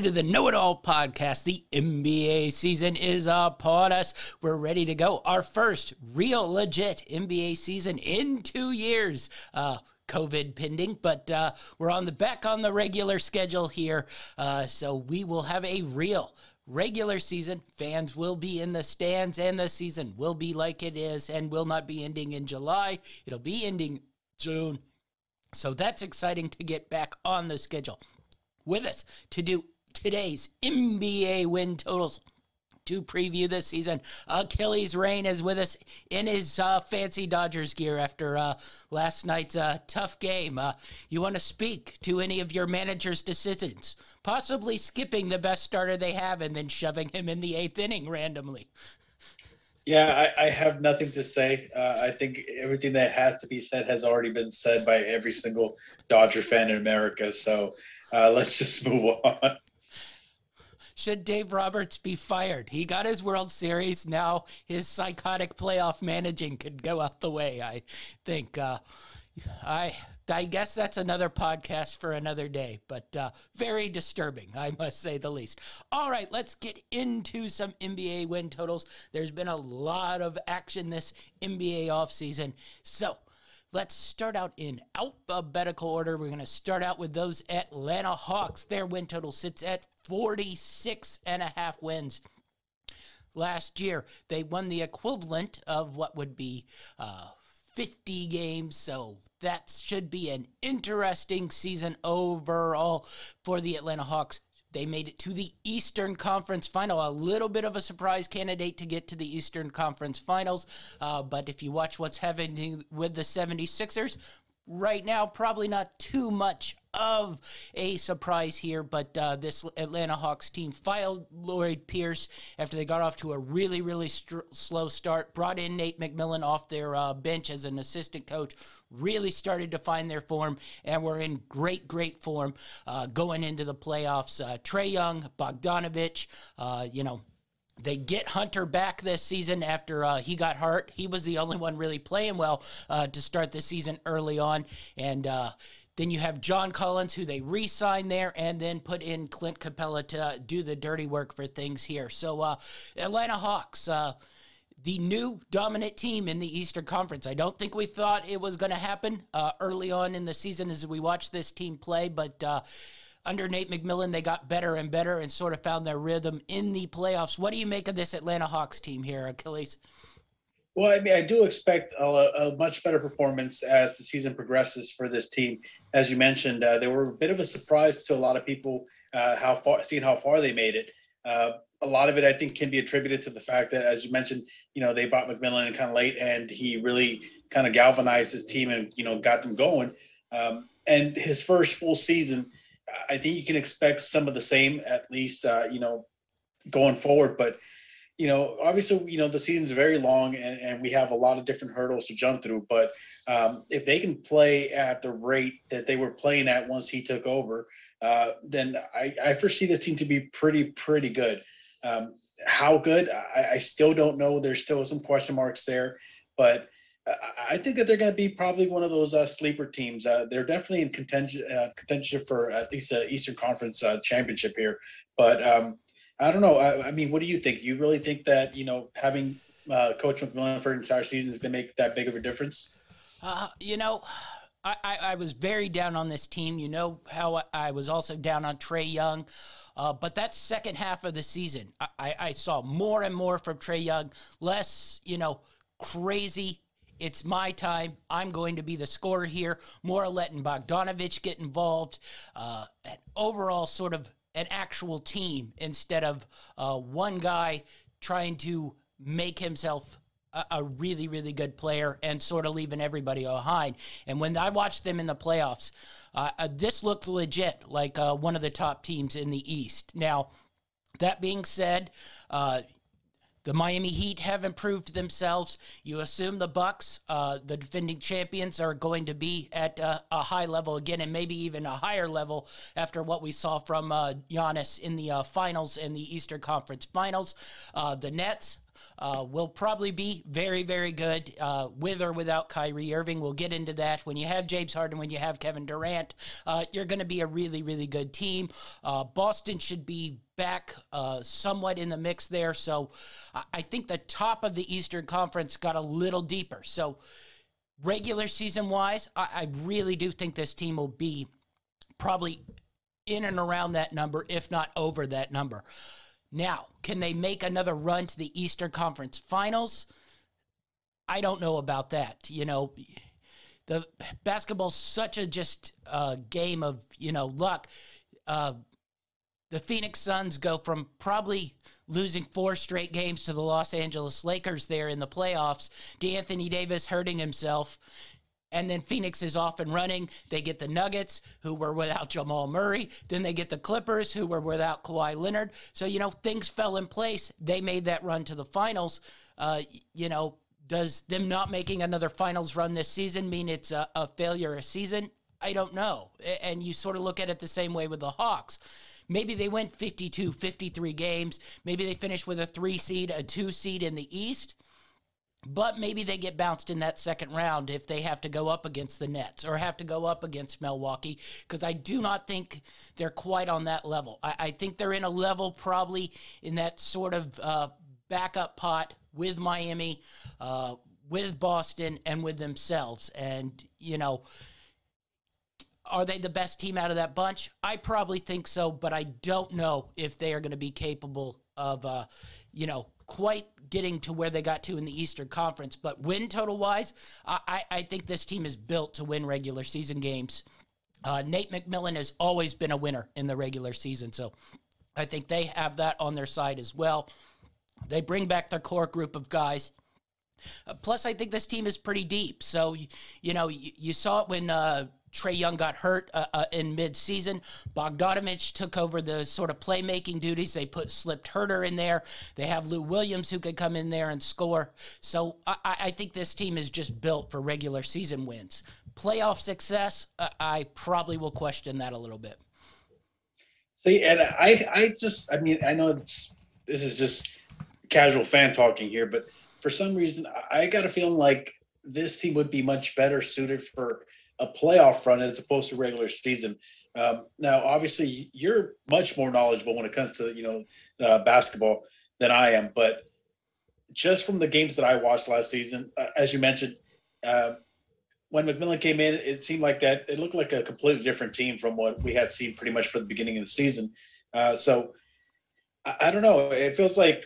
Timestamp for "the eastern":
105.32-106.16, 109.16-109.70, 156.38-156.84, 285.94-286.40, 304.54-305.04, 318.16-318.70, 394.84-395.28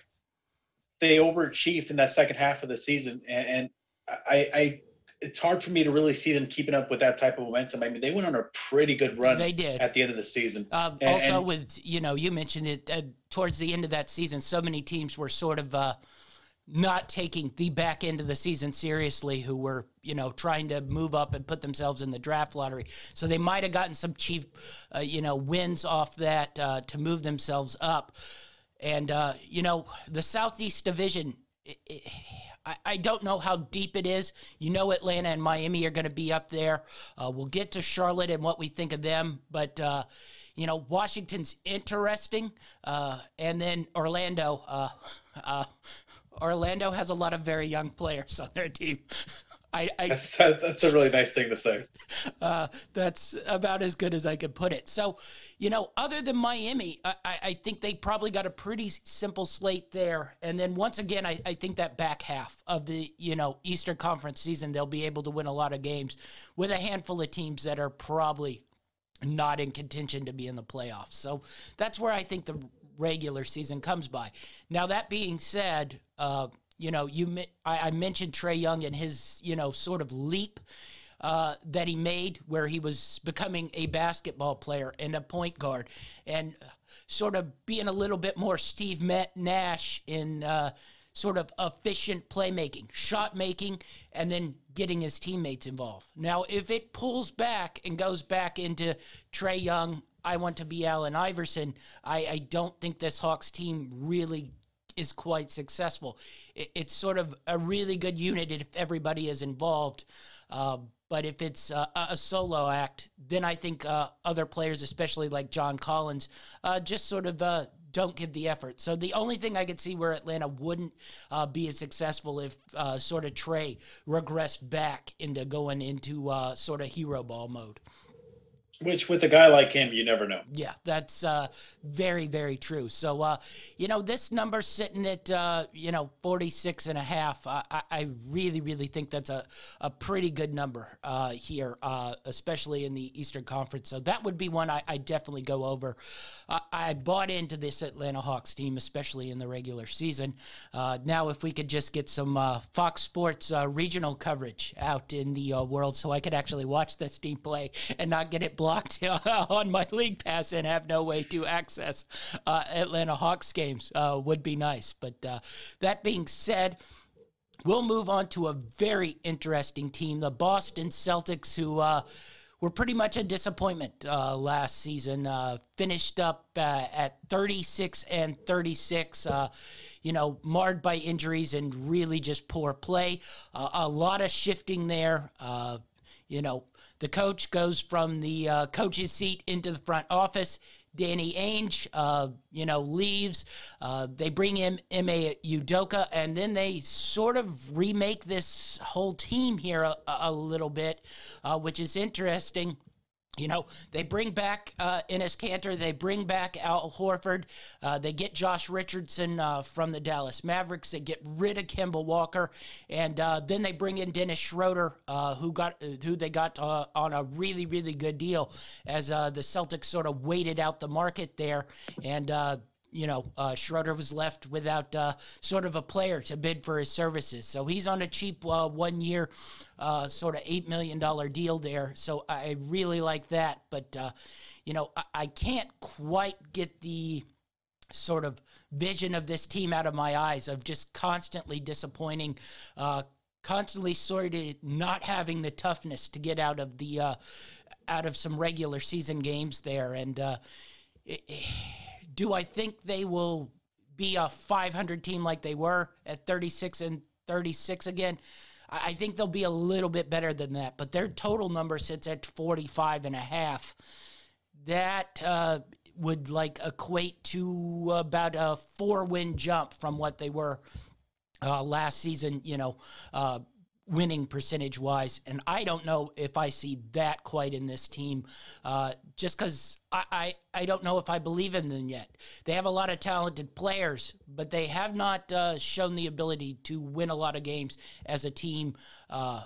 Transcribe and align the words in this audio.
they 1.00 1.18
overachieved 1.18 1.90
in 1.90 1.96
that 1.96 2.10
second 2.10 2.36
half 2.36 2.62
of 2.62 2.70
the 2.70 2.78
season, 2.78 3.20
and, 3.28 3.46
and 3.46 3.70
I, 4.08 4.50
I 4.54 4.80
it's 5.24 5.40
hard 5.40 5.62
for 5.62 5.70
me 5.70 5.82
to 5.84 5.90
really 5.90 6.14
see 6.14 6.32
them 6.32 6.46
keeping 6.46 6.74
up 6.74 6.90
with 6.90 7.00
that 7.00 7.18
type 7.18 7.38
of 7.38 7.44
momentum. 7.44 7.82
I 7.82 7.88
mean, 7.88 8.00
they 8.00 8.10
went 8.10 8.26
on 8.26 8.34
a 8.34 8.44
pretty 8.52 8.94
good 8.94 9.18
run. 9.18 9.38
They 9.38 9.52
did 9.52 9.80
at 9.80 9.94
the 9.94 10.02
end 10.02 10.10
of 10.10 10.16
the 10.16 10.22
season. 10.22 10.66
Um, 10.70 10.98
and, 11.00 11.10
also, 11.10 11.38
and, 11.38 11.46
with 11.46 11.78
you 11.82 12.00
know, 12.00 12.14
you 12.14 12.30
mentioned 12.30 12.68
it 12.68 12.90
uh, 12.90 13.02
towards 13.30 13.58
the 13.58 13.72
end 13.72 13.84
of 13.84 13.90
that 13.90 14.10
season. 14.10 14.40
So 14.40 14.60
many 14.60 14.82
teams 14.82 15.16
were 15.16 15.28
sort 15.28 15.58
of 15.58 15.74
uh, 15.74 15.94
not 16.68 17.08
taking 17.08 17.52
the 17.56 17.70
back 17.70 18.04
end 18.04 18.20
of 18.20 18.28
the 18.28 18.36
season 18.36 18.72
seriously, 18.72 19.40
who 19.40 19.56
were 19.56 19.86
you 20.02 20.14
know 20.14 20.30
trying 20.30 20.68
to 20.68 20.80
move 20.82 21.14
up 21.14 21.34
and 21.34 21.46
put 21.46 21.62
themselves 21.62 22.02
in 22.02 22.10
the 22.10 22.18
draft 22.18 22.54
lottery. 22.54 22.84
So 23.14 23.26
they 23.26 23.38
might 23.38 23.62
have 23.62 23.72
gotten 23.72 23.94
some 23.94 24.14
cheap, 24.14 24.54
uh, 24.94 25.00
you 25.00 25.22
know, 25.22 25.36
wins 25.36 25.84
off 25.84 26.16
that 26.16 26.58
uh, 26.58 26.82
to 26.82 26.98
move 26.98 27.22
themselves 27.22 27.76
up. 27.80 28.16
And 28.80 29.10
uh, 29.10 29.34
you 29.42 29.62
know, 29.62 29.86
the 30.08 30.22
Southeast 30.22 30.84
Division. 30.84 31.36
It, 31.64 31.78
it, 31.86 32.02
I, 32.66 32.76
I 32.84 32.96
don't 32.96 33.22
know 33.22 33.38
how 33.38 33.56
deep 33.56 33.96
it 33.96 34.06
is. 34.06 34.32
You 34.58 34.70
know, 34.70 34.92
Atlanta 34.92 35.28
and 35.28 35.42
Miami 35.42 35.84
are 35.86 35.90
going 35.90 36.04
to 36.04 36.10
be 36.10 36.32
up 36.32 36.50
there. 36.50 36.82
Uh, 37.16 37.30
we'll 37.34 37.46
get 37.46 37.72
to 37.72 37.82
Charlotte 37.82 38.30
and 38.30 38.42
what 38.42 38.58
we 38.58 38.68
think 38.68 38.92
of 38.92 39.02
them, 39.02 39.40
but. 39.50 39.78
Uh, 39.80 40.04
you 40.56 40.68
know, 40.68 40.84
Washington's 40.88 41.56
interesting, 41.64 42.52
uh, 42.84 43.18
and 43.40 43.60
then 43.60 43.88
Orlando. 43.96 44.62
Uh, 44.68 44.88
uh, 45.44 45.64
Orlando 46.40 46.90
has 46.90 47.10
a 47.10 47.14
lot 47.14 47.32
of 47.32 47.40
very 47.40 47.66
young 47.66 47.90
players 47.90 48.38
on 48.40 48.50
their 48.54 48.68
team. 48.68 49.00
I, 49.74 49.88
I 49.98 50.08
that's, 50.08 50.36
that's 50.36 50.84
a 50.84 50.92
really 50.92 51.10
nice 51.10 51.32
thing 51.32 51.50
to 51.50 51.56
say. 51.56 51.86
Uh, 52.40 52.68
that's 52.92 53.36
about 53.46 53.82
as 53.82 53.94
good 53.94 54.12
as 54.12 54.26
I 54.26 54.36
could 54.36 54.54
put 54.54 54.72
it. 54.72 54.86
So, 54.86 55.16
you 55.58 55.70
know, 55.70 55.90
other 55.96 56.20
than 56.20 56.36
Miami, 56.36 57.00
I, 57.04 57.14
I 57.24 57.54
think 57.54 57.80
they 57.80 57.94
probably 57.94 58.30
got 58.30 58.44
a 58.44 58.50
pretty 58.50 58.90
simple 59.04 59.46
slate 59.46 59.90
there. 59.90 60.36
And 60.42 60.60
then 60.60 60.74
once 60.74 60.98
again, 60.98 61.24
I, 61.24 61.40
I 61.46 61.54
think 61.54 61.76
that 61.76 61.96
back 61.96 62.22
half 62.22 62.62
of 62.66 62.84
the 62.86 63.12
you 63.16 63.34
know 63.36 63.56
Eastern 63.64 63.96
Conference 63.96 64.40
season, 64.40 64.72
they'll 64.72 64.84
be 64.84 65.04
able 65.06 65.22
to 65.22 65.30
win 65.30 65.46
a 65.46 65.52
lot 65.52 65.72
of 65.72 65.80
games 65.80 66.16
with 66.56 66.70
a 66.70 66.76
handful 66.76 67.20
of 67.20 67.30
teams 67.30 67.62
that 67.62 67.80
are 67.80 67.90
probably 67.90 68.62
not 69.22 69.58
in 69.58 69.70
contention 69.70 70.26
to 70.26 70.32
be 70.32 70.46
in 70.46 70.56
the 70.56 70.62
playoffs. 70.62 71.12
So 71.12 71.42
that's 71.78 71.98
where 71.98 72.12
I 72.12 72.22
think 72.22 72.44
the 72.44 72.58
regular 72.98 73.44
season 73.44 73.80
comes 73.80 74.08
by. 74.08 74.30
Now 74.68 74.86
that 74.88 75.08
being 75.08 75.38
said. 75.38 76.00
Uh, 76.18 76.48
you 76.78 76.90
know, 76.90 77.06
you 77.06 77.38
I, 77.64 77.88
I 77.88 77.90
mentioned 77.90 78.32
Trae 78.32 78.60
Young 78.60 78.84
and 78.84 78.94
his 78.94 79.40
you 79.42 79.56
know 79.56 79.70
sort 79.70 80.00
of 80.00 80.12
leap 80.12 80.60
uh, 81.20 81.54
that 81.64 81.88
he 81.88 81.96
made 81.96 82.40
where 82.46 82.66
he 82.66 82.80
was 82.80 83.20
becoming 83.24 83.70
a 83.74 83.86
basketball 83.86 84.56
player 84.56 84.92
and 84.98 85.14
a 85.14 85.20
point 85.20 85.58
guard 85.58 85.88
and 86.26 86.54
sort 87.06 87.34
of 87.34 87.66
being 87.66 87.88
a 87.88 87.92
little 87.92 88.18
bit 88.18 88.36
more 88.36 88.58
Steve 88.58 89.02
Nash 89.34 90.02
in 90.06 90.44
uh, 90.44 90.70
sort 91.14 91.38
of 91.38 91.50
efficient 91.58 92.28
playmaking, 92.28 92.92
shot 92.92 93.36
making, 93.36 93.80
and 94.12 94.30
then 94.30 94.56
getting 94.74 95.00
his 95.00 95.18
teammates 95.18 95.66
involved. 95.66 96.06
Now, 96.16 96.44
if 96.48 96.70
it 96.70 96.92
pulls 96.92 97.30
back 97.30 97.80
and 97.84 97.96
goes 97.96 98.22
back 98.22 98.58
into 98.58 98.96
Trae 99.32 99.62
Young, 99.62 100.02
I 100.24 100.36
want 100.36 100.56
to 100.58 100.64
be 100.64 100.86
Allen 100.86 101.14
Iverson, 101.14 101.74
I, 102.02 102.26
I 102.26 102.38
don't 102.38 102.78
think 102.80 102.98
this 102.98 103.18
Hawks 103.18 103.50
team 103.50 103.90
really 103.92 104.50
is 104.96 105.12
quite 105.12 105.50
successful. 105.50 106.18
It, 106.54 106.70
it's 106.74 106.94
sort 106.94 107.18
of 107.18 107.34
a 107.46 107.58
really 107.58 107.96
good 107.96 108.18
unit 108.18 108.50
if 108.50 108.66
everybody 108.76 109.28
is 109.28 109.42
involved. 109.42 110.04
Uh, 110.50 110.78
but 111.08 111.24
if 111.24 111.42
it's 111.42 111.70
uh, 111.70 111.86
a 111.94 112.16
solo 112.16 112.68
act, 112.68 113.10
then 113.28 113.44
I 113.44 113.54
think 113.54 113.84
uh, 113.84 114.08
other 114.24 114.46
players, 114.46 114.82
especially 114.82 115.28
like 115.28 115.50
John 115.50 115.78
Collins, 115.78 116.28
uh, 116.64 116.80
just 116.80 117.08
sort 117.08 117.26
of 117.26 117.40
uh, 117.40 117.66
don't 117.94 118.16
give 118.16 118.32
the 118.32 118.48
effort. 118.48 118.80
So 118.80 118.96
the 118.96 119.14
only 119.14 119.36
thing 119.36 119.56
I 119.56 119.64
could 119.64 119.80
see 119.80 119.94
where 119.94 120.12
Atlanta 120.12 120.48
wouldn't 120.48 120.92
uh, 121.30 121.46
be 121.46 121.68
as 121.68 121.78
successful 121.78 122.40
if 122.40 122.56
uh, 122.74 122.98
sort 122.98 123.24
of 123.24 123.32
Trae 123.34 123.78
regressed 124.06 124.68
back 124.68 125.14
into 125.18 125.44
going 125.44 125.80
into 125.80 126.28
uh, 126.28 126.56
sort 126.56 126.80
of 126.80 126.88
hero 126.88 127.22
ball 127.22 127.48
mode. 127.48 127.80
Which, 128.80 129.08
with 129.08 129.22
a 129.22 129.28
guy 129.28 129.46
like 129.46 129.72
him, 129.72 129.92
you 129.92 130.04
never 130.04 130.26
know. 130.26 130.42
Yeah, 130.52 130.72
that's 130.84 131.22
uh, 131.22 131.46
very, 131.84 132.26
very 132.26 132.56
true. 132.56 132.88
So, 132.88 133.22
uh, 133.22 133.36
you 133.78 133.86
know, 133.86 134.02
this 134.02 134.32
number 134.32 134.60
sitting 134.60 135.06
at, 135.06 135.30
uh, 135.30 135.66
you 135.72 135.92
know, 135.92 136.10
46 136.22 136.88
and 136.88 136.98
a 136.98 137.02
half, 137.02 137.46
I, 137.46 137.62
I 137.70 138.08
really, 138.28 138.60
really 138.60 138.88
think 138.88 139.10
that's 139.10 139.30
a, 139.30 139.46
a 139.80 139.90
pretty 139.90 140.30
good 140.30 140.52
number 140.52 140.98
uh, 141.04 141.30
here, 141.30 141.78
uh, 141.82 142.14
especially 142.24 142.84
in 142.84 142.94
the 142.94 143.18
Eastern 143.18 143.44
Conference. 143.44 143.88
So 143.88 144.00
that 144.00 144.24
would 144.24 144.36
be 144.36 144.48
one 144.48 144.70
I, 144.70 144.82
I 144.88 144.96
definitely 144.96 145.42
go 145.42 145.64
over. 145.64 145.96
I 146.72 146.92
bought 146.92 147.30
into 147.30 147.56
this 147.56 147.80
Atlanta 147.80 148.20
Hawks 148.20 148.54
team, 148.54 148.76
especially 148.76 149.30
in 149.30 149.38
the 149.38 149.48
regular 149.48 149.86
season. 149.86 150.34
Uh, 150.74 150.98
now, 151.04 151.30
if 151.30 151.42
we 151.42 151.52
could 151.52 151.68
just 151.68 151.92
get 151.92 152.10
some 152.10 152.34
Fox 152.72 153.00
Sports 153.00 153.50
regional 153.68 154.14
coverage 154.14 154.74
out 154.78 155.12
in 155.12 155.32
the 155.32 155.54
world 155.64 155.96
so 155.96 156.10
I 156.10 156.20
could 156.20 156.34
actually 156.34 156.66
watch 156.66 156.98
this 156.98 157.18
team 157.18 157.38
play 157.38 157.70
and 157.98 158.10
not 158.10 158.30
get 158.30 158.42
it 158.42 158.56
blocked 158.56 158.73
on 159.50 159.70
my 159.70 159.86
league 159.90 160.24
pass 160.24 160.52
and 160.52 160.66
have 160.66 160.88
no 160.88 161.02
way 161.02 161.22
to 161.24 161.46
access 161.46 162.04
uh, 162.46 162.64
Atlanta 162.72 163.14
Hawks 163.14 163.52
games 163.52 163.92
uh, 163.94 164.20
would 164.24 164.42
be 164.42 164.56
nice. 164.56 164.92
But 164.92 165.24
uh, 165.24 165.40
that 165.80 166.02
being 166.02 166.26
said, 166.26 166.78
we'll 167.64 167.82
move 167.82 168.08
on 168.08 168.28
to 168.28 168.48
a 168.48 168.52
very 168.78 169.16
interesting 169.22 169.90
team, 169.90 170.20
the 170.20 170.30
Boston 170.30 170.88
Celtics, 170.88 171.56
who 171.56 171.78
uh, 171.78 172.02
were 172.64 172.70
pretty 172.70 172.94
much 172.94 173.18
a 173.18 173.22
disappointment 173.22 173.92
uh, 174.08 174.34
last 174.36 174.80
season. 174.80 175.26
Uh, 175.26 175.58
finished 175.76 176.18
up 176.18 176.46
uh, 176.56 176.86
at 176.96 177.18
36 177.28 178.04
and 178.04 178.38
36, 178.46 179.26
uh, 179.26 179.48
you 180.02 180.12
know, 180.12 180.38
marred 180.42 180.80
by 180.80 180.96
injuries 180.96 181.52
and 181.52 181.90
really 181.90 182.20
just 182.20 182.48
poor 182.48 182.72
play. 182.72 183.20
Uh, 183.54 183.68
a 183.74 183.88
lot 183.88 184.22
of 184.22 184.30
shifting 184.30 184.86
there. 184.86 185.30
Uh, 185.38 185.78
you 186.26 186.40
know, 186.40 186.64
the 187.04 187.08
coach 187.08 187.50
goes 187.50 187.82
from 187.82 188.22
the 188.22 188.48
uh, 188.48 188.66
coach's 188.68 189.12
seat 189.12 189.42
into 189.46 189.70
the 189.70 189.78
front 189.78 190.06
office. 190.08 190.58
Danny 190.96 191.34
Ainge, 191.34 191.86
uh, 191.92 192.28
you 192.50 192.64
know, 192.64 192.80
leaves. 192.80 193.44
Uh, 193.78 194.06
they 194.10 194.30
bring 194.30 194.56
in 194.56 194.80
Ime 194.90 195.34
Udoka, 195.44 196.06
and 196.10 196.34
then 196.34 196.54
they 196.54 196.80
sort 196.80 197.36
of 197.36 197.76
remake 197.76 198.24
this 198.24 198.78
whole 198.82 199.12
team 199.12 199.58
here 199.58 199.82
a, 199.82 199.96
a 200.06 200.32
little 200.32 200.70
bit, 200.70 201.04
uh, 201.44 201.58
which 201.58 201.78
is 201.78 201.94
interesting. 201.94 202.78
You 203.36 203.48
know, 203.48 203.66
they 203.90 204.04
bring 204.04 204.30
back 204.30 204.74
uh, 204.78 205.00
Enes 205.10 205.36
Kanter, 205.36 205.76
they 205.76 205.92
bring 205.92 206.24
back 206.24 206.56
Al 206.64 206.90
Horford, 206.90 207.44
uh, 207.82 207.98
they 207.98 208.12
get 208.12 208.32
Josh 208.32 208.70
Richardson 208.70 209.40
uh, 209.40 209.62
from 209.62 209.90
the 209.90 210.00
Dallas 210.00 210.44
Mavericks, 210.44 210.92
they 210.92 211.00
get 211.00 211.20
rid 211.24 211.58
of 211.58 211.66
Kemba 211.66 212.04
Walker, 212.04 212.50
and 212.88 213.18
uh, 213.18 213.40
then 213.40 213.62
they 213.62 213.72
bring 213.72 213.98
in 213.98 214.12
Dennis 214.12 214.38
Schroeder, 214.38 214.94
uh, 215.08 215.34
who 215.34 215.52
got 215.52 215.82
who 216.04 216.14
they 216.14 216.30
got 216.30 216.58
uh, 216.60 216.86
on 216.94 217.12
a 217.12 217.24
really 217.24 217.66
really 217.66 217.94
good 217.94 218.18
deal 218.18 218.52
as 218.86 219.08
the 219.08 219.32
Celtics 219.40 219.86
sort 219.86 220.06
of 220.06 220.24
waited 220.24 220.60
out 220.60 220.78
the 220.78 220.88
market 220.88 221.36
there, 221.36 221.66
and 222.04 222.30
you 222.94 223.08
know, 223.08 223.24
uh, 223.36 223.56
Schroeder 223.56 223.92
was 223.92 224.12
left 224.12 224.46
without 224.46 224.94
uh, 224.94 225.14
sort 225.40 225.64
of 225.64 225.74
a 225.74 225.82
player 225.82 226.20
to 226.22 226.36
bid 226.36 226.64
for 226.64 226.78
his 226.78 226.88
services. 226.88 227.44
So 227.44 227.64
he's 227.64 227.88
on 227.88 228.02
a 228.02 228.06
cheap 228.06 228.46
uh, 228.46 228.68
one 228.68 229.00
year, 229.00 229.28
uh, 229.80 230.06
sort 230.06 230.36
of 230.36 230.44
$8 230.44 230.68
million 230.68 231.00
deal 231.32 231.58
there. 231.58 231.90
So 231.96 232.24
I 232.28 232.56
really 232.60 233.00
like 233.00 233.28
that. 233.30 233.62
But, 233.68 233.96
uh, 233.96 234.10
you 234.64 234.74
know, 234.74 234.92
I-, 234.96 235.02
I, 235.12 235.26
can't 235.26 235.68
quite 235.80 236.36
get 236.52 236.80
the 236.80 237.24
sort 237.92 238.24
of 238.24 238.40
vision 238.70 239.16
of 239.16 239.26
this 239.26 239.46
team 239.46 239.72
out 239.72 239.86
of 239.86 239.94
my 239.94 240.16
eyes 240.16 240.46
of 240.46 240.62
just 240.62 240.92
constantly 240.92 241.58
disappointing. 241.58 242.38
Uh, 242.76 243.02
constantly 243.42 243.92
sort 243.92 244.34
of 244.34 244.54
not 244.62 245.02
having 245.02 245.42
the 245.42 245.50
toughness 245.50 246.08
to 246.08 246.20
get 246.20 246.38
out 246.38 246.60
of 246.60 246.78
the 246.78 247.00
out 247.86 248.06
of 248.06 248.16
some 248.16 248.38
regular 248.38 248.80
season 248.80 249.18
games 249.18 249.60
there 249.60 249.92
and 249.92 250.18
it, 251.04 251.22
do 252.14 252.32
I 252.32 252.42
think 252.42 252.82
they 252.82 253.04
will 253.04 253.50
be 253.96 254.16
a 254.16 254.28
500 254.28 255.02
team 255.02 255.22
like 255.22 255.42
they 255.42 255.54
were 255.54 255.90
at 256.06 256.26
36 256.26 256.80
and 256.80 257.02
36 257.26 257.86
again? 257.86 258.18
I 258.70 258.94
think 258.94 259.16
they'll 259.16 259.26
be 259.26 259.44
a 259.44 259.50
little 259.50 259.90
bit 259.90 260.10
better 260.10 260.32
than 260.32 260.54
that, 260.54 260.76
but 260.76 260.90
their 260.90 261.06
total 261.06 261.48
number 261.48 261.78
sits 261.78 262.06
at 262.06 262.26
45 262.26 263.04
and 263.04 263.14
a 263.14 263.20
half. 263.20 263.76
That 264.66 265.22
uh, 265.24 265.60
would 265.96 266.30
like 266.30 266.58
equate 266.64 267.22
to 267.24 267.92
about 267.94 268.34
a 268.36 268.56
four 268.78 269.04
win 269.04 269.36
jump 269.36 269.74
from 269.74 269.98
what 269.98 270.18
they 270.18 270.30
were 270.30 270.60
uh, 271.42 271.62
last 271.62 272.00
season, 272.00 272.40
you 272.44 272.56
know, 272.56 272.78
uh, 273.12 273.40
winning 273.86 274.26
percentage 274.26 274.78
wise. 274.78 275.20
And 275.26 275.40
I 275.46 275.64
don't 275.64 275.84
know 275.84 276.12
if 276.16 276.36
I 276.36 276.48
see 276.48 276.78
that 276.92 277.22
quite 277.22 277.52
in 277.52 277.66
this 277.66 277.86
team, 277.86 278.24
uh, 278.64 278.92
just 279.16 279.36
because 279.36 279.78
I, 279.92 280.04
I, 280.10 280.34
I, 280.54 280.64
don't 280.64 280.82
know 280.82 280.98
if 280.98 281.10
I 281.10 281.18
believe 281.18 281.54
in 281.54 281.66
them 281.66 281.88
yet. 281.88 282.16
They 282.44 282.54
have 282.54 282.64
a 282.64 282.70
lot 282.70 282.88
of 282.88 283.00
talented 283.00 283.54
players, 283.54 284.14
but 284.26 284.50
they 284.50 284.66
have 284.66 284.94
not 284.94 285.30
uh, 285.32 285.58
shown 285.58 285.94
the 285.96 286.06
ability 286.06 286.54
to 286.64 286.80
win 286.80 287.10
a 287.10 287.14
lot 287.14 287.36
of 287.36 287.42
games 287.42 287.76
as 288.06 288.24
a 288.24 288.30
team. 288.30 288.74
Uh, 289.10 289.42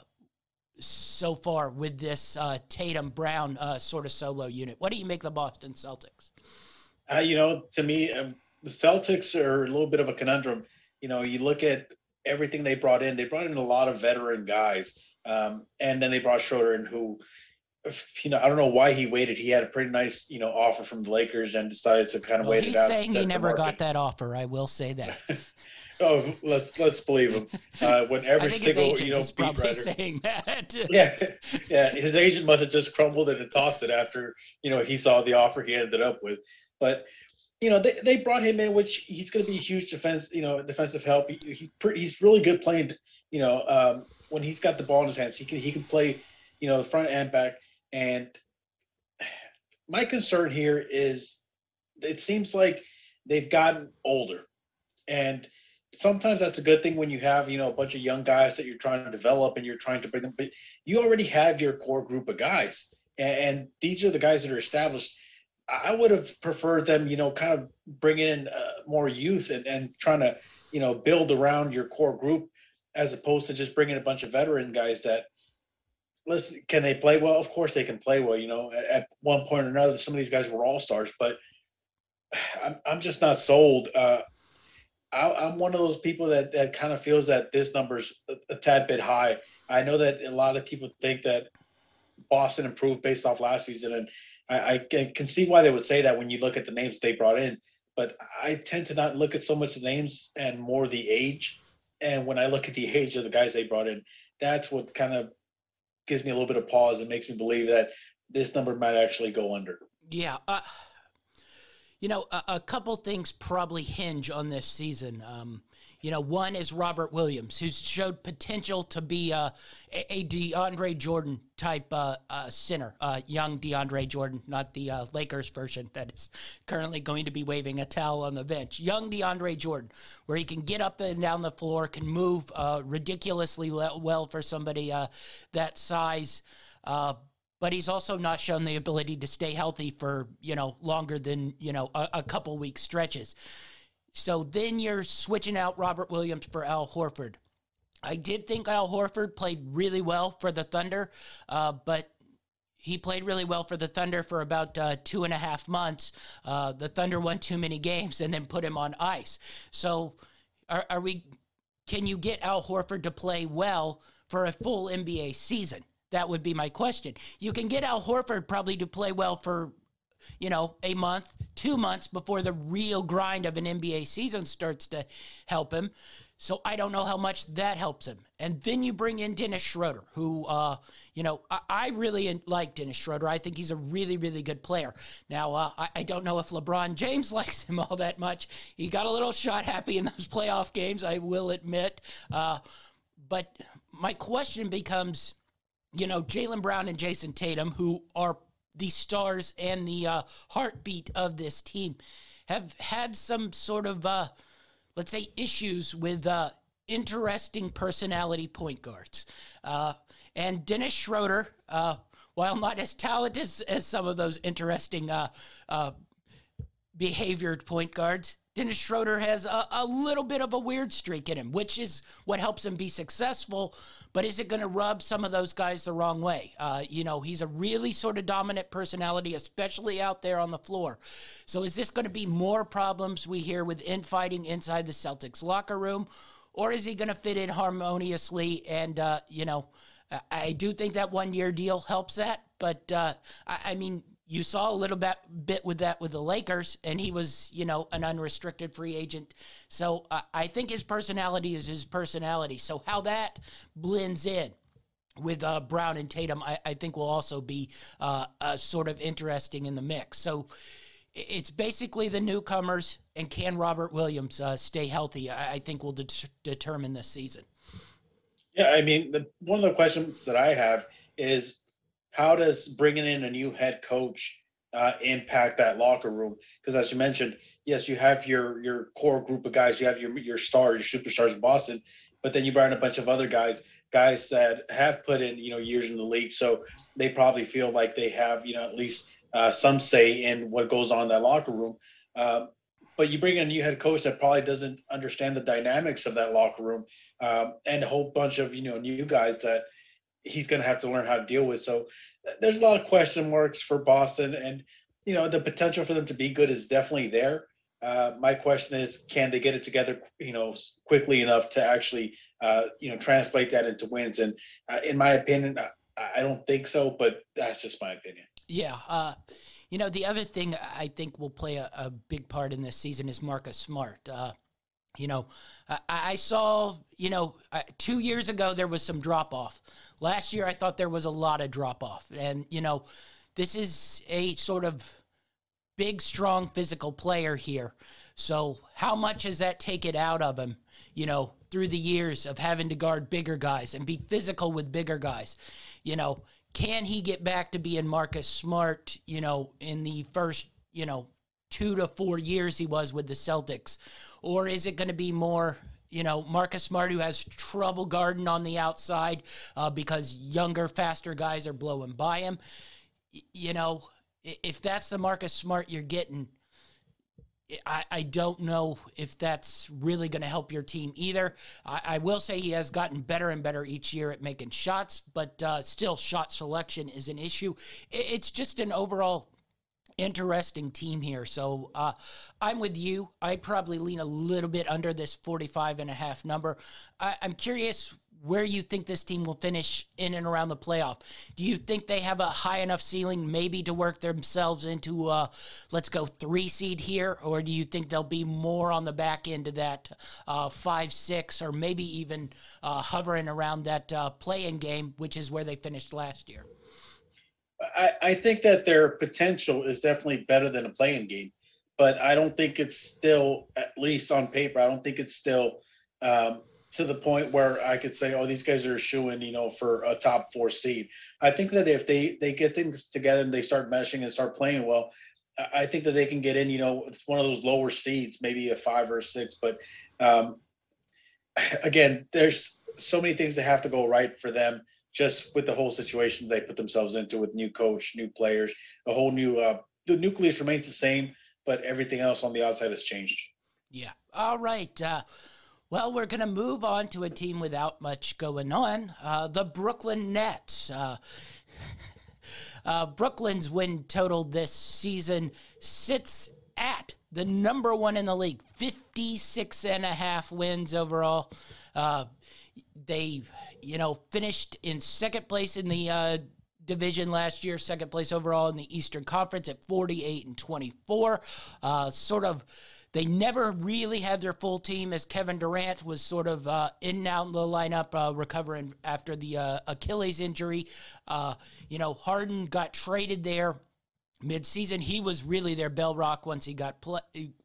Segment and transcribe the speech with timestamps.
[0.80, 5.04] so far with this uh, Tatum Brown uh, sort of solo unit, what do you
[5.04, 6.30] make the Boston Celtics?
[7.12, 10.64] Uh, you know, to me, um, the Celtics are a little bit of a conundrum.
[11.00, 11.88] You know, you look at
[12.24, 13.16] everything they brought in.
[13.16, 16.86] They brought in a lot of veteran guys, um, and then they brought Schroeder in,
[16.86, 17.18] who,
[18.22, 19.38] you know, I don't know why he waited.
[19.38, 22.40] He had a pretty nice, you know, offer from the Lakers and decided to kind
[22.40, 22.90] of well, wait it out.
[22.90, 24.34] He's saying he never got that offer.
[24.36, 25.18] I will say that.
[26.00, 27.46] oh, let's let's believe him.
[27.80, 30.74] Uh, when every single you know beat writer saying that.
[30.90, 31.14] yeah,
[31.68, 35.22] yeah, his agent must have just crumbled and tossed it after you know he saw
[35.22, 36.38] the offer he ended up with.
[36.80, 37.06] But
[37.60, 40.30] you know, they, they brought him in, which he's going to be a huge defense,
[40.32, 41.28] you know, defensive help.
[41.28, 42.92] He, he he's really good playing,
[43.30, 45.82] you know, um, when he's got the ball in his hands, he can he can
[45.82, 46.22] play,
[46.60, 47.54] you know, the front and back.
[47.92, 48.28] And
[49.88, 51.38] my concern here is,
[52.00, 52.84] it seems like
[53.26, 54.42] they've gotten older,
[55.08, 55.48] and
[55.94, 58.56] sometimes that's a good thing when you have you know a bunch of young guys
[58.56, 60.34] that you're trying to develop and you're trying to bring them.
[60.36, 60.50] But
[60.84, 64.52] you already have your core group of guys, and, and these are the guys that
[64.52, 65.16] are established
[65.68, 69.66] I would have preferred them, you know, kind of bringing in uh, more youth and,
[69.66, 70.36] and trying to,
[70.72, 72.48] you know, build around your core group
[72.94, 75.24] as opposed to just bringing a bunch of veteran guys that,
[76.26, 77.38] listen, can they play well?
[77.38, 78.36] Of course they can play well.
[78.36, 81.12] You know, at, at one point or another, some of these guys were all stars,
[81.18, 81.36] but
[82.64, 83.88] I'm, I'm just not sold.
[83.94, 84.20] Uh,
[85.12, 88.34] I, am one of those people that, that kind of feels that this number's a,
[88.50, 89.38] a tad bit high.
[89.68, 91.48] I know that a lot of people think that
[92.30, 94.08] Boston improved based off last season, and
[94.48, 96.98] I, I can see why they would say that when you look at the names
[96.98, 97.58] they brought in.
[97.96, 101.60] But I tend to not look at so much the names and more the age.
[102.00, 104.04] And when I look at the age of the guys they brought in,
[104.40, 105.32] that's what kind of
[106.06, 107.90] gives me a little bit of pause and makes me believe that
[108.30, 109.80] this number might actually go under.
[110.10, 110.38] Yeah.
[110.46, 110.60] Uh,
[112.00, 115.22] You know, a, a couple things probably hinge on this season.
[115.26, 115.62] Um,
[116.00, 119.50] you know, one is Robert Williams, who's showed potential to be uh,
[119.92, 125.06] a, a DeAndre Jordan type uh, uh, center, uh, young DeAndre Jordan, not the uh,
[125.12, 126.30] Lakers version that is
[126.66, 128.78] currently going to be waving a towel on the bench.
[128.78, 129.90] Young DeAndre Jordan,
[130.26, 132.52] where he can get up and down the floor, can move
[132.84, 134.92] ridiculously well for somebody
[135.52, 136.42] that size
[137.60, 141.54] but he's also not shown the ability to stay healthy for you know longer than
[141.58, 143.34] you know a, a couple week stretches.
[144.12, 147.34] So then you're switching out Robert Williams for Al Horford.
[148.02, 151.10] I did think Al Horford played really well for the Thunder,
[151.48, 152.10] uh, but
[152.76, 156.12] he played really well for the Thunder for about uh, two and a half months.
[156.44, 159.38] Uh, the Thunder won too many games and then put him on ice.
[159.70, 160.14] So,
[160.68, 161.24] are, are we?
[161.86, 165.82] Can you get Al Horford to play well for a full NBA season?
[166.10, 167.14] That would be my question.
[167.38, 169.72] You can get Al Horford probably to play well for
[170.38, 174.86] you know, a month, two months before the real grind of an NBA season starts
[174.88, 175.06] to
[175.46, 175.90] help him.
[176.40, 178.18] So I don't know how much that helps him.
[178.38, 180.76] And then you bring in Dennis Schroeder, who, uh,
[181.12, 183.26] you know, I, I, really like Dennis Schroeder.
[183.26, 184.94] I think he's a really, really good player.
[185.28, 188.48] Now, uh, I, I, don't know if LeBron James likes him all that much.
[188.76, 192.00] He got a little shot happy in those playoff games, I will admit.
[192.30, 192.58] Uh,
[193.28, 193.58] but
[193.92, 195.34] my question becomes,
[195.92, 198.36] you know, Jaylen Brown and Jayson Tatum, who are
[198.78, 201.96] the stars and the uh, heartbeat of this team
[202.46, 204.28] have had some sort of, uh,
[204.96, 206.50] let's say, issues with uh,
[206.86, 209.26] interesting personality point guards.
[209.62, 209.92] Uh,
[210.34, 211.96] and Dennis Schroeder, uh,
[212.34, 215.28] while not as talented as, as, some of those interesting uh,
[216.98, 221.38] behaviored point guards, Dennis Schroeder has a, a, little bit of a weird streak in
[221.38, 223.72] him, which is what helps him be successful.
[224.12, 226.54] But is it going to rub some of those guys the wrong way?
[226.58, 230.58] Uh, you know, he's a really sort of dominant personality, especially out there on the
[230.58, 230.98] floor.
[231.46, 235.40] So is this going to be more problems we hear with infighting inside the Celtics
[235.40, 236.08] locker room?
[236.52, 238.66] Or is he going to fit in harmoniously?
[238.66, 239.68] And, uh, you know,
[240.32, 242.42] I do think that one year deal helps that.
[242.58, 243.14] But, uh,
[243.46, 245.16] I, I mean, you saw a little bit,
[245.46, 249.34] bit with that with the Lakers, and he was, you know, an unrestricted free agent.
[249.68, 252.58] So uh, I think his personality is his personality.
[252.58, 253.38] So how that
[253.74, 254.52] blends in
[255.18, 259.66] with uh, Brown and Tatum, I, I, think will also be uh, sort of interesting
[259.66, 260.18] in the mix.
[260.18, 260.46] So
[261.14, 265.30] it's basically the newcomers, and can Robert Williams uh, stay healthy?
[265.30, 266.06] I, I think will de-
[266.42, 267.44] determine this season.
[268.54, 270.86] Yeah, I mean, the, one of the questions that I have
[271.16, 271.60] is
[272.10, 274.42] how does bringing in a new head coach
[274.74, 276.36] uh, impact that locker room?
[276.60, 280.00] Because as you mentioned, yes, you have your your core group of guys, you have
[280.00, 281.82] your your stars, your superstars in Boston,
[282.22, 285.38] but then you brought in a bunch of other guys, guys that have put in
[285.38, 286.64] you know years in the league, so
[286.96, 290.70] they probably feel like they have you know at least uh, some say in what
[290.70, 291.76] goes on in that locker room.
[292.16, 292.46] Uh,
[292.96, 296.14] but you bring in a new head coach that probably doesn't understand the dynamics of
[296.14, 296.84] that locker room,
[297.20, 299.64] um, and a whole bunch of you know new guys that
[300.24, 301.60] he's going to have to learn how to deal with.
[301.62, 301.86] So
[302.40, 304.64] there's a lot of question marks for Boston, and
[305.04, 307.46] you know the potential for them to be good is definitely there.
[307.80, 310.52] Uh, my question is, can they get it together, you know,
[310.84, 314.18] quickly enough to actually, uh, you know, translate that into wins?
[314.18, 314.34] And
[314.68, 315.58] uh, in my opinion,
[315.96, 318.26] I, I, don't think so, but that's just my opinion.
[318.48, 318.76] Yeah.
[318.88, 319.14] Uh,
[319.70, 322.76] you know, the other thing I think will play a, a big part in this
[322.76, 324.08] season is Marcus Smart.
[324.94, 325.26] Uh, you know,
[325.68, 327.36] I, I saw, you know,
[327.78, 329.60] two years ago there was some drop off.
[330.00, 332.06] Last year I thought there was a lot of drop off.
[332.16, 332.84] And, you know,
[333.36, 334.92] this is a sort of
[335.76, 337.72] big, strong physical player here.
[338.14, 340.56] So, how much has that taken out of him,
[340.92, 344.72] you know, through the years of having to guard bigger guys and be physical with
[344.72, 345.36] bigger guys?
[345.84, 350.48] You know, can he get back to being Marcus Smart, you know, in the first,
[350.72, 351.06] you know,
[351.50, 353.78] two to four years he was with the Celtics?
[354.22, 355.58] Or is it going to be more,
[355.90, 359.22] you know, Marcus Smart who has trouble guarding on the outside
[359.56, 362.38] uh, because younger, faster guys are blowing by him?
[363.32, 363.82] you know,
[364.24, 366.28] if that's the Marcus Smart you're getting,
[367.64, 371.34] I, I don't know if that's really going to help your team either.
[371.64, 375.00] I, I, will say he has gotten better and better each year at making shots,
[375.14, 377.54] but uh, still, shot selection is an issue.
[377.90, 379.30] It, it's just an overall
[379.98, 381.24] interesting team here.
[381.24, 381.92] So uh,
[382.40, 383.10] I'm with you.
[383.20, 386.56] I'd probably lean a little bit under this 45 and a half number.
[386.98, 391.00] I, I'm curious where you think this team will finish in and around the playoff.
[391.36, 395.28] Do you think they have a high enough ceiling maybe to work themselves into uh
[395.70, 399.28] let's go three seed here, or do you think they'll be more on the back
[399.28, 399.90] end of that
[400.26, 402.30] uh, five six, or maybe even
[402.62, 406.44] uh, hovering around that uh, play-in game, which is where they finished last year?
[407.60, 411.32] I, I think that their potential is definitely better than a play-in game,
[411.76, 415.58] but I don't think it's still, at least on paper, I don't think it's still
[416.00, 416.42] um,
[416.72, 419.82] to the point where I could say, oh, these guys are shooing, you know, for
[419.84, 420.88] a top four seed.
[421.20, 424.36] I think that if they they get things together and they start meshing and start
[424.36, 424.90] playing well,
[425.54, 426.50] I think that they can get in.
[426.50, 429.36] You know, it's one of those lower seeds, maybe a five or a six.
[429.40, 429.58] But
[430.00, 430.36] um,
[431.62, 434.62] again, there's so many things that have to go right for them.
[434.98, 438.52] Just with the whole situation they put themselves into with new coach, new players,
[438.88, 439.38] a whole new.
[439.38, 441.14] Uh, the nucleus remains the same,
[441.46, 443.16] but everything else on the outside has changed.
[443.70, 443.92] Yeah.
[444.12, 444.82] All right.
[444.82, 445.02] Uh,
[445.70, 449.44] well, we're going to move on to a team without much going on uh, the
[449.44, 450.68] Brooklyn Nets.
[450.68, 450.96] Uh,
[452.66, 455.30] uh, Brooklyn's win total this season
[455.60, 461.30] sits at the number one in the league 56 and a half wins overall.
[461.72, 462.06] Uh,
[462.86, 463.22] they,
[463.62, 466.18] you know, finished in second place in the uh,
[466.64, 471.20] division last year, second place overall in the Eastern Conference at 48 and 24.
[471.62, 472.44] Uh, sort of
[472.92, 476.96] they never really had their full team as Kevin Durant was sort of uh, in
[476.96, 480.66] and out in the lineup, uh, recovering after the uh, Achilles injury.
[481.06, 481.34] Uh,
[481.68, 483.56] you know, Harden got traded there
[484.24, 484.80] midseason.
[484.80, 487.02] He was really their bell rock once he got pl-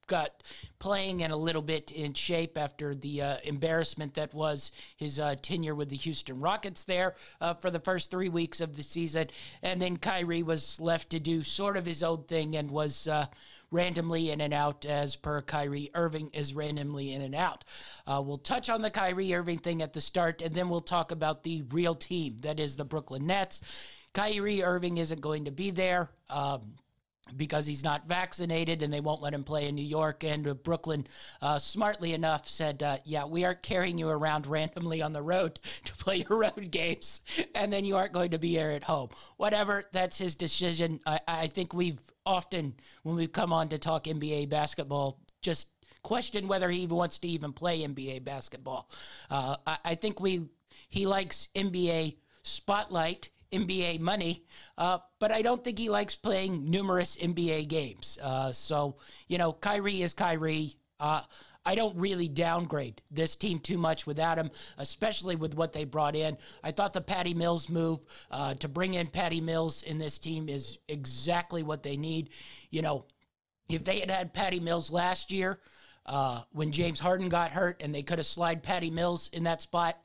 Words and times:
got 0.07 0.43
playing 0.79 1.23
and 1.23 1.31
a 1.31 1.37
little 1.37 1.61
bit 1.61 1.91
in 1.91 2.13
shape 2.13 2.57
after 2.57 2.93
the 2.93 3.21
uh, 3.21 3.37
embarrassment 3.43 4.13
that 4.15 4.33
was 4.33 4.71
his 4.97 5.19
uh, 5.19 5.35
tenure 5.41 5.75
with 5.75 5.89
the 5.89 5.95
Houston 5.95 6.39
Rockets 6.39 6.83
there 6.83 7.15
uh, 7.41 7.53
for 7.53 7.71
the 7.71 7.79
first 7.79 8.11
three 8.11 8.29
weeks 8.29 8.61
of 8.61 8.75
the 8.75 8.83
season. 8.83 9.27
And 9.61 9.81
then 9.81 9.97
Kyrie 9.97 10.43
was 10.43 10.79
left 10.79 11.09
to 11.11 11.19
do 11.19 11.41
sort 11.41 11.77
of 11.77 11.85
his 11.85 12.03
own 12.03 12.23
thing 12.23 12.55
and 12.55 12.71
was 12.71 13.07
uh, 13.07 13.27
randomly 13.73 14.29
in 14.29 14.39
and 14.39 14.53
out 14.53 14.85
as 14.85 15.15
per 15.15 15.41
Kyrie 15.41 15.89
Irving 15.93 16.29
is 16.33 16.53
randomly 16.53 17.11
in 17.13 17.21
and 17.21 17.35
out. 17.35 17.63
Uh, 18.05 18.21
we'll 18.23 18.37
touch 18.37 18.69
on 18.69 18.81
the 18.81 18.91
Kyrie 18.91 19.33
Irving 19.33 19.57
thing 19.57 19.81
at 19.81 19.93
the 19.93 20.01
start, 20.01 20.41
and 20.41 20.53
then 20.53 20.69
we'll 20.69 20.81
talk 20.81 21.11
about 21.11 21.43
the 21.43 21.63
real 21.71 21.95
team 21.95 22.37
that 22.43 22.59
is 22.59 22.77
the 22.77 22.85
Brooklyn 22.85 23.25
Nets. 23.25 23.61
Kyrie 24.13 24.63
Irving 24.63 24.97
isn't 24.97 25.21
going 25.21 25.45
to 25.45 25.51
be 25.51 25.71
there. 25.71 26.11
Um, 26.29 26.75
because 27.35 27.65
he's 27.65 27.83
not 27.83 28.07
vaccinated 28.07 28.81
and 28.81 28.91
they 28.91 28.99
won't 28.99 29.21
let 29.21 29.33
him 29.33 29.43
play 29.43 29.67
in 29.67 29.75
New 29.75 29.81
York. 29.81 30.23
And 30.23 30.61
Brooklyn, 30.63 31.07
uh, 31.41 31.59
smartly 31.59 32.13
enough, 32.13 32.47
said, 32.47 32.83
uh, 32.83 32.97
Yeah, 33.05 33.25
we 33.25 33.45
aren't 33.45 33.63
carrying 33.63 33.97
you 33.97 34.09
around 34.09 34.47
randomly 34.47 35.01
on 35.01 35.11
the 35.13 35.21
road 35.21 35.59
to 35.85 35.95
play 35.95 36.25
your 36.27 36.39
road 36.39 36.69
games, 36.71 37.21
and 37.55 37.71
then 37.71 37.85
you 37.85 37.95
aren't 37.95 38.13
going 38.13 38.31
to 38.31 38.39
be 38.39 38.49
here 38.49 38.71
at 38.71 38.83
home. 38.83 39.09
Whatever, 39.37 39.85
that's 39.91 40.17
his 40.17 40.35
decision. 40.35 40.99
I, 41.05 41.19
I 41.27 41.47
think 41.47 41.73
we've 41.73 42.01
often, 42.25 42.75
when 43.03 43.15
we've 43.15 43.31
come 43.31 43.53
on 43.53 43.69
to 43.69 43.77
talk 43.77 44.05
NBA 44.05 44.49
basketball, 44.49 45.19
just 45.41 45.69
question 46.03 46.47
whether 46.47 46.69
he 46.69 46.81
even 46.81 46.97
wants 46.97 47.17
to 47.19 47.27
even 47.27 47.53
play 47.53 47.81
NBA 47.81 48.23
basketball. 48.23 48.89
Uh, 49.29 49.55
I, 49.65 49.77
I, 49.85 49.95
think 49.95 50.19
we 50.19 50.47
he 50.89 51.05
likes 51.05 51.47
NBA 51.55 52.17
spotlight, 52.43 53.29
NBA 53.53 53.99
money, 53.99 54.43
uh, 54.77 54.99
but 55.19 55.31
I 55.31 55.41
don't 55.41 55.63
think 55.63 55.79
he 55.79 55.89
likes 55.89 56.15
playing 56.15 56.69
numerous 56.69 57.15
NBA 57.15 57.67
games. 57.67 58.17
Uh, 58.21 58.51
so 58.51 58.97
you 59.27 59.37
know, 59.37 59.53
Kyrie 59.53 60.01
is 60.01 60.13
Kyrie. 60.13 60.73
Uh, 60.99 61.21
I 61.65 61.75
don't 61.75 61.95
really 61.95 62.27
downgrade 62.27 63.01
this 63.09 63.35
team 63.35 63.59
too 63.59 63.77
much 63.77 64.05
without 64.05 64.37
him, 64.37 64.51
especially 64.77 65.35
with 65.35 65.55
what 65.55 65.71
they 65.71 65.85
brought 65.85 66.15
in. 66.15 66.37
I 66.63 66.71
thought 66.71 66.93
the 66.93 67.01
Patty 67.01 67.33
Mills 67.33 67.69
move 67.69 68.05
uh, 68.29 68.55
to 68.55 68.67
bring 68.67 68.95
in 68.95 69.07
Patty 69.07 69.39
Mills 69.39 69.81
in 69.83 69.97
this 69.97 70.19
team 70.19 70.49
is 70.49 70.79
exactly 70.89 71.63
what 71.63 71.83
they 71.83 71.95
need. 71.95 72.29
You 72.69 72.81
know, 72.81 73.05
if 73.69 73.83
they 73.83 73.99
had 73.99 74.11
had 74.11 74.33
Patty 74.33 74.59
Mills 74.59 74.91
last 74.91 75.31
year 75.31 75.59
uh, 76.05 76.41
when 76.51 76.71
James 76.71 76.99
Harden 76.99 77.29
got 77.29 77.51
hurt 77.51 77.81
and 77.81 77.95
they 77.95 78.03
could 78.03 78.19
have 78.19 78.25
slid 78.25 78.61
Patty 78.61 78.89
Mills 78.89 79.29
in 79.31 79.43
that 79.43 79.61
spot, 79.61 79.97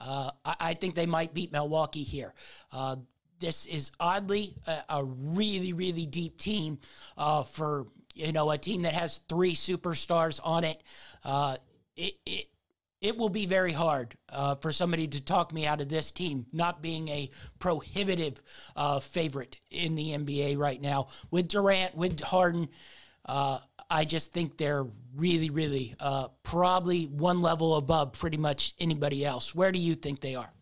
uh, 0.00 0.30
I-, 0.44 0.56
I, 0.60 0.74
think 0.74 0.94
they 0.94 1.06
might 1.06 1.34
beat 1.34 1.52
Milwaukee 1.52 2.02
here. 2.02 2.34
Uh, 2.72 2.96
this 3.38 3.66
is 3.66 3.92
oddly 3.98 4.56
a, 4.66 4.82
a, 4.88 5.04
really, 5.04 5.72
really 5.72 6.06
deep 6.06 6.38
team 6.38 6.78
uh, 7.16 7.42
for 7.42 7.86
you 8.14 8.32
know, 8.32 8.50
a 8.50 8.58
team 8.58 8.82
that 8.82 8.94
has 8.94 9.18
three 9.28 9.54
superstars 9.54 10.40
on 10.44 10.64
it, 10.64 10.82
uh, 11.24 11.56
it, 11.96 12.14
it 12.26 12.46
it 13.00 13.16
will 13.16 13.30
be 13.30 13.46
very 13.46 13.72
hard 13.72 14.14
uh, 14.28 14.56
for 14.56 14.70
somebody 14.70 15.08
to 15.08 15.22
talk 15.22 15.54
me 15.54 15.66
out 15.66 15.80
of 15.80 15.88
this 15.88 16.10
team 16.10 16.44
not 16.52 16.82
being 16.82 17.08
a 17.08 17.30
prohibitive 17.58 18.42
uh, 18.76 19.00
favorite 19.00 19.56
in 19.70 19.94
the 19.94 20.10
NBA 20.10 20.58
right 20.58 20.78
now. 20.78 21.08
With 21.30 21.48
Durant, 21.48 21.94
with 21.96 22.20
Harden, 22.20 22.68
uh, 23.24 23.60
I 23.90 24.04
just 24.04 24.32
think 24.32 24.56
they're 24.56 24.86
really, 25.16 25.50
really 25.50 25.94
uh, 25.98 26.28
probably 26.42 27.06
one 27.06 27.42
level 27.42 27.76
above 27.76 28.12
pretty 28.12 28.36
much 28.36 28.74
anybody 28.78 29.24
else. 29.24 29.54
Where 29.54 29.72
do 29.72 29.78
you 29.78 29.94
think 29.94 30.20
they 30.20 30.34
are? 30.34 30.52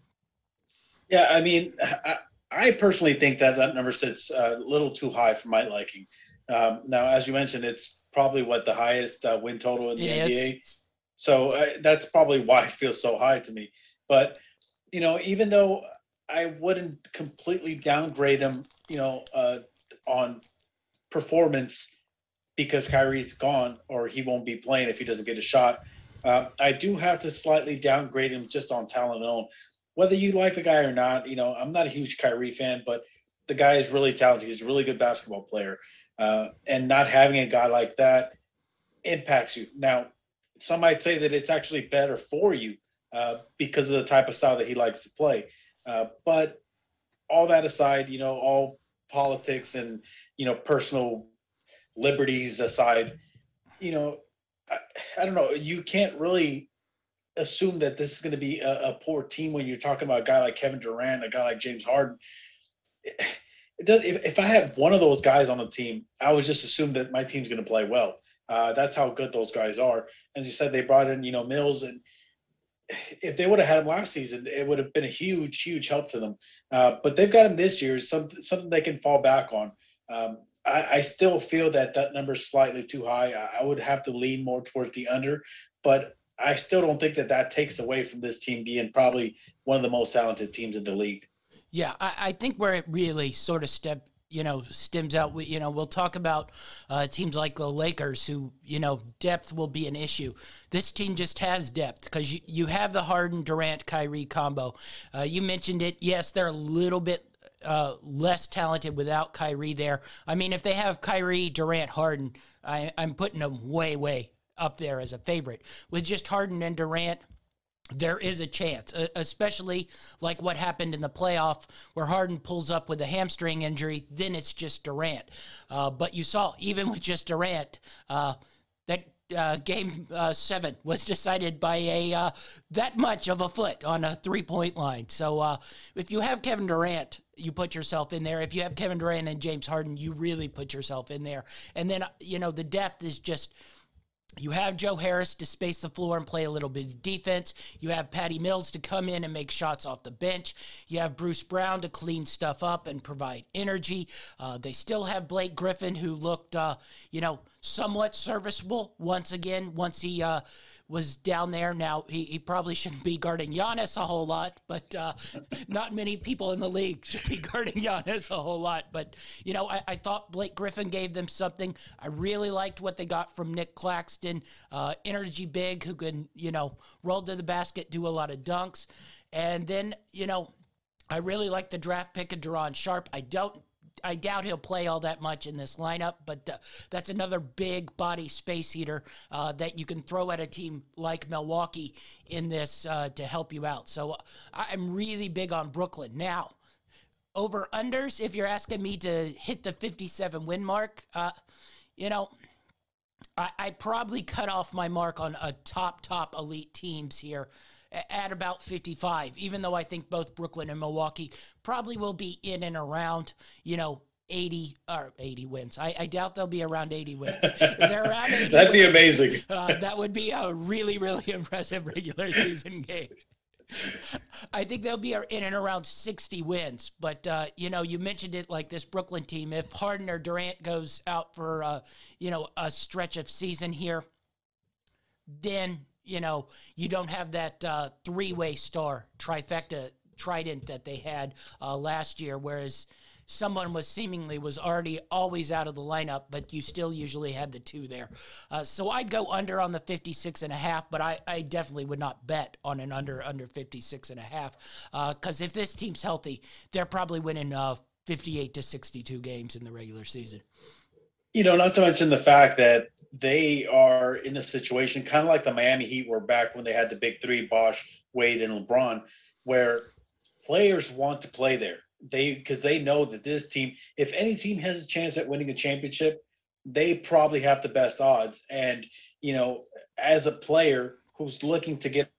Yeah, 1.08 1.28
I 1.30 1.40
mean, 1.40 1.74
I, 1.82 2.18
I 2.50 2.70
personally 2.72 3.14
think 3.14 3.38
that 3.38 3.56
that 3.56 3.74
number 3.74 3.92
sits 3.92 4.30
a 4.30 4.58
little 4.64 4.90
too 4.90 5.10
high 5.10 5.34
for 5.34 5.48
my 5.48 5.66
liking. 5.66 6.06
Um, 6.48 6.82
now, 6.86 7.06
as 7.08 7.26
you 7.26 7.34
mentioned, 7.34 7.64
it's 7.64 8.00
probably 8.12 8.42
what 8.42 8.64
the 8.64 8.74
highest 8.74 9.24
uh, 9.24 9.38
win 9.40 9.58
total 9.58 9.90
in 9.90 9.98
the 9.98 10.08
it 10.08 10.30
NBA. 10.30 10.56
Is. 10.62 10.78
So 11.16 11.50
uh, 11.50 11.66
that's 11.82 12.06
probably 12.06 12.40
why 12.40 12.64
it 12.64 12.72
feels 12.72 13.02
so 13.02 13.18
high 13.18 13.40
to 13.40 13.52
me. 13.52 13.70
But 14.08 14.38
you 14.92 15.00
know, 15.00 15.20
even 15.22 15.50
though 15.50 15.82
I 16.28 16.46
wouldn't 16.46 17.12
completely 17.12 17.74
downgrade 17.74 18.40
them, 18.40 18.64
you 18.88 18.96
know, 18.96 19.24
uh, 19.34 19.58
on 20.06 20.40
performance 21.10 21.97
because 22.58 22.88
Kyrie's 22.88 23.34
gone 23.34 23.78
or 23.86 24.08
he 24.08 24.20
won't 24.20 24.44
be 24.44 24.56
playing 24.56 24.88
if 24.88 24.98
he 24.98 25.04
doesn't 25.04 25.24
get 25.24 25.38
a 25.38 25.42
shot. 25.42 25.78
Uh, 26.24 26.46
I 26.58 26.72
do 26.72 26.96
have 26.96 27.20
to 27.20 27.30
slightly 27.30 27.78
downgrade 27.78 28.32
him 28.32 28.48
just 28.50 28.72
on 28.72 28.88
talent 28.88 29.22
alone. 29.22 29.46
Whether 29.94 30.16
you 30.16 30.32
like 30.32 30.56
the 30.56 30.62
guy 30.62 30.78
or 30.78 30.92
not, 30.92 31.28
you 31.28 31.36
know, 31.36 31.54
I'm 31.54 31.70
not 31.70 31.86
a 31.86 31.90
huge 31.90 32.18
Kyrie 32.18 32.50
fan, 32.50 32.82
but 32.84 33.04
the 33.46 33.54
guy 33.54 33.74
is 33.74 33.92
really 33.92 34.12
talented. 34.12 34.48
He's 34.48 34.60
a 34.60 34.66
really 34.66 34.82
good 34.82 34.98
basketball 34.98 35.42
player. 35.42 35.78
Uh, 36.18 36.48
and 36.66 36.88
not 36.88 37.06
having 37.06 37.38
a 37.38 37.46
guy 37.46 37.68
like 37.68 37.94
that 37.94 38.32
impacts 39.04 39.56
you. 39.56 39.68
Now, 39.76 40.08
some 40.58 40.80
might 40.80 41.00
say 41.00 41.18
that 41.18 41.32
it's 41.32 41.50
actually 41.50 41.82
better 41.82 42.16
for 42.16 42.52
you 42.52 42.74
uh, 43.12 43.36
because 43.56 43.88
of 43.88 44.02
the 44.02 44.08
type 44.08 44.26
of 44.26 44.34
style 44.34 44.58
that 44.58 44.66
he 44.66 44.74
likes 44.74 45.04
to 45.04 45.10
play. 45.10 45.46
Uh, 45.86 46.06
but 46.26 46.60
all 47.30 47.46
that 47.46 47.64
aside, 47.64 48.08
you 48.08 48.18
know, 48.18 48.34
all 48.34 48.80
politics 49.12 49.74
and 49.74 50.02
you 50.36 50.44
know 50.44 50.54
personal 50.54 51.28
liberties 51.98 52.60
aside, 52.60 53.18
you 53.80 53.92
know, 53.92 54.18
I, 54.70 54.78
I 55.20 55.24
don't 55.24 55.34
know. 55.34 55.50
You 55.50 55.82
can't 55.82 56.18
really 56.18 56.70
assume 57.36 57.78
that 57.80 57.96
this 57.96 58.12
is 58.12 58.20
going 58.20 58.32
to 58.32 58.38
be 58.38 58.60
a, 58.60 58.90
a, 58.90 58.92
poor 58.94 59.22
team 59.22 59.52
when 59.52 59.66
you're 59.66 59.76
talking 59.76 60.08
about 60.08 60.22
a 60.22 60.24
guy 60.24 60.40
like 60.40 60.56
Kevin 60.56 60.80
Durant, 60.80 61.24
a 61.24 61.28
guy 61.28 61.44
like 61.44 61.60
James 61.60 61.84
Harden 61.84 62.18
does, 63.84 64.02
if, 64.04 64.24
if 64.24 64.38
I 64.38 64.46
had 64.46 64.76
one 64.76 64.92
of 64.92 65.00
those 65.00 65.20
guys 65.20 65.48
on 65.48 65.58
the 65.58 65.68
team, 65.68 66.04
I 66.20 66.32
would 66.32 66.44
just 66.44 66.64
assume 66.64 66.92
that 66.94 67.12
my 67.12 67.24
team's 67.24 67.48
going 67.48 67.62
to 67.62 67.68
play 67.68 67.84
well. 67.84 68.16
Uh, 68.48 68.72
that's 68.72 68.96
how 68.96 69.10
good 69.10 69.32
those 69.32 69.52
guys 69.52 69.78
are. 69.78 70.06
As 70.36 70.46
you 70.46 70.52
said, 70.52 70.72
they 70.72 70.80
brought 70.80 71.10
in, 71.10 71.22
you 71.22 71.32
know, 71.32 71.44
Mills, 71.44 71.82
and 71.82 72.00
if 73.22 73.36
they 73.36 73.46
would 73.46 73.58
have 73.58 73.68
had 73.68 73.80
him 73.80 73.86
last 73.86 74.12
season, 74.12 74.46
it 74.46 74.66
would 74.66 74.78
have 74.78 74.92
been 74.92 75.04
a 75.04 75.08
huge, 75.08 75.62
huge 75.62 75.88
help 75.88 76.08
to 76.08 76.20
them. 76.20 76.36
Uh, 76.72 76.96
but 77.02 77.14
they've 77.14 77.30
got 77.30 77.46
him 77.46 77.56
this 77.56 77.82
year, 77.82 77.98
something 77.98 78.40
something 78.40 78.70
they 78.70 78.80
can 78.80 78.98
fall 78.98 79.20
back 79.20 79.52
on. 79.52 79.72
Um, 80.10 80.38
I, 80.66 80.86
I, 80.92 81.00
still 81.00 81.40
feel 81.40 81.70
that 81.70 81.94
that 81.94 82.12
number 82.12 82.34
is 82.34 82.46
slightly 82.46 82.82
too 82.82 83.04
high. 83.06 83.32
I, 83.32 83.60
I 83.60 83.64
would 83.64 83.80
have 83.80 84.02
to 84.04 84.10
lean 84.10 84.44
more 84.44 84.62
towards 84.62 84.90
the 84.92 85.08
under, 85.08 85.42
but 85.82 86.16
I 86.38 86.54
still 86.54 86.80
don't 86.80 87.00
think 87.00 87.14
that 87.14 87.28
that 87.28 87.50
takes 87.50 87.78
away 87.78 88.04
from 88.04 88.20
this 88.20 88.38
team 88.38 88.64
being 88.64 88.92
probably 88.92 89.36
one 89.64 89.76
of 89.76 89.82
the 89.82 89.90
most 89.90 90.12
talented 90.12 90.52
teams 90.52 90.76
in 90.76 90.84
the 90.84 90.94
league. 90.94 91.26
Yeah, 91.70 91.94
I, 92.00 92.12
I 92.18 92.32
think 92.32 92.56
where 92.56 92.74
it 92.74 92.84
really 92.88 93.32
sort 93.32 93.62
of 93.62 93.70
step 93.70 94.08
you 94.30 94.44
know 94.44 94.62
stems 94.68 95.14
out 95.14 95.32
we 95.32 95.44
you 95.44 95.58
know 95.58 95.70
we'll 95.70 95.86
talk 95.86 96.16
about 96.16 96.50
uh, 96.90 97.06
teams 97.06 97.34
like 97.34 97.56
the 97.56 97.70
lakers 97.70 98.26
who 98.26 98.52
you 98.62 98.78
know 98.78 99.00
depth 99.20 99.52
will 99.52 99.68
be 99.68 99.86
an 99.86 99.96
issue 99.96 100.34
this 100.70 100.92
team 100.92 101.14
just 101.14 101.38
has 101.38 101.70
depth 101.70 102.04
because 102.04 102.32
you, 102.32 102.40
you 102.46 102.66
have 102.66 102.92
the 102.92 103.02
harden 103.02 103.42
durant 103.42 103.86
kyrie 103.86 104.26
combo 104.26 104.74
uh, 105.14 105.22
you 105.22 105.40
mentioned 105.40 105.82
it 105.82 105.96
yes 106.00 106.30
they're 106.30 106.48
a 106.48 106.52
little 106.52 107.00
bit 107.00 107.27
uh, 107.64 107.94
less 108.02 108.46
talented 108.46 108.96
without 108.96 109.32
Kyrie 109.32 109.74
there. 109.74 110.00
I 110.26 110.34
mean, 110.34 110.52
if 110.52 110.62
they 110.62 110.74
have 110.74 111.00
Kyrie, 111.00 111.50
Durant, 111.50 111.90
Harden, 111.90 112.34
I, 112.64 112.92
I'm 112.96 113.14
putting 113.14 113.40
them 113.40 113.68
way, 113.68 113.96
way 113.96 114.30
up 114.56 114.78
there 114.78 115.00
as 115.00 115.12
a 115.12 115.18
favorite. 115.18 115.62
With 115.90 116.04
just 116.04 116.28
Harden 116.28 116.62
and 116.62 116.76
Durant, 116.76 117.20
there 117.94 118.18
is 118.18 118.40
a 118.40 118.46
chance, 118.46 118.92
especially 119.16 119.88
like 120.20 120.42
what 120.42 120.56
happened 120.56 120.94
in 120.94 121.00
the 121.00 121.08
playoff 121.08 121.64
where 121.94 122.06
Harden 122.06 122.38
pulls 122.38 122.70
up 122.70 122.88
with 122.88 123.00
a 123.00 123.06
hamstring 123.06 123.62
injury. 123.62 124.04
Then 124.10 124.34
it's 124.34 124.52
just 124.52 124.84
Durant. 124.84 125.24
Uh, 125.70 125.90
but 125.90 126.12
you 126.14 126.22
saw, 126.22 126.54
even 126.58 126.90
with 126.90 127.00
just 127.00 127.26
Durant, 127.26 127.78
uh, 128.10 128.34
that 128.88 129.08
uh, 129.34 129.56
game 129.56 130.06
uh, 130.12 130.32
seven 130.32 130.76
was 130.84 131.04
decided 131.04 131.60
by 131.60 131.76
a 131.76 132.14
uh, 132.14 132.30
that 132.70 132.96
much 132.96 133.28
of 133.28 133.40
a 133.40 133.48
foot 133.48 133.84
on 133.84 134.04
a 134.04 134.16
three 134.16 134.42
point 134.42 134.76
line. 134.76 135.08
So 135.08 135.40
uh, 135.40 135.56
if 135.94 136.10
you 136.10 136.20
have 136.20 136.42
Kevin 136.42 136.66
Durant, 136.66 137.20
you 137.38 137.52
put 137.52 137.74
yourself 137.74 138.12
in 138.12 138.22
there. 138.22 138.40
If 138.40 138.54
you 138.54 138.62
have 138.62 138.74
Kevin 138.74 138.98
Durant 138.98 139.28
and 139.28 139.40
James 139.40 139.66
Harden, 139.66 139.96
you 139.96 140.12
really 140.12 140.48
put 140.48 140.74
yourself 140.74 141.10
in 141.10 141.22
there. 141.22 141.44
And 141.74 141.88
then 141.90 142.04
you 142.20 142.38
know 142.38 142.50
the 142.50 142.64
depth 142.64 143.02
is 143.02 143.18
just 143.18 143.52
you 144.36 144.50
have 144.50 144.76
Joe 144.76 144.96
Harris 144.96 145.34
to 145.36 145.46
space 145.46 145.80
the 145.80 145.88
floor 145.88 146.16
and 146.16 146.26
play 146.26 146.44
a 146.44 146.50
little 146.50 146.68
bit 146.68 146.86
of 146.86 147.02
defense. 147.02 147.54
You 147.80 147.90
have 147.90 148.10
Patty 148.10 148.38
Mills 148.38 148.70
to 148.72 148.78
come 148.78 149.08
in 149.08 149.24
and 149.24 149.32
make 149.32 149.50
shots 149.50 149.86
off 149.86 150.02
the 150.02 150.10
bench. 150.10 150.54
You 150.86 151.00
have 151.00 151.16
Bruce 151.16 151.42
Brown 151.42 151.80
to 151.80 151.88
clean 151.88 152.26
stuff 152.26 152.62
up 152.62 152.86
and 152.86 153.02
provide 153.02 153.44
energy. 153.54 154.08
Uh, 154.38 154.58
they 154.58 154.72
still 154.72 155.04
have 155.04 155.28
Blake 155.28 155.54
Griffin, 155.54 155.96
who 155.96 156.14
looked, 156.14 156.54
uh, 156.54 156.76
you 157.10 157.20
know, 157.20 157.40
somewhat 157.60 158.14
serviceable 158.14 158.94
once 158.98 159.32
again 159.32 159.74
once 159.74 160.00
he 160.00 160.22
uh, 160.22 160.40
was 160.88 161.16
down 161.16 161.50
there. 161.50 161.74
Now, 161.74 162.04
he, 162.08 162.24
he 162.24 162.38
probably 162.38 162.74
shouldn't 162.74 163.04
be 163.04 163.18
guarding 163.18 163.52
Giannis 163.52 163.96
a 163.96 164.00
whole 164.00 164.26
lot, 164.26 164.60
but 164.66 164.94
uh, 164.94 165.12
not 165.68 165.94
many 165.94 166.16
people 166.16 166.52
in 166.52 166.60
the 166.60 166.68
league 166.68 167.04
should 167.04 167.28
be 167.28 167.36
guarding 167.52 167.74
Giannis 167.74 168.30
a 168.30 168.36
whole 168.36 168.60
lot. 168.60 168.86
But, 168.90 169.14
you 169.44 169.52
know, 169.52 169.68
I, 169.68 169.82
I, 169.86 169.96
thought 169.96 170.32
Blake 170.32 170.54
Griffin 170.54 170.88
gave 170.88 171.12
them 171.12 171.28
something. 171.28 171.76
I 171.98 172.06
really 172.08 172.50
liked 172.50 172.80
what 172.80 172.96
they 172.96 173.04
got 173.04 173.36
from 173.36 173.52
Nic 173.52 173.74
Claxton, 173.74 174.42
uh, 174.72 174.94
energy 175.04 175.44
big, 175.44 175.84
who 175.84 175.94
can, 175.94 176.28
you 176.34 176.52
know, 176.52 176.78
roll 177.02 177.22
to 177.22 177.36
the 177.36 177.42
basket, 177.42 177.90
do 177.90 178.06
a 178.06 178.08
lot 178.08 178.30
of 178.30 178.38
dunks. 178.38 178.86
And 179.32 179.66
then, 179.66 179.94
you 180.12 180.26
know, 180.26 180.54
I 181.10 181.18
really 181.18 181.50
like 181.50 181.70
the 181.70 181.78
draft 181.78 182.14
pick 182.14 182.32
of 182.32 182.40
Day'Ron 182.40 182.74
Sharpe. 182.74 183.08
I 183.12 183.20
don't 183.20 183.62
I 184.04 184.14
doubt 184.14 184.44
he'll 184.44 184.56
play 184.56 184.86
all 184.86 185.00
that 185.00 185.20
much 185.20 185.46
in 185.46 185.56
this 185.56 185.76
lineup, 185.76 186.14
but 186.24 186.48
uh, 186.48 186.56
that's 186.90 187.08
another 187.08 187.40
big 187.40 187.96
body 187.96 188.28
space 188.28 188.72
heater 188.72 189.02
uh, 189.30 189.52
that 189.52 189.78
you 189.78 189.84
can 189.84 190.02
throw 190.02 190.30
at 190.30 190.40
a 190.40 190.46
team 190.46 190.82
like 190.96 191.28
Milwaukee 191.28 191.94
in 192.26 192.48
this 192.48 192.86
uh, 192.86 193.08
to 193.10 193.24
help 193.24 193.52
you 193.52 193.66
out. 193.66 193.88
So 193.88 194.16
I'm 194.52 194.94
really 194.94 195.28
big 195.28 195.52
on 195.52 195.70
Brooklyn. 195.70 196.12
Now, 196.14 196.52
over 197.34 197.68
unders, 197.72 198.20
if 198.20 198.34
you're 198.34 198.46
asking 198.46 198.82
me 198.82 198.96
to 198.98 199.28
hit 199.28 199.62
the 199.62 199.72
57 199.72 200.46
win 200.46 200.64
mark, 200.64 201.04
uh, 201.14 201.30
you 201.96 202.08
know, 202.08 202.30
I, 203.36 203.50
I 203.58 203.70
probably 203.70 204.22
cut 204.22 204.48
off 204.48 204.72
my 204.72 204.88
mark 204.88 205.20
on 205.20 205.36
a 205.40 205.52
top, 205.52 206.00
top 206.00 206.34
elite 206.36 206.74
teams 206.74 207.18
here 207.18 207.48
at 207.92 208.32
about 208.32 208.62
55, 208.62 209.38
even 209.38 209.62
though 209.62 209.74
I 209.74 209.84
think 209.84 210.10
both 210.10 210.34
Brooklyn 210.34 210.70
and 210.70 210.80
Milwaukee 210.80 211.32
probably 211.62 211.96
will 211.96 212.12
be 212.12 212.38
in 212.42 212.62
and 212.62 212.76
around, 212.76 213.32
you 213.64 213.76
know, 213.76 214.02
80 214.30 214.76
or 214.88 215.12
80 215.18 215.46
wins. 215.46 215.78
I, 215.78 215.94
I 215.98 216.06
doubt 216.06 216.34
they'll 216.34 216.46
be 216.46 216.62
around 216.62 216.92
80 216.92 217.14
wins. 217.16 217.36
they're 217.58 218.04
around 218.04 218.32
80 218.32 218.48
That'd 218.48 218.70
wins, 218.70 218.72
be 218.72 218.84
amazing. 218.84 219.42
Uh, 219.48 219.78
that 219.78 219.96
would 219.96 220.12
be 220.12 220.30
a 220.30 220.52
really, 220.52 220.98
really 220.98 221.24
impressive 221.32 221.86
regular 221.86 222.30
season 222.30 222.82
game. 222.82 223.08
I 224.52 224.64
think 224.64 224.82
they'll 224.82 224.96
be 224.96 225.12
in 225.12 225.42
and 225.42 225.54
around 225.54 225.84
60 225.84 226.42
wins. 226.42 226.92
But, 227.00 227.26
uh, 227.26 227.46
you 227.56 227.70
know, 227.70 227.82
you 227.82 227.98
mentioned 227.98 228.34
it 228.34 228.48
like 228.48 228.68
this 228.68 228.84
Brooklyn 228.84 229.24
team. 229.24 229.52
If 229.52 229.72
Harden 229.72 230.08
or 230.08 230.18
Durant 230.18 230.62
goes 230.62 231.02
out 231.06 231.34
for, 231.34 231.62
uh, 231.62 231.80
you 232.18 232.30
know, 232.30 232.48
a 232.56 232.70
stretch 232.70 233.16
of 233.16 233.28
season 233.28 233.72
here, 233.72 234.04
then 235.26 235.80
you 236.08 236.20
know, 236.20 236.48
you 236.74 236.88
don't 236.88 237.10
have 237.10 237.32
that 237.32 237.64
uh, 237.64 237.90
three 238.04 238.32
way 238.32 238.54
star 238.54 239.06
trifecta 239.18 239.90
trident 240.16 240.66
that 240.66 240.84
they 240.84 240.96
had 240.96 241.34
uh, 241.60 241.76
last 241.76 242.20
year, 242.20 242.36
whereas 242.36 242.86
someone 243.26 243.74
was 243.74 243.86
seemingly 243.86 244.38
was 244.38 244.58
already 244.58 244.98
always 245.10 245.52
out 245.52 245.68
of 245.68 245.74
the 245.74 245.82
lineup, 245.82 246.24
but 246.30 246.52
you 246.52 246.62
still 246.62 246.92
usually 246.92 247.32
had 247.32 247.52
the 247.52 247.60
two 247.60 247.86
there. 247.86 248.08
Uh, 248.50 248.64
so 248.64 248.88
I'd 248.88 249.10
go 249.10 249.26
under 249.26 249.60
on 249.60 249.70
the 249.70 249.80
56 249.80 250.42
and 250.42 250.52
a 250.52 250.56
half, 250.56 250.90
but 250.90 251.00
I, 251.00 251.18
I 251.26 251.42
definitely 251.42 251.84
would 251.84 251.98
not 251.98 252.26
bet 252.26 252.56
on 252.64 252.80
an 252.80 252.90
under 252.90 253.22
under 253.22 253.46
56 253.46 254.10
and 254.10 254.18
a 254.18 254.22
half 254.22 254.56
because 254.90 255.40
uh, 255.40 255.44
if 255.44 255.52
this 255.52 255.74
team's 255.74 256.02
healthy, 256.02 256.40
they're 256.72 256.86
probably 256.86 257.20
winning 257.20 257.52
uh, 257.52 257.76
58 258.06 258.54
to 258.54 258.62
62 258.62 259.18
games 259.18 259.54
in 259.54 259.64
the 259.64 259.70
regular 259.70 260.04
season. 260.04 260.40
You 261.34 261.44
know, 261.44 261.56
not 261.56 261.74
to 261.74 261.82
mention 261.82 262.08
the 262.08 262.16
fact 262.16 262.56
that 262.56 262.88
they 263.12 263.66
are 263.66 264.16
in 264.16 264.36
a 264.36 264.42
situation 264.42 265.02
kind 265.02 265.22
of 265.22 265.28
like 265.28 265.44
the 265.44 265.52
Miami 265.52 265.86
Heat 265.86 266.08
were 266.08 266.20
back 266.20 266.54
when 266.54 266.64
they 266.64 266.72
had 266.72 266.90
the 266.90 266.96
big 266.96 267.20
three, 267.20 267.46
Bosh, 267.46 268.02
Wade, 268.12 268.42
and 268.42 268.66
LeBron, 268.66 269.02
where 269.44 269.82
players 270.44 270.90
want 270.90 271.22
to 271.22 271.28
play 271.28 271.56
there. 271.56 271.78
They 272.00 272.34
because 272.34 272.62
they 272.62 272.80
know 272.80 273.04
that 273.06 273.24
this 273.24 273.48
team, 273.48 273.74
if 273.96 274.12
any 274.14 274.36
team 274.36 274.58
has 274.58 274.82
a 274.82 274.86
chance 274.86 275.16
at 275.16 275.28
winning 275.28 275.50
a 275.50 275.54
championship, 275.54 276.24
they 276.64 276.94
probably 276.94 277.40
have 277.40 277.62
the 277.62 277.68
best 277.68 278.00
odds. 278.00 278.44
And 278.50 278.86
you 279.20 279.32
know, 279.32 279.64
as 279.98 280.26
a 280.26 280.32
player 280.32 280.96
who's 281.16 281.42
looking 281.42 281.78
to 281.78 281.88
get 281.88 282.10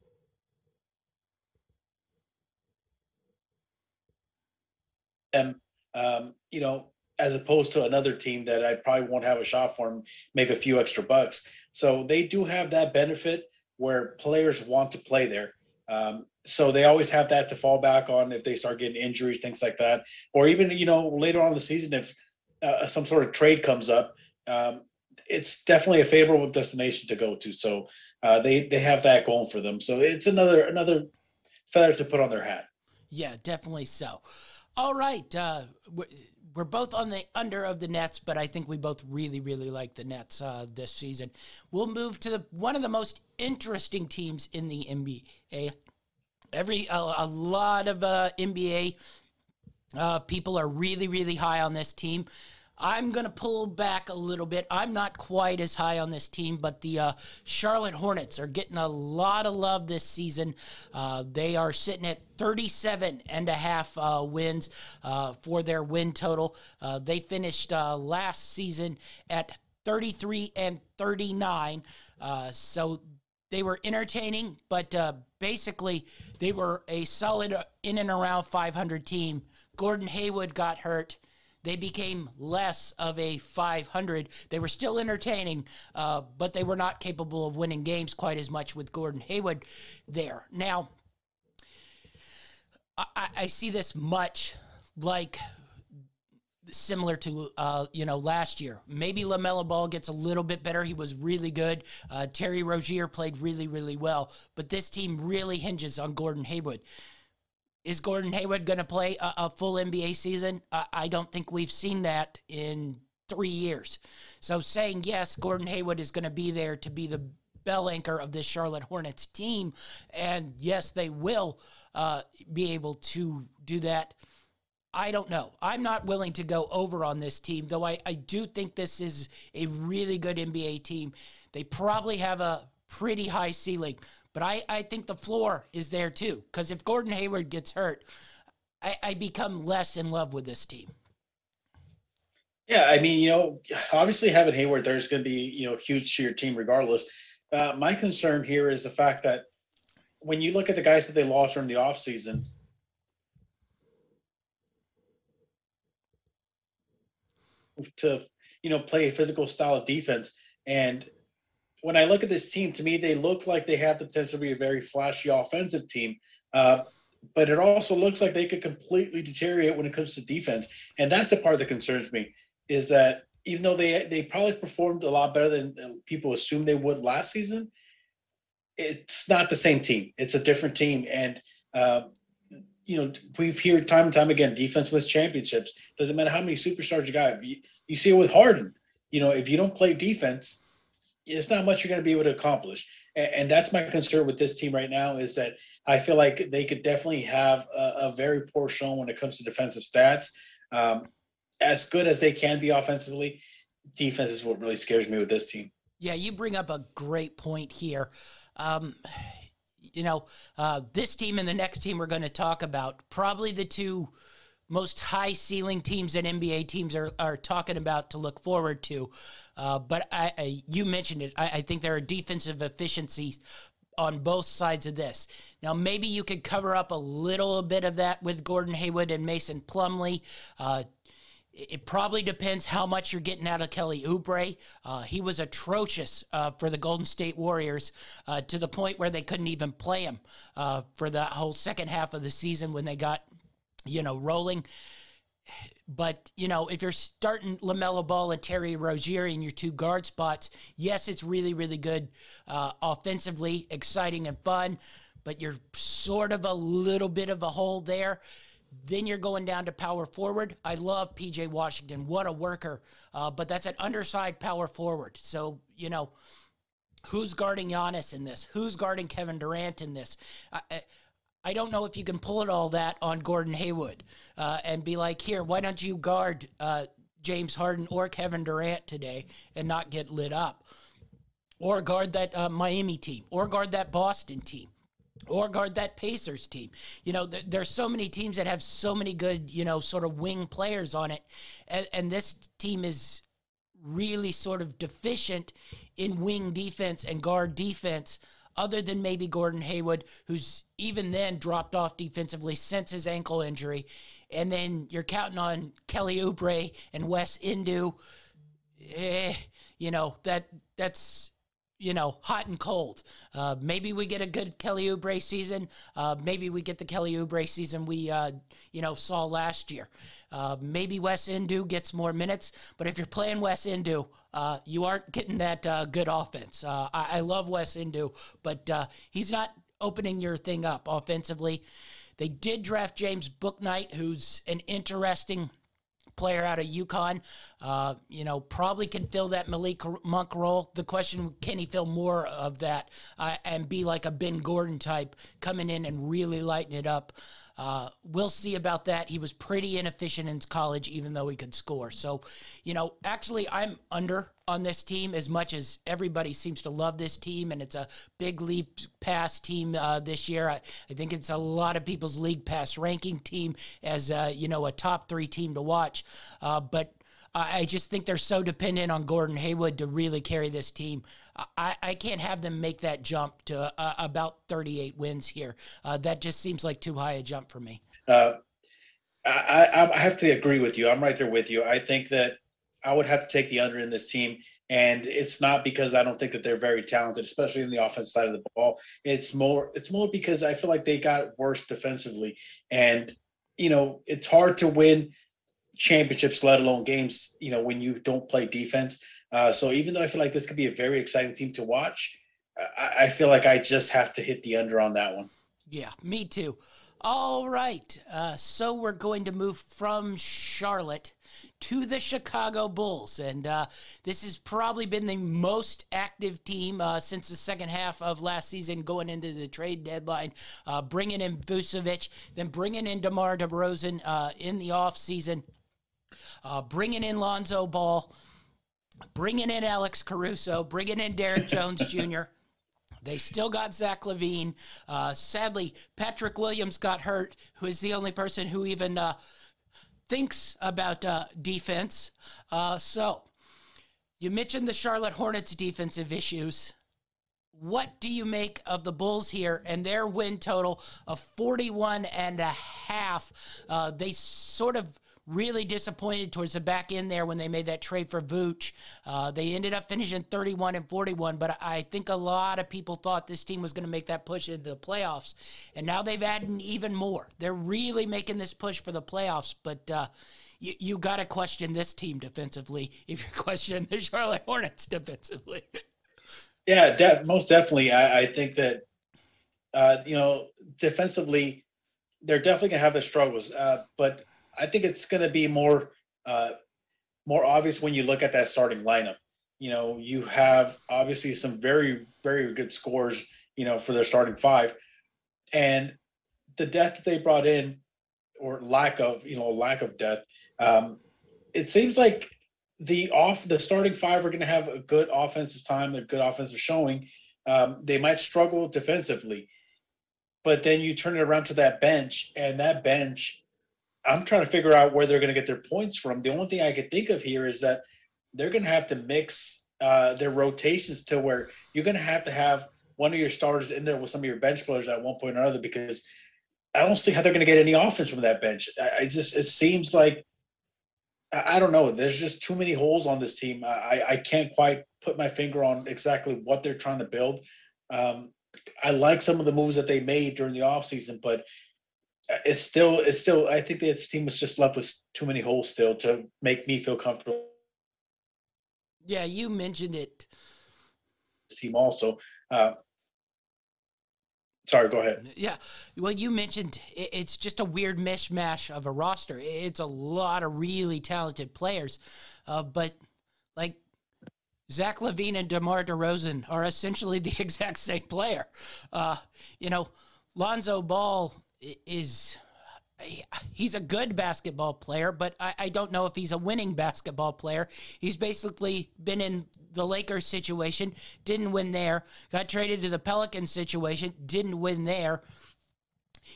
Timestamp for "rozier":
102.63-103.07, 248.75-249.25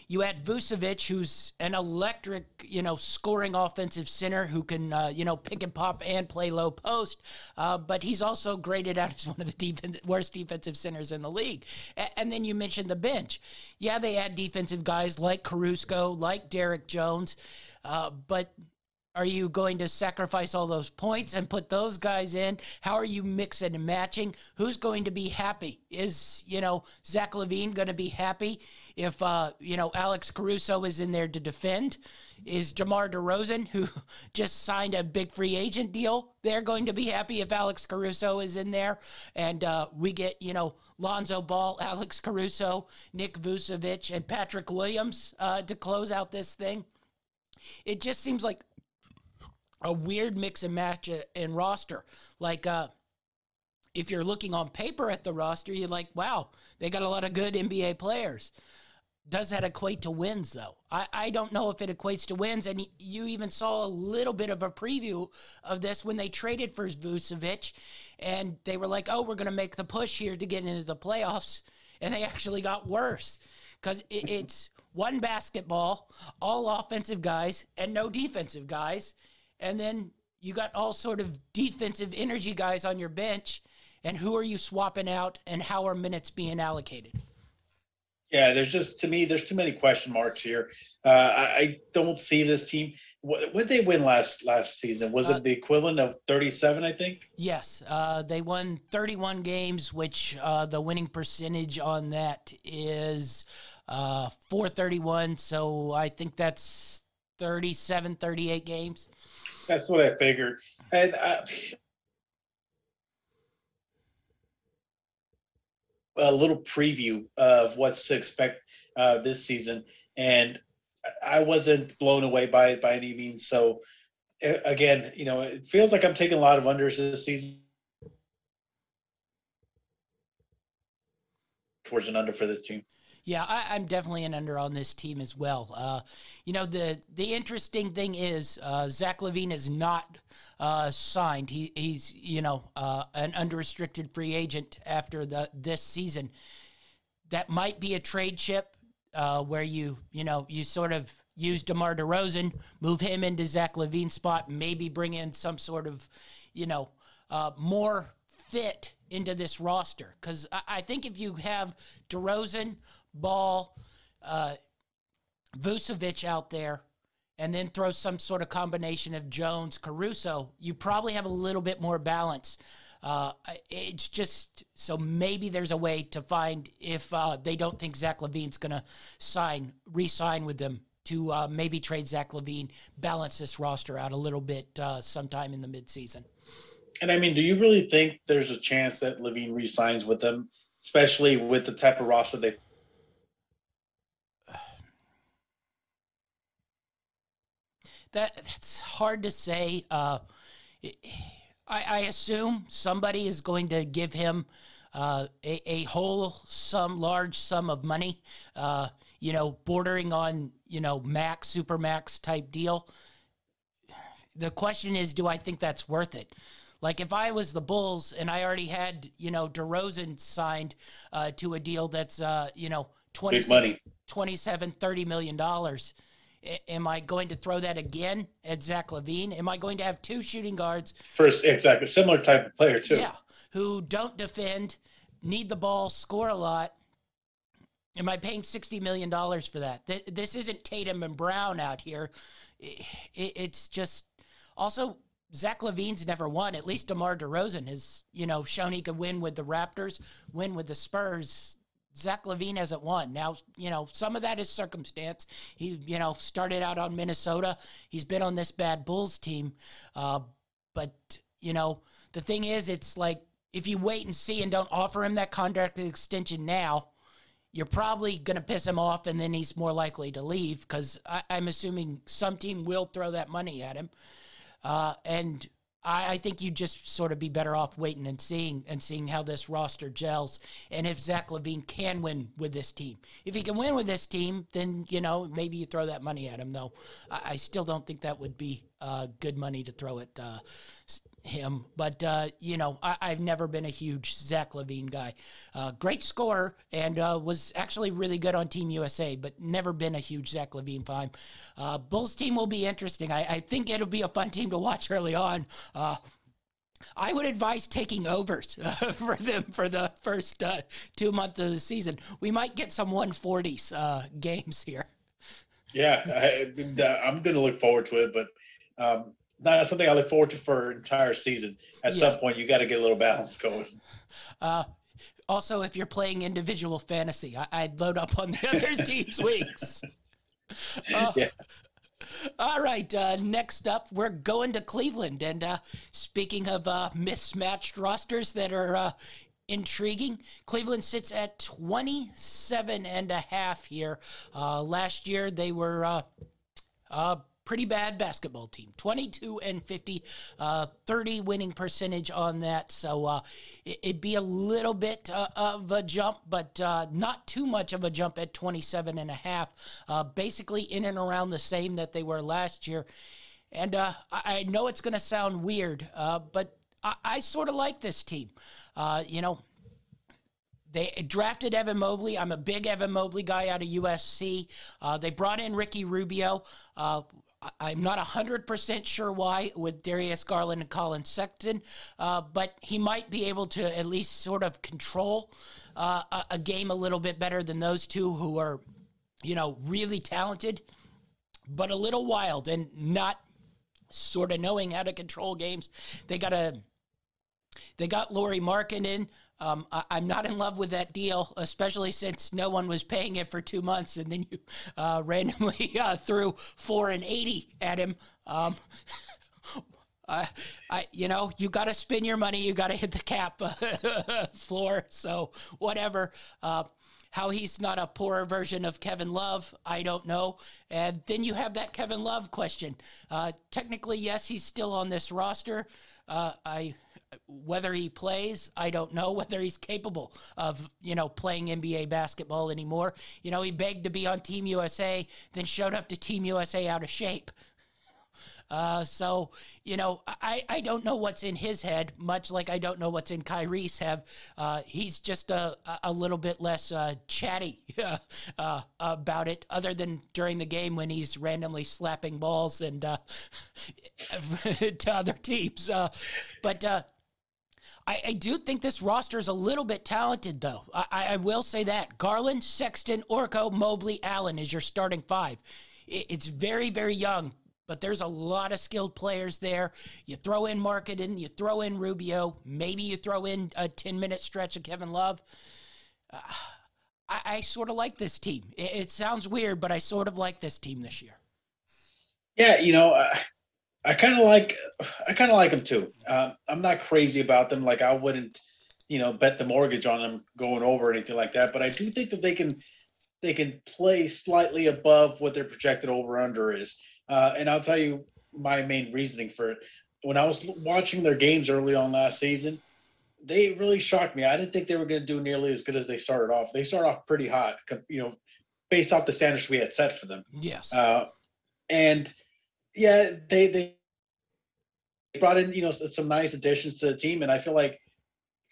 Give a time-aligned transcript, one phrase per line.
[0.08, 5.26] You add Vucevic, who's an electric, you know, scoring offensive center who can, uh, you
[5.26, 7.22] know, pick and pop and play low post.
[7.58, 11.22] Uh, but he's also graded out as one of the defense, worst defensive centers in
[11.22, 11.66] the league.
[11.98, 13.42] A- and then you mentioned the bench.
[13.80, 17.36] Yeah, they add defensive guys like Caruso, like Derrick Jones.
[17.86, 18.54] Uh, but
[19.16, 22.58] are you going to sacrifice all those points and put those guys in?
[22.82, 24.34] How are you mixing and matching?
[24.56, 25.82] Who's going to be happy?
[25.92, 28.60] Is, you know, Zach LaVine going to be happy
[28.96, 31.98] if, uh, you know, Alex Caruso is in there to defend?
[32.44, 33.88] Is DeMar DeRozan, who
[34.34, 38.40] just signed a big free agent deal, they're going to be happy if Alex Caruso
[38.40, 38.98] is in there
[39.36, 45.36] and uh, we get, you know, Lonzo Ball, Alex Caruso, Nick Vucevic, and Patrick Williams
[45.38, 46.86] uh, to close out this thing?
[47.86, 48.64] It just seems like
[49.84, 52.06] a weird mix and match in roster.
[52.40, 52.88] Like, uh,
[53.94, 57.24] if you're looking on paper at the roster, you're like, wow, they got a lot
[57.24, 58.52] of good NBA players.
[59.30, 60.76] Does that equate to wins, though?
[60.92, 62.68] I, I don't know if it equates to wins.
[62.68, 65.30] And you even saw a little bit of a preview
[65.64, 67.72] of this when they traded for Vucevic.
[68.20, 70.84] And they were like, oh, we're going to make the push here to get into
[70.84, 71.62] the playoffs.
[72.02, 73.40] And they actually got worse
[73.82, 76.12] because it, it's one basketball,
[76.42, 79.14] all offensive guys, and no defensive guys
[79.64, 80.12] and then
[80.42, 83.64] you got all sort of defensive energy guys on your bench.
[84.04, 85.40] And who are you swapping out?
[85.48, 87.14] And how are minutes being allocated?
[88.30, 90.72] Yeah there's just to me there's too many question marks here.
[91.06, 92.94] Uh, I, I, don't see this team.
[93.22, 95.12] What did they win last last season?
[95.12, 97.30] Was uh, it the equivalent of 37 i think?
[97.36, 97.84] Yes.
[97.88, 103.46] Uh, they won 31 games which uh, the winning percentage on that is
[103.88, 107.02] uh, 431 so i think that's
[107.40, 109.08] 37 38 games
[109.68, 110.60] that's what I figured.
[110.92, 111.42] And uh,
[116.18, 118.62] a little preview of what's to expect
[118.96, 119.84] uh, this season.
[120.18, 120.60] and
[121.26, 123.48] I wasn't blown away by it by any means.
[123.48, 123.82] So
[124.42, 127.62] again, you know, it feels like I'm taking a lot of unders this season.
[131.84, 132.84] Towards an under for this team.
[133.26, 135.74] Yeah, I, am definitely an under on this team as well.
[135.74, 136.02] Uh,
[136.44, 140.18] you know, the the interesting thing is uh, Zach LaVine is not
[140.60, 141.50] uh, signed.
[141.50, 146.32] He, he's you know uh, an unrestricted free agent after the this season.
[147.30, 148.76] That might be a trade chip
[149.14, 153.76] uh, where you you know you sort of use DeMar DeRozan, move him into Zach
[153.76, 156.10] LaVine's spot, maybe bring in some sort of
[156.54, 156.90] you know
[157.30, 158.14] uh, more
[158.50, 161.76] fit into this roster because I, I think if you have
[162.10, 162.76] DeRozan
[163.14, 163.76] Ball,
[164.24, 164.56] uh,
[165.58, 166.82] Vucevic out there,
[167.38, 171.62] and then throw some sort of combination of Jones, Caruso, you probably have a little
[171.62, 172.58] bit more balance.
[173.02, 173.34] Uh,
[173.70, 178.20] it's just so maybe there's a way to find if uh, they don't think Zach
[178.20, 178.84] LaVine's going to
[179.18, 184.16] sign, re-sign with them to uh, maybe trade Zach LaVine, balance this roster out a
[184.16, 186.24] little bit uh, sometime in the midseason.
[187.02, 190.48] And I mean, do you really think there's a chance that LaVine re-signs with them,
[190.82, 192.56] especially with the type of roster they
[198.14, 199.84] that that's hard to say.
[199.92, 200.20] Uh,
[201.68, 204.46] I, I, assume somebody is going to give him
[204.94, 208.22] uh, a, a, whole sum, large sum of money.
[208.56, 208.90] Uh,
[209.20, 212.88] you know, bordering on you know max, super max type deal.
[214.36, 216.36] The question is, do I think that's worth it?
[216.82, 220.76] Like if I was the Bulls and I already had, you know, DeRozan signed
[221.14, 225.94] uh, to a deal that's, uh, you know, 26, 27, 30 million dollars
[226.68, 229.38] Am I going to throw that again at Zach LaVine?
[229.38, 230.94] Am I going to have two shooting guards?
[231.14, 231.88] First, exactly.
[231.88, 232.98] Similar type of player, too.
[232.98, 233.16] Yeah.
[233.52, 234.78] Who don't defend,
[235.22, 236.74] need the ball, score a lot.
[237.96, 239.82] Am I paying $60 million for that?
[240.12, 242.10] This isn't Tatum and Brown out here.
[242.60, 244.06] It's just
[244.58, 244.98] also
[245.36, 246.56] Zach LaVine's never won.
[246.56, 250.00] At least DeMar DeRozan has, you know, shown he could win with the Raptors,
[250.32, 251.58] win with the Spurs.
[251.96, 253.14] Zach LaVine hasn't won.
[253.14, 255.26] Now, you know, some of that is circumstance.
[255.56, 257.58] He, you know, started out on Minnesota.
[257.90, 259.54] He's been on this bad Bulls team.
[259.96, 260.22] Uh,
[260.74, 261.82] but, you know,
[262.14, 263.22] the thing is, it's like
[263.54, 266.88] if you wait and see and don't offer him that contract extension now,
[267.52, 271.00] you're probably going to piss him off and then he's more likely to leave because
[271.30, 273.92] I'm assuming some team will throw that money at him.
[274.64, 275.48] Uh, and
[275.84, 279.08] I, I think you'd just sort of be better off waiting and seeing and seeing
[279.08, 280.40] how this roster gels
[280.72, 282.98] and if Zach LaVine can win with this team.
[283.26, 286.30] If he can win with this team, then you know maybe you throw that money
[286.30, 286.52] at him.
[286.52, 286.74] Though
[287.10, 290.40] I, I still don't think that would be uh, good money to throw at uh,
[291.24, 291.66] him.
[291.76, 295.14] But uh, you know, I, have never been a huge Zach LaVine guy.
[295.56, 299.96] Uh, great scorer and uh, was actually really good on Team USA, but never been
[299.96, 301.12] a huge Zach LaVine fan.
[301.58, 303.12] Uh, Bulls team will be interesting.
[303.12, 305.46] I, I, think it'll be a fun team to watch early on.
[305.74, 305.96] Uh,
[306.98, 310.62] I would advise taking overs uh, for them for the first uh,
[310.96, 312.00] two months of the season.
[312.20, 314.86] We might get some 140s uh, games here.
[315.74, 318.28] Yeah, I, am going to look forward to it, but
[318.78, 321.58] um, not something I look forward to for an entire season.
[321.84, 322.12] At yeah.
[322.12, 323.66] some point, you got to get a little balance going.
[324.42, 324.64] Uh,
[325.28, 329.82] also, if you're playing individual fantasy, I- would load up on the other team's weeks.
[330.94, 331.30] Uh, yeah.
[332.38, 332.94] All right.
[332.94, 335.24] Uh, next up, we're going to Cleveland.
[335.24, 335.58] And uh,
[335.92, 338.92] speaking of uh, mismatched rosters that are uh,
[339.48, 344.00] intriguing, Cleveland sits at 27 and a half here.
[344.36, 345.86] Uh, last year, they were.
[345.86, 347.16] Uh,
[347.46, 350.04] pretty bad basketball team 22 and 50
[350.40, 353.22] uh, 30 winning percentage on that so uh,
[353.66, 357.74] it, would be a little bit uh, of a jump but uh, not too much
[357.74, 359.52] of a jump at 27 and a half
[359.88, 362.86] uh, basically in and around the same that they were last year
[363.52, 367.82] and uh, I, know it's going to sound weird but I, I sort of like
[367.82, 368.30] this team
[369.08, 369.40] you know
[370.74, 372.18] they drafted Evan Mobley.
[372.18, 374.48] I'm a big Evan Mobley guy out of USC.
[374.82, 376.44] Uh, they brought in Ricky Rubio.
[376.76, 377.04] Uh,
[377.60, 381.62] I'm not 100% sure why with Darius Garland and Collin Sexton,
[382.00, 385.32] uh, but he might be able to at least sort of control
[385.76, 388.60] uh, a, a, game a little bit better than those two who are,
[389.24, 390.62] you know, really talented,
[391.48, 393.20] but a little wild and not
[393.90, 395.70] sort of knowing how to control games.
[396.08, 396.62] They got a.
[397.78, 399.08] They got Lauri Markkanen,
[399.40, 403.18] um, I, am not in love with that deal, especially since no one was paying
[403.18, 404.40] it for two months, and then you
[404.78, 407.96] uh, randomly uh, threw four and eighty at him.
[408.28, 408.56] Um,
[410.08, 410.28] I,
[410.70, 412.42] I, you know, you got to spend your money.
[412.42, 413.42] You got to hit the cap
[414.34, 414.86] floor.
[414.90, 416.12] So whatever.
[416.42, 416.64] Uh,
[417.12, 420.40] how he's not a poorer version of Kevin Love, I don't know.
[420.72, 422.76] And then you have that Kevin Love question.
[423.12, 425.68] Uh, technically, yes, he's still on this roster.
[426.08, 426.74] Uh, I
[427.28, 429.12] whether he plays, I don't know.
[429.24, 432.94] Whether he's capable of, you know, playing NBA basketball anymore.
[433.22, 436.68] You know, he begged to be on Team USA, then showed up to Team USA
[436.68, 437.32] out of shape.
[438.52, 439.32] Uh, so,
[439.64, 442.90] you know, I, I don't know what's in his head, much like I don't know
[442.90, 444.04] what's in Kyrie's head.
[444.38, 447.62] Uh, he's just a, a little bit less uh, chatty
[448.38, 452.98] uh, about it, other than during the game when he's randomly slapping balls and uh,
[454.78, 455.68] to other teams.
[455.68, 455.90] Uh,
[456.44, 456.64] but
[457.86, 460.64] I, I, do think this roster is a little bit talented, though.
[460.74, 461.98] I, I, will say that.
[461.98, 465.38] Garland, Sexton, Okoro, Mobley, Allen is your starting five.
[465.86, 467.34] It's very, very young,
[467.68, 469.74] but there's a lot of skilled players there.
[470.06, 474.22] You throw in Markkanen, you throw in Rubio, maybe you throw in a 10 minute
[474.22, 475.22] stretch of Kevin Love.
[476.12, 476.20] Uh,
[477.10, 478.44] I, I sort of like this team.
[478.58, 481.18] It, it, sounds weird, but I sort of like this team this year.
[482.38, 483.20] Yeah, you know, I,
[483.86, 484.58] I kind of like,
[485.08, 485.94] I kind of like them too.
[486.08, 487.66] Uh, I'm not crazy about them.
[487.66, 488.40] Like I wouldn't,
[488.88, 491.52] you know, bet the mortgage on them going over or anything like that.
[491.52, 492.62] But I do think that they can,
[493.22, 496.78] they can play slightly above what their projected over under is.
[497.10, 499.58] Uh, and I'll tell you my main reasoning for it.
[500.02, 502.62] When I was watching their games early on last season,
[503.24, 504.26] they really shocked me.
[504.26, 506.52] I didn't think they were going to do nearly as good as they started off.
[506.52, 507.56] They started off pretty hot,
[507.88, 508.16] you know,
[508.70, 510.24] based off the standards we had set for them.
[510.34, 510.74] Yes.
[510.74, 511.06] Uh,
[511.70, 512.12] and
[512.76, 513.76] yeah, they they
[515.20, 517.80] brought in you know some nice additions to the team, and I feel like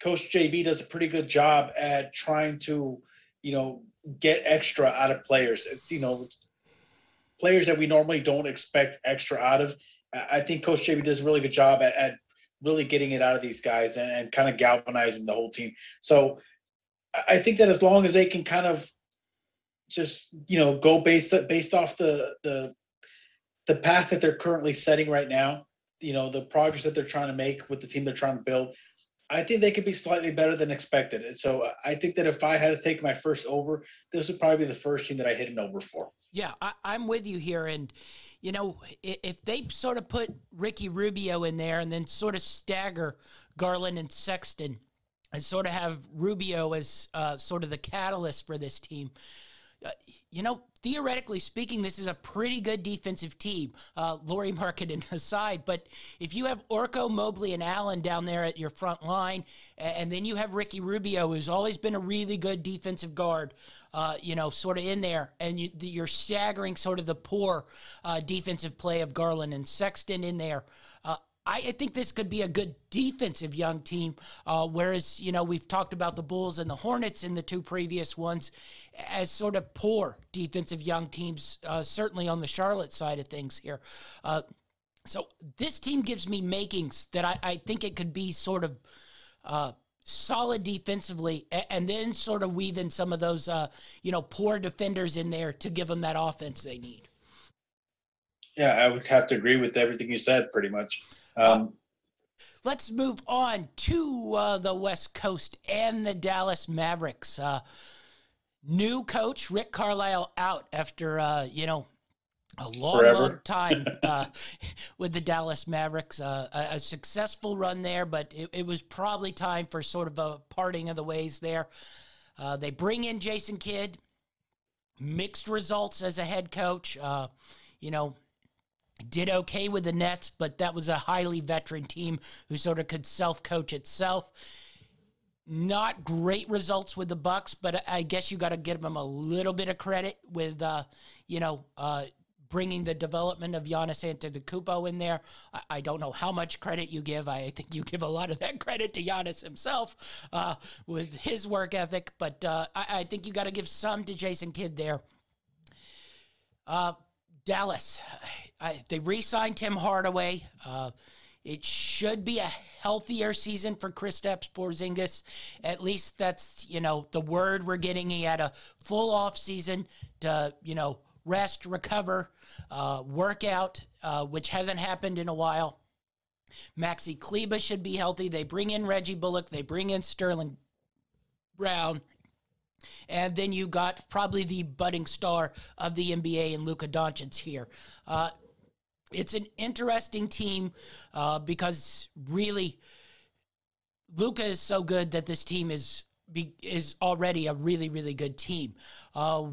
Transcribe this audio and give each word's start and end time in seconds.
Coach 0.00 0.30
JB 0.32 0.64
does 0.64 0.80
a 0.80 0.84
pretty 0.84 1.08
good 1.08 1.28
job 1.28 1.70
at 1.78 2.12
trying 2.12 2.58
to 2.60 3.00
you 3.42 3.52
know 3.52 3.82
get 4.20 4.42
extra 4.44 4.86
out 4.86 5.10
of 5.10 5.24
players. 5.24 5.66
You 5.88 6.00
know, 6.00 6.28
players 7.40 7.66
that 7.66 7.78
we 7.78 7.86
normally 7.86 8.20
don't 8.20 8.46
expect 8.46 8.98
extra 9.04 9.38
out 9.38 9.60
of. 9.60 9.76
I 10.14 10.40
think 10.40 10.62
Coach 10.62 10.86
JB 10.86 11.04
does 11.04 11.20
a 11.20 11.24
really 11.24 11.40
good 11.40 11.52
job 11.52 11.82
at, 11.82 11.94
at 11.94 12.14
really 12.62 12.84
getting 12.84 13.12
it 13.12 13.22
out 13.22 13.34
of 13.34 13.42
these 13.42 13.60
guys 13.60 13.96
and, 13.96 14.10
and, 14.10 14.30
kind 14.30 14.48
of 14.48 14.56
galvanizing 14.56 15.24
the 15.24 15.32
whole 15.32 15.50
team. 15.50 15.72
So 16.00 16.38
I 17.28 17.38
think 17.38 17.58
that 17.58 17.68
as 17.68 17.82
long 17.82 18.04
as 18.04 18.12
they 18.12 18.26
can 18.26 18.44
kind 18.44 18.66
of 18.66 18.88
just 19.90 20.34
you 20.46 20.58
know 20.58 20.78
go 20.78 21.00
based 21.00 21.34
based 21.48 21.74
off 21.74 21.96
the 21.96 22.34
the 22.42 22.74
the 23.66 23.76
path 23.76 24.10
that 24.10 24.20
they're 24.20 24.36
currently 24.36 24.72
setting 24.72 25.08
right 25.08 25.28
now, 25.28 25.66
you 26.00 26.12
know 26.12 26.30
the 26.30 26.42
progress 26.42 26.82
that 26.82 26.94
they're 26.94 27.04
trying 27.04 27.28
to 27.28 27.32
make 27.32 27.68
with 27.70 27.80
the 27.80 27.86
team 27.86 28.04
they're 28.04 28.14
trying 28.14 28.36
to 28.36 28.42
build. 28.42 28.74
I 29.30 29.42
think 29.42 29.62
they 29.62 29.70
could 29.70 29.86
be 29.86 29.94
slightly 29.94 30.30
better 30.30 30.56
than 30.56 30.70
expected. 30.70 31.22
And 31.22 31.38
so 31.38 31.66
I 31.84 31.94
think 31.94 32.16
that 32.16 32.26
if 32.26 32.44
I 32.44 32.58
had 32.58 32.76
to 32.76 32.82
take 32.82 33.02
my 33.02 33.14
first 33.14 33.46
over, 33.46 33.82
this 34.12 34.28
would 34.28 34.38
probably 34.38 34.58
be 34.58 34.64
the 34.64 34.74
first 34.74 35.06
team 35.06 35.16
that 35.16 35.26
I 35.26 35.32
hit 35.32 35.48
an 35.48 35.58
over 35.58 35.80
for. 35.80 36.10
Yeah, 36.32 36.52
I, 36.60 36.72
am 36.84 37.06
with 37.06 37.26
you 37.26 37.38
here. 37.38 37.66
And, 37.66 37.90
you 38.42 38.52
know, 38.52 38.76
if 39.02 39.42
they 39.44 39.66
sort 39.68 39.96
of 39.96 40.08
put 40.08 40.30
Ricky 40.54 40.90
Rubio 40.90 41.44
in 41.44 41.56
there 41.56 41.80
and 41.80 41.90
then 41.90 42.06
sort 42.06 42.34
of 42.34 42.42
stagger 42.42 43.16
Garland 43.56 43.98
and 43.98 44.12
Sexton 44.12 44.78
and 45.32 45.42
sort 45.42 45.66
of 45.66 45.72
have 45.72 45.98
Rubio 46.12 46.74
as 46.74 47.08
uh, 47.14 47.38
sort 47.38 47.64
of 47.64 47.70
the 47.70 47.78
catalyst 47.78 48.46
for 48.46 48.58
this 48.58 48.80
team, 48.80 49.10
you 50.32 50.42
know, 50.42 50.62
theoretically 50.82 51.38
speaking, 51.38 51.82
this 51.82 51.98
is 51.98 52.06
a 52.06 52.14
pretty 52.14 52.60
good 52.60 52.82
defensive 52.82 53.38
team, 53.38 53.72
uh, 53.96 54.16
Lauri 54.24 54.50
Markkanen 54.50 55.02
aside. 55.12 55.64
But 55.64 55.86
if 56.18 56.34
you 56.34 56.46
have 56.46 56.66
Okoro, 56.68 57.10
Mobley, 57.10 57.52
and 57.52 57.62
Allen 57.62 58.00
down 58.00 58.24
there 58.24 58.42
at 58.42 58.58
your 58.58 58.70
front 58.70 59.02
line, 59.02 59.44
and 59.76 60.10
then 60.10 60.24
you 60.24 60.36
have 60.36 60.54
Ricky 60.54 60.80
Rubio, 60.80 61.28
who's 61.28 61.48
always 61.48 61.76
been 61.76 61.94
a 61.94 62.00
really 62.00 62.38
good 62.38 62.62
defensive 62.62 63.14
guard, 63.14 63.52
uh, 63.92 64.14
you 64.22 64.34
know, 64.34 64.48
sort 64.50 64.78
of 64.78 64.84
in 64.84 65.02
there, 65.02 65.32
and 65.38 65.60
you, 65.60 66.02
are 66.02 66.06
staggering 66.06 66.76
sort 66.76 66.98
of 66.98 67.06
the 67.06 67.14
poor 67.14 67.66
uh, 68.04 68.20
defensive 68.20 68.78
play 68.78 69.02
of 69.02 69.12
Garland 69.12 69.52
and 69.52 69.68
Sexton 69.68 70.24
in 70.24 70.38
there. 70.38 70.64
Uh, 71.46 71.50
I, 71.66 71.72
think 71.72 71.94
this 71.94 72.12
could 72.12 72.28
be 72.28 72.42
a 72.42 72.48
good 72.48 72.74
defensive 72.90 73.54
young 73.54 73.80
team. 73.80 74.16
Uh, 74.46 74.66
whereas, 74.66 75.20
you 75.20 75.32
know, 75.32 75.44
we've 75.44 75.66
talked 75.66 75.92
about 75.92 76.16
the 76.16 76.22
Bulls 76.22 76.58
and 76.58 76.68
the 76.68 76.76
Hornets 76.76 77.24
in 77.24 77.34
the 77.34 77.42
two 77.42 77.62
previous 77.62 78.16
ones 78.16 78.52
as 79.10 79.30
sort 79.30 79.56
of 79.56 79.74
poor 79.74 80.18
defensive 80.32 80.82
young 80.82 81.08
teams, 81.08 81.58
uh, 81.66 81.82
certainly 81.82 82.28
on 82.28 82.40
the 82.40 82.46
Charlotte 82.46 82.92
side 82.92 83.18
of 83.18 83.28
things 83.28 83.58
here. 83.58 83.80
Uh, 84.24 84.42
so 85.04 85.28
this 85.56 85.78
team 85.80 86.02
gives 86.02 86.28
me 86.28 86.40
makings 86.40 87.06
that 87.06 87.24
I, 87.24 87.38
I 87.42 87.56
think 87.56 87.82
it 87.82 87.96
could 87.96 88.12
be 88.12 88.32
sort 88.32 88.62
of 88.62 88.78
uh, 89.44 89.72
solid 90.04 90.62
defensively 90.62 91.46
and 91.70 91.88
then 91.88 92.14
sort 92.14 92.42
of 92.42 92.54
weave 92.54 92.78
in 92.78 92.90
some 92.90 93.12
of 93.12 93.20
those, 93.20 93.48
uh, 93.48 93.68
you 94.02 94.12
know, 94.12 94.22
poor 94.22 94.58
defenders 94.58 95.16
in 95.16 95.30
there 95.30 95.52
to 95.54 95.70
give 95.70 95.88
them 95.88 96.02
that 96.02 96.16
offense 96.18 96.62
they 96.62 96.78
need. 96.78 97.08
Yeah, 98.56 98.72
I 98.72 98.88
would 98.88 99.06
have 99.06 99.26
to 99.28 99.34
agree 99.34 99.56
with 99.56 99.76
everything 99.76 100.10
you 100.10 100.18
said 100.18 100.52
pretty 100.52 100.68
much. 100.68 101.02
Um, 101.36 101.74
let's 102.64 102.90
move 102.90 103.20
on 103.26 103.68
to 103.76 104.34
uh, 104.34 104.58
the 104.58 104.74
West 104.74 105.14
Coast 105.14 105.58
and 105.68 106.06
the 106.06 106.14
Dallas 106.14 106.68
Mavericks. 106.68 107.38
Uh, 107.38 107.60
new 108.66 109.02
coach 109.04 109.50
Rick 109.50 109.72
Carlisle 109.72 110.32
out 110.36 110.66
after 110.72 111.18
uh, 111.18 111.44
you 111.44 111.66
know 111.66 111.86
a 112.58 112.68
long, 112.68 112.98
Forever. 112.98 113.18
long 113.18 113.40
time 113.44 113.86
uh, 114.02 114.26
with 114.98 115.12
the 115.12 115.20
Dallas 115.20 115.66
Mavericks. 115.66 116.20
Uh, 116.20 116.48
a, 116.52 116.74
a, 116.76 116.80
successful 116.80 117.56
run 117.56 117.82
there, 117.82 118.04
but 118.04 118.32
it, 118.36 118.50
it, 118.52 118.66
was 118.66 118.82
probably 118.82 119.32
time 119.32 119.64
for 119.64 119.82
sort 119.82 120.06
of 120.06 120.18
a 120.18 120.38
parting 120.50 120.90
of 120.90 120.96
the 120.96 121.02
ways 121.02 121.38
there. 121.38 121.68
Uh, 122.38 122.56
they 122.56 122.70
bring 122.70 123.04
in 123.04 123.20
Jason 123.20 123.56
Kidd. 123.56 123.98
Mixed 125.00 125.48
results 125.48 126.02
as 126.02 126.18
a 126.18 126.24
head 126.24 126.52
coach. 126.52 126.96
you 127.80 127.90
know, 127.90 128.14
did 129.08 129.30
okay 129.30 129.68
with 129.68 129.84
the 129.84 129.92
Nets, 129.92 130.30
but 130.30 130.58
that 130.58 130.74
was 130.74 130.88
a 130.88 130.96
highly 130.96 131.40
veteran 131.40 131.84
team 131.84 132.20
who 132.48 132.56
sort 132.56 132.78
of 132.78 132.88
could 132.88 133.06
self 133.06 133.42
coach 133.42 133.72
itself. 133.72 134.30
Not 135.46 136.04
great 136.04 136.48
results 136.48 136.96
with 136.96 137.08
the 137.08 137.16
Bucks, 137.16 137.54
but 137.54 137.82
I 137.88 138.02
guess 138.02 138.30
you 138.30 138.38
got 138.38 138.50
to 138.50 138.56
give 138.56 138.80
them 138.80 138.96
a 138.96 139.04
little 139.04 139.52
bit 139.52 139.68
of 139.68 139.76
credit 139.76 140.16
with, 140.30 140.62
uh, 140.62 140.84
you 141.26 141.40
know, 141.40 141.64
uh, 141.76 142.04
bringing 142.52 142.84
the 142.84 142.94
development 142.94 143.56
of 143.56 143.64
Giannis 143.64 144.04
Antetokounmpo 144.04 144.88
in 144.88 144.98
there. 144.98 145.20
I, 145.52 145.60
I, 145.70 145.80
don't 145.80 145.98
know 145.98 146.12
how 146.12 146.30
much 146.30 146.60
credit 146.60 146.90
you 146.90 147.00
give. 147.00 147.26
I 147.26 147.50
think 147.50 147.74
you 147.74 147.82
give 147.82 148.02
a 148.02 148.06
lot 148.06 148.30
of 148.30 148.38
that 148.40 148.60
credit 148.60 148.92
to 148.94 149.02
Giannis 149.02 149.42
himself 149.42 150.28
uh, 150.32 150.54
with 150.86 151.12
his 151.14 151.46
work 151.46 151.74
ethic, 151.74 152.12
but 152.18 152.44
uh, 152.44 152.66
I, 152.74 152.86
I, 152.90 153.04
think 153.04 153.26
you 153.26 153.32
got 153.32 153.44
to 153.44 153.50
give 153.50 153.66
some 153.66 154.04
to 154.04 154.14
Jason 154.14 154.52
Kidd 154.52 154.76
there. 154.76 155.00
Uh, 156.66 156.92
Dallas, 157.44 158.00
I, 158.62 158.84
they 158.88 159.00
re-signed 159.00 159.56
Tim 159.56 159.76
Hardaway. 159.76 160.44
Uh, 160.64 160.92
it 161.44 161.64
should 161.64 162.24
be 162.24 162.38
a 162.38 162.48
healthier 162.80 163.32
season 163.32 163.74
for 163.74 163.90
Kristaps 163.90 164.48
Porzingis. 164.48 165.24
At 165.64 165.82
least 165.82 166.16
that's 166.16 166.66
you 166.68 166.80
know 166.80 167.06
the 167.10 167.20
word 167.20 167.66
we're 167.66 167.76
getting. 167.76 168.10
He 168.10 168.22
had 168.22 168.40
a 168.40 168.52
full 168.84 169.12
off 169.12 169.36
season 169.36 169.86
to 170.20 170.54
you 170.62 170.76
know 170.76 171.00
rest, 171.24 171.66
recover, 171.66 172.30
uh, 172.70 173.02
work 173.04 173.42
out, 173.42 173.82
uh, 174.02 174.24
which 174.24 174.50
hasn't 174.50 174.78
happened 174.78 175.18
in 175.18 175.28
a 175.28 175.34
while. 175.34 175.80
Maxi 176.78 177.18
Kleber 177.18 177.58
should 177.58 177.82
be 177.82 177.96
healthy. 177.96 178.28
They 178.28 178.44
bring 178.44 178.70
in 178.70 178.86
Reggie 178.86 179.14
Bullock. 179.14 179.48
They 179.48 179.62
bring 179.62 179.90
in 179.90 180.02
Sterling 180.02 180.56
Brown. 181.56 182.02
And 183.08 183.34
then 183.34 183.52
you 183.52 183.68
got 183.68 184.08
probably 184.10 184.44
the 184.44 184.64
budding 184.64 185.06
star 185.06 185.52
of 185.78 185.94
the 185.94 186.10
NBA 186.10 186.54
and 186.54 186.64
Luka 186.64 186.88
Doncic 186.88 187.36
here. 187.36 187.68
Uh, 188.06 188.30
it's 189.14 189.34
an 189.34 189.46
interesting 189.56 190.28
team 190.28 190.72
uh, 191.14 191.38
because 191.38 192.08
really 192.28 192.78
Luka 194.16 194.44
is 194.44 194.60
so 194.60 194.82
good 194.82 195.12
that 195.12 195.26
this 195.26 195.44
team 195.44 195.70
is 195.70 196.04
be, 196.30 196.54
is 196.62 196.96
already 197.02 197.46
a 197.46 197.54
really, 197.54 197.88
really 197.88 198.14
good 198.14 198.38
team. 198.38 198.74
Uh, 199.14 199.46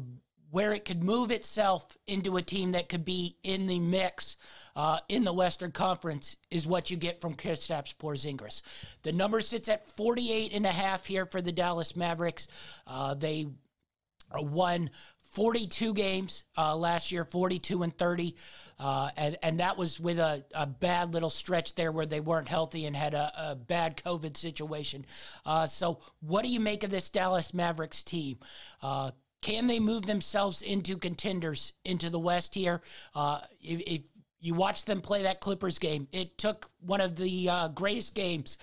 where 0.50 0.72
it 0.72 0.84
could 0.84 1.02
move 1.02 1.30
itself 1.30 1.96
into 2.08 2.36
a 2.36 2.42
team 2.42 2.72
that 2.72 2.88
could 2.88 3.04
be 3.04 3.36
in 3.44 3.68
the 3.68 3.78
mix 3.78 4.36
uh, 4.74 4.98
in 5.08 5.22
the 5.22 5.32
Western 5.32 5.70
Conference 5.70 6.36
is 6.50 6.66
what 6.66 6.90
you 6.90 6.96
get 6.96 7.20
from 7.20 7.34
Kristaps 7.34 7.94
Porzingis. 7.94 8.62
The 9.02 9.12
number 9.12 9.40
sits 9.42 9.68
at 9.68 9.86
48 9.86 10.52
and 10.52 10.66
a 10.66 10.70
half 10.70 11.06
here 11.06 11.24
for 11.24 11.40
the 11.40 11.52
Dallas 11.52 11.94
Mavericks. 11.94 12.48
Uh, 12.84 13.14
they 13.14 13.46
won 14.34 14.90
42 15.30 15.94
games 15.94 16.44
uh, 16.58 16.76
last 16.76 17.12
year, 17.12 17.24
42 17.24 17.82
and 17.82 17.96
30. 17.96 18.34
Uh, 18.78 19.10
and, 19.16 19.38
and 19.42 19.60
that 19.60 19.76
was 19.76 20.00
with 20.00 20.18
a, 20.18 20.44
a 20.54 20.66
bad 20.66 21.14
little 21.14 21.30
stretch 21.30 21.74
there 21.76 21.92
where 21.92 22.06
they 22.06 22.20
weren't 22.20 22.48
healthy 22.48 22.86
and 22.86 22.96
had 22.96 23.14
a, 23.14 23.32
a 23.50 23.54
bad 23.54 23.96
COVID 23.96 24.36
situation. 24.36 25.04
Uh, 25.46 25.66
so, 25.66 26.00
what 26.20 26.42
do 26.42 26.48
you 26.48 26.60
make 26.60 26.82
of 26.82 26.90
this 26.90 27.08
Dallas 27.08 27.54
Mavericks 27.54 28.02
team? 28.02 28.38
Uh, 28.82 29.12
can 29.40 29.66
they 29.68 29.80
move 29.80 30.06
themselves 30.06 30.62
into 30.62 30.96
contenders 30.96 31.72
into 31.84 32.10
the 32.10 32.18
West 32.18 32.54
here? 32.54 32.82
Uh, 33.14 33.40
if, 33.62 33.80
if 33.86 34.00
you 34.40 34.54
watch 34.54 34.84
them 34.84 35.00
play 35.00 35.22
that 35.22 35.40
Clippers 35.40 35.78
game, 35.78 36.08
it 36.12 36.38
took 36.38 36.70
one 36.80 37.00
of 37.00 37.16
the 37.16 37.48
uh, 37.48 37.68
greatest 37.68 38.14
games 38.14 38.58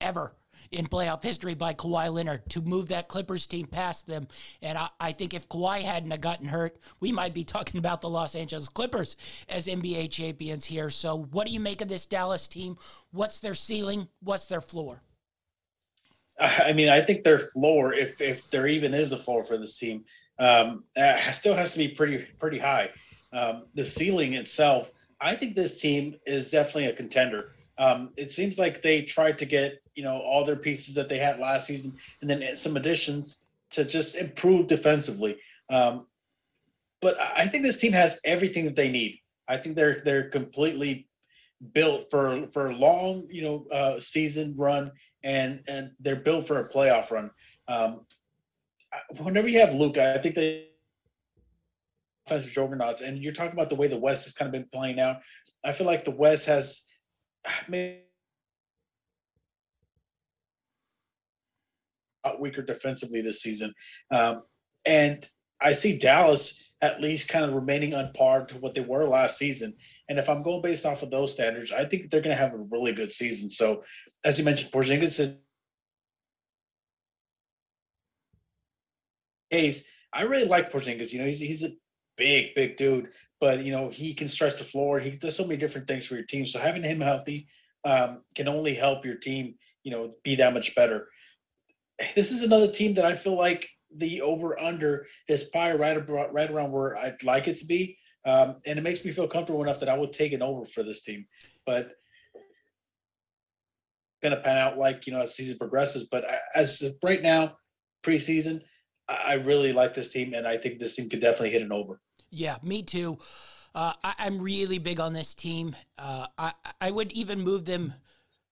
ever 0.00 0.32
in 0.72 0.86
playoff 0.86 1.22
history 1.22 1.54
by 1.54 1.74
Kawhi 1.74 2.12
Leonard 2.12 2.48
to 2.50 2.60
move 2.60 2.88
that 2.88 3.08
Clippers 3.08 3.46
team 3.46 3.66
past 3.66 4.06
them. 4.06 4.26
And 4.60 4.76
I, 4.78 4.88
I 4.98 5.12
think 5.12 5.34
if 5.34 5.48
Kawhi 5.48 5.82
hadn't 5.82 6.20
gotten 6.20 6.46
hurt, 6.46 6.78
we 7.00 7.12
might 7.12 7.34
be 7.34 7.44
talking 7.52 7.78
about 7.78 8.00
the 8.00 8.10
Los 8.10 8.34
Angeles 8.34 8.68
Clippers 8.68 9.16
as 9.48 9.66
NBA 9.66 10.10
champions 10.10 10.64
here. 10.64 10.90
So, 10.90 11.28
what 11.30 11.46
do 11.46 11.52
you 11.52 11.60
make 11.60 11.80
of 11.80 11.88
this 11.88 12.06
Dallas 12.06 12.48
team? 12.48 12.76
What's 13.10 13.40
their 13.40 13.54
ceiling? 13.54 14.08
What's 14.20 14.46
their 14.46 14.60
floor? 14.60 15.02
I 16.38 16.72
mean, 16.72 16.88
I 16.88 17.00
think 17.00 17.22
their 17.22 17.38
floor, 17.38 17.92
if 17.92 18.20
if 18.20 18.50
there 18.50 18.66
even 18.66 18.94
is 18.94 19.12
a 19.12 19.18
floor 19.18 19.44
for 19.44 19.58
this 19.58 19.78
team, 19.78 20.04
um, 20.38 20.84
still 21.32 21.54
has 21.54 21.72
to 21.72 21.78
be 21.78 21.88
pretty 21.88 22.26
pretty 22.38 22.58
high. 22.58 22.90
Um, 23.32 23.64
the 23.74 23.84
ceiling 23.84 24.34
itself, 24.34 24.90
I 25.20 25.36
think 25.36 25.54
this 25.54 25.80
team 25.80 26.16
is 26.26 26.50
definitely 26.50 26.86
a 26.86 26.92
contender. 26.92 27.52
Um, 27.78 28.10
it 28.16 28.30
seems 28.30 28.58
like 28.58 28.82
they 28.82 29.02
tried 29.02 29.38
to 29.38 29.46
get 29.46 29.82
you 29.94 30.04
know 30.04 30.18
all 30.18 30.44
their 30.44 30.56
pieces 30.56 30.94
that 30.94 31.08
they 31.08 31.18
had 31.18 31.38
last 31.38 31.66
season, 31.66 31.96
and 32.20 32.30
then 32.30 32.56
some 32.56 32.76
additions 32.76 33.44
to 33.70 33.84
just 33.84 34.16
improve 34.16 34.66
defensively. 34.66 35.38
Um, 35.70 36.06
but 37.00 37.18
I 37.20 37.48
think 37.48 37.64
this 37.64 37.78
team 37.78 37.92
has 37.92 38.20
everything 38.24 38.64
that 38.66 38.76
they 38.76 38.88
need. 38.88 39.18
I 39.48 39.56
think 39.56 39.76
they're 39.76 40.00
they're 40.04 40.28
completely 40.28 41.08
built 41.72 42.10
for 42.10 42.48
for 42.52 42.70
a 42.70 42.76
long 42.76 43.26
you 43.30 43.42
know 43.42 43.66
uh, 43.72 43.98
season 43.98 44.54
run, 44.56 44.92
and 45.24 45.62
and 45.66 45.92
they're 46.00 46.16
built 46.16 46.46
for 46.46 46.60
a 46.60 46.68
playoff 46.68 47.10
run. 47.10 47.30
Um, 47.68 48.06
whenever 49.18 49.48
you 49.48 49.60
have 49.60 49.74
Luka, 49.74 50.14
I 50.14 50.18
think 50.18 50.34
they 50.34 50.68
offensive 52.26 52.52
juggernauts, 52.52 53.02
and 53.02 53.18
you're 53.18 53.32
talking 53.32 53.52
about 53.52 53.68
the 53.68 53.74
way 53.74 53.88
the 53.88 53.98
West 53.98 54.24
has 54.24 54.34
kind 54.34 54.46
of 54.46 54.52
been 54.52 54.68
playing 54.72 55.00
out. 55.00 55.18
I 55.64 55.72
feel 55.72 55.86
like 55.86 56.04
the 56.04 56.10
West 56.10 56.46
has 56.46 56.84
maybe 57.68 58.02
weaker 62.38 62.62
defensively 62.62 63.20
this 63.20 63.42
season. 63.42 63.74
Um, 64.10 64.42
and 64.84 65.24
I 65.60 65.72
see 65.72 65.98
Dallas 65.98 66.62
at 66.80 67.00
least 67.00 67.28
kind 67.28 67.44
of 67.44 67.54
remaining 67.54 67.94
on 67.94 68.12
par 68.12 68.44
to 68.46 68.56
what 68.58 68.74
they 68.74 68.80
were 68.80 69.06
last 69.06 69.38
season. 69.38 69.74
And 70.08 70.18
if 70.18 70.28
I'm 70.28 70.42
going 70.42 70.62
based 70.62 70.84
off 70.84 71.02
of 71.02 71.10
those 71.10 71.32
standards, 71.32 71.72
I 71.72 71.84
think 71.84 72.10
they're 72.10 72.20
going 72.20 72.36
to 72.36 72.42
have 72.42 72.54
a 72.54 72.66
really 72.70 72.92
good 72.92 73.12
season. 73.12 73.48
So, 73.48 73.84
as 74.24 74.38
you 74.38 74.44
mentioned, 74.44 74.72
Porzingis 74.72 75.20
is 75.20 75.38
case. 79.52 79.86
I 80.12 80.22
really 80.22 80.48
like 80.48 80.72
Porzingis. 80.72 81.12
You 81.12 81.20
know, 81.20 81.26
he's 81.26 81.40
he's 81.40 81.62
a 81.62 81.70
big, 82.16 82.54
big 82.54 82.76
dude, 82.76 83.10
but 83.42 83.64
you 83.64 83.72
know 83.72 83.88
he 83.88 84.14
can 84.14 84.28
stretch 84.28 84.56
the 84.56 84.64
floor. 84.64 85.00
He 85.00 85.10
does 85.10 85.36
so 85.36 85.42
many 85.42 85.56
different 85.56 85.88
things 85.88 86.06
for 86.06 86.14
your 86.14 86.22
team. 86.22 86.46
So 86.46 86.60
having 86.60 86.84
him 86.84 87.00
healthy 87.00 87.48
um, 87.84 88.20
can 88.36 88.46
only 88.46 88.72
help 88.72 89.04
your 89.04 89.16
team, 89.16 89.56
you 89.82 89.90
know, 89.90 90.14
be 90.22 90.36
that 90.36 90.54
much 90.54 90.76
better. 90.76 91.08
This 92.14 92.30
is 92.30 92.44
another 92.44 92.68
team 92.68 92.94
that 92.94 93.04
I 93.04 93.16
feel 93.16 93.36
like 93.36 93.68
the 93.94 94.22
over 94.22 94.58
under 94.58 95.08
is 95.28 95.42
probably 95.42 95.78
right 95.78 95.96
about 95.96 96.32
right 96.32 96.50
around 96.50 96.70
where 96.70 96.96
I'd 96.96 97.24
like 97.24 97.48
it 97.48 97.58
to 97.58 97.66
be, 97.66 97.98
um, 98.24 98.56
and 98.64 98.78
it 98.78 98.82
makes 98.82 99.04
me 99.04 99.10
feel 99.10 99.26
comfortable 99.26 99.62
enough 99.62 99.80
that 99.80 99.88
I 99.88 99.98
would 99.98 100.12
take 100.12 100.32
an 100.32 100.42
over 100.42 100.64
for 100.64 100.84
this 100.84 101.02
team. 101.02 101.26
But 101.66 101.90
to 104.22 104.36
pan 104.36 104.58
out 104.58 104.78
like 104.78 105.08
you 105.08 105.12
know 105.12 105.22
as 105.22 105.34
season 105.34 105.58
progresses. 105.58 106.06
But 106.08 106.24
as 106.54 106.80
right 107.02 107.20
now, 107.20 107.56
preseason, 108.04 108.60
I 109.08 109.34
really 109.34 109.72
like 109.72 109.94
this 109.94 110.12
team, 110.12 110.32
and 110.32 110.46
I 110.46 110.58
think 110.58 110.78
this 110.78 110.94
team 110.94 111.10
could 111.10 111.20
definitely 111.20 111.50
hit 111.50 111.62
an 111.62 111.72
over. 111.72 112.00
Yeah, 112.32 112.56
me 112.62 112.82
too. 112.82 113.18
Uh, 113.74 113.92
I, 114.02 114.14
am 114.26 114.40
really 114.40 114.78
big 114.78 115.00
on 115.00 115.12
this 115.12 115.34
team. 115.34 115.76
Uh, 115.98 116.26
I 116.38 116.52
I 116.80 116.90
would 116.90 117.12
even 117.12 117.40
move 117.42 117.66
them 117.66 117.92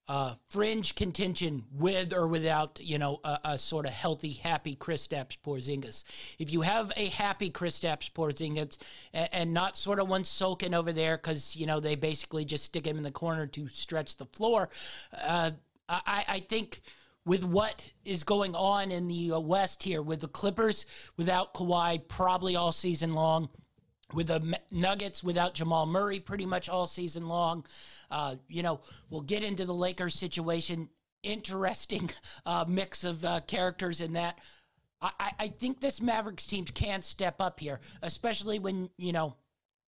uh, 0.06 0.34
fringe 0.50 0.94
contention 0.94 1.64
with 1.72 2.12
or 2.12 2.26
without 2.26 2.78
you 2.82 2.98
know 2.98 3.20
a, 3.24 3.38
a 3.44 3.58
sort 3.58 3.86
of 3.86 3.92
healthy, 3.92 4.32
happy 4.32 4.76
Kristaps 4.76 5.38
Porzingis. 5.42 6.04
If 6.38 6.52
you 6.52 6.60
have 6.60 6.92
a 6.94 7.06
happy 7.06 7.50
Kristaps 7.50 8.10
Porzingis 8.12 8.76
and, 9.14 9.28
and 9.32 9.54
not 9.54 9.78
sort 9.78 9.98
of 9.98 10.08
one 10.08 10.24
sulking 10.24 10.74
over 10.74 10.92
there 10.92 11.16
because 11.16 11.56
you 11.56 11.64
know 11.64 11.80
they 11.80 11.94
basically 11.94 12.44
just 12.44 12.64
stick 12.64 12.86
him 12.86 12.98
in 12.98 13.02
the 13.02 13.10
corner 13.10 13.46
to 13.46 13.68
stretch 13.68 14.18
the 14.18 14.26
floor, 14.26 14.68
uh, 15.16 15.52
I 15.88 16.24
I 16.28 16.40
think 16.40 16.82
with 17.24 17.44
what 17.44 17.90
is 18.04 18.24
going 18.24 18.54
on 18.54 18.90
in 18.90 19.08
the 19.08 19.32
uh, 19.32 19.40
West 19.40 19.82
here, 19.82 20.02
with 20.02 20.20
the 20.20 20.28
Clippers 20.28 20.84
without 21.16 21.54
Kawhi 21.54 22.08
probably 22.08 22.56
all 22.56 22.72
season 22.72 23.14
long, 23.14 23.50
with 24.12 24.28
the 24.28 24.58
Nuggets 24.70 25.22
without 25.22 25.54
Jamal 25.54 25.86
Murray 25.86 26.20
pretty 26.20 26.46
much 26.46 26.68
all 26.68 26.86
season 26.86 27.28
long. 27.28 27.64
Uh, 28.10 28.36
you 28.48 28.62
know, 28.62 28.80
we'll 29.08 29.20
get 29.20 29.42
into 29.42 29.64
the 29.64 29.74
Lakers 29.74 30.14
situation. 30.14 30.88
Interesting 31.22 32.10
uh, 32.46 32.64
mix 32.66 33.04
of 33.04 33.24
uh, 33.24 33.40
characters 33.46 34.00
in 34.00 34.14
that. 34.14 34.38
I, 35.02 35.32
I 35.38 35.48
think 35.48 35.80
this 35.80 36.02
Mavericks 36.02 36.46
team 36.46 36.64
can 36.66 37.00
step 37.02 37.36
up 37.40 37.60
here, 37.60 37.80
especially 38.02 38.58
when, 38.58 38.90
you 38.98 39.12
know, 39.12 39.34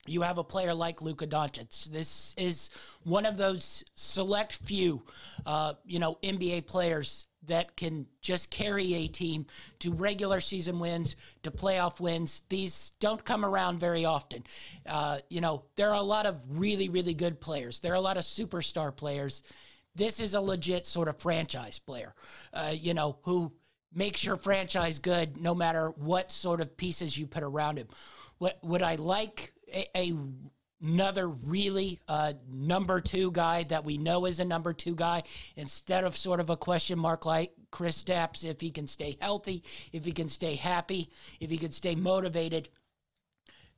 you 0.07 0.23
have 0.23 0.39
a 0.39 0.45
player 0.45 0.75
like 0.75 1.03
Luka 1.03 1.27
Doncic. 1.27 1.91
This 1.91 2.35
is 2.37 2.71
one 3.05 3.27
of 3.27 3.37
those 3.37 3.85
select 3.95 4.53
few, 4.53 5.03
uh, 5.47 5.75
you 5.85 5.99
know, 5.99 6.19
NBA 6.23 6.67
players 6.67 7.27
that 7.47 7.77
can 7.77 8.07
just 8.21 8.51
carry 8.51 8.95
a 8.95 9.09
team 9.09 9.47
to 9.81 9.93
regular 9.93 10.41
season 10.41 10.79
wins, 10.79 11.17
to 11.43 11.51
playoff 11.51 12.01
wins. 12.01 12.43
These 12.49 12.93
don't 13.01 13.25
come 13.25 13.45
around 13.45 13.81
very 13.81 14.05
often. 14.05 14.45
Uh, 14.87 15.19
you 15.29 15.41
know, 15.41 15.65
there 15.77 15.91
are 15.91 15.97
a 15.97 16.03
lot 16.03 16.27
of 16.27 16.41
really, 16.59 16.89
really 16.89 17.15
good 17.15 17.41
players. 17.41 17.81
There 17.81 17.93
are 17.93 17.97
a 17.97 18.01
lot 18.01 18.17
of 18.17 18.25
superstar 18.25 18.95
players. 18.95 19.43
This 19.95 20.21
is 20.21 20.35
a 20.35 20.41
legit 20.41 20.87
sort 20.87 21.09
of 21.09 21.19
franchise 21.19 21.79
player, 21.79 22.15
uh, 22.53 22.73
you 22.75 22.95
know, 22.95 23.19
who 23.23 23.53
makes 23.95 24.25
your 24.25 24.37
franchise 24.37 24.99
good 24.99 25.37
no 25.37 25.55
matter 25.55 25.91
what 25.97 26.33
sort 26.33 26.61
of 26.61 26.77
pieces 26.77 27.19
you 27.19 27.27
put 27.27 27.43
around 27.43 27.77
him. 27.77 27.89
What 28.39 28.59
would 28.63 28.83
I 28.83 28.95
like 28.95 29.53
a, 29.73 29.87
a 29.97 30.15
another 30.83 31.29
really 31.29 32.01
uh, 32.09 32.33
number 32.51 33.01
two 33.01 33.31
guy 33.31 33.63
that 33.65 33.85
we 33.85 33.99
know 33.99 34.27
is 34.27 34.41
a 34.41 34.45
number 34.45 34.73
two 34.73 34.95
guy 34.95 35.23
instead 35.57 36.05
of 36.05 36.17
sort 36.17 36.41
of 36.41 36.51
a 36.51 36.57
question 36.57 36.99
mark 36.99 37.25
like 37.25 37.53
Kristaps 37.71 38.45
if 38.45 38.61
he 38.61 38.71
can 38.71 38.87
stay 38.87 39.17
healthy, 39.21 39.63
if 39.93 40.05
he 40.05 40.13
can 40.13 40.29
stay 40.29 40.57
happy, 40.57 41.09
if 41.41 41.51
he 41.51 41.57
can 41.57 41.73
stay 41.73 41.95
motivated. 41.95 42.69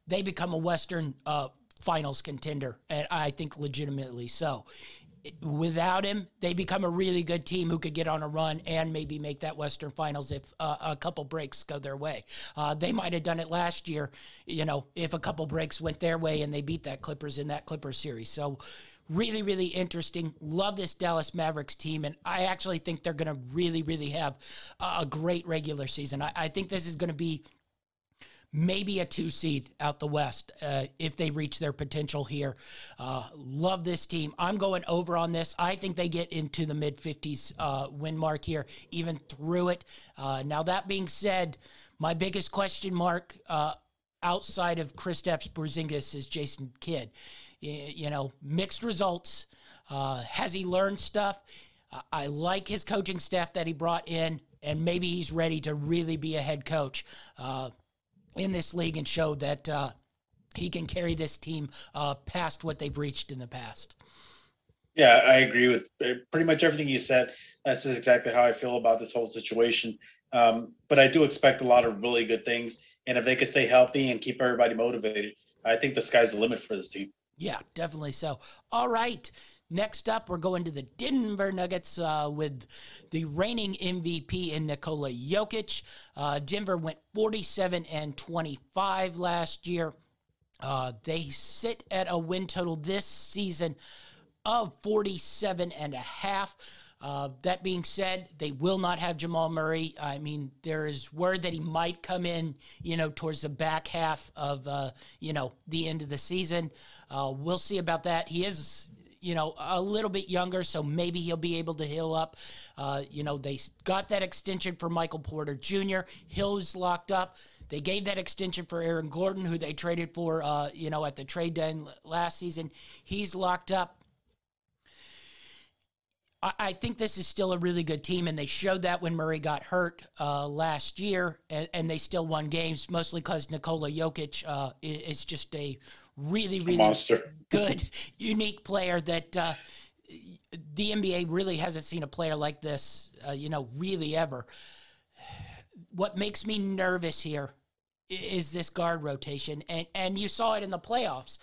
They 0.06 0.22
become 0.22 0.52
a 0.52 0.58
Western 0.58 1.14
uh, 1.24 1.48
finals 1.80 2.22
contender, 2.22 2.78
and 2.90 3.06
I 3.10 3.30
think 3.30 3.58
legitimately 3.58 4.28
so 4.28 4.64
without 5.42 6.04
him, 6.04 6.28
they 6.40 6.54
become 6.54 6.84
a 6.84 6.88
really 6.88 7.22
good 7.22 7.46
team 7.46 7.70
who 7.70 7.78
could 7.78 7.94
get 7.94 8.08
on 8.08 8.22
a 8.22 8.28
run 8.28 8.60
and 8.66 8.92
maybe 8.92 9.18
make 9.18 9.40
that 9.40 9.56
Western 9.56 9.90
Finals 9.90 10.32
if 10.32 10.42
uh, 10.60 10.76
a 10.80 10.96
couple 10.96 11.24
breaks 11.24 11.64
go 11.64 11.78
their 11.78 11.96
way. 11.96 12.24
Uh, 12.56 12.74
they 12.74 12.92
might 12.92 13.12
have 13.12 13.22
done 13.22 13.40
it 13.40 13.50
last 13.50 13.88
year, 13.88 14.10
you 14.46 14.64
know, 14.64 14.86
if 14.94 15.14
a 15.14 15.18
couple 15.18 15.46
breaks 15.46 15.80
went 15.80 16.00
their 16.00 16.18
way 16.18 16.42
and 16.42 16.52
they 16.52 16.62
beat 16.62 16.82
that 16.84 17.02
Clippers 17.02 17.38
in 17.38 17.48
that 17.48 17.66
Clippers 17.66 17.96
series. 17.96 18.28
So, 18.28 18.58
really, 19.10 19.42
really 19.42 19.66
interesting. 19.66 20.34
Love 20.40 20.76
this 20.76 20.94
Dallas 20.94 21.34
Mavericks 21.34 21.74
team, 21.74 22.04
and 22.04 22.16
I 22.24 22.44
actually 22.44 22.78
think 22.78 23.02
they're 23.02 23.12
going 23.12 23.34
to 23.34 23.40
really, 23.52 23.82
really 23.82 24.10
have 24.10 24.34
a 24.80 25.04
great 25.04 25.46
regular 25.46 25.86
season. 25.86 26.22
I, 26.22 26.32
I 26.34 26.48
think 26.48 26.68
this 26.68 26.86
is 26.86 26.96
going 26.96 27.08
to 27.08 27.14
be 27.14 27.44
maybe 28.54 29.00
a 29.00 29.04
two 29.04 29.30
seed 29.30 29.68
out 29.80 29.98
the 29.98 30.06
West 30.06 30.52
uh, 30.62 30.84
if 31.00 31.16
they 31.16 31.30
reach 31.30 31.58
their 31.58 31.72
potential 31.72 32.22
here. 32.22 32.54
Uh, 32.98 33.24
love 33.34 33.82
this 33.82 34.06
team. 34.06 34.32
I'm 34.38 34.56
going 34.56 34.84
over 34.86 35.16
on 35.16 35.32
this. 35.32 35.56
I 35.58 35.74
think 35.74 35.96
they 35.96 36.08
get 36.08 36.32
into 36.32 36.64
the 36.64 36.74
mid 36.74 36.96
50s 36.96 37.52
uh, 37.58 37.88
win 37.90 38.16
mark 38.16 38.44
here, 38.44 38.64
even 38.92 39.18
through 39.28 39.70
it. 39.70 39.84
Uh, 40.16 40.44
now, 40.46 40.62
that 40.62 40.86
being 40.86 41.08
said, 41.08 41.58
my 41.98 42.14
biggest 42.14 42.52
question 42.52 42.94
mark 42.94 43.36
uh, 43.48 43.74
outside 44.22 44.78
of 44.78 44.94
Kristaps 44.94 45.50
Porzingis 45.50 46.14
is 46.14 46.26
Jason 46.26 46.72
Kidd. 46.80 47.10
You 47.60 48.10
know, 48.10 48.30
mixed 48.42 48.82
results. 48.82 49.46
Uh, 49.90 50.22
has 50.22 50.52
he 50.52 50.64
learned 50.64 51.00
stuff? 51.00 51.40
I 52.12 52.26
like 52.26 52.68
his 52.68 52.84
coaching 52.84 53.20
staff 53.20 53.52
that 53.54 53.66
he 53.66 53.72
brought 53.72 54.08
in 54.08 54.40
and 54.62 54.84
maybe 54.84 55.08
he's 55.08 55.30
ready 55.30 55.60
to 55.60 55.74
really 55.74 56.16
be 56.16 56.36
a 56.36 56.42
head 56.42 56.64
coach 56.64 57.04
in 58.36 58.52
this 58.52 58.74
league 58.74 58.96
and 58.96 59.06
show 59.06 59.34
that 59.36 59.68
uh, 59.68 59.90
he 60.54 60.70
can 60.70 60.86
carry 60.86 61.14
this 61.14 61.36
team 61.36 61.70
uh, 61.94 62.14
past 62.14 62.64
what 62.64 62.78
they've 62.78 62.96
reached 62.96 63.30
in 63.30 63.38
the 63.38 63.46
past. 63.46 63.94
Yeah, 64.94 65.20
I 65.26 65.36
agree 65.36 65.68
with 65.68 65.88
uh, 66.04 66.14
pretty 66.30 66.46
much 66.46 66.62
everything 66.62 66.88
you 66.88 66.98
said. 66.98 67.32
That's 67.64 67.82
just 67.82 67.98
exactly 67.98 68.32
how 68.32 68.44
I 68.44 68.52
feel 68.52 68.76
about 68.76 69.00
this 69.00 69.12
whole 69.12 69.26
situation. 69.26 69.98
Um, 70.32 70.74
but 70.88 70.98
I 70.98 71.08
do 71.08 71.24
expect 71.24 71.60
a 71.60 71.64
lot 71.64 71.84
of 71.84 72.00
really 72.00 72.24
good 72.24 72.44
things. 72.44 72.78
And 73.06 73.18
if 73.18 73.24
they 73.24 73.36
can 73.36 73.46
stay 73.46 73.66
healthy 73.66 74.10
and 74.10 74.20
keep 74.20 74.40
everybody 74.40 74.74
motivated, 74.74 75.34
I 75.64 75.76
think 75.76 75.94
the 75.94 76.02
sky's 76.02 76.32
the 76.32 76.38
limit 76.38 76.60
for 76.60 76.76
this 76.76 76.90
team. 76.90 77.12
Yeah, 77.36 77.58
definitely 77.74 78.12
so. 78.12 78.38
All 78.70 78.88
right. 78.88 79.30
Next 79.70 80.08
up, 80.08 80.28
we're 80.28 80.36
going 80.36 80.64
to 80.64 80.70
the 80.70 80.82
Denver 80.82 81.50
Nuggets 81.50 81.98
uh, 81.98 82.28
with 82.30 82.66
the 83.10 83.24
reigning 83.24 83.74
MVP 83.74 84.52
in 84.52 84.66
Nikola 84.66 85.10
Jokic. 85.10 85.82
Uh, 86.16 86.38
Denver 86.38 86.76
went 86.76 86.98
47 87.14 87.86
and 87.86 88.16
25 88.16 89.18
last 89.18 89.66
year. 89.66 89.94
Uh, 90.60 90.92
they 91.02 91.22
sit 91.30 91.84
at 91.90 92.06
a 92.08 92.18
win 92.18 92.46
total 92.46 92.76
this 92.76 93.06
season 93.06 93.74
of 94.44 94.74
47 94.82 95.72
and 95.72 95.94
a 95.94 95.98
half. 95.98 96.56
Uh, 97.00 97.28
that 97.42 97.62
being 97.62 97.84
said, 97.84 98.28
they 98.38 98.50
will 98.50 98.78
not 98.78 98.98
have 98.98 99.18
Jamal 99.18 99.50
Murray. 99.50 99.94
I 100.00 100.18
mean, 100.18 100.52
there 100.62 100.86
is 100.86 101.12
word 101.12 101.42
that 101.42 101.52
he 101.52 101.60
might 101.60 102.02
come 102.02 102.24
in, 102.24 102.54
you 102.82 102.96
know, 102.96 103.10
towards 103.10 103.42
the 103.42 103.50
back 103.50 103.88
half 103.88 104.30
of, 104.36 104.66
uh, 104.66 104.90
you 105.20 105.34
know, 105.34 105.52
the 105.68 105.86
end 105.86 106.00
of 106.00 106.08
the 106.08 106.16
season. 106.16 106.70
Uh, 107.10 107.30
we'll 107.36 107.58
see 107.58 107.76
about 107.76 108.04
that. 108.04 108.28
He 108.28 108.46
is, 108.46 108.90
you 109.24 109.34
know, 109.34 109.54
a 109.58 109.80
little 109.80 110.10
bit 110.10 110.28
younger, 110.28 110.62
so 110.62 110.82
maybe 110.82 111.20
he'll 111.20 111.36
be 111.36 111.56
able 111.56 111.74
to 111.74 111.86
heal 111.86 112.14
up. 112.14 112.36
Uh, 112.76 113.02
you 113.10 113.24
know, 113.24 113.38
they 113.38 113.58
got 113.84 114.10
that 114.10 114.22
extension 114.22 114.76
for 114.76 114.90
Michael 114.90 115.18
Porter 115.18 115.54
Jr. 115.54 116.00
Hill's 116.28 116.76
locked 116.76 117.10
up. 117.10 117.36
They 117.70 117.80
gave 117.80 118.04
that 118.04 118.18
extension 118.18 118.66
for 118.66 118.82
Aaron 118.82 119.08
Gordon, 119.08 119.46
who 119.46 119.56
they 119.56 119.72
traded 119.72 120.12
for, 120.12 120.42
uh, 120.42 120.68
you 120.74 120.90
know, 120.90 121.06
at 121.06 121.16
the 121.16 121.24
trade 121.24 121.54
deadline 121.54 121.88
last 122.04 122.38
season. 122.38 122.70
He's 123.02 123.34
locked 123.34 123.72
up. 123.72 123.96
I 126.58 126.74
think 126.74 126.98
this 126.98 127.16
is 127.16 127.26
still 127.26 127.54
a 127.54 127.58
really 127.58 127.84
good 127.84 128.04
team, 128.04 128.28
and 128.28 128.38
they 128.38 128.44
showed 128.44 128.82
that 128.82 129.00
when 129.00 129.16
Murray 129.16 129.38
got 129.38 129.62
hurt 129.62 130.02
uh, 130.20 130.46
last 130.46 131.00
year, 131.00 131.38
and, 131.48 131.70
and, 131.72 131.88
they 131.88 131.96
still 131.96 132.26
won 132.26 132.48
games, 132.48 132.90
mostly 132.90 133.22
because 133.22 133.50
Nikola 133.50 133.90
Jokic 133.90 134.44
uh, 134.46 134.72
is 134.82 135.24
just 135.24 135.54
a 135.56 135.78
really, 136.16 136.58
really 136.60 136.78
Monster. 136.78 137.34
good, 137.50 137.88
unique 138.18 138.64
player 138.64 139.00
that 139.00 139.36
uh, 139.36 139.54
the 140.74 140.92
NBA 140.92 141.26
really 141.28 141.56
hasn't 141.56 141.84
seen 141.84 142.02
a 142.02 142.08
player 142.08 142.36
like 142.36 142.60
this, 142.60 143.10
uh, 143.26 143.32
you 143.32 143.48
know, 143.48 143.68
really 143.76 144.16
ever. 144.16 144.46
What 145.94 146.16
makes 146.16 146.46
me 146.46 146.58
nervous 146.58 147.20
here 147.20 147.54
is 148.08 148.52
this 148.52 148.70
guard 148.70 149.02
rotation, 149.02 149.62
and 149.68 149.86
and 149.94 150.18
you 150.18 150.28
saw 150.28 150.54
it 150.54 150.62
in 150.62 150.70
the 150.70 150.78
playoffs. 150.78 151.38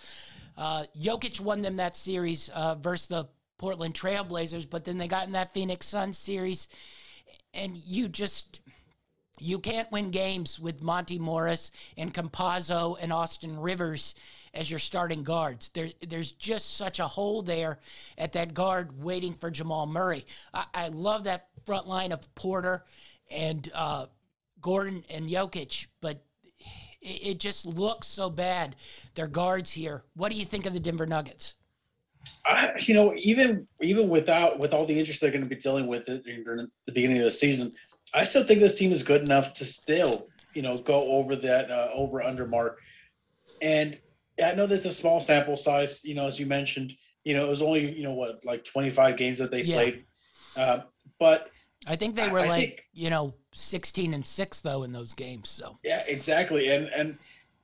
Uh, 0.56 0.84
Jokic 0.98 1.40
won 1.40 1.62
them 1.62 1.76
that 1.76 1.96
series 1.96 2.48
uh, 2.50 2.74
versus 2.74 3.06
the 3.06 3.28
Portland 3.58 3.94
Trailblazers, 3.94 4.68
but 4.68 4.84
then 4.84 4.98
they 4.98 5.08
got 5.08 5.26
in 5.26 5.32
that 5.32 5.54
Phoenix 5.54 5.86
Suns 5.86 6.18
series, 6.18 6.68
and 7.54 7.76
you 7.76 8.08
just 8.08 8.60
you 9.38 9.58
can't 9.58 9.90
win 9.90 10.10
games 10.10 10.60
with 10.60 10.82
Monte 10.82 11.18
Morris 11.18 11.70
and 11.96 12.12
Campazzo 12.12 12.96
and 13.00 13.12
Austin 13.12 13.58
Rivers 13.58 14.14
as 14.54 14.70
your 14.70 14.78
starting 14.78 15.22
guards. 15.22 15.70
There, 15.70 15.88
there's 16.06 16.32
just 16.32 16.76
such 16.76 17.00
a 17.00 17.06
hole 17.06 17.42
there 17.42 17.78
at 18.18 18.32
that 18.32 18.54
guard 18.54 19.02
waiting 19.02 19.34
for 19.34 19.50
Jamal 19.50 19.86
Murray. 19.86 20.26
I, 20.52 20.64
I 20.74 20.88
love 20.88 21.24
that 21.24 21.48
front 21.64 21.88
line 21.88 22.12
of 22.12 22.34
Porter 22.34 22.84
and 23.30 23.70
uh, 23.74 24.06
Gordon 24.60 25.04
and 25.08 25.28
Jokic, 25.28 25.86
but 26.00 26.22
it, 27.00 27.26
it 27.26 27.40
just 27.40 27.66
looks 27.66 28.06
so 28.06 28.28
bad. 28.28 28.76
Their 29.14 29.26
guards 29.26 29.72
here. 29.72 30.04
What 30.14 30.30
do 30.30 30.38
you 30.38 30.44
think 30.44 30.66
of 30.66 30.72
the 30.72 30.80
Denver 30.80 31.06
Nuggets? 31.06 31.54
I, 32.46 32.72
you 32.78 32.94
know, 32.94 33.14
even 33.16 33.66
even 33.80 34.08
without 34.08 34.58
with 34.58 34.72
all 34.72 34.86
the 34.86 34.96
interest 34.96 35.20
they're 35.20 35.32
going 35.32 35.42
to 35.42 35.48
be 35.48 35.56
dealing 35.56 35.88
with 35.88 36.08
it 36.08 36.24
during 36.24 36.68
the 36.86 36.92
beginning 36.92 37.18
of 37.18 37.24
the 37.24 37.30
season, 37.32 37.72
I 38.14 38.24
still 38.24 38.44
think 38.44 38.60
this 38.60 38.76
team 38.76 38.92
is 38.92 39.02
good 39.02 39.22
enough 39.22 39.54
to 39.54 39.64
still, 39.64 40.28
you 40.54 40.62
know, 40.62 40.78
go 40.78 41.02
over 41.12 41.34
that 41.36 41.70
uh, 41.70 41.88
over 41.92 42.22
under 42.22 42.46
mark. 42.46 42.78
And 43.60 43.98
I 44.42 44.54
know 44.54 44.66
there's 44.66 44.86
a 44.86 44.92
small 44.92 45.20
sample 45.20 45.56
size, 45.56 46.04
you 46.04 46.14
know, 46.14 46.26
as 46.26 46.38
you 46.38 46.46
mentioned, 46.46 46.92
you 47.24 47.34
know, 47.34 47.46
it 47.46 47.50
was 47.50 47.62
only 47.62 47.96
you 47.96 48.04
know 48.04 48.14
what 48.14 48.44
like 48.44 48.64
25 48.64 49.16
games 49.16 49.38
that 49.38 49.50
they 49.50 49.62
yeah. 49.62 49.74
played, 49.74 50.04
uh, 50.56 50.78
but 51.18 51.50
I 51.86 51.96
think 51.96 52.14
they 52.14 52.28
were 52.28 52.40
I, 52.40 52.48
like 52.48 52.60
think, 52.60 52.84
you 52.92 53.10
know 53.10 53.34
16 53.54 54.14
and 54.14 54.26
six 54.26 54.60
though 54.60 54.82
in 54.82 54.92
those 54.92 55.14
games. 55.14 55.48
So 55.48 55.78
yeah, 55.84 56.02
exactly, 56.06 56.68
and 56.68 56.86
and 56.86 57.18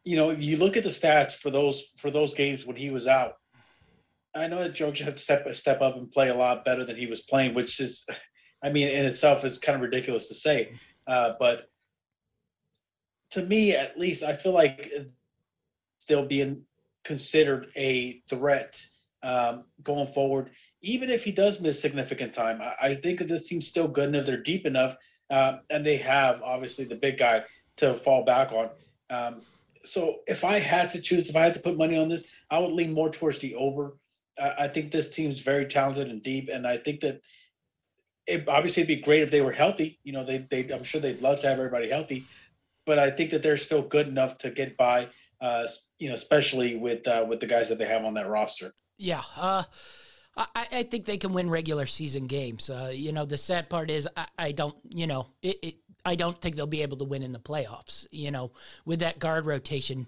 you 0.05 0.17
know, 0.17 0.31
you 0.31 0.57
look 0.57 0.77
at 0.77 0.85
the 0.85 0.89
stats 0.89 1.33
for 1.33 1.51
those 1.51 1.89
for 1.97 2.11
those 2.11 2.35
games 2.35 2.65
when 2.65 2.77
he 2.77 2.91
was 2.91 3.07
out 3.07 3.35
I 4.35 4.47
know 4.47 4.59
that 4.59 4.75
Jokic 4.75 5.05
had 5.05 5.15
to 5.15 5.21
step 5.21 5.55
step 5.55 5.81
up 5.81 5.97
and 5.97 6.11
play 6.11 6.29
a 6.29 6.35
lot 6.35 6.65
better 6.65 6.85
than 6.85 6.97
he 6.97 7.07
was 7.07 7.23
playing, 7.23 7.55
which 7.55 7.81
is, 7.81 8.07
I 8.63 8.71
mean, 8.71 8.89
in 8.89 9.05
itself 9.05 9.45
is 9.45 9.59
kind 9.59 9.77
of 9.77 9.83
ridiculous 9.83 10.29
to 10.29 10.35
say. 10.35 10.79
Uh, 11.07 11.33
but 11.39 11.67
to 13.33 13.43
me, 13.43 13.73
at 13.73 13.99
least, 13.99 14.23
I 14.23 14.35
feel 14.35 14.53
like 14.53 14.91
still 15.99 16.25
being 16.25 16.63
considered 17.05 17.69
a 17.77 18.23
threat 18.29 18.83
um, 19.23 19.65
going 19.83 20.07
forward, 20.07 20.51
even 20.83 21.11
if 21.11 21.25
he 21.25 21.33
does 21.33 21.61
miss 21.61 21.81
significant 21.81 22.33
time. 22.33 22.61
I, 22.61 22.89
I 22.89 22.95
think 22.95 23.19
that 23.19 23.29
this 23.29 23.49
team's 23.49 23.69
still 23.69 23.89
good 23.89 24.09
enough; 24.09 24.27
they're 24.27 24.43
deep 24.43 24.67
enough, 24.67 24.97
uh, 25.31 25.59
and 25.71 25.85
they 25.85 25.97
have 25.97 26.43
obviously 26.43 26.85
the 26.85 26.97
big 26.97 27.19
guy 27.19 27.45
to 27.77 27.95
fall 27.95 28.25
back 28.25 28.53
on. 28.53 28.71
Um, 29.11 29.43
so 29.85 30.21
if 30.27 30.45
I 30.45 30.59
had 30.59 30.91
to 30.91 31.01
choose, 31.01 31.29
if 31.31 31.37
I 31.37 31.43
had 31.43 31.55
to 31.55 31.61
put 31.61 31.77
money 31.77 31.97
on 31.97 32.09
this, 32.09 32.27
I 32.51 32.59
would 32.59 32.73
lean 32.73 32.93
more 32.93 33.11
towards 33.11 33.39
the 33.39 33.55
over. 33.55 33.97
I 34.41 34.69
think 34.69 34.93
this 34.93 35.11
team's 35.11 35.41
very 35.41 35.67
talented 35.67 36.09
and 36.09 36.23
deep, 36.23 36.49
and 36.53 36.65
I 36.65 36.77
think 36.77 37.01
that 37.01 37.21
it 38.25 38.49
obviously 38.49 38.83
it'd 38.83 38.97
be 38.97 39.03
great 39.03 39.23
if 39.23 39.31
they 39.33 39.41
were 39.41 39.53
healthy. 39.53 39.99
You 40.05 40.13
know, 40.13 40.25
they 40.25 40.39
they 40.39 40.69
I'm 40.71 40.85
sure 40.85 41.01
they'd 41.01 41.23
love 41.23 41.41
to 41.41 41.49
have 41.49 41.59
everybody 41.59 41.91
healthy, 41.91 42.25
but 42.87 42.99
I 43.01 43.11
think 43.11 43.31
that 43.31 43.43
they're 43.43 43.57
still 43.57 43.83
good 43.83 44.07
enough 44.07 44.39
to 44.39 44.51
get 44.51 44.77
by. 44.77 45.09
Uh, 45.41 45.67
you 45.99 46.09
know, 46.09 46.15
especially 46.15 46.77
with 46.77 47.07
uh, 47.07 47.25
with 47.29 47.41
the 47.41 47.47
guys 47.47 47.69
that 47.69 47.79
they 47.79 47.87
have 47.87 48.05
on 48.05 48.15
that 48.15 48.29
roster. 48.29 48.73
Yeah. 48.99 49.23
Uh, 49.37 49.63
I, 50.37 50.67
I 50.73 50.83
think 50.85 51.05
they 51.05 51.17
can 51.17 51.33
win 51.33 51.51
regular 51.51 51.87
season 51.87 52.27
games. 52.27 52.71
Uh, 52.71 52.91
you 52.93 53.13
know, 53.13 53.25
the 53.25 53.37
sad 53.37 53.69
part 53.69 53.91
is 53.91 54.09
I, 54.17 54.27
I 54.39 54.53
don't, 54.53 54.77
you 54.89 55.07
know, 55.07 55.29
it, 55.43 55.59
it, 55.63 55.75
I 56.05 56.15
don't 56.15 56.41
think 56.41 56.57
they'll 56.57 56.67
be 56.67 56.83
able 56.83 56.97
to 56.99 57.05
win 57.05 57.23
in 57.23 57.33
the 57.33 57.39
playoffs. 57.39 58.07
You 58.11 58.31
know, 58.31 58.53
with 58.85 59.01
that 59.01 59.19
guard 59.19 59.47
rotation, 59.47 60.07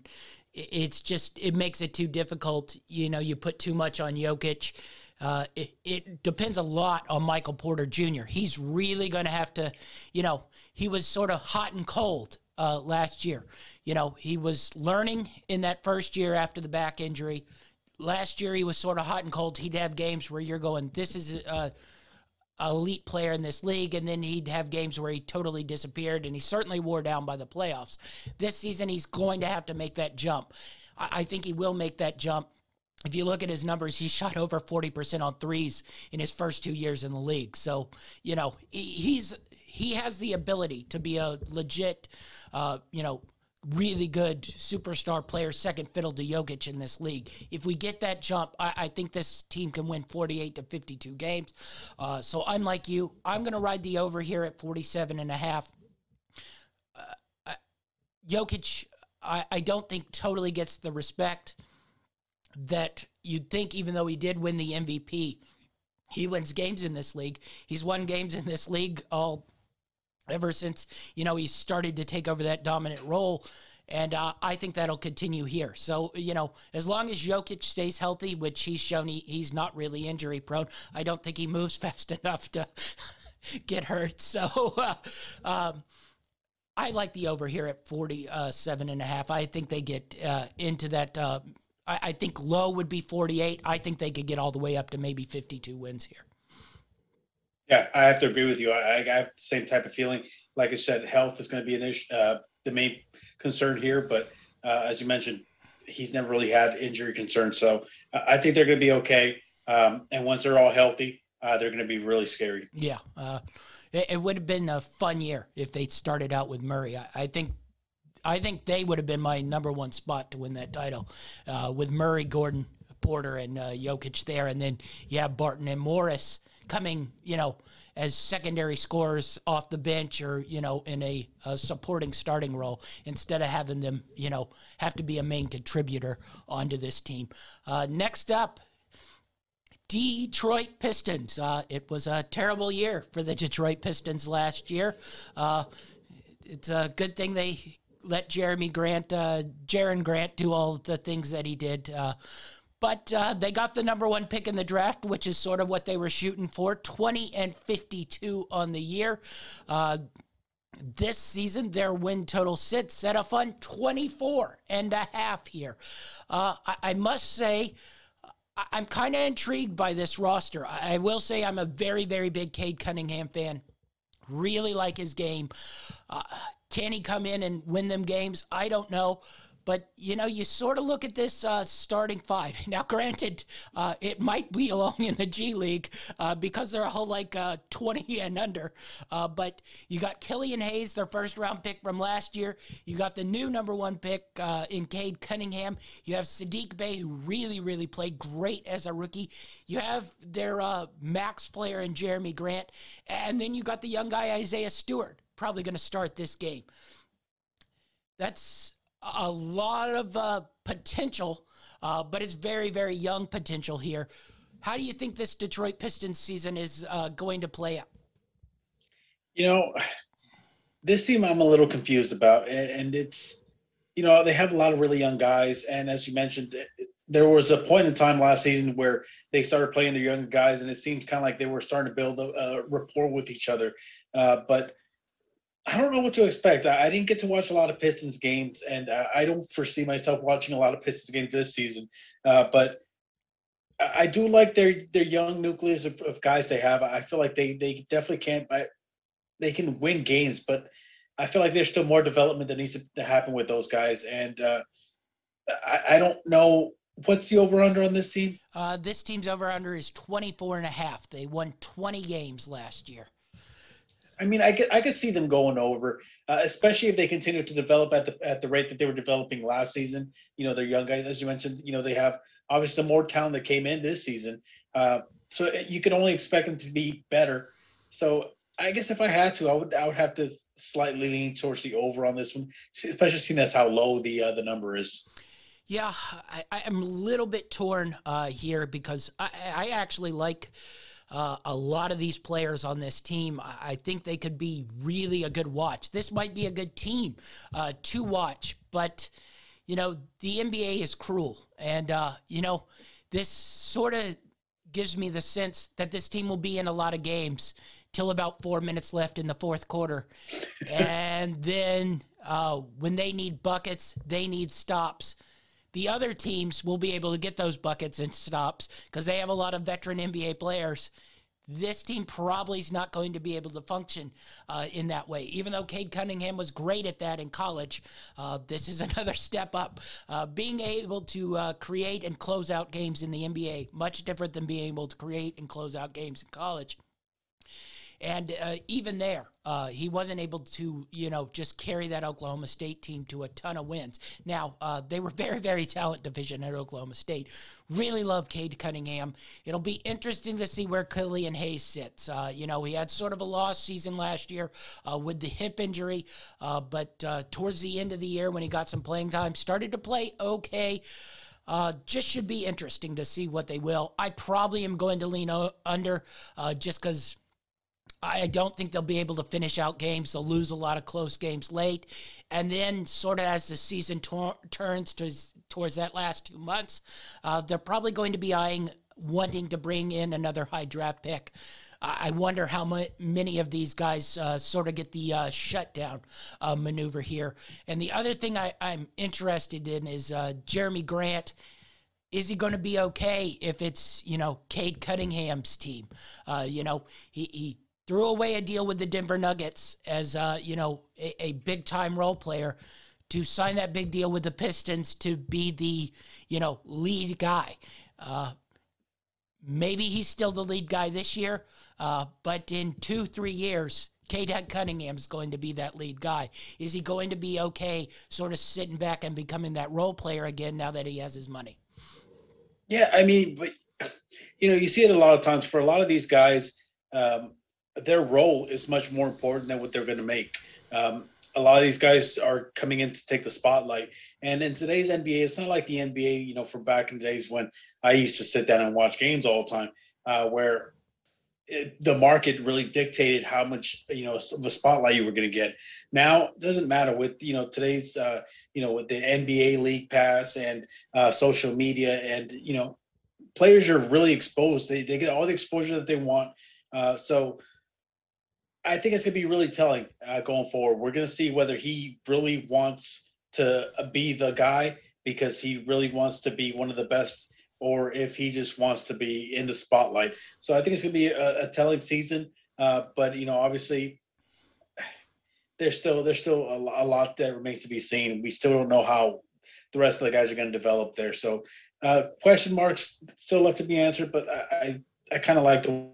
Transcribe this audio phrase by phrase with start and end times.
[0.52, 2.76] it's just it makes it too difficult.
[2.88, 4.72] You know, you put too much on Jokic.
[5.20, 8.22] Uh, it, it depends a lot on Michael Porter Jr.
[8.22, 9.70] He's really going to have to,
[10.14, 13.44] you know, he was sort of hot and cold uh, last year.
[13.84, 17.46] You know, he was learning in that first year after the back injury.
[17.98, 19.56] Last year, he was sort of hot and cold.
[19.56, 21.72] He'd have games where you're going, this is a
[22.60, 26.36] elite player in this league, and then he'd have games where he totally disappeared, and
[26.36, 27.96] he certainly wore down by the playoffs.
[28.36, 30.52] This season, he's going to have to make that jump.
[30.98, 32.48] I, I think he will make that jump.
[33.06, 35.82] If you look at his numbers, he shot over 40% on threes
[36.12, 37.56] in his first two years in the league.
[37.56, 37.88] So,
[38.22, 39.34] you know, he, he's
[39.70, 42.08] he has the ability to be a legit,
[42.52, 43.22] uh, you know,
[43.74, 47.30] really good superstar player, second fiddle to Jokic in this league.
[47.50, 51.10] If we get that jump, I, I think this team can win 48 to 52
[51.10, 51.54] games.
[51.98, 53.12] Uh, so I'm like you.
[53.24, 55.70] I'm going to ride the over here at 47 and a half.
[57.46, 57.52] Uh,
[58.28, 58.86] Jokic,
[59.22, 61.54] I, I don't think totally gets the respect
[62.56, 65.38] that you'd think, even though he did win the MVP.
[66.10, 67.38] He wins games in this league.
[67.68, 69.46] He's won games in this league all
[70.30, 73.44] ever since you know he started to take over that dominant role.
[73.92, 75.74] And uh, I think that'll continue here.
[75.74, 79.74] So, you know, as long as Jokic stays healthy, which he's shown he, he's not
[79.74, 82.68] really injury prone, I don't think he moves fast enough to
[83.66, 84.22] get hurt.
[84.30, 84.94] So, uh,
[85.44, 85.82] um,
[86.76, 89.30] I like the over here at 47 and a half.
[89.30, 91.18] I think they get uh, into that.
[91.18, 91.40] Uh,
[91.86, 93.60] I, I, think low would be 48.
[93.64, 96.24] I think they could get all the way up to maybe 52 wins here.
[97.70, 98.72] Yeah, I have to agree with you.
[98.72, 100.24] I, I have the same type of feeling.
[100.56, 102.98] Like I said, health is going to be an issue, uh, the main
[103.38, 104.02] concern here.
[104.02, 104.32] But
[104.64, 105.42] uh, as you mentioned,
[105.86, 107.58] he's never really had injury concerns.
[107.58, 109.40] So I think they're going to be okay.
[109.68, 112.68] Um, and once they're all healthy, uh, they're going to be really scary.
[112.72, 112.98] Yeah.
[113.16, 113.38] Uh,
[113.92, 116.96] it, it, would have been a fun year if they started out with Murray.
[116.96, 117.52] I, I think.
[118.22, 121.08] I think they would have been my number one spot to win that title,
[121.48, 122.66] uh, with Murray, Gordon,
[123.00, 124.76] Porter, and uh, Jokic there, and then
[125.08, 126.40] you have Barton and Morris
[126.70, 127.56] coming, you know,
[127.96, 132.80] as secondary scorers off the bench or you know in a, a, supporting starting role
[133.04, 134.48] instead of having them you know
[134.78, 136.18] have to be a main contributor
[136.48, 137.28] onto this team.
[137.66, 138.60] Uh, next up.
[139.88, 141.36] Detroit Pistons.
[141.36, 144.96] Uh, it was a terrible year for the Detroit Pistons last year.
[145.36, 145.64] Uh,
[146.44, 151.32] it's a good thing they let Jerami Grant, uh, Jerian Grant, do all the things
[151.32, 151.90] that he did.
[152.80, 155.68] But uh, they got the number one pick in the draft, which is sort of
[155.68, 159.20] what they were shooting for 20 and 52 on the year.
[159.68, 159.98] Uh,
[160.96, 165.76] this season, their win total sits set a fun 24 and a half here.
[166.28, 167.74] Uh, I, I, must say,
[168.72, 170.66] I'm kind of intrigued by this roster.
[170.66, 173.60] I, I will say I'm a very, very big Cade Cunningham fan.
[174.28, 175.50] Really like his game.
[176.08, 176.22] Uh,
[176.70, 178.46] can he come in and win them games?
[178.50, 179.20] I don't know.
[179.64, 182.58] But you know, you sort of look at this uh, starting five.
[182.70, 183.42] Now, granted,
[183.74, 185.88] uh, it might be along in the G League
[186.20, 188.72] uh, because they're all like uh, 20 and under.
[189.10, 192.56] Uh, but you got Killian Hayes, their first round pick from last year.
[192.84, 195.78] You got the new number one pick uh, in Cade Cunningham.
[196.04, 199.30] You have Sadiq Bey, who really, really played great as a rookie.
[199.66, 200.60] You have their
[201.00, 202.70] max player in Jerami Grant,
[203.08, 206.62] and then you got the young guy Isaiah Stewart, probably going to start this game.
[208.18, 208.72] That's
[209.02, 211.44] a lot of uh, potential,
[211.82, 214.08] uh, but it's very, very young potential here.
[214.60, 217.88] How do you think this Detroit Pistons season is uh, going to play out?
[219.34, 219.74] You know,
[220.82, 223.42] this team I'm a little confused about, and it's,
[223.96, 226.54] you know, they have a lot of really young guys, and as you mentioned,
[227.08, 230.60] there was a point in time last season where they started playing the young guys,
[230.60, 233.30] and it seemed kind of like they were starting to build a, a rapport with
[233.30, 233.72] each other.
[234.14, 234.76] Uh, but
[235.66, 236.66] I don't know what to expect.
[236.66, 239.42] I, I, didn't get to watch a lot of Pistons games, and uh, I don't
[239.42, 241.88] foresee myself watching a lot of Pistons games this season.
[242.24, 242.78] Uh, but
[243.78, 246.82] I, do like their their young nucleus of, of, guys they have.
[246.82, 248.48] I feel like they they definitely can't.
[249.38, 250.68] they can win games, but
[251.18, 254.04] I feel like there's still more development that needs to happen with those guys.
[254.04, 254.62] And uh,
[255.66, 256.72] I, I don't know
[257.04, 258.38] what's the over under on this team.
[258.54, 261.08] Uh, this team's over under is 24 and a half.
[261.10, 263.08] They won 20 games last year.
[264.20, 267.42] I mean, I could I could see them going over, uh, especially if they continue
[267.42, 270.12] to develop at the at the rate that they were developing last season.
[270.36, 271.60] You know, they're young guys, as you mentioned.
[271.64, 272.18] You know, they have
[272.50, 274.42] obviously more talent that came in this season,
[274.74, 275.00] uh,
[275.30, 277.50] so you can only expect them to be better.
[277.88, 281.34] So I guess if I had to, I would I would have to slightly lean
[281.34, 282.50] towards the over on this one,
[282.84, 285.08] especially seeing as how low the uh, the number is.
[285.66, 285.92] Yeah,
[286.50, 290.50] I, am a little bit torn uh, here because I, I actually like
[291.10, 293.40] uh, a lot of these players on this team.
[293.42, 295.90] I think they could be really a good watch.
[295.90, 297.16] This might be a good team
[297.52, 299.08] uh, to watch, but
[299.66, 302.64] you know the NBA is cruel, and uh, you know
[303.10, 304.16] this sort of
[304.72, 307.54] gives me the sense that this team will be in a lot of games
[307.92, 310.06] till about four minutes left in the fourth quarter,
[310.70, 315.16] and then uh, when they need buckets, they need stops
[315.72, 319.28] the other teams will be able to get those buckets and stops because they have
[319.28, 320.90] a lot of veteran NBA players.
[321.52, 324.12] This team probably is not going to be able to function
[324.48, 325.24] uh, in that way.
[325.24, 327.82] Even though Cade Cunningham was great at that in college,
[328.16, 329.80] uh, this is another step up.
[330.08, 334.32] Uh, being able to uh, create and close out games in the NBA, much different
[334.32, 336.78] than being able to create and close out games in college.
[338.00, 342.46] And uh, even there, uh, he wasn't able to, you know, just carry that Oklahoma
[342.46, 344.00] State team to a ton of wins.
[344.24, 347.28] Now, uh, they were very, very talent division at Oklahoma State.
[347.68, 349.12] Really love Cade Cunningham.
[349.44, 352.08] It'll be interesting to see where Killian Hayes sits.
[352.08, 354.50] Uh, you know, he had sort of a lost season last year
[354.90, 356.06] uh, with the hip injury,
[356.40, 359.72] uh, but towards the end of the year when he got some playing time, started
[359.72, 360.80] to play okay.
[361.46, 363.92] Uh, just should be interesting to see what they will.
[363.98, 366.04] I probably am going to lean o- under
[366.36, 367.16] uh, just because
[368.02, 370.12] I don't think they'll be able to finish out games.
[370.12, 371.86] They'll lose a lot of close games late.
[372.30, 375.12] And then, sort of as the season tor- turns to,
[375.50, 376.80] towards that last two months,
[377.22, 381.32] uh, they're probably going to be eyeing wanting to bring in another high draft pick.
[381.82, 382.66] I wonder how
[382.98, 386.02] many of these guys uh, sort of get the uh, shutdown
[386.42, 387.34] uh, maneuver here.
[387.66, 391.32] And the other thing I, am interested in is uh, Jerami Grant.
[392.12, 395.88] Is he going to be okay if it's, you know, Cade Cunningham's team?
[396.26, 397.56] Uh, you know, he, he
[397.90, 401.64] threw away a deal with the Denver Nuggets as, uh, you know, a, a big
[401.64, 402.56] time role player
[403.08, 405.92] to sign that big deal with the Pistons to be the,
[406.28, 407.56] you know, lead guy.
[407.98, 408.30] Uh,
[409.44, 411.46] maybe he's still the lead guy this year,
[411.80, 416.30] uh, but in two, three years, Cade Cunningham is going to be that lead guy.
[416.60, 420.26] Is he going to be okay sort of sitting back and becoming that role player
[420.26, 421.58] again now that he has his money?
[422.68, 423.48] Yeah, I mean, but
[424.38, 426.52] you know, you see it a lot of times for a lot of these guys,
[426.92, 427.32] um,
[427.76, 430.36] their role is much more important than what they're going to make.
[430.72, 431.04] Um,
[431.36, 433.90] a lot of these guys are coming in to take the spotlight.
[434.22, 437.04] And in today's NBA, it's not like the NBA, you know, from back in the
[437.04, 437.50] days when
[437.82, 439.70] I used to sit down and watch games all the time,
[440.06, 440.74] uh, where
[441.46, 445.34] it, the market really dictated how much you know the spotlight you were going to
[445.34, 445.56] get.
[445.92, 448.22] Now it doesn't matter with you know today's uh,
[448.54, 450.64] you know with the NBA League Pass and
[450.94, 452.78] uh, social media and you know
[453.34, 454.68] players are really exposed.
[454.68, 456.30] They they get all the exposure that they want.
[456.72, 457.40] Uh, so
[458.64, 460.78] I think it's going to be really telling uh, going forward.
[460.78, 465.64] We're going to see whether he really wants to uh, be the guy because he
[465.66, 469.34] really wants to be one of the best or if he just wants to be
[469.34, 470.14] in the spotlight.
[470.40, 472.30] So I think it's going to be a, a telling season.
[472.58, 474.00] Uh, but you know, obviously,
[475.58, 478.22] there's still there's still a, a, lot that remains to be seen.
[478.22, 479.20] We still don't know how
[479.72, 481.12] the rest of the guys are going to develop there.
[481.12, 481.42] So
[481.82, 484.10] uh, question marks still left to be answered.
[484.12, 484.80] But I I,
[485.12, 485.90] I kind of like the.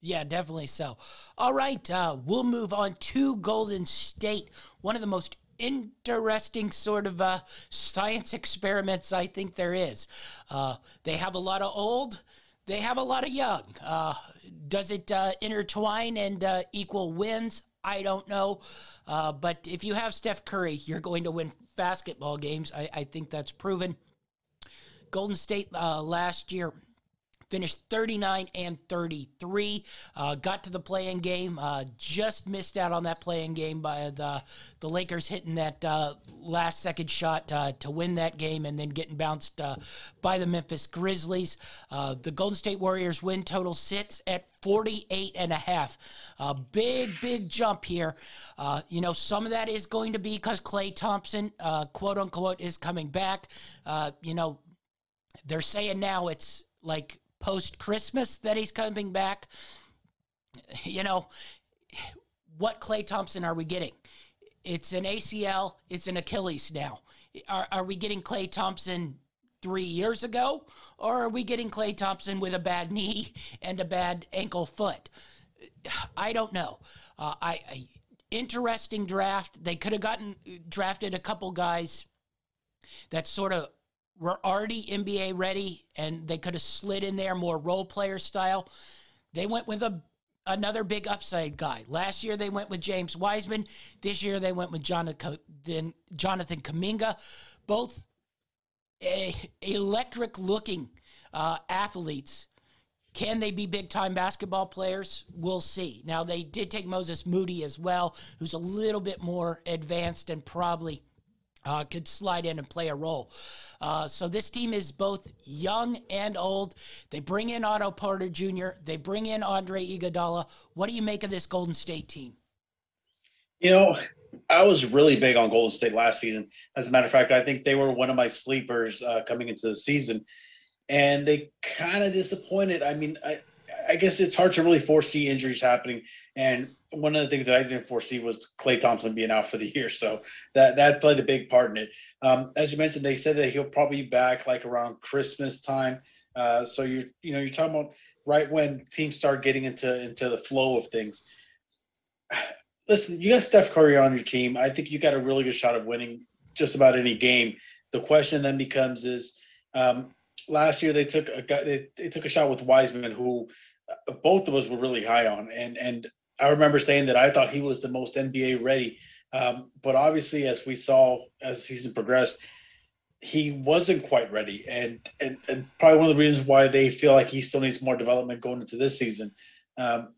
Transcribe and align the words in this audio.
Yeah, 0.00 0.24
definitely 0.24 0.66
so. 0.66 0.98
All 1.36 1.52
right, 1.52 1.90
uh, 1.90 2.16
we'll 2.24 2.44
move 2.44 2.72
on 2.72 2.94
to 2.94 3.36
Golden 3.36 3.86
State, 3.86 4.50
one 4.80 4.94
of 4.94 5.00
the 5.00 5.06
most 5.06 5.36
interesting 5.58 6.70
sort 6.70 7.06
of 7.06 7.20
uh, 7.20 7.38
science 7.70 8.34
experiments 8.34 9.12
I 9.12 9.26
think 9.26 9.54
there 9.54 9.74
is. 9.74 10.06
Uh, 10.50 10.76
they 11.04 11.16
have 11.16 11.34
a 11.34 11.38
lot 11.38 11.62
of 11.62 11.72
old, 11.74 12.22
they 12.66 12.80
have 12.80 12.98
a 12.98 13.02
lot 13.02 13.24
of 13.24 13.30
young. 13.30 13.64
Uh, 13.82 14.14
does 14.68 14.90
it 14.90 15.10
uh, 15.10 15.32
intertwine 15.40 16.16
and 16.16 16.44
uh, 16.44 16.62
equal 16.72 17.12
wins? 17.12 17.62
I 17.82 18.02
don't 18.02 18.28
know. 18.28 18.60
But 19.06 19.66
if 19.68 19.82
you 19.82 19.94
have 19.94 20.12
Steph 20.12 20.44
Curry, 20.44 20.74
you're 20.74 21.00
going 21.00 21.24
to 21.24 21.30
win 21.30 21.52
basketball 21.76 22.36
games. 22.36 22.70
I, 22.76 22.88
I 22.92 23.04
think 23.04 23.30
that's 23.30 23.52
proven. 23.52 23.96
Golden 25.10 25.36
State 25.36 25.72
last 25.72 26.52
year 26.52 26.72
finished 27.48 27.78
39 27.90 28.48
and 28.54 28.78
33 28.88 29.84
uh, 30.16 30.34
got 30.34 30.64
to 30.64 30.70
the 30.70 30.80
playing 30.80 31.20
game 31.20 31.58
uh, 31.58 31.84
just 31.96 32.48
missed 32.48 32.76
out 32.76 32.92
on 32.92 33.04
that 33.04 33.20
playing 33.20 33.54
game 33.54 33.80
by 33.80 34.10
the 34.10 34.42
the 34.80 34.88
lakers 34.88 35.28
hitting 35.28 35.54
that 35.54 35.84
uh, 35.84 36.14
last 36.40 36.80
second 36.80 37.10
shot 37.10 37.52
uh, 37.52 37.72
to 37.78 37.90
win 37.90 38.16
that 38.16 38.36
game 38.36 38.66
and 38.66 38.78
then 38.78 38.88
getting 38.88 39.16
bounced 39.16 39.60
uh, 39.60 39.76
by 40.22 40.38
the 40.38 40.46
memphis 40.46 40.86
grizzlies. 40.86 41.56
Uh, 41.90 42.14
the 42.20 42.30
golden 42.30 42.56
state 42.56 42.80
warriors 42.80 43.22
win 43.22 43.42
total 43.42 43.74
sits 43.74 44.20
at 44.26 44.46
48 44.62 45.32
and 45.36 45.52
a 45.52 45.56
half. 45.56 45.98
A 46.38 46.54
big 46.54 47.10
big 47.20 47.48
jump 47.48 47.84
here. 47.84 48.14
You 48.88 49.00
know 49.00 49.12
some 49.12 49.44
of 49.44 49.50
that 49.50 49.68
is 49.68 49.86
going 49.86 50.12
to 50.14 50.18
be 50.18 50.34
because 50.34 50.60
Klay 50.60 50.94
thompson 50.94 51.52
quote 51.92 52.18
unquote 52.18 52.60
is 52.60 52.76
coming 52.76 53.08
back. 53.08 53.48
You 54.22 54.34
know 54.34 54.58
they're 55.46 55.60
saying 55.60 56.00
now 56.00 56.28
it's 56.28 56.64
like 56.82 57.18
post 57.40 57.78
Christmas 57.78 58.38
that 58.38 58.56
he's 58.56 58.72
coming 58.72 59.12
back. 59.12 59.46
You 60.84 61.02
know, 61.02 61.28
what 62.58 62.80
Klay 62.80 63.06
Thompson 63.06 63.44
are 63.44 63.54
we 63.54 63.64
getting? 63.64 63.92
It's 64.64 64.92
an 64.92 65.04
ACL, 65.04 65.74
it's 65.90 66.06
an 66.06 66.16
Achilles 66.16 66.72
now. 66.74 67.00
Are, 67.48 67.68
are 67.70 67.84
we 67.84 67.94
getting 67.94 68.22
Klay 68.22 68.50
Thompson 68.50 69.16
three 69.62 69.84
years 69.84 70.22
ago? 70.22 70.64
Or 70.98 71.24
are 71.24 71.28
we 71.28 71.44
getting 71.44 71.70
Klay 71.70 71.96
Thompson 71.96 72.40
with 72.40 72.54
a 72.54 72.58
bad 72.58 72.90
knee 72.90 73.32
and 73.62 73.78
a 73.78 73.84
bad 73.84 74.26
ankle 74.32 74.66
foot? 74.66 75.08
I 76.16 76.32
don't 76.32 76.52
know. 76.52 76.78
Uh, 77.18 77.34
I, 77.40 77.60
I 77.70 77.88
interesting 78.30 79.06
draft. 79.06 79.62
They 79.62 79.76
could 79.76 79.92
have 79.92 80.00
gotten 80.00 80.36
drafted 80.68 81.14
a 81.14 81.18
couple 81.18 81.50
guys 81.52 82.06
that 83.10 83.26
sort 83.26 83.52
of 83.52 83.68
were 84.18 84.38
already 84.44 84.84
NBA 84.84 85.32
ready 85.36 85.84
and 85.96 86.26
they 86.26 86.38
could 86.38 86.54
have 86.54 86.62
slid 86.62 87.04
in 87.04 87.16
there 87.16 87.34
more 87.34 87.58
role 87.58 87.84
player 87.84 88.18
style. 88.18 88.68
They 89.32 89.46
went 89.46 89.66
with 89.66 89.82
a 89.82 90.02
another 90.46 90.84
big 90.84 91.08
upside 91.08 91.56
guy. 91.56 91.84
Last 91.88 92.22
year 92.22 92.36
they 92.36 92.50
went 92.50 92.70
with 92.70 92.80
James 92.80 93.16
Wiseman. 93.16 93.66
This 94.00 94.22
year 94.22 94.38
they 94.38 94.52
went 94.52 94.70
with 94.70 94.82
Jonathan 94.82 95.38
Jonathan 96.14 96.60
Kuminga. 96.60 97.16
Both 97.66 98.06
a, 99.02 99.34
electric 99.60 100.38
looking 100.38 100.90
uh, 101.32 101.58
athletes. 101.68 102.48
Can 103.12 103.40
they 103.40 103.50
be 103.50 103.66
big 103.66 103.88
time 103.88 104.14
basketball 104.14 104.66
players? 104.66 105.24
We'll 105.34 105.62
see. 105.62 106.02
Now, 106.04 106.22
they 106.22 106.42
did 106.42 106.70
take 106.70 106.86
Moses 106.86 107.24
Moody 107.24 107.64
as 107.64 107.78
well, 107.78 108.14
who's 108.38 108.52
a 108.52 108.58
little 108.58 109.00
bit 109.00 109.22
more 109.22 109.62
advanced 109.66 110.28
and 110.28 110.44
probably 110.44 111.02
uh, 111.64 111.84
could 111.84 112.06
slide 112.06 112.46
in 112.46 112.58
and 112.58 112.68
play 112.68 112.88
a 112.88 112.94
role. 112.94 113.30
Uh, 113.80 114.08
so 114.08 114.28
this 114.28 114.50
team 114.50 114.72
is 114.72 114.92
both 114.92 115.32
young 115.44 115.98
and 116.10 116.36
old. 116.36 116.74
They 117.10 117.20
bring 117.20 117.50
in 117.50 117.64
Otto 117.64 117.90
Porter 117.90 118.28
Jr. 118.28 118.68
They 118.84 118.96
bring 118.96 119.26
in 119.26 119.42
Andre 119.42 119.84
Iguodala. 119.84 120.48
What 120.74 120.88
do 120.88 120.94
you 120.94 121.02
make 121.02 121.24
of 121.24 121.30
this 121.30 121.46
Golden 121.46 121.74
State 121.74 122.08
team? 122.08 122.34
You 123.60 123.70
know, 123.70 123.96
I 124.48 124.62
was 124.64 124.84
really 124.84 125.16
big 125.16 125.36
on 125.36 125.50
Golden 125.50 125.70
State 125.70 125.92
last 125.92 126.20
season. 126.20 126.48
As 126.76 126.88
a 126.88 126.90
matter 126.90 127.06
of 127.06 127.12
fact, 127.12 127.32
I 127.32 127.42
think 127.42 127.64
they 127.64 127.74
were 127.74 127.90
one 127.90 128.10
of 128.10 128.16
my 128.16 128.26
sleepers 128.26 129.02
uh, 129.02 129.22
coming 129.26 129.48
into 129.48 129.68
the 129.68 129.76
season, 129.76 130.24
and 130.88 131.26
they 131.26 131.50
kind 131.62 132.04
of 132.04 132.12
disappointed. 132.12 132.82
I 132.82 132.94
mean, 132.94 133.16
I, 133.24 133.40
I 133.88 133.96
guess 133.96 134.20
it's 134.20 134.36
hard 134.36 134.52
to 134.54 134.62
really 134.62 134.78
foresee 134.78 135.28
injuries 135.28 135.60
happening, 135.60 136.02
and 136.36 136.68
one 136.96 137.14
of 137.14 137.22
the 137.22 137.28
things 137.28 137.46
that 137.46 137.56
I 137.56 137.62
didn't 137.62 137.86
foresee 137.86 138.18
was 138.18 138.54
Klay 138.58 138.80
Thompson 138.80 139.14
being 139.14 139.30
out 139.30 139.46
for 139.46 139.58
the 139.58 139.72
year. 139.74 139.88
So 139.88 140.22
that 140.54 140.76
that 140.76 141.00
played 141.00 141.20
a 141.20 141.24
big 141.24 141.48
part 141.48 141.70
in 141.70 141.76
it. 141.76 141.90
Um, 142.22 142.52
as 142.56 142.72
you 142.72 142.78
mentioned, 142.78 143.04
they 143.04 143.14
said 143.14 143.36
that 143.36 143.50
he'll 143.50 143.64
probably 143.64 144.02
be 144.02 144.08
back 144.08 144.46
like 144.46 144.64
around 144.64 145.00
Christmas 145.00 145.60
time. 145.60 146.00
Uh, 146.34 146.64
so 146.64 146.82
you're 146.82 147.04
you 147.22 147.32
know 147.32 147.40
you're 147.40 147.48
talking 147.48 147.74
about 147.74 147.92
right 148.26 148.50
when 148.50 148.84
teams 148.90 149.16
start 149.16 149.42
getting 149.42 149.64
into 149.64 150.02
into 150.02 150.28
the 150.28 150.38
flow 150.38 150.76
of 150.76 150.88
things. 150.88 151.24
Listen, 152.88 153.20
you 153.20 153.30
got 153.30 153.42
Steph 153.42 153.72
Curry 153.72 153.96
on 153.96 154.14
your 154.14 154.22
team. 154.22 154.56
I 154.56 154.70
think 154.70 154.92
you 154.92 155.00
got 155.00 155.14
a 155.14 155.18
really 155.18 155.42
good 155.42 155.54
shot 155.54 155.74
of 155.74 155.86
winning 155.86 156.20
just 156.54 156.76
about 156.76 156.96
any 156.96 157.16
game. 157.16 157.56
The 157.90 158.00
question 158.00 158.42
then 158.42 158.56
becomes 158.56 159.04
is 159.04 159.40
um, 159.74 160.14
last 160.48 160.82
year 160.82 160.92
they 160.92 161.04
took 161.04 161.28
a 161.28 161.42
they, 161.46 161.88
they 161.96 162.08
took 162.08 162.24
a 162.24 162.28
shot 162.28 162.48
with 162.48 162.62
Wiseman, 162.62 163.12
who 163.12 163.48
uh, 163.90 164.12
both 164.22 164.46
of 164.46 164.54
us 164.54 164.68
were 164.68 164.78
really 164.78 165.04
high 165.04 165.26
on, 165.26 165.50
and 165.50 165.76
and 165.76 166.06
I 166.38 166.48
remember 166.48 166.78
saying 166.78 167.06
that 167.06 167.16
I 167.16 167.30
thought 167.30 167.52
he 167.52 167.60
was 167.60 167.80
the 167.80 167.88
most 167.88 168.14
NBA 168.14 168.62
ready. 168.62 168.98
Um, 169.32 169.70
but 169.82 169.94
obviously, 169.94 170.46
as 170.46 170.64
we 170.66 170.74
saw 170.74 171.24
as 171.42 171.58
the 171.58 171.62
season 171.62 171.94
progressed, 171.94 172.40
he 173.20 173.50
wasn't 173.50 174.08
quite 174.08 174.30
ready, 174.30 174.64
and, 174.68 175.00
and 175.20 175.38
and 175.48 175.66
probably 175.80 175.98
one 175.98 176.10
of 176.10 176.16
the 176.16 176.20
reasons 176.20 176.46
why 176.46 176.68
they 176.68 176.90
feel 176.90 177.12
like 177.12 177.28
he 177.28 177.40
still 177.40 177.60
needs 177.60 177.82
more 177.82 177.96
development 177.96 178.40
going 178.40 178.60
into 178.60 178.76
this 178.76 178.98
season. 178.98 179.32
Um, 179.78 180.14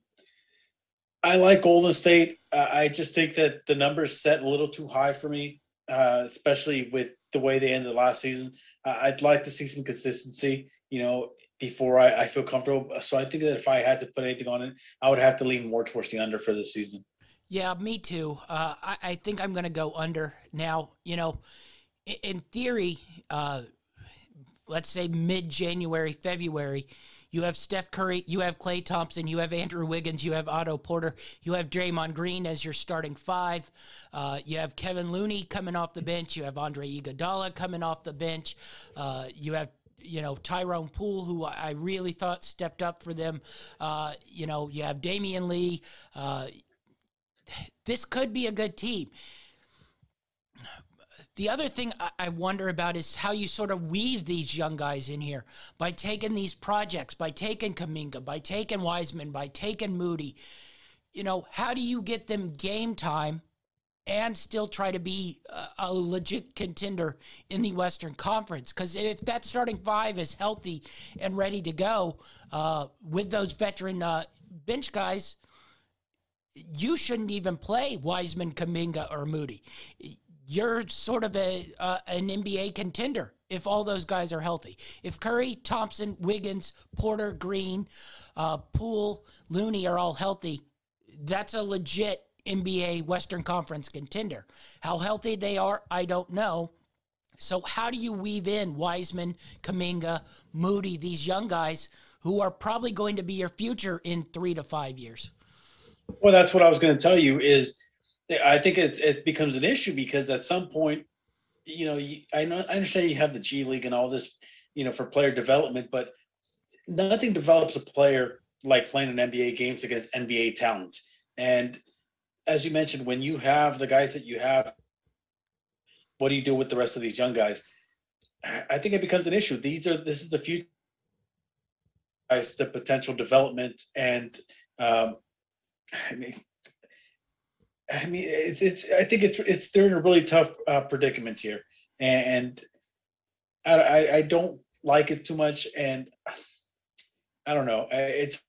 I 1.23 1.36
like 1.36 1.62
Golden 1.62 1.93
State. 1.93 2.39
Uh, 2.53 2.66
I 2.70 2.89
just 2.89 3.15
think 3.15 3.35
that 3.35 3.66
the 3.66 3.74
numbers 3.74 4.20
set 4.20 4.43
a 4.43 4.49
little 4.49 4.69
too 4.69 4.89
high 4.89 5.12
for 5.12 5.28
me, 5.28 5.61
uh, 5.90 6.23
especially 6.27 6.90
with 6.93 7.09
the 7.32 7.39
way 7.39 7.59
they 7.59 7.73
ended 7.73 7.95
last 7.95 8.20
season. 8.20 8.53
Uh, 8.85 8.97
I'd 9.01 9.23
like 9.23 9.45
to 9.45 9.51
see 9.51 9.66
some 9.66 9.85
consistency. 9.85 10.70
You 10.90 11.03
know, 11.03 11.31
before 11.59 11.99
I, 11.99 12.23
I 12.23 12.27
feel 12.27 12.43
comfortable. 12.43 12.91
So 13.01 13.19
I 13.19 13.25
think 13.25 13.43
that 13.43 13.55
if 13.55 13.69
I 13.69 13.79
had 13.79 14.01
to 14.01 14.07
put 14.07 14.25
anything 14.25 14.49
on 14.49 14.63
it, 14.63 14.75
I 15.03 15.11
would 15.11 15.19
have 15.19 15.37
to 15.37 15.45
lean 15.45 15.69
more 15.69 15.85
towards 15.85 16.11
the 16.11 16.19
under 16.19 16.39
for 16.39 16.53
this 16.53 16.73
season. 16.73 17.05
Yeah, 17.49 17.75
me 17.75 17.99
too. 17.99 18.39
Uh, 18.49 18.75
I, 18.83 18.97
I 19.03 19.15
think 19.15 19.41
I'm 19.41 19.53
going 19.53 19.65
to 19.65 19.71
go 19.71 19.93
under. 19.95 20.35
Now, 20.53 20.91
you 21.05 21.17
know, 21.17 21.41
in, 22.07 22.17
in 22.23 22.41
theory, 22.53 22.99
uh, 23.31 23.63
let's 24.67 24.89
say 24.89 25.09
mid 25.09 25.49
January, 25.49 26.13
February, 26.13 26.87
you 27.31 27.43
have 27.43 27.57
Steph 27.57 27.91
Curry, 27.91 28.25
you 28.27 28.41
have 28.41 28.59
Klay 28.59 28.83
Thompson, 28.83 29.27
you 29.27 29.39
have 29.39 29.53
Andrew 29.53 29.85
Wiggins, 29.85 30.25
you 30.25 30.33
have 30.33 30.49
Otto 30.49 30.79
Porter, 30.79 31.15
you 31.43 31.53
have 31.55 31.69
Draymond 31.69 32.15
Green 32.15 32.47
as 32.47 32.65
your 32.65 32.73
starting 32.73 33.15
five. 33.15 33.71
Uh, 34.15 34.39
you 34.47 34.59
have 34.59 34.77
Kevin 34.77 35.13
Looney 35.13 35.43
coming 35.43 35.77
off 35.77 35.93
the 35.93 36.01
bench. 36.01 36.37
You 36.37 36.45
have 36.45 36.57
Andre 36.57 36.89
Iguodala 36.89 37.55
coming 37.55 37.83
off 37.83 38.03
the 38.03 38.15
bench. 38.15 38.57
Uh, 38.97 39.27
you 39.35 39.53
have 39.53 39.69
you 40.01 40.23
know 40.23 40.37
Tyrone 40.37 40.89
Poole, 40.89 41.25
who 41.25 41.45
I 41.45 41.70
really 41.70 42.12
thought 42.12 42.45
stepped 42.45 42.83
up 42.83 43.03
for 43.03 43.15
them. 43.15 43.41
Uh, 43.81 44.15
you 44.27 44.47
know 44.47 44.69
you 44.69 44.83
have 44.85 45.01
Damion 45.01 45.49
Lee. 45.49 45.83
Uh, 46.15 46.47
this 47.87 48.05
could 48.05 48.33
be 48.33 48.47
a 48.47 48.53
good 48.53 48.77
team. 48.77 49.11
The 51.37 51.51
other 51.51 51.69
thing 51.69 51.93
I 52.19 52.31
wonder 52.31 52.69
about 52.69 52.97
is 52.97 53.15
how 53.15 53.31
you 53.31 53.47
sort 53.47 53.70
of 53.70 53.91
weave 53.91 54.25
these 54.25 54.59
young 54.59 54.77
guys 54.77 55.09
in 55.09 55.20
here 55.20 55.45
by 55.79 55.93
taking 55.93 56.35
these 56.35 56.53
projects, 56.53 57.15
by 57.15 57.31
taking 57.31 57.75
Kuminga, 57.75 58.25
by 58.25 58.41
taking 58.41 58.81
Wiseman, 58.81 59.31
by 59.31 59.47
taking 59.47 59.97
Moody. 59.97 60.35
You 61.12 61.23
know, 61.23 61.47
how 61.53 61.75
do 61.75 61.81
you 61.81 62.03
get 62.03 62.27
them 62.27 62.51
game 62.51 62.97
time 62.97 63.43
and 64.09 64.37
still 64.37 64.67
try 64.67 64.91
to 64.91 64.99
be 64.99 65.41
a, 65.79 65.93
legit 65.93 66.57
contender 66.57 67.17
in 67.51 67.63
the 67.63 67.73
Western 67.73 68.15
Conference? 68.15 68.73
Because 68.73 68.97
if 68.97 69.19
that 69.21 69.45
starting 69.45 69.77
five 69.79 70.19
is 70.19 70.35
healthy 70.35 70.83
and 71.21 71.37
ready 71.37 71.63
to 71.63 71.73
go 71.73 72.19
uh, 72.51 72.87
with 73.09 73.31
those 73.31 73.53
veteran 73.53 74.03
uh, 74.03 74.25
bench 74.67 74.91
guys, 74.91 75.37
you 76.77 76.97
shouldn't 76.97 77.31
even 77.31 77.57
play 77.57 77.97
Wiseman, 77.97 78.53
Kuminga, 78.53 79.11
or 79.13 79.27
Moody 79.27 79.63
you're 80.49 80.89
sort 80.89 81.25
of 81.25 81.37
a 81.37 81.71
uh, 81.79 81.99
an 82.07 82.29
NBA 82.29 82.75
contender 82.75 83.35
if 83.51 83.67
all 83.67 83.85
those 83.85 84.07
guys 84.07 84.33
are 84.33 84.41
healthy. 84.41 84.79
If 85.03 85.21
Curry, 85.21 85.55
Thompson, 85.57 86.17
Wiggins, 86.21 86.73
Porter, 86.97 87.33
Green, 87.33 87.87
uh, 88.37 88.57
Poole, 88.57 89.25
Looney 89.51 89.87
are 89.87 89.99
all 89.99 90.15
healthy, 90.15 90.63
that's 91.23 91.55
a 91.55 91.63
legit 91.63 92.23
NBA 92.49 93.05
Western 93.05 93.43
Conference 93.43 93.89
contender. 93.89 94.47
How 94.81 94.99
healthy 94.99 95.37
they 95.37 95.59
are, 95.59 95.83
I 95.91 96.05
don't 96.05 96.31
know. 96.31 96.73
So 97.39 97.61
how 97.61 97.91
do 97.91 97.99
you 97.99 98.12
weave 98.12 98.49
in 98.49 98.75
Wiseman, 98.75 99.37
Kuminga, 99.62 100.23
Moody, 100.53 100.97
these 100.97 101.27
young 101.27 101.47
guys 101.47 101.89
who 102.20 102.41
are 102.41 102.51
probably 102.51 102.91
going 102.91 103.16
to 103.16 103.23
be 103.23 103.35
your 103.35 103.49
future 103.49 104.01
in 104.03 104.25
three 104.33 104.55
to 104.55 104.65
five 104.65 104.99
years? 104.99 105.31
Well, 106.20 106.33
that's 106.33 106.53
what 106.53 106.62
I 106.62 106.69
was 106.69 106.79
going 106.79 106.97
to 106.97 107.01
tell 107.01 107.19
you 107.19 107.39
is 107.39 107.81
I 108.45 108.59
think 108.59 108.77
it, 108.77 108.99
it 108.99 109.25
becomes 109.25 109.55
an 109.55 109.65
issue 109.65 109.95
because 109.95 110.31
at 110.31 110.45
some 110.45 110.69
point, 110.69 111.07
you 111.65 111.87
know, 111.87 111.99
I 112.33 112.45
know 112.45 112.65
I 112.69 112.75
understand 112.75 113.11
you 113.11 113.16
have 113.16 113.35
the 113.35 113.41
G 113.41 113.65
League 113.65 113.85
and 113.85 113.95
all 113.95 114.09
this, 114.09 114.39
you 114.75 114.85
know, 114.85 114.93
for 114.93 115.05
player 115.05 115.31
development, 115.31 115.91
but 115.93 116.12
nothing 116.89 117.33
develops 117.33 117.77
a 117.77 117.81
player 117.81 118.41
like 118.65 118.91
playing 118.91 119.11
an 119.11 119.31
NBA 119.31 119.57
games 119.57 119.85
against 119.85 120.12
NBA 120.12 120.57
talent. 120.57 120.97
And 121.37 121.79
as 122.49 122.65
you 122.65 122.70
mentioned, 122.70 123.07
when 123.07 123.23
you 123.23 123.37
have 123.37 123.79
the 123.79 123.87
guys 123.87 124.15
that 124.15 124.25
you 124.25 124.41
have, 124.41 124.73
what 126.16 126.31
do 126.31 126.35
you 126.35 126.43
do 126.43 126.55
with 126.55 126.70
the 126.70 126.77
rest 126.77 126.97
of 126.97 127.03
these 127.03 127.19
young 127.19 127.35
guys? 127.35 127.62
I 128.70 128.79
think 128.79 128.95
it 128.95 129.01
becomes 129.01 129.27
an 129.27 129.35
issue. 129.35 129.57
These 129.59 129.87
are 129.87 129.99
this 129.99 130.23
is 130.23 130.31
the 130.31 130.39
future 130.39 130.66
guys, 132.31 132.57
the 132.57 132.66
potential 132.66 133.15
development, 133.15 133.81
and 133.95 134.37
um, 134.79 135.16
I 136.11 136.15
mean, 136.15 136.35
I 137.93 138.07
mean, 138.07 138.25
it's, 138.27 138.62
it's 138.62 138.91
I 138.93 139.05
think 139.05 139.23
it's 139.23 139.39
it's 139.41 139.70
they're 139.70 139.87
in 139.87 139.93
a 139.93 140.01
really 140.01 140.25
tough 140.25 140.53
uh, 140.66 140.83
predicament 140.83 141.41
here, 141.41 141.61
and 142.01 142.61
I, 143.66 143.75
I, 143.75 144.15
I 144.16 144.23
don't 144.23 144.61
like 144.83 145.11
it 145.11 145.25
too 145.25 145.37
much, 145.37 145.66
and 145.77 146.09
I 147.47 147.55
don't 147.55 147.66
know. 147.66 147.89
It's 147.91 148.41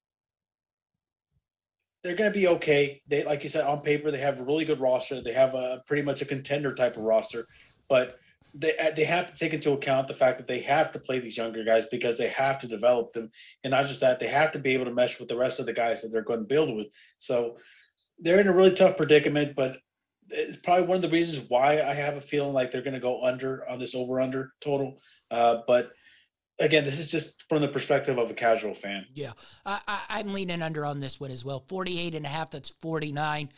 they're 2.03 2.15
going 2.15 2.31
to 2.31 2.39
be 2.39 2.47
okay. 2.47 3.01
They 3.07 3.23
like 3.23 3.43
you 3.43 3.49
said 3.49 3.65
on 3.65 3.81
paper 3.81 4.11
they 4.11 4.19
have 4.19 4.39
a 4.39 4.43
really 4.43 4.65
good 4.65 4.79
roster. 4.79 5.21
They 5.21 5.33
have 5.33 5.53
a 5.53 5.83
pretty 5.85 6.03
much 6.03 6.21
a 6.21 6.25
contender 6.25 6.73
type 6.73 6.97
of 6.97 7.03
roster, 7.03 7.47
but 7.87 8.19
they 8.53 8.77
uh, 8.77 8.91
they 8.95 9.03
have 9.03 9.31
to 9.31 9.37
take 9.37 9.53
into 9.53 9.71
account 9.73 10.07
the 10.07 10.13
fact 10.13 10.37
that 10.37 10.47
they 10.47 10.59
have 10.61 10.91
to 10.93 10.99
play 10.99 11.19
these 11.19 11.37
younger 11.37 11.63
guys 11.63 11.85
because 11.87 12.17
they 12.17 12.29
have 12.29 12.59
to 12.59 12.67
develop 12.67 13.11
them, 13.11 13.31
and 13.63 13.71
not 13.71 13.85
just 13.85 14.01
that 14.01 14.19
they 14.19 14.27
have 14.27 14.51
to 14.53 14.59
be 14.59 14.73
able 14.73 14.85
to 14.85 14.93
mesh 14.93 15.19
with 15.19 15.29
the 15.29 15.37
rest 15.37 15.59
of 15.59 15.65
the 15.65 15.73
guys 15.73 16.01
that 16.01 16.11
they're 16.11 16.21
going 16.21 16.39
to 16.39 16.45
build 16.45 16.75
with. 16.75 16.87
So 17.17 17.57
they're 18.17 18.39
in 18.39 18.47
a 18.47 18.53
really 18.53 18.73
tough 18.73 18.97
predicament, 18.97 19.55
but 19.55 19.77
it's 20.29 20.57
probably 20.57 20.85
one 20.85 20.97
of 20.97 21.01
the 21.01 21.09
reasons 21.09 21.45
why 21.49 21.81
I 21.81 21.93
have 21.93 22.17
a 22.17 22.21
feeling 22.21 22.53
like 22.53 22.71
they're 22.71 22.81
going 22.81 22.93
to 22.93 22.99
go 22.99 23.23
under 23.23 23.67
on 23.69 23.79
this 23.79 23.95
over 23.95 24.19
under 24.19 24.53
total. 24.61 24.97
Uh, 25.31 25.57
but 25.67 25.91
again, 26.59 26.83
this 26.83 26.99
is 26.99 27.09
just 27.09 27.47
from 27.47 27.61
the 27.61 27.67
perspective 27.67 28.17
of 28.17 28.29
a 28.29 28.33
casual 28.33 28.73
fan. 28.73 29.05
Yeah, 29.13 29.33
I, 29.65 29.79
am 30.09 30.33
leaning 30.33 30.61
under 30.61 30.85
on 30.85 30.99
this 30.99 31.19
one 31.19 31.31
as 31.31 31.43
well. 31.45 31.63
48 31.67 32.15
and 32.15 32.25
a 32.25 32.29
half, 32.29 32.51
that's 32.51 32.69
49. 32.69 33.49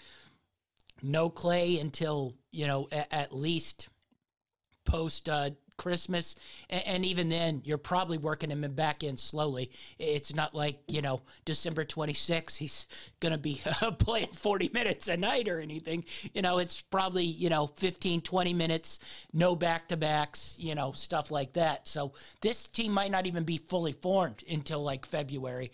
No 1.02 1.30
Klay 1.30 1.82
until, 1.82 2.36
you 2.52 2.68
know, 2.68 2.88
at, 2.92 3.08
at 3.12 3.36
least 3.36 3.90
post 4.86 5.30
uh, 5.30 5.52
Christmas, 5.82 6.36
and, 6.70 6.86
and, 6.86 7.06
even 7.06 7.30
then, 7.30 7.64
you're 7.66 7.80
probably 7.80 8.20
working 8.20 8.52
him 8.52 8.62
back 8.74 9.04
in 9.04 9.18
slowly. 9.18 9.72
It's 9.98 10.34
not 10.36 10.54
like 10.54 10.80
you 10.88 11.02
know 11.02 11.22
December 11.44 11.86
26th 11.86 12.58
he's 12.58 12.86
gonna 13.20 13.40
be 13.40 13.62
playing 13.98 14.28
40 14.32 14.70
minutes 14.74 15.08
a 15.08 15.18
night 15.18 15.50
or 15.50 15.60
anything. 15.60 16.06
You 16.36 16.44
know, 16.44 16.60
it's 16.60 16.82
probably 16.82 17.26
you 17.26 17.50
know 17.50 17.66
15, 17.66 18.22
20 18.22 18.54
minutes, 18.54 19.00
no 19.34 19.56
back 19.56 19.88
to 19.88 19.98
backs, 19.98 20.56
you 20.60 20.76
know, 20.76 20.92
stuff 20.92 21.32
like 21.32 21.54
that. 21.54 21.88
So 21.88 22.14
this 22.42 22.68
team 22.68 22.92
might 22.92 23.10
not 23.10 23.26
even 23.26 23.44
be 23.44 23.58
fully 23.58 23.94
formed 23.94 24.44
until 24.48 24.84
like 24.84 25.08
February. 25.08 25.72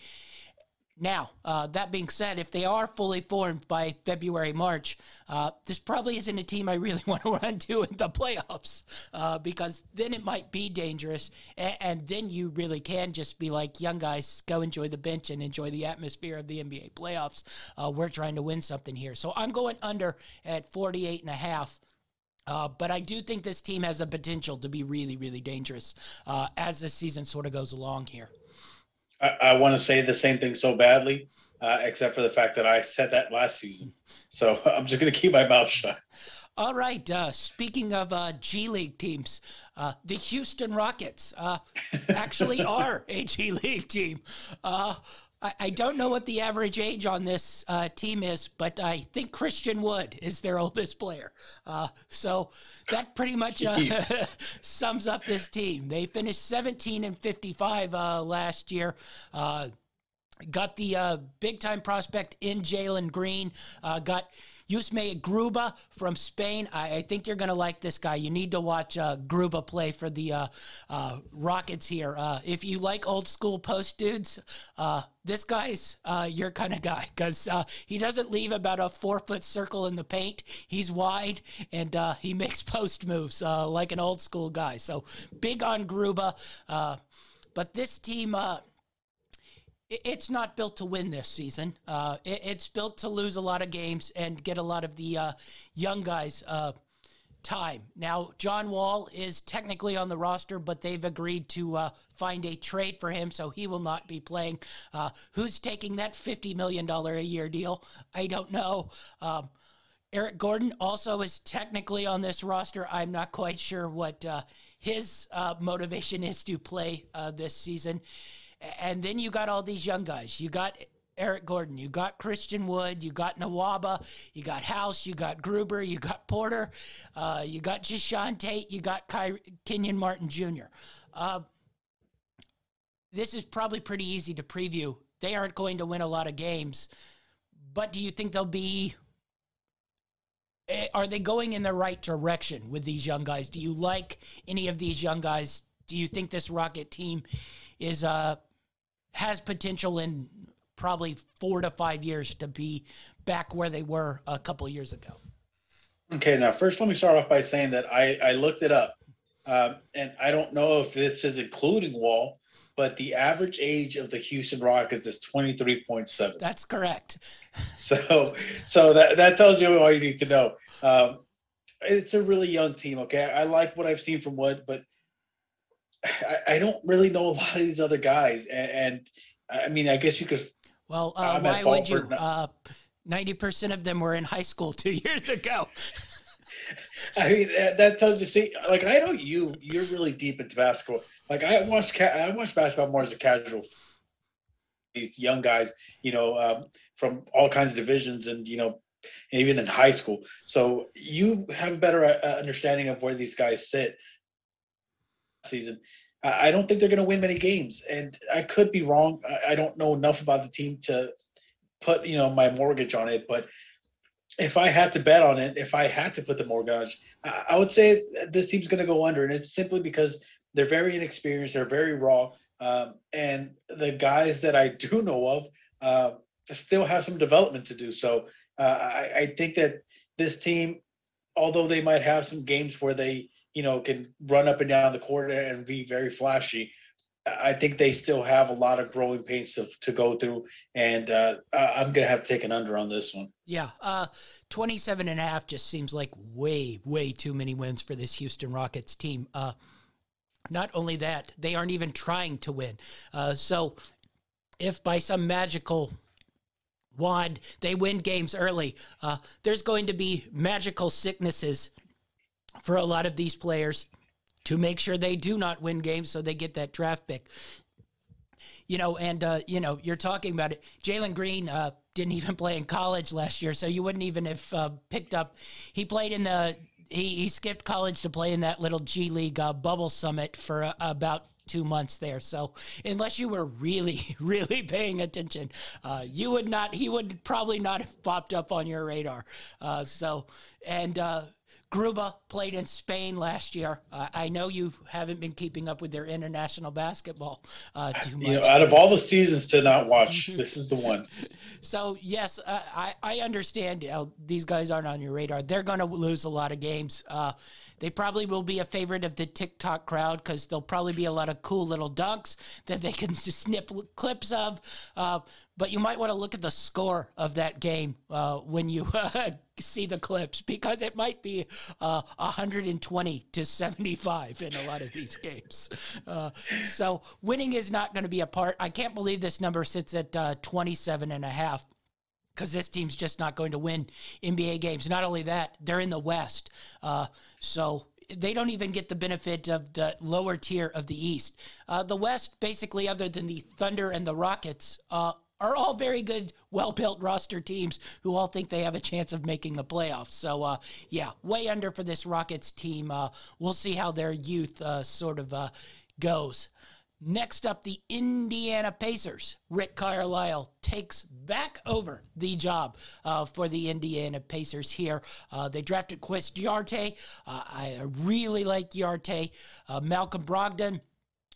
Now, 0.99 1.30
uh, 1.45 1.68
that 1.68 1.91
being 1.91 2.10
said, 2.10 2.40
if 2.40 2.49
they 2.49 2.65
are 2.65 2.88
fully 2.88 3.22
formed 3.22 3.68
by 3.68 3.95
February, 4.03 4.53
March, 4.53 4.98
uh, 5.30 5.52
this 5.65 5.78
probably 5.78 6.18
isn't 6.18 6.38
a 6.38 6.44
team 6.44 6.68
I 6.68 6.74
really 6.74 7.03
want 7.07 7.22
to 7.22 7.34
run 7.34 7.60
to 7.60 7.84
in 7.84 7.98
the 7.98 8.10
playoffs 8.10 8.84
uh, 9.14 9.38
because 9.38 9.84
then 9.94 10.14
it 10.14 10.24
might 10.24 10.52
be 10.52 10.69
dangerous. 10.69 11.30
And, 11.57 11.78
and, 11.80 12.07
then 12.07 12.30
you 12.30 12.49
really 12.49 12.80
can 12.80 13.14
just 13.14 13.38
be 13.38 13.49
like, 13.49 13.82
young 13.82 13.99
guys, 13.99 14.41
go 14.45 14.61
enjoy 14.61 14.88
the 14.88 14.98
bench 14.98 15.30
and 15.30 15.44
enjoy 15.44 15.69
the 15.69 15.86
atmosphere 15.86 16.38
of 16.38 16.48
the 16.48 16.64
NBA 16.64 16.94
playoffs. 16.94 17.44
Uh, 17.78 17.91
we're 17.91 18.10
trying 18.10 18.36
to 18.36 18.41
win 18.41 18.61
something 18.61 18.95
here. 18.95 19.14
So 19.14 19.34
I'm 19.36 19.52
going 19.52 19.78
under 19.82 20.15
at 20.45 20.72
48 20.72 21.22
and 21.22 21.30
a 21.30 21.34
half. 21.34 21.80
Uh, 22.48 22.69
but 22.69 22.91
I 22.91 23.02
do 23.02 23.22
think 23.22 23.44
this 23.44 23.61
team 23.61 23.84
has 23.84 23.98
the 23.98 24.07
potential 24.07 24.57
to 24.60 24.69
be 24.69 24.84
really, 24.84 25.18
really 25.18 25.41
dangerous 25.41 25.94
uh, 26.26 26.48
as 26.56 26.80
the 26.80 26.88
season 26.88 27.26
sort 27.26 27.45
of 27.45 27.52
goes 27.52 27.74
along 27.74 28.07
here. 28.07 28.30
I, 29.22 29.27
I 29.41 29.53
want 29.53 29.77
to 29.77 29.84
say 29.84 30.02
the 30.02 30.14
same 30.14 30.38
thing 30.38 30.56
so 30.56 30.76
badly, 30.76 31.30
uh, 31.61 31.80
except 31.81 32.15
for 32.15 32.22
the 32.22 32.30
fact 32.30 32.56
that 32.56 32.65
I 32.65 32.81
said 32.81 33.11
that 33.11 33.31
last 33.31 33.60
season. 33.60 33.94
So 34.30 34.60
I'm 34.65 34.85
just 34.85 34.99
going 34.99 35.11
to 35.11 35.19
keep 35.19 35.31
my 35.31 35.48
mouth 35.48 35.69
shut. 35.69 35.99
All 36.57 36.73
right. 36.73 37.07
Uh, 37.10 37.31
speaking 37.31 37.94
of 37.94 38.11
uh, 38.11 38.31
G 38.39 38.68
League 38.68 38.98
teams, 38.98 39.41
uh, 39.76 39.94
the 40.03 40.15
Houston 40.15 40.73
Rockets 40.73 41.31
uh, 41.38 41.60
actually 42.10 42.64
are 42.65 43.06
a 43.07 43.26
G 43.26 43.52
League 43.52 43.88
team. 43.88 44.22
Uh, 45.41 45.49
I, 45.59 45.65
I 45.65 45.69
don't 45.69 45.97
know 45.97 46.09
what 46.09 46.26
the 46.26 46.41
average 46.41 46.80
age 46.80 47.05
on 47.05 47.26
this 47.26 47.64
uh, 47.68 47.89
team 47.89 48.23
is, 48.23 48.47
but 48.47 48.80
I 48.80 48.99
think 48.99 49.31
Christian 49.31 49.81
Wood 49.81 50.18
is 50.22 50.41
their 50.41 50.59
oldest 50.59 50.99
player. 50.99 51.31
Uh, 51.65 51.88
so 52.09 52.49
that 52.89 53.15
pretty 53.15 53.35
much 53.35 53.64
uh, 53.64 53.77
sums 54.61 55.07
up 55.07 55.26
this 55.26 55.47
team. 55.47 55.88
They 55.88 56.05
finished 56.05 56.45
17 56.45 57.03
and 57.03 57.18
55 57.18 57.93
uh, 57.93 58.23
last 58.23 58.72
year. 58.72 58.95
Uh, 60.39 60.45
got 60.49 60.76
the 60.76 60.95
uh, 60.95 61.18
big 61.39 61.59
time 61.59 61.81
prospect 61.81 62.35
in 62.41 62.61
Jalen 62.61 63.11
Green. 63.11 63.51
got 64.03 64.30
Usman 64.73 65.19
Garuba 65.19 65.73
from 65.91 66.15
Spain. 66.15 66.68
I, 66.73 66.95
I 66.95 67.01
think 67.01 67.27
you're 67.27 67.35
going 67.35 67.49
to 67.49 67.55
like 67.55 67.80
this 67.80 67.97
guy. 67.97 68.15
You 68.15 68.30
need 68.30 68.51
to 68.51 68.59
watch 68.59 68.97
uh, 68.97 69.15
Garuba 69.15 69.65
play 69.65 69.91
for 69.91 70.09
the 70.09 70.34
uh, 70.34 70.47
uh, 70.89 71.18
Rockets 71.31 71.88
here. 71.88 72.15
Uh, 72.18 72.39
if 72.45 72.64
you 72.64 72.80
like 72.80 73.07
old 73.07 73.27
school 73.27 73.59
post 73.59 73.97
dudes, 73.97 74.39
uh, 74.77 75.03
this 75.23 75.43
guy's 75.43 75.97
uh, 76.05 76.27
your 76.30 76.51
kind 76.51 76.73
of 76.73 76.81
guy 76.81 77.07
because 77.15 77.47
he 77.85 77.97
doesn't 77.97 78.31
leave 78.31 78.51
about 78.51 78.80
a 78.80 78.89
four 78.89 79.19
foot 79.19 79.43
circle 79.43 79.88
in 79.88 79.95
the 79.95 80.03
paint. 80.03 80.43
He's 80.68 80.91
wide 80.91 81.41
and 81.72 81.95
he 82.19 82.34
makes 82.34 82.64
post 82.64 83.07
moves 83.07 83.41
like 83.41 83.91
an 83.91 83.99
old 83.99 84.22
school 84.22 84.49
guy. 84.49 84.77
So 84.77 85.03
big 85.39 85.64
on 85.64 85.85
Garuba. 85.85 86.35
but 87.53 87.73
this 87.73 87.97
team, 87.97 88.35
it's 89.89 90.30
not 90.30 90.57
built 90.57 90.77
to 90.77 90.85
win 90.85 91.11
this 91.11 91.27
season. 91.27 91.77
Uh, 91.88 92.18
it, 92.26 92.41
it's 92.43 92.68
built 92.68 92.97
to 92.99 93.09
lose 93.09 93.35
a 93.35 93.41
lot 93.41 93.61
of 93.61 93.72
games 93.72 94.11
and 94.15 94.43
get 94.43 94.57
a 94.57 94.64
lot 94.64 94.84
of 94.84 94.95
the 94.95 95.18
uh, 95.18 95.31
young 95.73 96.03
guys 96.03 96.43
uh, 96.47 96.73
time. 97.43 97.84
Now, 97.95 98.31
John 98.38 98.69
Wall 98.69 99.07
is 99.14 99.39
technically 99.41 99.95
on 99.95 100.09
the 100.09 100.18
roster, 100.18 100.59
but 100.59 100.81
they've 100.81 101.03
agreed 101.03 101.47
to 101.49 101.77
uh, 101.77 101.89
find 102.15 102.45
a 102.45 102.55
trade 102.55 102.99
for 102.99 103.11
him, 103.11 103.31
so 103.31 103.49
he 103.49 103.68
will 103.68 103.80
not 103.80 104.07
be 104.07 104.19
playing. 104.19 104.59
Uh, 104.93 105.11
who's 105.34 105.59
taking 105.59 105.95
that 105.97 106.14
$50 106.14 106.55
million 106.55 106.89
a 106.89 107.22
year 107.22 107.47
deal? 107.47 107.84
I 108.14 108.27
don't 108.27 108.51
know. 108.51 108.89
Um, 109.22 109.49
Eric 110.11 110.38
Gordon 110.38 110.73
also 110.80 111.22
is 111.22 111.39
technically 111.39 112.05
on 112.05 112.22
this 112.22 112.43
roster. 112.43 112.88
I'm 112.91 113.11
not 113.11 113.31
quite 113.31 113.59
sure 113.59 113.88
what 113.88 114.26
uh, 114.26 114.41
his 114.80 115.27
motivation 115.59 116.23
is 116.23 116.43
to 116.45 116.57
play 116.57 117.05
this 117.35 117.55
season. 117.55 118.01
And 118.79 119.03
then 119.03 119.19
you 119.19 119.29
got 119.29 119.49
all 119.49 119.63
these 119.63 119.85
young 119.85 120.03
guys. 120.03 120.39
You 120.39 120.49
got 120.49 120.77
Eric 121.17 121.45
Gordon. 121.45 121.77
You 121.77 121.89
got 121.89 122.17
Christian 122.17 122.67
Wood. 122.67 123.03
You 123.03 123.11
got 123.11 123.39
Nwaba, 123.39 124.03
You 124.34 124.43
got 124.43 124.63
House. 124.63 125.05
You 125.05 125.13
got 125.13 125.41
Garuba. 125.41 125.85
You 125.85 125.99
got 125.99 126.27
Porter. 126.27 126.69
Uh, 127.15 127.43
you 127.45 127.59
got 127.59 127.84
Jae'Sean 127.84 128.38
Tate. 128.38 128.71
You 128.71 128.81
got 128.81 129.07
Ky- 129.07 129.39
Kenyon 129.65 129.97
Martin 129.97 130.29
Jr. 130.29 130.65
Uh, 131.13 131.41
this 133.11 133.34
is 133.34 133.45
probably 133.45 133.79
pretty 133.79 134.05
easy 134.07 134.34
to 134.35 134.43
preview. 134.43 134.95
They 135.21 135.35
aren't 135.35 135.55
going 135.55 135.79
to 135.79 135.85
win 135.85 136.01
a 136.01 136.07
lot 136.07 136.27
of 136.27 136.35
games, 136.35 136.89
but 137.73 137.91
do 137.91 137.99
you 137.99 138.11
think 138.11 138.31
they'll 138.31 138.45
be? 138.45 138.95
Eh, 140.67 140.88
are 140.93 141.07
they 141.07 141.19
going 141.19 141.53
in 141.53 141.63
the 141.63 141.73
right 141.73 141.99
direction 142.01 142.69
with 142.69 142.84
these 142.84 143.07
young 143.07 143.23
guys? 143.23 143.49
Do 143.49 143.59
you 143.59 143.73
like 143.73 144.19
any 144.47 144.67
of 144.67 144.77
these 144.77 145.01
young 145.01 145.21
guys? 145.21 145.63
Do 145.88 145.97
you 145.97 146.07
think 146.07 146.29
this 146.29 146.49
Rocket 146.49 146.91
team 146.91 147.23
is 147.79 148.03
uh 148.03 148.35
has 149.18 149.41
potential 149.41 149.98
in 149.98 150.30
probably 150.76 151.18
four 151.39 151.60
to 151.61 151.72
five 151.72 152.03
years 152.03 152.35
to 152.35 152.48
be 152.48 152.85
back 153.26 153.56
where 153.56 153.69
they 153.69 153.81
were 153.81 154.22
a 154.27 154.38
couple 154.38 154.69
years 154.69 154.94
ago. 154.94 155.18
Okay, 156.14 156.38
now 156.38 156.52
first 156.52 156.80
let 156.80 156.88
me 156.88 156.94
start 156.95 157.18
off 157.18 157.27
by 157.27 157.41
saying 157.41 157.72
that 157.72 157.91
I, 157.91 158.19
I 158.23 158.31
looked 158.34 158.61
it 158.61 158.72
up, 158.72 158.94
um, 159.48 159.77
and 159.95 160.14
I 160.22 160.30
don't 160.30 160.53
know 160.53 160.80
if 160.81 160.94
this 160.94 161.26
is 161.26 161.39
including 161.39 161.94
Wall, 161.94 162.39
but 162.77 162.95
the 162.95 163.15
average 163.15 163.57
age 163.60 163.98
of 163.98 164.11
the 164.11 164.18
Houston 164.18 164.60
Rockets 164.60 165.07
is 165.07 165.19
twenty 165.19 165.57
three 165.57 165.84
point 165.85 166.07
seven. 166.10 166.38
That's 166.39 166.64
correct. 166.64 167.18
So, 167.76 168.35
so 168.65 168.94
that 168.94 169.18
that 169.18 169.35
tells 169.35 169.60
you 169.60 169.80
all 169.80 169.91
you 169.91 169.99
need 169.99 170.19
to 170.19 170.26
know. 170.26 170.53
Um, 170.84 171.19
it's 171.81 172.14
a 172.14 172.22
really 172.22 172.48
young 172.48 172.76
team. 172.76 172.99
Okay, 172.99 173.23
I 173.23 173.45
like 173.45 173.76
what 173.76 173.88
I've 173.88 173.99
seen 173.99 174.22
from 174.22 174.35
Wood, 174.35 174.64
but 174.68 174.84
I, 176.06 176.56
I 176.56 176.60
don't 176.60 176.78
really 176.84 177.10
know 177.10 177.28
a 177.28 177.32
lot 177.32 177.56
of 177.56 177.61
these 177.61 177.80
other 177.80 177.98
guys, 177.98 178.45
and, 178.45 178.72
and 178.72 179.10
I 179.49 179.69
mean, 179.69 179.90
I 179.90 179.98
guess 179.98 180.22
you 180.22 180.28
could 180.28 180.48
well, 180.88 181.14
uh, 181.15 181.40
why 181.40 181.64
would 181.64 181.90
you? 181.90 182.07
Uh, 182.18 182.48
ninety 183.06 183.34
percent 183.34 183.74
of 183.74 183.84
them 183.84 183.99
were 183.99 184.14
in 184.14 184.24
high 184.24 184.41
school 184.41 184.74
two 184.74 184.91
years 185.06 185.30
ago. 185.30 185.68
I 187.18 187.30
mean, 187.30 187.48
that 187.78 187.98
tells 187.98 188.19
you. 188.19 188.28
See, 188.28 188.53
like 188.69 188.84
I 188.84 188.99
know 188.99 189.11
you, 189.11 189.53
you're 189.61 189.86
really 189.86 190.11
deep 190.11 190.40
into 190.40 190.56
basketball. 190.56 191.03
Like 191.30 191.44
I 191.44 191.61
watch, 191.64 191.94
ca- 191.94 192.06
I 192.06 192.32
watch 192.32 192.56
basketball 192.56 192.91
more 192.91 193.02
as 193.02 193.14
a 193.14 193.18
casual. 193.18 193.61
These 194.95 195.19
young 195.19 195.41
guys, 195.41 195.74
you 196.02 196.11
know, 196.11 196.38
um, 196.38 196.65
from 196.95 197.24
all 197.34 197.49
kinds 197.49 197.72
of 197.72 197.76
divisions, 197.76 198.28
and 198.28 198.48
you 198.48 198.57
know, 198.57 198.80
even 199.32 199.60
in 199.60 199.68
high 199.68 199.91
school. 199.91 200.19
So 200.45 200.88
you 200.95 201.45
have 201.53 201.74
a 201.74 201.78
better 201.78 202.06
uh, 202.06 202.28
understanding 202.40 202.90
of 202.90 203.02
where 203.02 203.14
these 203.14 203.36
guys 203.36 203.69
sit. 203.69 203.98
Season, 205.48 205.80
I 206.24 206.52
don't 206.52 206.68
think 206.68 206.80
they're 206.80 206.90
going 206.90 206.98
to 206.98 207.03
win 207.03 207.22
many 207.22 207.38
games, 207.38 207.84
and 207.90 208.18
I 208.34 208.41
could 208.41 208.72
be 208.72 208.82
wrong. 208.82 209.22
I 209.48 209.56
don't 209.56 209.78
know 209.78 209.94
enough 209.94 210.22
about 210.22 210.44
the 210.44 210.49
team 210.49 210.80
to 210.84 211.14
put 211.82 212.06
you 212.06 212.18
know 212.18 212.30
my 212.30 212.49
mortgage 212.49 212.95
on 212.95 213.07
it, 213.07 213.26
but 213.28 213.48
if 214.40 214.57
I 214.57 214.68
had 214.68 214.91
to 214.94 214.99
bet 214.99 215.24
on 215.24 215.40
it, 215.40 215.57
if 215.57 215.74
I 215.74 215.88
had 215.88 216.14
to 216.15 216.22
put 216.22 216.38
the 216.38 216.45
mortgage, 216.45 216.99
I 217.24 217.57
would 217.57 217.72
say 217.72 218.03
this 218.30 218.48
team's 218.48 218.68
going 218.68 218.80
to 218.80 218.86
go 218.86 219.06
under, 219.06 219.24
and 219.24 219.34
it's 219.34 219.53
simply 219.53 219.80
because 219.80 220.24
they're 220.53 220.65
very 220.65 220.95
inexperienced, 220.95 221.53
they're 221.53 221.65
very 221.65 221.95
raw, 221.95 222.32
um, 222.60 222.95
and 223.14 223.52
the 223.69 223.91
guys 223.91 224.41
that 224.41 224.56
I 224.56 224.68
do 224.86 225.02
know 225.02 225.28
of 225.28 225.48
uh, 225.82 226.18
still 226.52 226.86
have 226.86 227.06
some 227.06 227.18
development 227.18 227.65
to 227.68 227.76
do. 227.76 227.91
So 227.91 228.28
uh, 228.57 228.64
I, 228.64 229.11
I 229.15 229.26
think 229.38 229.56
that 229.56 229.82
this 230.18 230.40
team, 230.40 230.82
although 231.36 231.68
they 231.68 231.82
might 231.82 232.02
have 232.02 232.26
some 232.26 232.44
games 232.44 232.82
where 232.82 232.94
they 232.94 233.30
you 233.57 233.63
know, 233.63 233.79
can 233.79 234.13
run 234.27 234.47
up 234.47 234.61
and 234.61 234.69
down 234.69 234.93
the 234.93 234.99
court 234.99 235.31
and 235.31 235.65
be 235.65 235.84
very 235.84 236.11
flashy. 236.11 236.71
I 237.25 237.53
think 237.53 237.79
they 237.79 237.91
still 237.91 238.21
have 238.21 238.51
a 238.51 238.53
lot 238.53 238.79
of 238.79 238.91
growing 238.91 239.23
pains 239.23 239.55
to, 239.55 239.65
to 239.81 239.91
go 239.91 240.13
through. 240.13 240.45
And 240.75 241.09
uh, 241.09 241.38
I'm 241.51 241.91
going 241.91 242.05
to 242.05 242.07
have 242.07 242.21
to 242.21 242.27
take 242.27 242.43
an 242.43 242.51
under 242.51 242.77
on 242.77 242.88
this 242.88 243.15
one. 243.15 243.29
Yeah. 243.47 243.71
Uh, 243.81 244.05
27 244.51 245.07
and 245.07 245.19
a 245.19 245.23
half 245.23 245.47
just 245.47 245.65
seems 245.65 245.91
like 245.91 246.11
way, 246.15 246.79
way 246.85 247.11
too 247.11 247.34
many 247.34 247.55
wins 247.55 247.81
for 247.81 247.95
this 247.95 248.13
Houston 248.19 248.51
Rockets 248.51 248.93
team. 248.93 249.27
Uh, 249.34 249.53
not 250.51 250.69
only 250.75 250.95
that, 250.97 251.31
they 251.35 251.55
aren't 251.55 251.71
even 251.71 251.91
trying 251.91 252.38
to 252.38 252.51
win. 252.51 252.77
Uh, 253.11 253.34
so 253.34 253.75
if 254.59 254.84
by 254.84 254.99
some 254.99 255.25
magical 255.25 255.93
wand 256.95 257.39
they 257.61 257.73
win 257.73 257.97
games 257.97 258.35
early, 258.35 258.75
uh, 259.01 259.17
there's 259.41 259.63
going 259.63 259.88
to 259.88 259.93
be 259.93 260.25
magical 260.31 260.91
sicknesses 260.91 261.71
for 262.63 262.75
a 262.75 262.84
lot 262.84 263.05
of 263.05 263.15
these 263.15 263.35
players 263.35 263.85
to 264.45 264.57
make 264.57 264.79
sure 264.79 264.97
they 264.97 265.15
do 265.15 265.38
not 265.38 265.61
win 265.61 265.79
games 265.79 266.09
so 266.09 266.21
they 266.21 266.34
get 266.34 266.53
that 266.53 266.71
draft 266.71 267.07
pick. 267.07 267.27
You 268.67 268.77
know, 268.77 268.97
and, 268.97 269.23
uh, 269.23 269.39
you 269.47 269.59
know, 269.59 269.79
you're 269.81 269.95
talking 269.95 270.34
about 270.34 270.51
it. 270.51 270.63
Jalen 270.84 271.13
Green 271.13 271.49
uh, 271.49 271.71
didn't 271.93 272.13
even 272.13 272.35
play 272.35 272.57
in 272.57 272.65
college 272.65 273.11
last 273.11 273.41
year, 273.41 273.53
so 273.53 273.67
you 273.67 273.84
wouldn't 273.84 274.03
even 274.03 274.25
have 274.25 274.53
uh, 274.53 274.69
picked 274.89 275.13
up. 275.13 275.35
He 275.73 275.85
played 275.85 276.11
in 276.11 276.23
the, 276.23 276.55
he, 276.89 277.15
he 277.15 277.29
skipped 277.29 277.65
college 277.65 278.01
to 278.01 278.09
play 278.09 278.34
in 278.34 278.41
that 278.41 278.59
little 278.59 278.79
G 278.79 279.09
League 279.09 279.39
uh, 279.39 279.53
bubble 279.53 279.89
summit 279.89 280.35
for 280.35 280.63
uh, 280.63 280.73
about 280.79 281.25
two 281.47 281.63
months 281.63 281.97
there. 281.97 282.19
So 282.19 282.53
unless 282.85 283.19
you 283.19 283.29
were 283.29 283.45
really, 283.45 284.01
really 284.19 284.63
paying 284.63 285.01
attention, 285.01 285.51
uh, 285.84 286.03
you 286.05 286.31
would 286.31 286.47
not. 286.47 286.75
He 286.75 286.89
would 286.89 287.23
probably 287.23 287.59
not 287.59 287.81
have 287.81 288.03
popped 288.03 288.34
up 288.34 288.51
on 288.51 288.67
your 288.67 288.85
radar. 288.85 289.25
Uh, 289.59 289.85
so 289.85 290.27
and 290.65 290.99
uh, 290.99 291.23
Garuba 291.69 292.15
played 292.30 292.53
in 292.53 292.65
Spain 292.65 293.18
last 293.18 293.53
year. 293.53 293.81
Uh, 293.91 294.07
I 294.14 294.30
know 294.30 294.48
you 294.48 294.72
haven't 294.88 295.19
been 295.19 295.34
keeping 295.34 295.68
up 295.68 295.81
with 295.81 295.91
their 295.91 296.06
international 296.06 296.72
basketball 296.72 297.44
uh, 297.76 297.91
too 297.91 298.15
much. 298.18 298.27
You 298.27 298.39
know, 298.39 298.48
out 298.48 298.61
of 298.61 298.72
all 298.72 298.89
the 298.89 298.98
seasons 298.98 299.48
to 299.48 299.61
not 299.61 299.88
watch, 299.88 300.27
this 300.38 300.56
is 300.56 300.69
the 300.69 300.76
one. 300.76 301.07
So 301.60 301.98
yes, 302.02 302.39
uh, 302.45 302.61
I 302.73 302.95
I 303.03 303.19
understand 303.19 303.84
how 303.84 304.11
these 304.26 304.45
guys 304.45 304.72
aren't 304.72 304.88
on 304.88 305.02
your 305.02 305.11
radar. 305.11 305.41
They're 305.41 305.64
going 305.64 305.80
to 305.80 305.85
lose 305.85 306.23
a 306.23 306.30
lot 306.30 306.53
of 306.53 306.61
games. 306.61 307.03
Uh, 307.10 307.34
they 307.80 307.89
probably 307.89 308.26
will 308.26 308.44
be 308.44 308.60
a 308.60 308.65
favorite 308.65 309.03
of 309.03 309.18
the 309.18 309.26
TikTok 309.26 309.85
crowd 309.85 310.23
because 310.23 310.48
there'll 310.48 310.61
probably 310.61 310.94
be 310.94 311.06
a 311.06 311.11
lot 311.11 311.30
of 311.30 311.41
cool 311.41 311.68
little 311.68 311.91
dunks 311.91 312.38
that 312.68 312.81
they 312.81 312.94
can 312.94 313.14
snip 313.15 313.69
clips 313.95 314.31
of. 314.31 314.61
But 315.57 315.71
you 315.71 315.79
might 315.79 315.97
want 315.97 316.11
to 316.11 316.17
look 316.17 316.35
at 316.35 316.41
the 316.41 316.51
score 316.51 317.09
of 317.17 317.35
that 317.35 317.59
game 317.59 317.95
uh, 318.09 318.38
when 318.38 318.69
you 318.69 318.85
uh, 318.93 319.31
see 319.59 319.88
the 319.88 319.97
clips 319.97 320.41
because 320.41 320.81
it 320.81 320.95
might 320.95 321.23
be 321.23 321.47
uh, 321.81 322.03
120 322.17 323.25
to 323.31 323.45
75 323.45 324.41
in 324.41 324.53
a 324.53 324.67
lot 324.67 324.81
of 324.81 324.91
these 324.91 325.15
games. 325.23 325.69
Uh, 326.05 326.29
so 326.63 327.01
winning 327.21 327.53
is 327.53 327.71
not 327.71 327.93
going 327.93 328.03
to 328.03 328.09
be 328.09 328.21
a 328.21 328.27
part. 328.27 328.55
I 328.59 328.69
can't 328.69 328.93
believe 328.93 329.19
this 329.19 329.41
number 329.41 329.63
sits 329.63 329.93
at 329.95 330.15
uh, 330.15 330.35
27 330.41 331.11
and 331.11 331.25
a 331.25 331.29
half 331.29 331.65
because 332.35 332.53
this 332.53 332.69
team's 332.69 332.95
just 332.95 333.19
not 333.19 333.35
going 333.35 333.51
to 333.51 333.57
win 333.57 333.88
NBA 334.21 334.61
games. 334.61 334.88
Not 334.88 335.03
only 335.03 335.23
that, 335.23 335.57
they're 335.59 335.79
in 335.79 335.89
the 335.89 335.97
West. 335.97 336.51
Uh, 336.84 337.07
so 337.39 337.88
they 338.15 338.34
don't 338.34 338.51
even 338.51 338.71
get 338.71 338.89
the 338.89 338.95
benefit 338.95 339.49
of 339.49 339.73
the 339.73 339.95
lower 339.99 340.38
tier 340.38 340.67
of 340.67 340.85
the 340.85 341.07
East. 341.07 341.38
Uh, 341.67 341.81
the 341.81 341.95
West, 341.95 342.39
basically, 342.39 342.88
other 342.88 343.09
than 343.09 343.25
the 343.25 343.43
Thunder 343.57 343.89
and 343.89 344.05
the 344.05 344.15
Rockets, 344.15 344.77
uh, 344.91 345.13
are 345.39 345.55
all 345.55 345.73
very 345.76 346.01
good, 346.01 346.34
well 346.51 346.72
built 346.72 347.01
roster 347.01 347.39
teams 347.41 347.80
who 348.03 348.15
all 348.15 348.27
think 348.27 348.49
they 348.49 348.64
have 348.64 348.76
a 348.76 348.80
chance 348.80 349.14
of 349.14 349.26
making 349.26 349.53
the 349.53 349.64
playoffs. 349.64 350.11
So, 350.11 350.43
uh, 350.43 350.57
yeah, 350.89 351.11
way 351.23 351.47
under 351.47 351.72
for 351.72 351.84
this 351.84 352.05
Rockets 352.05 352.51
team. 352.51 352.91
Uh, 352.91 353.09
we'll 353.39 353.53
see 353.53 353.73
how 353.73 353.91
their 353.91 354.11
youth 354.11 354.61
uh, 354.61 354.84
sort 354.84 355.19
of 355.19 355.34
uh, 355.34 355.49
goes. 355.99 356.49
Next 356.99 357.45
up, 357.45 357.61
the 357.64 357.80
Indiana 357.89 358.72
Pacers. 358.72 359.38
Rick 359.51 359.76
Carlisle 359.76 360.51
takes 360.64 361.03
back 361.03 361.59
over 361.68 362.01
the 362.15 362.35
job 362.35 362.76
uh, 363.05 363.26
for 363.26 363.47
the 363.47 363.69
Indiana 363.69 364.19
Pacers 364.19 364.72
here. 364.72 365.03
Uh, 365.31 365.47
they 365.47 365.61
drafted 365.61 366.01
Chris 366.01 366.31
Duarte. 366.31 366.95
Uh, 367.27 367.43
I 367.45 367.81
really 367.99 368.43
like 368.43 368.72
Duarte. 368.72 369.30
Uh, 369.69 369.80
Malcolm 369.80 370.23
Brogdon 370.23 370.81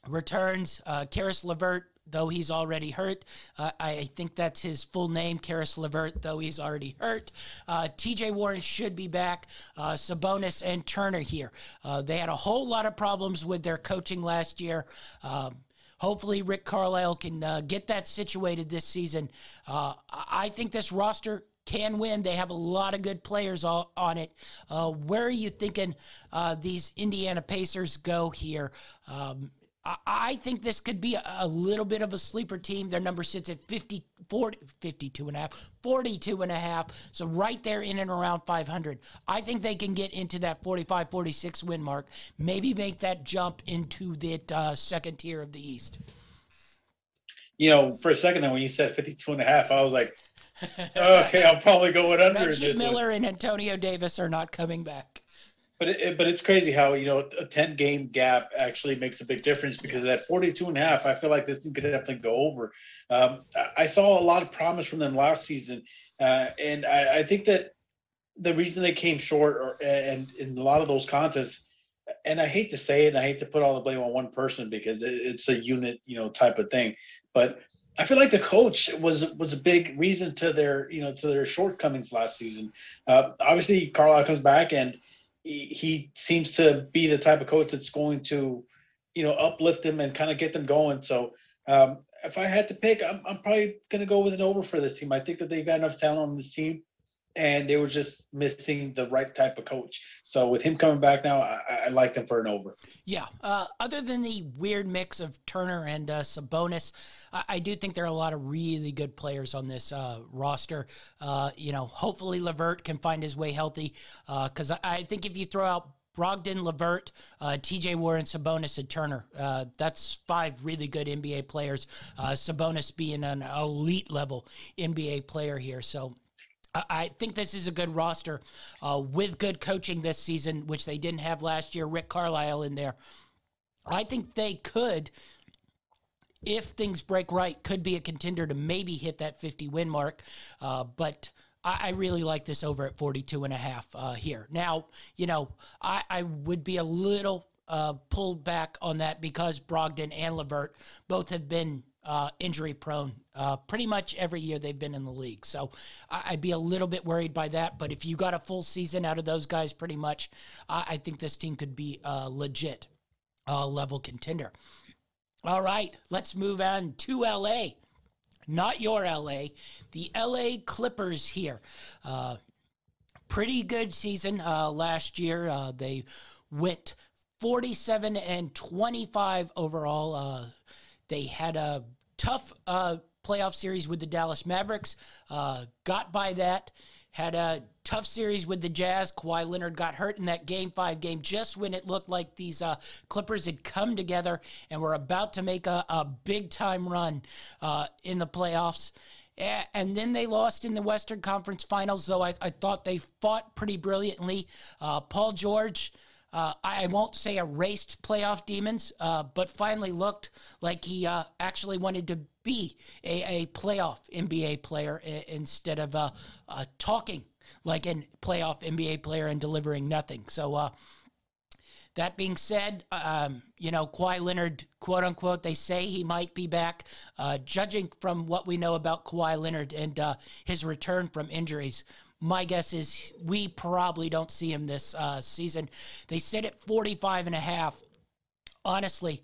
returns. 0.08 0.82
Uh, 0.84 1.06
Caris 1.06 1.44
LeVert 1.44 1.91
though 2.12 2.30
he's 2.30 2.52
already 2.52 2.92
hurt. 2.92 3.26
Uh, 3.58 3.72
I 3.80 4.10
think 4.16 4.36
that's 4.36 4.62
his 4.62 4.84
full 4.84 5.08
name, 5.08 5.40
Caris 5.40 5.78
LeVert, 5.78 6.22
though 6.22 6.40
he's 6.40 6.60
already 6.60 6.96
hurt. 7.00 7.32
Uh, 7.68 7.88
TJ 7.98 8.32
Warren 8.32 8.62
should 8.62 8.96
be 8.96 9.08
back. 9.08 9.48
Uh, 9.78 9.94
Sabonis 9.94 10.62
and 10.66 10.86
Turner 10.86 11.20
here. 11.20 11.52
Uh, 11.84 12.02
they 12.02 12.18
had 12.18 12.30
a 12.30 12.36
whole 12.36 12.68
lot 12.68 12.86
of 12.86 12.96
problems 12.96 13.46
with 13.46 13.64
their 13.64 13.78
coaching 13.78 14.22
last 14.22 14.62
year. 14.62 14.86
Um, 15.24 15.58
hopefully, 15.98 16.42
Rick 16.42 16.66
Carlisle 16.66 17.16
can 17.16 17.44
uh, 17.44 17.62
get 17.62 17.88
that 17.88 18.08
situated 18.08 18.70
this 18.70 18.86
season. 18.86 19.30
Uh, 19.68 19.94
I 20.10 20.50
think 20.50 20.72
this 20.72 20.92
roster 20.92 21.44
can 21.66 22.00
win. 22.00 22.24
They 22.24 22.36
have 22.36 22.50
a 22.50 22.56
lot 22.56 22.94
of 22.94 23.02
good 23.02 23.24
players 23.24 23.64
all, 23.64 23.92
on 23.96 24.18
it. 24.18 24.32
Where 24.70 25.24
are 25.24 25.30
you 25.30 25.50
thinking 25.50 25.96
these 26.60 26.92
Indiana 26.98 27.42
Pacers 27.42 27.98
go 27.98 28.30
here? 28.32 28.72
Um, 29.08 29.52
I 29.84 30.36
think 30.36 30.62
this 30.62 30.80
could 30.80 31.02
be 31.02 31.18
a, 31.24 31.48
little 31.48 31.86
bit 31.86 32.04
of 32.04 32.14
a 32.14 32.18
sleeper 32.18 32.60
team. 32.60 32.90
Their 32.90 33.00
number 33.00 33.24
sits 33.24 33.50
at 33.50 33.64
50, 33.64 34.04
40, 34.30 34.60
52 34.80 35.28
and 35.28 35.36
a 35.36 35.40
half, 35.40 35.70
42 35.82 36.44
and 36.44 36.52
a 36.52 36.56
half. 36.56 36.88
So 37.12 37.26
right 37.26 37.62
there 37.64 37.82
in 37.82 37.98
and 37.98 38.12
around 38.12 38.42
500. 38.42 39.00
I 39.28 39.42
think 39.42 39.64
they 39.64 39.74
can 39.74 39.96
get 39.96 40.14
into 40.14 40.38
that 40.40 40.62
45, 40.62 41.10
46 41.10 41.64
win 41.64 41.82
mark, 41.82 42.08
maybe 42.38 42.76
make 42.76 43.00
that 43.00 43.24
jump 43.24 43.64
into 43.66 44.16
the 44.16 44.40
uh, 44.54 44.76
second 44.76 45.18
tier 45.18 45.42
of 45.42 45.52
the 45.52 45.72
East. 45.72 46.00
You 47.58 47.72
know, 47.72 47.96
for 47.98 48.12
a 48.12 48.16
second 48.16 48.44
there, 48.44 48.52
when 48.52 48.62
you 48.62 48.70
said 48.70 48.92
52 48.92 49.32
and 49.32 49.42
a 49.42 49.46
half, 49.46 49.72
I 49.72 49.82
was 49.82 49.94
like, 49.94 50.14
okay, 50.96 51.44
I'm 51.44 51.60
probably 51.60 51.92
going 51.92 52.22
under. 52.22 52.50
Reggie 52.50 52.74
Miller 52.74 53.08
one. 53.08 53.16
and 53.16 53.26
Antonio 53.26 53.78
Davis 53.78 54.20
are 54.20 54.30
not 54.30 54.52
coming 54.52 54.84
back. 54.84 55.21
But 55.82 55.90
it, 55.90 56.16
but 56.16 56.28
it's 56.28 56.44
crazy 56.44 56.72
how 56.72 56.94
you 56.94 57.08
know 57.08 57.28
a 57.40 57.44
10 57.44 57.76
game 57.76 58.10
gap 58.10 58.52
actually 58.56 58.98
makes 58.98 59.20
a 59.20 59.26
big 59.26 59.42
difference 59.42 59.78
because 59.78 60.06
at 60.06 60.28
42 60.28 60.68
and 60.68 60.78
a 60.78 60.80
half, 60.80 61.08
I 61.08 61.16
feel 61.16 61.32
like 61.32 61.48
this 61.48 61.64
could 61.64 61.82
definitely 61.82 62.18
go 62.18 62.36
over. 62.36 62.72
Um, 63.10 63.40
I 63.76 63.88
saw 63.88 64.20
a 64.20 64.22
lot 64.22 64.44
of 64.44 64.52
promise 64.52 64.86
from 64.86 65.00
them 65.00 65.16
last 65.16 65.44
season, 65.44 65.82
uh, 66.20 66.50
and 66.64 66.86
I, 66.86 67.22
I, 67.22 67.24
think 67.24 67.46
that 67.46 67.72
the 68.38 68.54
reason 68.54 68.84
they 68.84 68.94
came 68.94 69.18
short, 69.18 69.56
or, 69.56 69.78
and 69.84 70.32
in 70.38 70.56
a 70.56 70.62
lot 70.62 70.82
of 70.82 70.88
those 70.88 71.10
contests, 71.10 71.68
and 72.26 72.40
I 72.40 72.46
hate 72.46 72.70
to 72.70 72.78
say 72.78 73.08
it, 73.08 73.16
and 73.16 73.18
I 73.18 73.24
hate 73.24 73.40
to 73.40 73.48
put 73.48 73.64
all 73.64 73.74
the 73.74 73.82
blame 73.82 74.02
on 74.02 74.14
one 74.14 74.30
person 74.30 74.70
because 74.70 75.02
it, 75.02 75.14
it's 75.14 75.50
a 75.50 75.64
unit, 75.64 76.00
you 76.06 76.16
know, 76.16 76.30
type 76.30 76.60
of 76.60 76.70
thing. 76.70 76.94
But 77.34 77.60
I 77.98 78.06
feel 78.06 78.18
like 78.18 78.30
the 78.30 78.38
coach 78.38 78.94
was 79.00 79.26
was 79.34 79.54
a 79.54 79.58
big 79.58 80.00
reason 80.00 80.36
to 80.36 80.54
their 80.54 80.92
you 80.92 81.02
know 81.02 81.12
to 81.14 81.28
their 81.28 81.44
shortcomings 81.44 82.12
last 82.14 82.38
season. 82.38 82.72
Uh, 83.08 83.32
obviously, 83.40 83.88
Carlisle 83.88 84.26
comes 84.26 84.40
back 84.42 84.74
and 84.74 85.00
he, 85.44 86.12
seems 86.16 86.54
to 86.54 86.88
be 86.92 87.08
the 87.08 87.18
type 87.18 87.42
of 87.42 87.48
coach 87.48 87.72
that's 87.72 87.90
going 87.90 88.22
to, 88.24 88.64
you 89.16 89.24
know, 89.24 89.34
uplift 89.34 89.84
them 89.84 90.00
and 90.00 90.14
kind 90.14 90.32
of 90.32 90.38
get 90.38 90.54
them 90.54 90.66
going. 90.66 91.02
So 91.02 91.32
um, 91.68 92.00
if 92.24 92.38
I 92.38 92.46
had 92.46 92.68
to 92.68 92.74
pick, 92.74 93.02
I'm, 93.04 93.22
I'm 93.28 93.40
probably 93.40 93.78
going 93.90 94.02
to 94.02 94.06
go 94.06 94.20
with 94.20 94.34
an 94.34 94.42
over 94.42 94.62
for 94.62 94.80
this 94.80 95.00
team. 95.00 95.12
I 95.12 95.20
think 95.20 95.40
that 95.40 95.50
they've 95.50 95.66
got 95.66 95.80
enough 95.80 95.98
talent 95.98 96.20
on 96.20 96.36
this 96.36 96.54
team 96.54 96.84
and 97.36 97.70
they 97.70 97.78
were 97.78 97.88
just 97.88 98.28
missing 98.34 98.94
the 98.94 99.08
right 99.10 99.34
type 99.34 99.58
of 99.58 99.66
coach. 99.66 100.02
So 100.24 100.50
with 100.50 100.62
him 100.62 100.76
coming 100.78 101.00
back 101.00 101.24
now, 101.24 101.42
I, 101.42 101.60
I 101.86 101.90
like 101.90 102.14
them 102.14 102.26
for 102.26 102.40
an 102.40 102.48
over. 102.48 102.76
Yeah. 103.06 103.28
Uh, 103.42 103.66
other 103.80 104.02
than 104.02 104.22
the 104.22 104.46
weird 104.56 104.88
mix 104.88 105.20
of 105.20 105.44
Turner 105.46 105.86
and 105.86 106.10
uh, 106.10 106.22
Sabonis, 106.22 106.92
I, 107.32 107.44
I, 107.50 107.60
do 107.60 107.76
think 107.76 107.94
there 107.94 108.04
are 108.04 108.08
a 108.08 108.12
lot 108.12 108.34
of 108.34 108.48
really 108.48 108.92
good 108.92 109.16
players 109.16 109.56
on 109.56 109.68
this 109.68 109.92
uh, 109.92 110.20
roster. 110.32 110.88
Uh, 111.20 111.52
you 111.56 111.72
know, 111.72 111.86
hopefully 111.86 112.40
Levert 112.40 112.84
can 112.84 112.98
find 112.98 113.24
his 113.24 113.38
way 113.38 113.52
healthy 113.52 113.94
because 114.26 114.72
uh, 114.72 114.78
I, 114.84 114.98
I, 114.98 115.04
think 115.04 115.26
if 115.26 115.38
you 115.38 115.46
throw 115.46 115.66
out 115.66 115.90
Brogdon, 116.16 116.62
Levert, 116.64 117.12
uh, 117.40 117.58
TJ 117.62 117.96
Warren, 117.96 118.26
Sabonis, 118.26 118.78
and 118.78 118.90
Turner. 118.90 119.24
Uh, 119.38 119.66
that's 119.78 120.20
five 120.28 120.64
really 120.64 120.88
good 120.88 121.08
NBA 121.08 121.48
players. 121.48 121.88
Uh, 122.18 122.32
Sabonis 122.32 122.96
being 122.96 123.24
an 123.24 123.42
elite 123.42 124.12
level 124.12 124.48
NBA 124.78 125.28
player 125.28 125.58
here. 125.58 125.82
So 125.82 126.18
I 126.74 127.12
think 127.20 127.36
this 127.36 127.54
is 127.54 127.68
a 127.68 127.72
good 127.72 127.94
roster 127.94 128.40
uh, 128.82 129.02
with 129.06 129.38
good 129.38 129.60
coaching 129.60 130.02
this 130.02 130.18
season, 130.18 130.68
which 130.68 130.86
they 130.86 130.98
didn't 130.98 131.20
have 131.20 131.42
last 131.42 131.76
year. 131.76 131.86
Rick 131.86 132.08
Carlisle 132.08 132.64
in 132.64 132.76
there. 132.76 132.96
I 133.86 134.04
think 134.04 134.36
they 134.36 134.54
could, 134.54 135.12
if 136.46 136.66
things 136.66 137.02
break 137.02 137.32
right, 137.32 137.62
could 137.64 137.84
be 137.84 137.96
a 137.96 138.00
contender 138.00 138.48
to 138.48 138.54
maybe 138.54 138.96
hit 138.96 139.18
that 139.18 139.42
50 139.42 139.68
win 139.68 139.90
mark. 139.90 140.22
Uh, 140.62 140.86
but 140.86 141.32
I, 141.64 141.80
I, 141.82 141.90
really 141.92 142.24
like 142.24 142.46
this 142.46 142.64
over 142.64 142.86
at 142.86 142.96
42 142.96 143.44
and 143.44 143.54
a 143.54 143.58
half 143.58 143.88
uh, 143.94 144.14
here. 144.14 144.48
Now, 144.50 144.86
you 145.18 145.28
know, 145.28 145.50
I, 145.82 146.04
I 146.10 146.24
would 146.24 146.64
be 146.64 146.78
a 146.78 146.84
little 146.84 147.48
uh, 147.68 147.94
pulled 148.10 148.44
back 148.44 148.78
on 148.82 148.98
that 148.98 149.20
because 149.20 149.60
Brogdon 149.60 150.14
and 150.16 150.36
Levert 150.36 150.76
both 151.08 151.30
have 151.30 151.50
been 151.50 151.84
uh, 152.04 152.30
injury 152.40 152.74
prone 152.74 153.14
uh, 153.36 153.58
pretty 153.58 153.86
much 153.86 154.16
every 154.16 154.42
year 154.42 154.60
they've 154.60 154.78
been 154.78 154.96
in 154.96 155.06
the 155.06 155.12
league. 155.12 155.46
So 155.46 155.72
I- 156.10 156.32
would 156.32 156.42
be 156.42 156.52
a 156.52 156.58
little 156.58 156.88
bit 156.88 157.06
worried 157.06 157.34
by 157.34 157.48
that. 157.50 157.78
But 157.78 157.92
if 157.92 158.06
you 158.06 158.16
got 158.16 158.34
a 158.34 158.40
full 158.40 158.64
season 158.64 159.06
out 159.06 159.20
of 159.20 159.26
those 159.26 159.46
guys, 159.46 159.74
pretty 159.74 159.96
much, 159.96 160.30
I, 160.68 160.86
I 160.90 160.98
think 160.98 161.20
this 161.20 161.38
team 161.38 161.56
could 161.56 161.76
be 161.76 162.00
a 162.04 162.30
legit 162.30 162.88
uh, 163.48 163.66
level 163.68 164.00
contender. 164.00 164.52
All 165.44 165.62
right, 165.62 165.96
let's 166.10 166.36
move 166.36 166.62
on 166.62 166.94
to 167.00 167.22
LA. 167.22 167.70
Not 168.48 168.82
your 168.82 169.06
LA, 169.06 169.48
the 169.92 170.12
LA 170.16 170.58
Clippers 170.66 171.28
here. 171.28 171.62
Uh, 172.04 172.38
pretty 173.28 173.64
good 173.64 173.94
season 173.94 174.42
uh, 174.42 174.70
last 174.72 175.18
year. 175.20 175.48
Uh, 175.48 175.72
they 175.72 176.04
went 176.52 176.96
47 177.40 178.18
and 178.18 178.54
25 178.54 179.52
overall. 179.56 180.16
Uh, 180.16 180.46
they 181.12 181.24
had 181.24 181.58
a 181.58 181.84
tough 182.16 182.54
uh, 182.66 182.96
playoff 183.26 183.54
series 183.54 183.88
with 183.88 184.00
the 184.00 184.06
Dallas 184.06 184.46
Mavericks, 184.46 184.96
uh, 185.30 185.66
got 185.84 186.14
by 186.14 186.34
that. 186.34 186.72
Had 187.12 187.36
a 187.36 187.64
tough 187.84 188.06
series 188.06 188.48
with 188.48 188.62
the 188.62 188.70
Jazz. 188.70 189.12
Kawhi 189.12 189.46
Leonard 189.46 189.76
got 189.76 189.96
hurt 189.96 190.18
in 190.18 190.26
that 190.26 190.46
game 190.46 190.72
five 190.72 191.02
game 191.02 191.22
just 191.22 191.58
when 191.58 191.74
it 191.74 191.86
looked 191.86 192.08
like 192.08 192.38
these 192.38 192.62
uh, 192.62 192.76
Clippers 193.10 193.46
had 193.46 193.62
come 193.66 193.98
together 193.98 194.40
and 194.70 194.82
were 194.82 194.94
about 194.94 195.34
to 195.34 195.42
make 195.42 195.68
a, 195.68 195.84
a 195.90 196.06
big 196.06 196.50
time 196.50 196.88
run 196.88 197.24
uh, 197.62 197.88
in 198.04 198.18
the 198.18 198.26
playoffs. 198.28 198.94
And 199.38 199.98
then 199.98 200.14
they 200.14 200.28
lost 200.28 200.64
in 200.64 200.76
the 200.76 200.82
Western 200.82 201.20
Conference 201.20 201.64
Finals, 201.66 202.06
though 202.06 202.22
I, 202.24 202.36
I 202.42 202.52
thought 202.52 202.86
they 202.86 203.00
fought 203.20 203.56
pretty 203.56 203.76
brilliantly. 203.76 204.48
Uh, 204.80 205.02
Paul 205.02 205.34
George 205.34 205.92
uh, 206.34 206.54
I 206.64 206.88
won't 206.88 207.16
say 207.16 207.38
erased 207.38 208.02
playoff 208.04 208.46
demons, 208.46 208.94
uh, 209.00 209.24
but 209.24 209.50
finally 209.50 209.92
looked 209.92 210.30
like 210.62 210.86
he 210.86 211.06
uh, 211.06 211.26
actually 211.40 211.78
wanted 211.78 212.08
to 212.08 212.20
be 212.44 212.78
a, 213.04 213.42
a 213.42 213.46
playoff 213.48 214.00
NBA 214.14 214.62
player 214.62 215.02
I- 215.06 215.26
instead 215.28 215.78
of 215.80 215.94
uh, 215.94 216.12
uh, 216.48 216.66
talking 216.78 217.26
like 217.66 217.86
a 217.86 218.08
playoff 218.22 218.62
NBA 218.62 219.04
player 219.04 219.28
and 219.28 219.42
delivering 219.42 219.90
nothing. 219.90 220.24
So, 220.30 220.56
uh, 220.56 220.70
that 221.96 222.16
being 222.16 222.38
said, 222.38 222.86
um, 222.94 223.44
you 223.58 223.70
know, 223.70 223.86
Kawhi 223.86 224.22
Leonard, 224.22 224.64
quote 224.80 225.04
unquote, 225.04 225.44
they 225.44 225.54
say 225.54 225.86
he 225.86 226.06
might 226.06 226.34
be 226.34 226.48
back. 226.48 226.86
judging 227.44 227.92
from 228.00 228.28
what 228.28 228.48
we 228.48 228.56
know 228.56 228.76
about 228.76 229.04
Kawhi 229.04 229.38
Leonard 229.38 229.74
and 229.74 230.00
his 230.46 230.64
return 230.64 231.10
from 231.10 231.28
injuries, 231.30 231.84
my 232.22 232.46
guess 232.46 232.72
is 232.72 233.12
we 233.26 233.48
probably 233.48 234.10
don't 234.10 234.30
see 234.30 234.54
him 234.54 234.68
this 234.68 234.94
uh, 234.94 235.20
season. 235.20 235.68
They 236.08 236.20
sit 236.20 236.46
at 236.46 236.64
45 236.64 237.26
and 237.26 237.36
a 237.36 237.40
half. 237.40 237.82
Honestly, 238.64 239.22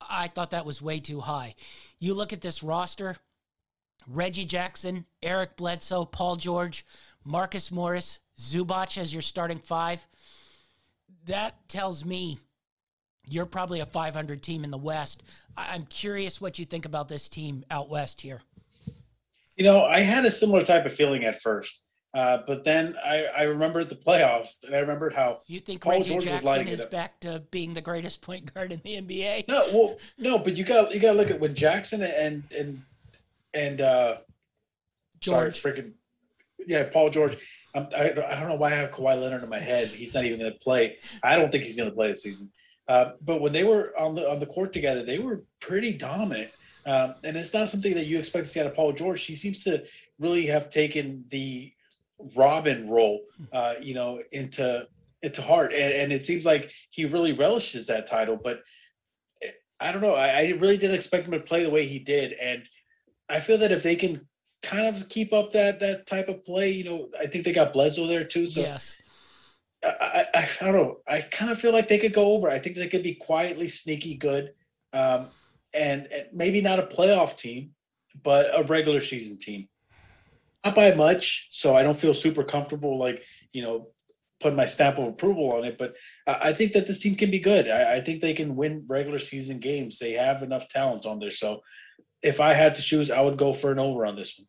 I 0.00 0.28
thought 0.28 0.52
that 0.52 0.64
was 0.64 0.80
way 0.80 1.00
too 1.00 1.20
high. 1.20 1.56
You 1.98 2.14
look 2.14 2.32
at 2.32 2.40
this 2.40 2.62
roster 2.62 3.16
Reggie 4.08 4.44
Jackson, 4.44 5.04
Eric 5.20 5.56
Bledsoe, 5.56 6.04
Paul 6.04 6.36
George, 6.36 6.86
Marcus 7.24 7.72
Morris, 7.72 8.20
Zubac 8.38 8.96
as 8.96 9.12
your 9.12 9.22
starting 9.22 9.58
five. 9.58 10.06
That 11.24 11.68
tells 11.68 12.04
me 12.04 12.38
you're 13.28 13.46
probably 13.46 13.80
a 13.80 13.86
500 13.86 14.40
team 14.40 14.62
in 14.62 14.70
the 14.70 14.78
West. 14.78 15.24
I'm 15.56 15.86
curious 15.86 16.40
what 16.40 16.60
you 16.60 16.64
think 16.64 16.84
about 16.84 17.08
this 17.08 17.28
team 17.28 17.64
out 17.68 17.90
West 17.90 18.20
here. 18.20 18.42
You 19.56 19.64
know, 19.64 19.84
I 19.84 20.00
had 20.00 20.24
a 20.24 20.30
similar 20.30 20.62
type 20.62 20.86
of 20.86 20.94
feeling 20.94 21.24
at 21.24 21.40
first. 21.42 21.85
Uh, 22.16 22.42
but 22.46 22.64
then 22.64 22.96
I, 23.04 23.26
I 23.26 23.42
remembered 23.42 23.90
the 23.90 23.94
playoffs, 23.94 24.64
and 24.64 24.74
I 24.74 24.78
remembered 24.78 25.12
how 25.12 25.40
you 25.48 25.60
think 25.60 25.82
Paul 25.82 25.98
Reggie 25.98 26.14
George 26.14 26.24
Jackson 26.24 26.66
is 26.66 26.86
back 26.86 27.20
to 27.20 27.40
being 27.50 27.74
the 27.74 27.82
greatest 27.82 28.22
point 28.22 28.54
guard 28.54 28.72
in 28.72 28.80
the 28.82 28.94
NBA. 28.96 29.46
No, 29.48 29.62
well, 29.70 29.98
no, 30.16 30.38
but 30.38 30.56
you 30.56 30.64
got 30.64 30.94
you 30.94 30.98
got 30.98 31.12
to 31.12 31.18
look 31.18 31.30
at 31.30 31.38
when 31.38 31.54
Jackson 31.54 32.02
and 32.02 32.42
and 32.56 32.82
and 33.52 33.82
uh, 33.82 34.16
George, 35.20 35.60
sorry, 35.60 35.74
freaking 35.74 35.92
yeah, 36.66 36.84
Paul 36.84 37.10
George. 37.10 37.36
I'm, 37.74 37.86
I, 37.94 38.12
I 38.12 38.40
don't 38.40 38.48
know 38.48 38.54
why 38.54 38.68
I 38.68 38.76
have 38.76 38.92
Kawhi 38.92 39.20
Leonard 39.20 39.42
in 39.42 39.50
my 39.50 39.58
head. 39.58 39.88
He's 39.88 40.14
not 40.14 40.24
even 40.24 40.38
going 40.38 40.50
to 40.50 40.58
play. 40.58 40.96
I 41.22 41.36
don't 41.36 41.52
think 41.52 41.64
he's 41.64 41.76
going 41.76 41.90
to 41.90 41.94
play 41.94 42.08
this 42.08 42.22
season. 42.22 42.50
Uh, 42.88 43.10
but 43.20 43.42
when 43.42 43.52
they 43.52 43.64
were 43.64 43.92
on 43.98 44.14
the 44.14 44.26
on 44.26 44.38
the 44.38 44.46
court 44.46 44.72
together, 44.72 45.02
they 45.02 45.18
were 45.18 45.44
pretty 45.60 45.92
dominant. 45.92 46.50
Um, 46.86 47.16
and 47.24 47.36
it's 47.36 47.52
not 47.52 47.68
something 47.68 47.92
that 47.92 48.06
you 48.06 48.18
expect 48.18 48.46
to 48.46 48.50
see 48.50 48.60
out 48.60 48.66
of 48.66 48.74
Paul 48.74 48.94
George. 48.94 49.22
He 49.26 49.34
seems 49.34 49.64
to 49.64 49.84
really 50.18 50.46
have 50.46 50.70
taken 50.70 51.26
the 51.28 51.74
Robin 52.34 52.88
role, 52.88 53.20
uh, 53.52 53.74
you 53.80 53.94
know, 53.94 54.22
into 54.32 54.86
into 55.22 55.42
heart, 55.42 55.72
and, 55.72 55.92
and 55.92 56.12
it 56.12 56.26
seems 56.26 56.44
like 56.44 56.72
he 56.90 57.04
really 57.04 57.32
relishes 57.32 57.86
that 57.86 58.06
title. 58.06 58.38
But 58.42 58.60
eh, 59.42 59.50
I 59.80 59.92
don't 59.92 60.02
know. 60.02 60.14
I, 60.14 60.28
I 60.28 60.48
really 60.58 60.76
didn't 60.76 60.96
expect 60.96 61.26
him 61.26 61.32
to 61.32 61.40
play 61.40 61.62
the 61.62 61.70
way 61.70 61.86
he 61.86 61.98
did, 61.98 62.32
and 62.32 62.62
I 63.28 63.40
feel 63.40 63.58
that 63.58 63.72
if 63.72 63.82
they 63.82 63.96
can 63.96 64.26
kind 64.62 64.86
of 64.86 65.08
keep 65.08 65.32
up 65.32 65.52
that 65.52 65.80
that 65.80 66.06
type 66.06 66.28
of 66.28 66.44
play, 66.44 66.70
you 66.70 66.84
know, 66.84 67.08
I 67.18 67.26
think 67.26 67.44
they 67.44 67.52
got 67.52 67.72
Bledsoe 67.72 68.06
there 68.06 68.24
too. 68.24 68.46
So 68.46 68.60
yes. 68.60 68.96
I, 69.84 70.26
I, 70.34 70.48
I 70.60 70.64
don't 70.64 70.74
know. 70.74 70.96
I 71.06 71.20
kind 71.20 71.50
of 71.50 71.58
feel 71.58 71.72
like 71.72 71.88
they 71.88 71.98
could 71.98 72.14
go 72.14 72.32
over. 72.32 72.50
I 72.50 72.58
think 72.58 72.76
they 72.76 72.88
could 72.88 73.02
be 73.02 73.14
quietly 73.14 73.68
sneaky 73.68 74.14
good, 74.14 74.52
um, 74.92 75.26
and, 75.74 76.08
and 76.10 76.26
maybe 76.32 76.60
not 76.60 76.78
a 76.78 76.82
playoff 76.82 77.36
team, 77.36 77.72
but 78.22 78.46
a 78.58 78.62
regular 78.64 79.00
season 79.00 79.38
team. 79.38 79.68
Not 80.66 80.74
by 80.74 80.94
much, 80.94 81.48
so 81.50 81.76
I 81.76 81.82
don't 81.82 81.96
feel 81.96 82.14
super 82.14 82.44
comfortable, 82.44 82.98
like 82.98 83.24
you 83.54 83.62
know, 83.62 83.88
putting 84.40 84.56
my 84.56 84.66
stamp 84.66 84.98
of 84.98 85.08
approval 85.08 85.52
on 85.52 85.64
it. 85.64 85.78
But 85.78 85.94
I, 86.26 86.52
think 86.52 86.72
that 86.72 86.86
this 86.86 87.00
team 87.00 87.14
can 87.14 87.30
be 87.30 87.38
good. 87.38 87.68
I, 87.68 87.94
I, 87.94 88.00
think 88.00 88.20
they 88.20 88.34
can 88.34 88.54
win 88.56 88.84
regular 88.86 89.18
season 89.18 89.58
games. 89.60 89.98
They 89.98 90.12
have 90.12 90.42
enough 90.42 90.68
talent 90.68 91.06
on 91.06 91.18
there. 91.18 91.30
So 91.30 91.62
if 92.22 92.40
I 92.40 92.52
had 92.52 92.74
to 92.74 92.82
choose, 92.82 93.10
I 93.10 93.22
would 93.22 93.38
go 93.38 93.52
for 93.52 93.72
an 93.72 93.78
over 93.78 94.04
on 94.04 94.16
this 94.16 94.38
one. 94.38 94.46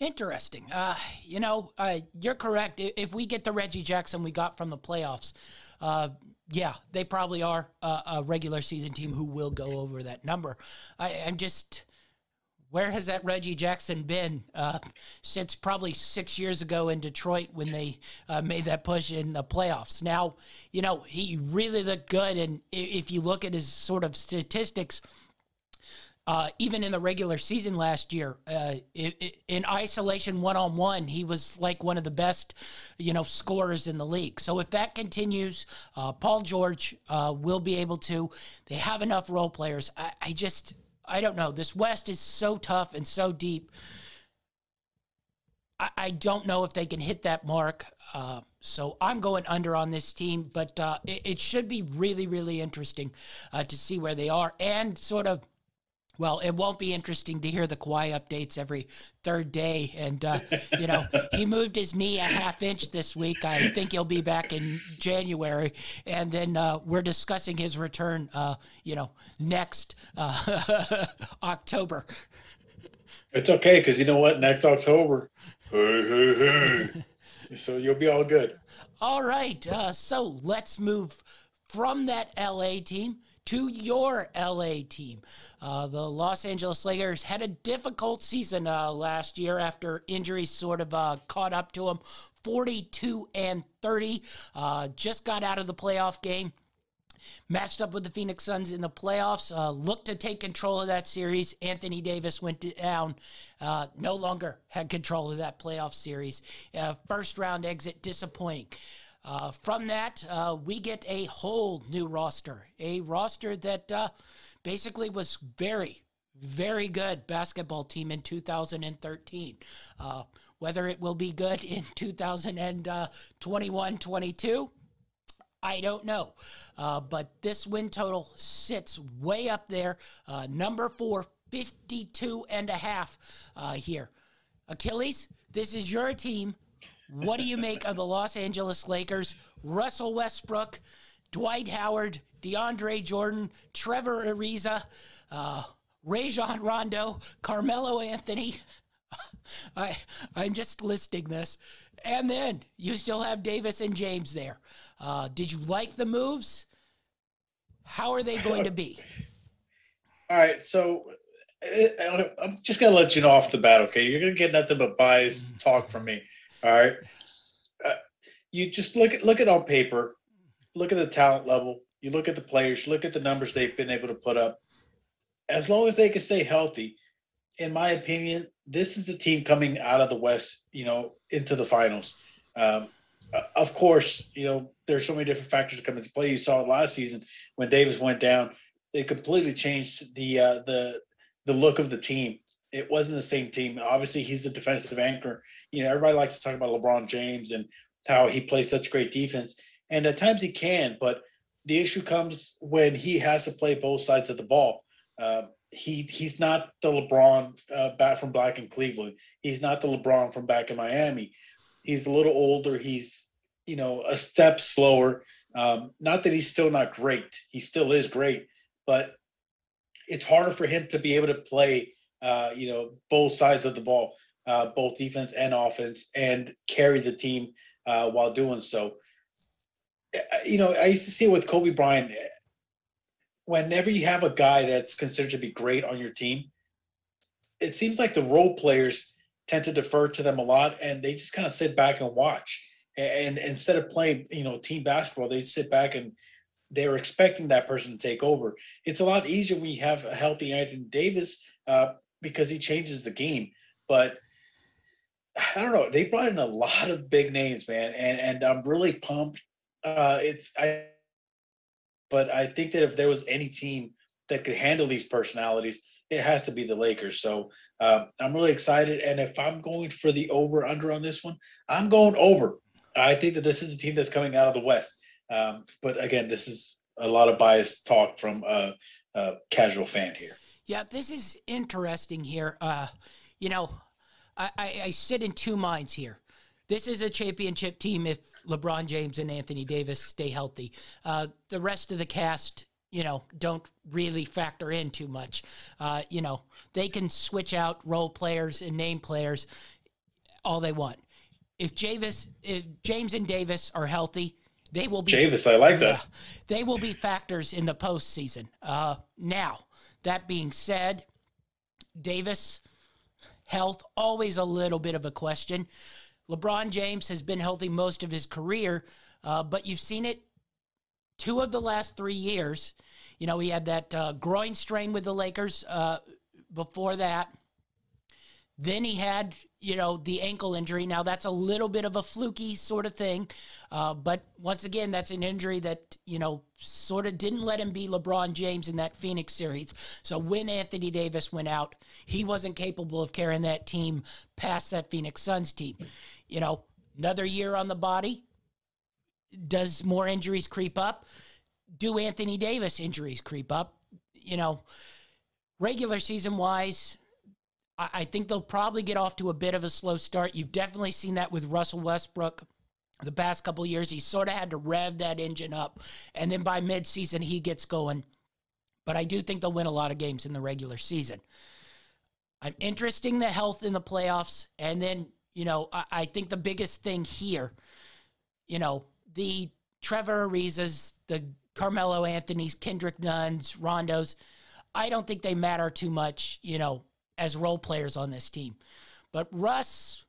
Interesting. 0.00 0.70
Uh, 0.72 0.94
you 1.22 1.40
know, 1.40 1.70
uh, 1.78 1.98
you're 2.20 2.34
correct. 2.34 2.78
If 2.78 3.14
we 3.14 3.26
get 3.26 3.44
the 3.44 3.52
Reggie 3.52 3.82
Jackson 3.82 4.22
we 4.22 4.30
got 4.30 4.56
from 4.56 4.70
the 4.70 4.78
playoffs, 4.78 5.32
uh, 5.80 6.10
yeah, 6.50 6.74
they 6.92 7.04
probably 7.04 7.42
are 7.42 7.68
a, 7.82 8.02
a, 8.06 8.22
regular 8.22 8.60
season 8.60 8.92
team 8.92 9.12
who 9.12 9.24
will 9.24 9.50
go 9.50 9.78
over 9.78 10.02
that 10.02 10.24
number. 10.24 10.56
I, 10.98 11.08
am 11.10 11.38
just, 11.38 11.84
where 12.74 12.90
has 12.90 13.06
that 13.06 13.24
Reggie 13.24 13.54
Jackson 13.54 14.02
been 14.02 14.42
uh, 14.52 14.80
since 15.22 15.54
probably 15.54 15.92
six 15.92 16.40
years 16.40 16.60
ago 16.60 16.88
in 16.88 16.98
Detroit 16.98 17.50
when 17.52 17.70
they 17.70 18.00
uh, 18.28 18.42
made 18.42 18.64
that 18.64 18.82
push 18.82 19.12
in 19.12 19.32
the 19.32 19.44
playoffs? 19.44 20.02
Now, 20.02 20.34
you 20.72 20.82
know, 20.82 21.04
he 21.06 21.38
really 21.40 21.84
looked 21.84 22.10
good. 22.10 22.36
And 22.36 22.62
if 22.72 23.12
you 23.12 23.20
look 23.20 23.44
at 23.44 23.54
his 23.54 23.68
sort 23.68 24.02
of 24.02 24.16
statistics, 24.16 25.00
uh, 26.26 26.48
even 26.58 26.82
in 26.82 26.90
the 26.90 26.98
regular 26.98 27.38
season 27.38 27.76
last 27.76 28.12
year, 28.12 28.38
uh, 28.48 28.74
it, 28.92 29.14
it, 29.20 29.36
in 29.46 29.64
isolation 29.66 30.40
one 30.40 30.56
on 30.56 30.76
one, 30.76 31.06
he 31.06 31.22
was 31.22 31.56
like 31.60 31.84
one 31.84 31.96
of 31.96 32.02
the 32.02 32.10
best, 32.10 32.54
you 32.98 33.12
know, 33.12 33.22
scorers 33.22 33.86
in 33.86 33.98
the 33.98 34.06
league. 34.06 34.40
So 34.40 34.58
if 34.58 34.70
that 34.70 34.96
continues, 34.96 35.66
uh, 35.96 36.10
Paul 36.10 36.40
George 36.40 36.96
uh, 37.08 37.32
will 37.36 37.60
be 37.60 37.76
able 37.76 37.98
to. 37.98 38.30
They 38.66 38.76
have 38.76 39.00
enough 39.00 39.30
role 39.30 39.50
players. 39.50 39.92
I, 39.96 40.10
I, 40.20 40.32
just, 40.32 40.74
I 41.04 41.20
don't 41.20 41.36
know. 41.36 41.50
This 41.50 41.76
West 41.76 42.08
is 42.08 42.20
so 42.20 42.56
tough 42.56 42.94
and 42.94 43.06
so 43.06 43.32
deep. 43.32 43.70
I, 45.78 45.90
I 45.96 46.10
don't 46.10 46.46
know 46.46 46.64
if 46.64 46.72
they 46.72 46.86
can 46.86 47.00
hit 47.00 47.22
that 47.22 47.46
mark. 47.46 47.86
Uh, 48.12 48.40
so 48.60 48.96
I'm 49.00 49.20
going 49.20 49.44
under 49.46 49.76
on 49.76 49.90
this 49.90 50.12
team, 50.12 50.50
but 50.52 50.78
uh, 50.80 50.98
it, 51.04 51.22
it, 51.24 51.38
should 51.38 51.68
be 51.68 51.82
really, 51.82 52.26
really 52.26 52.60
interesting 52.60 53.10
to 53.52 53.76
see 53.76 53.98
where 53.98 54.14
they 54.14 54.28
are 54.28 54.54
and 54.58 54.96
sort 54.96 55.26
of 55.26 55.42
well, 56.18 56.38
it 56.38 56.52
won't 56.52 56.78
be 56.78 56.94
interesting 56.94 57.40
to 57.40 57.50
hear 57.50 57.66
the 57.66 57.76
Kawhi 57.76 58.12
updates 58.12 58.56
every 58.56 58.86
third 59.22 59.50
day. 59.50 59.92
And, 59.96 60.24
uh, 60.24 60.40
you 60.78 60.86
know, 60.86 61.06
he 61.32 61.44
moved 61.46 61.76
his 61.76 61.94
knee 61.94 62.18
a 62.18 62.22
half 62.22 62.62
inch 62.62 62.90
this 62.90 63.16
week. 63.16 63.44
I 63.44 63.68
think 63.70 63.92
he'll 63.92 64.04
be 64.04 64.22
back 64.22 64.52
in 64.52 64.80
January. 64.98 65.72
And 66.06 66.30
then 66.30 66.56
uh, 66.56 66.78
we're 66.84 67.02
discussing 67.02 67.56
his 67.56 67.76
return, 67.76 68.30
uh, 68.32 68.54
you 68.84 68.94
know, 68.94 69.10
next 69.40 69.96
uh, 70.16 71.06
October. 71.42 72.06
It's 73.32 73.50
okay 73.50 73.80
because 73.80 73.98
you 73.98 74.04
know 74.04 74.18
what? 74.18 74.38
Next 74.38 74.64
October, 74.64 75.30
hey, 75.70 76.02
hey, 76.08 76.92
hey. 77.50 77.56
so 77.56 77.76
you'll 77.76 77.96
be 77.96 78.08
all 78.08 78.22
good. 78.22 78.58
All 79.00 79.24
right. 79.24 79.66
Uh, 79.66 79.92
so 79.92 80.38
let's 80.42 80.78
move 80.78 81.22
from 81.68 82.06
that 82.06 82.32
LA 82.38 82.78
team 82.84 83.16
to 83.46 83.68
your 83.68 84.28
LA 84.34 84.76
team. 84.88 85.22
Uh, 85.60 85.86
the 85.86 86.08
Los 86.08 86.44
Angeles 86.44 86.84
Lakers 86.84 87.24
had 87.24 87.42
a 87.42 87.48
difficult 87.48 88.22
season 88.22 88.66
uh, 88.66 88.90
last 88.90 89.38
year 89.38 89.58
after 89.58 90.02
injuries 90.06 90.50
sort 90.50 90.80
of 90.80 90.94
uh, 90.94 91.16
caught 91.28 91.52
up 91.52 91.72
to 91.72 91.86
them. 91.86 92.00
42 92.42 93.28
and 93.34 93.64
30. 93.82 94.22
Uh, 94.54 94.88
just 94.96 95.24
got 95.24 95.42
out 95.42 95.58
of 95.58 95.66
the 95.66 95.74
playoff 95.74 96.22
game. 96.22 96.52
Matched 97.48 97.80
up 97.80 97.94
with 97.94 98.04
the 98.04 98.10
Phoenix 98.10 98.44
Suns 98.44 98.70
in 98.70 98.82
the 98.82 98.90
playoffs, 98.90 99.50
uh, 99.50 99.70
looked 99.70 100.06
to 100.06 100.14
take 100.14 100.40
control 100.40 100.82
of 100.82 100.88
that 100.88 101.08
series. 101.08 101.54
Anthony 101.62 102.02
Davis 102.02 102.42
went 102.42 102.76
down, 102.76 103.14
uh, 103.62 103.86
no 103.98 104.14
longer 104.14 104.58
had 104.68 104.90
control 104.90 105.32
of 105.32 105.38
that 105.38 105.58
playoff 105.58 105.94
series. 105.94 106.42
first 107.08 107.38
round 107.38 107.64
exit, 107.64 108.02
disappointing. 108.02 108.66
Uh, 109.24 109.50
from 109.50 109.86
that, 109.86 110.22
uh, 110.28 110.54
we 110.62 110.78
get 110.78 111.02
a 111.08 111.24
whole 111.24 111.82
new 111.88 112.06
roster, 112.06 112.66
a 112.78 113.00
roster 113.00 113.56
that 113.56 113.90
uh, 113.90 114.08
basically 114.62 115.08
was 115.08 115.38
very, 115.56 116.02
very 116.42 116.88
good 116.88 117.26
basketball 117.26 117.84
team 117.84 118.10
in 118.10 118.20
2013. 118.20 119.56
Uh, 119.98 120.24
whether 120.58 120.86
it 120.86 121.00
will 121.00 121.14
be 121.14 121.32
good 121.32 121.64
in 121.64 121.84
2021 121.94 123.98
22, 123.98 124.70
I 125.62 125.80
don't 125.80 126.04
know. 126.04 126.34
Uh, 126.76 127.00
but 127.00 127.30
this 127.40 127.66
win 127.66 127.88
total 127.88 128.28
sits 128.36 129.00
way 129.20 129.48
up 129.48 129.68
there. 129.68 129.96
Uh, 130.28 130.46
number 130.50 130.90
four, 130.90 131.24
52 131.50 132.44
and 132.50 132.68
a 132.68 132.74
half 132.74 133.16
here. 133.76 134.10
Achilles, 134.68 135.30
this 135.50 135.72
is 135.72 135.90
your 135.90 136.12
team. 136.12 136.56
What 137.10 137.38
do 137.38 137.44
you 137.44 137.56
make 137.56 137.84
of 137.84 137.96
the 137.96 138.04
Los 138.04 138.36
Angeles 138.36 138.88
Lakers? 138.88 139.34
Russell 139.62 140.14
Westbrook, 140.14 140.80
Dwight 141.32 141.68
Howard, 141.68 142.20
DeAndre 142.42 143.02
Jordan, 143.02 143.50
Trevor 143.72 144.24
Ariza, 144.24 144.84
uh, 145.30 145.64
Rajon 146.04 146.60
Rondo, 146.60 147.20
Carmelo 147.42 148.00
Anthony. 148.00 148.56
I 149.76 149.96
I'm 150.34 150.52
just 150.54 150.82
listing 150.82 151.24
this, 151.24 151.58
and 152.04 152.28
then 152.28 152.62
you 152.76 152.94
still 152.94 153.22
have 153.22 153.42
Davis 153.42 153.80
and 153.80 153.94
James 153.94 154.34
there. 154.34 154.58
Uh, 155.00 155.28
did 155.32 155.50
you 155.50 155.58
like 155.58 155.96
the 155.96 156.06
moves? 156.06 156.66
How 157.84 158.12
are 158.12 158.22
they 158.22 158.38
going 158.38 158.64
to 158.64 158.70
be? 158.70 158.98
All 160.30 160.38
right, 160.38 160.62
so 160.62 161.04
uh, 161.62 162.24
I'm 162.42 162.56
just 162.62 162.80
gonna 162.80 162.94
let 162.94 163.14
you 163.14 163.22
know 163.22 163.30
off 163.30 163.50
the 163.50 163.58
bat. 163.58 163.80
Okay, 163.82 164.04
you're 164.04 164.20
gonna 164.20 164.32
get 164.32 164.52
nothing 164.52 164.78
but 164.78 164.96
biased 164.96 165.60
talk 165.60 165.88
from 165.88 166.04
me. 166.04 166.22
All 166.64 166.70
right. 166.70 166.96
Uh, 167.84 167.92
you 168.50 168.70
just 168.70 168.96
look 168.96 169.12
at 169.12 169.22
look 169.22 169.38
at 169.38 169.48
on 169.48 169.64
paper, 169.64 170.16
look 170.74 170.92
at 170.92 170.98
the 170.98 171.06
talent 171.06 171.46
level. 171.46 171.80
You 172.00 172.10
look 172.10 172.26
at 172.26 172.36
the 172.36 172.40
players. 172.40 172.86
Look 172.86 173.04
at 173.04 173.12
the 173.12 173.20
numbers 173.20 173.52
they've 173.52 173.76
been 173.76 173.90
able 173.90 174.08
to 174.08 174.14
put 174.14 174.38
up. 174.38 174.60
As 175.50 175.68
long 175.68 175.88
as 175.88 175.96
they 175.96 176.08
can 176.08 176.22
stay 176.22 176.42
healthy, 176.42 176.96
in 177.58 177.74
my 177.74 177.90
opinion, 177.90 178.46
this 178.66 178.96
is 178.96 179.04
the 179.04 179.16
team 179.16 179.44
coming 179.44 179.78
out 179.78 180.00
of 180.00 180.08
the 180.08 180.16
West. 180.16 180.64
You 180.72 180.86
know, 180.86 181.12
into 181.28 181.54
the 181.54 181.66
finals. 181.66 182.16
Um, 182.56 182.88
uh, 183.34 183.42
of 183.56 183.74
course, 183.74 184.30
you 184.34 184.46
know 184.46 184.70
there's 184.86 185.06
so 185.06 185.12
many 185.12 185.26
different 185.26 185.50
factors 185.50 185.78
that 185.78 185.84
come 185.84 185.98
into 185.98 186.10
play. 186.12 186.30
You 186.30 186.38
saw 186.38 186.62
it 186.62 186.68
last 186.68 186.94
season 186.94 187.26
when 187.56 187.68
Davis 187.68 188.00
went 188.00 188.20
down; 188.20 188.52
it 188.94 189.06
completely 189.06 189.52
changed 189.52 190.14
the 190.14 190.40
uh, 190.40 190.54
the 190.60 191.02
the 191.44 191.52
look 191.52 191.78
of 191.78 191.90
the 191.90 191.98
team 191.98 192.38
it 192.74 192.90
wasn't 192.90 193.16
the 193.16 193.22
same 193.22 193.52
team. 193.52 193.78
Obviously, 193.80 194.24
he's 194.24 194.42
the 194.42 194.50
defensive 194.50 194.98
anchor. 194.98 195.44
You 195.70 195.84
know, 195.84 195.90
everybody 195.90 196.16
likes 196.16 196.36
to 196.36 196.42
talk 196.42 196.56
about 196.56 196.70
LeBron 196.70 197.06
James 197.06 197.52
and 197.52 197.66
how 198.08 198.26
he 198.26 198.40
plays 198.40 198.68
such 198.68 198.90
great 198.90 199.12
defense, 199.12 199.58
and 199.90 200.04
at 200.06 200.18
times 200.18 200.42
he 200.42 200.50
can. 200.50 200.96
But 201.00 201.22
the 201.64 201.78
issue 201.78 202.02
comes 202.02 202.56
when 202.60 202.96
he 202.96 203.20
has 203.20 203.44
to 203.44 203.52
play 203.52 203.76
both 203.76 204.00
sides 204.00 204.28
of 204.28 204.36
the 204.36 204.42
ball. 204.42 204.84
Uh, 205.22 205.42
he 205.70 206.02
he's 206.02 206.40
not 206.40 206.70
the 206.82 206.90
LeBron 206.90 207.52
uh, 207.74 207.90
back 207.96 208.18
from 208.18 208.32
back 208.32 208.58
in 208.58 208.68
Cleveland. 208.68 209.18
He's 209.40 209.62
not 209.62 209.80
the 209.80 209.88
LeBron 209.88 210.34
from 210.34 210.46
back 210.46 210.70
in 210.70 210.76
Miami. 210.76 211.32
He's 211.82 212.06
a 212.06 212.10
little 212.10 212.32
older. 212.32 212.76
He's 212.76 213.30
you 213.66 213.76
know 213.76 214.02
a 214.02 214.16
step 214.16 214.60
slower. 214.60 215.22
Um, 215.54 215.92
not 216.00 216.24
that 216.24 216.32
he's 216.32 216.50
still 216.50 216.72
not 216.72 216.96
great. 216.96 217.36
He 217.50 217.60
still 217.60 217.92
is 217.92 218.08
great, 218.08 218.48
but 218.84 219.14
it's 220.08 220.26
harder 220.26 220.50
for 220.50 220.66
him 220.66 220.88
to 220.88 220.98
be 220.98 221.14
able 221.14 221.28
to 221.28 221.34
play 221.34 221.94
uh, 222.24 222.50
you 222.56 222.68
know, 222.68 222.92
both 223.10 223.32
sides 223.32 223.66
of 223.66 223.74
the 223.74 223.82
ball, 223.82 224.14
uh, 224.46 224.66
both 224.74 224.96
defense 224.96 225.34
and 225.34 225.52
offense, 225.52 226.08
and 226.14 226.54
carry 226.66 227.00
the 227.00 227.12
team 227.12 227.52
uh, 227.86 228.08
while 228.10 228.32
doing 228.32 228.62
so. 228.62 228.94
You 230.46 230.58
know, 230.58 230.72
I 230.72 230.86
used 230.86 231.04
to 231.04 231.10
see 231.10 231.26
it 231.26 231.30
with 231.30 231.46
Kobe 231.46 231.70
Bryant. 231.70 232.12
Whenever 233.44 233.90
you 233.90 234.06
have 234.06 234.24
a 234.24 234.30
guy 234.30 234.64
that's 234.64 234.94
considered 234.94 235.32
to 235.32 235.38
be 235.38 235.52
great 235.52 235.84
on 235.84 235.98
your 235.98 236.10
team, 236.10 236.44
it 237.60 237.76
seems 237.76 237.98
like 237.98 238.14
the 238.14 238.22
role 238.22 238.54
players 238.54 239.14
tend 239.46 239.66
to 239.66 239.72
defer 239.72 240.08
to 240.08 240.22
them 240.22 240.38
a 240.38 240.42
lot, 240.42 240.78
and 240.80 241.02
they 241.02 241.12
just 241.12 241.34
kind 241.34 241.46
of 241.46 241.52
sit 241.52 241.76
back 241.76 242.00
and 242.00 242.14
watch. 242.14 242.66
And, 242.96 243.36
and 243.36 243.38
instead 243.38 243.76
of 243.76 243.90
playing, 243.90 244.28
you 244.30 244.44
know, 244.44 244.58
team 244.58 244.82
basketball, 244.82 245.28
they 245.28 245.42
sit 245.42 245.70
back 245.70 245.94
and 245.94 246.12
they're 246.70 246.96
expecting 246.96 247.48
that 247.48 247.68
person 247.68 247.92
to 247.92 247.98
take 247.98 248.22
over. 248.22 248.56
It's 248.86 249.00
a 249.00 249.04
lot 249.04 249.26
easier 249.26 249.58
when 249.58 249.70
you 249.70 249.82
have 249.82 250.06
a 250.06 250.14
healthy 250.14 250.52
Anthony 250.52 250.84
Davis 250.88 251.44
uh, 251.66 251.92
because 252.24 252.48
he 252.48 252.58
changes 252.58 253.04
the 253.04 253.12
game. 253.12 253.52
But 253.88 254.18
I 255.36 255.62
don't 255.62 255.72
know. 255.72 255.90
They 255.90 256.06
brought 256.06 256.28
in 256.28 256.38
a 256.38 256.46
lot 256.46 256.90
of 256.90 257.08
big 257.08 257.32
names, 257.32 257.68
man, 257.68 257.92
and 257.94 258.18
and 258.18 258.42
I'm 258.42 258.66
really 258.66 258.92
pumped. 258.94 259.42
Uh, 259.84 260.18
it's 260.20 260.52
I, 260.58 260.86
but 262.10 262.32
I 262.34 262.46
think 262.46 262.72
that 262.72 262.82
if 262.82 262.96
there 262.96 263.08
was 263.08 263.24
any 263.28 263.48
team 263.48 263.90
that 264.28 264.44
could 264.44 264.54
handle 264.54 264.86
these 264.86 265.06
personalities, 265.06 265.82
it 266.10 266.22
has 266.22 266.44
to 266.44 266.52
be 266.52 266.64
the 266.64 266.76
Lakers. 266.76 267.20
So 267.20 267.50
uh, 267.80 268.06
I'm 268.20 268.34
really 268.34 268.52
excited. 268.52 269.00
And 269.00 269.20
if 269.20 269.38
I'm 269.38 269.60
going 269.60 269.90
for 269.90 270.12
the 270.12 270.30
over 270.30 270.66
under 270.66 270.92
on 270.92 271.02
this 271.02 271.22
one, 271.22 271.36
I'm 271.68 271.88
going 271.88 272.16
over. 272.16 272.58
I 272.96 273.16
think 273.16 273.34
that 273.34 273.44
this 273.44 273.62
is 273.62 273.74
a 273.74 273.78
team 273.78 273.94
that's 273.94 274.10
coming 274.10 274.36
out 274.36 274.48
of 274.48 274.54
the 274.54 274.60
West. 274.60 274.92
Um, 275.30 275.64
but 275.82 276.02
again, 276.02 276.28
this 276.28 276.46
is 276.46 276.80
a 276.98 277.08
lot 277.08 277.28
of 277.28 277.38
biased 277.38 277.86
talk 277.86 278.18
from 278.18 278.44
a, 278.46 278.74
a 279.14 279.34
casual 279.50 279.86
fan 279.86 280.14
here. 280.14 280.36
Yeah, 280.66 280.84
this 280.88 281.10
is 281.10 281.36
interesting 281.46 282.24
here. 282.24 282.56
Uh, 282.60 282.86
you 283.38 283.48
know, 283.48 283.70
I, 284.36 284.50
I, 284.56 284.80
I 284.84 284.90
sit 284.90 285.22
in 285.22 285.32
two 285.32 285.56
minds 285.56 285.92
here. 285.92 286.18
This 286.68 286.88
is 286.88 287.02
a 287.02 287.10
championship 287.10 287.78
team 287.78 288.06
if 288.06 288.18
LeBron 288.44 288.86
James 288.86 289.18
and 289.18 289.30
Anthony 289.30 289.66
Davis 289.66 290.00
stay 290.00 290.30
healthy. 290.30 290.72
Uh, 291.04 291.26
the 291.50 291.60
rest 291.60 291.92
of 291.92 291.98
the 291.98 292.06
cast, 292.06 292.64
you 292.90 293.04
know, 293.04 293.24
don't 293.36 293.62
really 293.90 294.24
factor 294.24 294.70
in 294.70 294.90
too 294.90 295.06
much. 295.06 295.42
Uh, 295.78 296.02
you 296.08 296.22
know, 296.22 296.42
they 296.72 296.88
can 296.88 297.10
switch 297.10 297.52
out 297.52 297.80
role 297.84 298.08
players 298.08 298.62
and 298.62 298.76
name 298.76 298.98
players 298.98 299.46
all 300.44 300.60
they 300.60 300.72
want. 300.72 300.96
If 301.58 301.74
Javis, 301.74 302.28
if 302.42 302.64
James 302.82 303.12
and 303.12 303.26
Davis 303.26 303.70
are 303.74 303.86
healthy, 303.86 304.36
they 304.72 304.88
will 304.88 305.02
be. 305.02 305.12
Javis, 305.12 305.46
I 305.46 305.56
like 305.56 305.80
that. 305.80 306.04
they 306.48 306.64
will 306.64 306.78
be 306.78 306.92
factors 306.92 307.52
in 307.52 307.66
the 307.66 307.74
postseason. 307.74 308.48
Uh, 308.62 308.96
now, 309.18 309.66
that 310.04 310.28
being 310.28 310.52
said, 310.52 311.04
Davis 312.00 312.60
health 313.46 313.82
always 313.96 314.36
a 314.36 314.44
little 314.44 314.78
bit 314.78 314.94
of 314.94 315.04
a 315.04 315.10
question. 315.10 315.66
LeBron 316.30 316.70
James 316.70 317.08
has 317.08 317.22
been 317.22 317.40
healthy 317.40 317.68
most 317.68 318.02
of 318.02 318.10
his 318.10 318.26
career, 318.26 318.84
uh, 319.22 319.42
but 319.42 319.66
you've 319.66 319.78
seen 319.78 320.04
it 320.04 320.22
two 321.18 321.40
of 321.40 321.50
the 321.50 321.60
last 321.60 321.96
three 321.96 322.14
years. 322.14 322.74
You 323.18 323.26
know, 323.26 323.38
he 323.38 323.50
had 323.50 323.66
that 323.66 323.94
uh, 323.94 324.12
groin 324.12 324.54
strain 324.54 324.92
with 324.92 325.04
the 325.04 325.14
Lakers 325.14 325.64
uh, 325.68 325.98
before 326.52 326.96
that. 326.96 327.28
Then 328.58 328.84
he 328.84 328.96
had, 328.96 329.34
you 329.64 329.76
know, 329.76 329.96
the 329.96 330.20
ankle 330.20 330.54
injury. 330.54 330.84
Now 330.84 331.02
that's 331.02 331.24
a 331.24 331.30
little 331.30 331.70
bit 331.70 331.86
of 331.86 331.96
a 331.96 332.02
fluky 332.02 332.54
sort 332.54 332.84
of 332.84 332.94
thing, 332.94 333.30
uh, 333.72 333.94
but 333.94 334.20
once 334.38 334.64
again, 334.64 334.90
that's 334.90 335.10
an 335.10 335.22
injury 335.22 335.58
that 335.60 335.96
you 336.04 336.18
know 336.18 336.42
sort 336.58 337.06
of 337.06 337.16
didn't 337.16 337.40
let 337.40 337.60
him 337.60 337.70
be 337.70 337.88
LeBron 337.88 338.34
James 338.34 338.68
in 338.68 338.76
that 338.76 338.94
Phoenix 338.94 339.32
series. 339.32 339.72
So 340.02 340.18
when 340.18 340.50
Anthony 340.50 340.90
Davis 340.90 341.32
went 341.32 341.48
out, 341.48 341.76
he 342.04 342.24
wasn't 342.24 342.56
capable 342.56 343.00
of 343.00 343.12
carrying 343.12 343.40
that 343.42 343.66
team 343.66 344.02
past 344.36 344.70
that 344.70 344.90
Phoenix 344.90 345.22
Suns 345.22 345.54
team. 345.54 345.78
You 346.28 346.40
know, 346.40 346.64
another 346.98 347.24
year 347.24 347.56
on 347.56 347.68
the 347.68 347.74
body. 347.74 348.22
Does 349.48 349.82
more 349.82 350.06
injuries 350.06 350.46
creep 350.46 350.76
up? 350.76 351.06
Do 351.78 351.96
Anthony 351.96 352.36
Davis 352.36 352.78
injuries 352.78 353.22
creep 353.22 353.50
up? 353.50 353.74
You 354.12 354.36
know, 354.36 354.62
regular 355.58 356.00
season 356.00 356.36
wise, 356.36 356.98
I 357.76 358.04
think 358.04 358.28
they'll 358.28 358.40
probably 358.40 358.82
get 358.82 358.96
off 358.96 359.16
to 359.16 359.30
a 359.30 359.34
bit 359.34 359.54
of 359.54 359.64
a 359.64 359.70
slow 359.70 359.96
start. 359.96 360.34
You've 360.34 360.52
definitely 360.52 360.92
seen 360.92 361.16
that 361.16 361.32
with 361.32 361.46
Russell 361.46 361.80
Westbrook 361.80 362.44
the 363.02 363.12
past 363.12 363.42
couple 363.42 363.66
years. 363.66 363.90
He 363.90 363.98
sort 363.98 364.28
of 364.28 364.34
had 364.34 364.50
to 364.50 364.56
rev 364.56 364.98
that 364.98 365.18
engine 365.18 365.52
up, 365.52 365.80
and 366.14 366.30
then 366.30 366.42
by 366.42 366.60
midseason 366.60 367.22
he 367.22 367.40
gets 367.40 367.64
going. 367.64 368.04
But 368.86 368.96
I 368.96 369.04
do 369.04 369.22
think 369.22 369.40
they'll 369.40 369.52
win 369.52 369.66
a 369.66 369.72
lot 369.72 369.90
of 369.90 369.98
games 369.98 370.26
in 370.26 370.32
the 370.32 370.40
regular 370.40 370.76
season. 370.76 371.20
I'm 372.40 372.54
interesting 372.60 373.18
the 373.18 373.26
health 373.26 373.62
in 373.62 373.72
the 373.72 373.80
playoffs, 373.80 374.46
and 374.58 374.80
then 374.80 375.08
you 375.34 375.44
know 375.44 375.68
I, 375.72 375.84
I 375.90 376.04
think 376.04 376.28
the 376.28 376.36
biggest 376.36 376.82
thing 376.82 377.04
here, 377.04 377.52
you 378.46 378.60
know, 378.60 378.84
the 379.14 379.50
Trevor 379.82 380.28
Arizas, 380.28 380.92
the 381.08 381.24
Carmelo 381.54 382.04
Anthony's, 382.04 382.54
Kendrick 382.54 383.00
Nunn's, 383.00 383.56
Rondos. 383.56 384.14
I 384.74 384.88
don't 384.88 385.06
think 385.06 385.22
they 385.22 385.34
matter 385.34 385.70
too 385.70 385.90
much, 385.90 386.40
you 386.42 386.58
know, 386.58 386.84
as 387.18 387.36
role 387.36 387.58
players 387.58 387.96
on 387.96 388.10
this 388.10 388.30
team. 388.30 388.56
But 389.12 389.28
Russ 389.30 390.04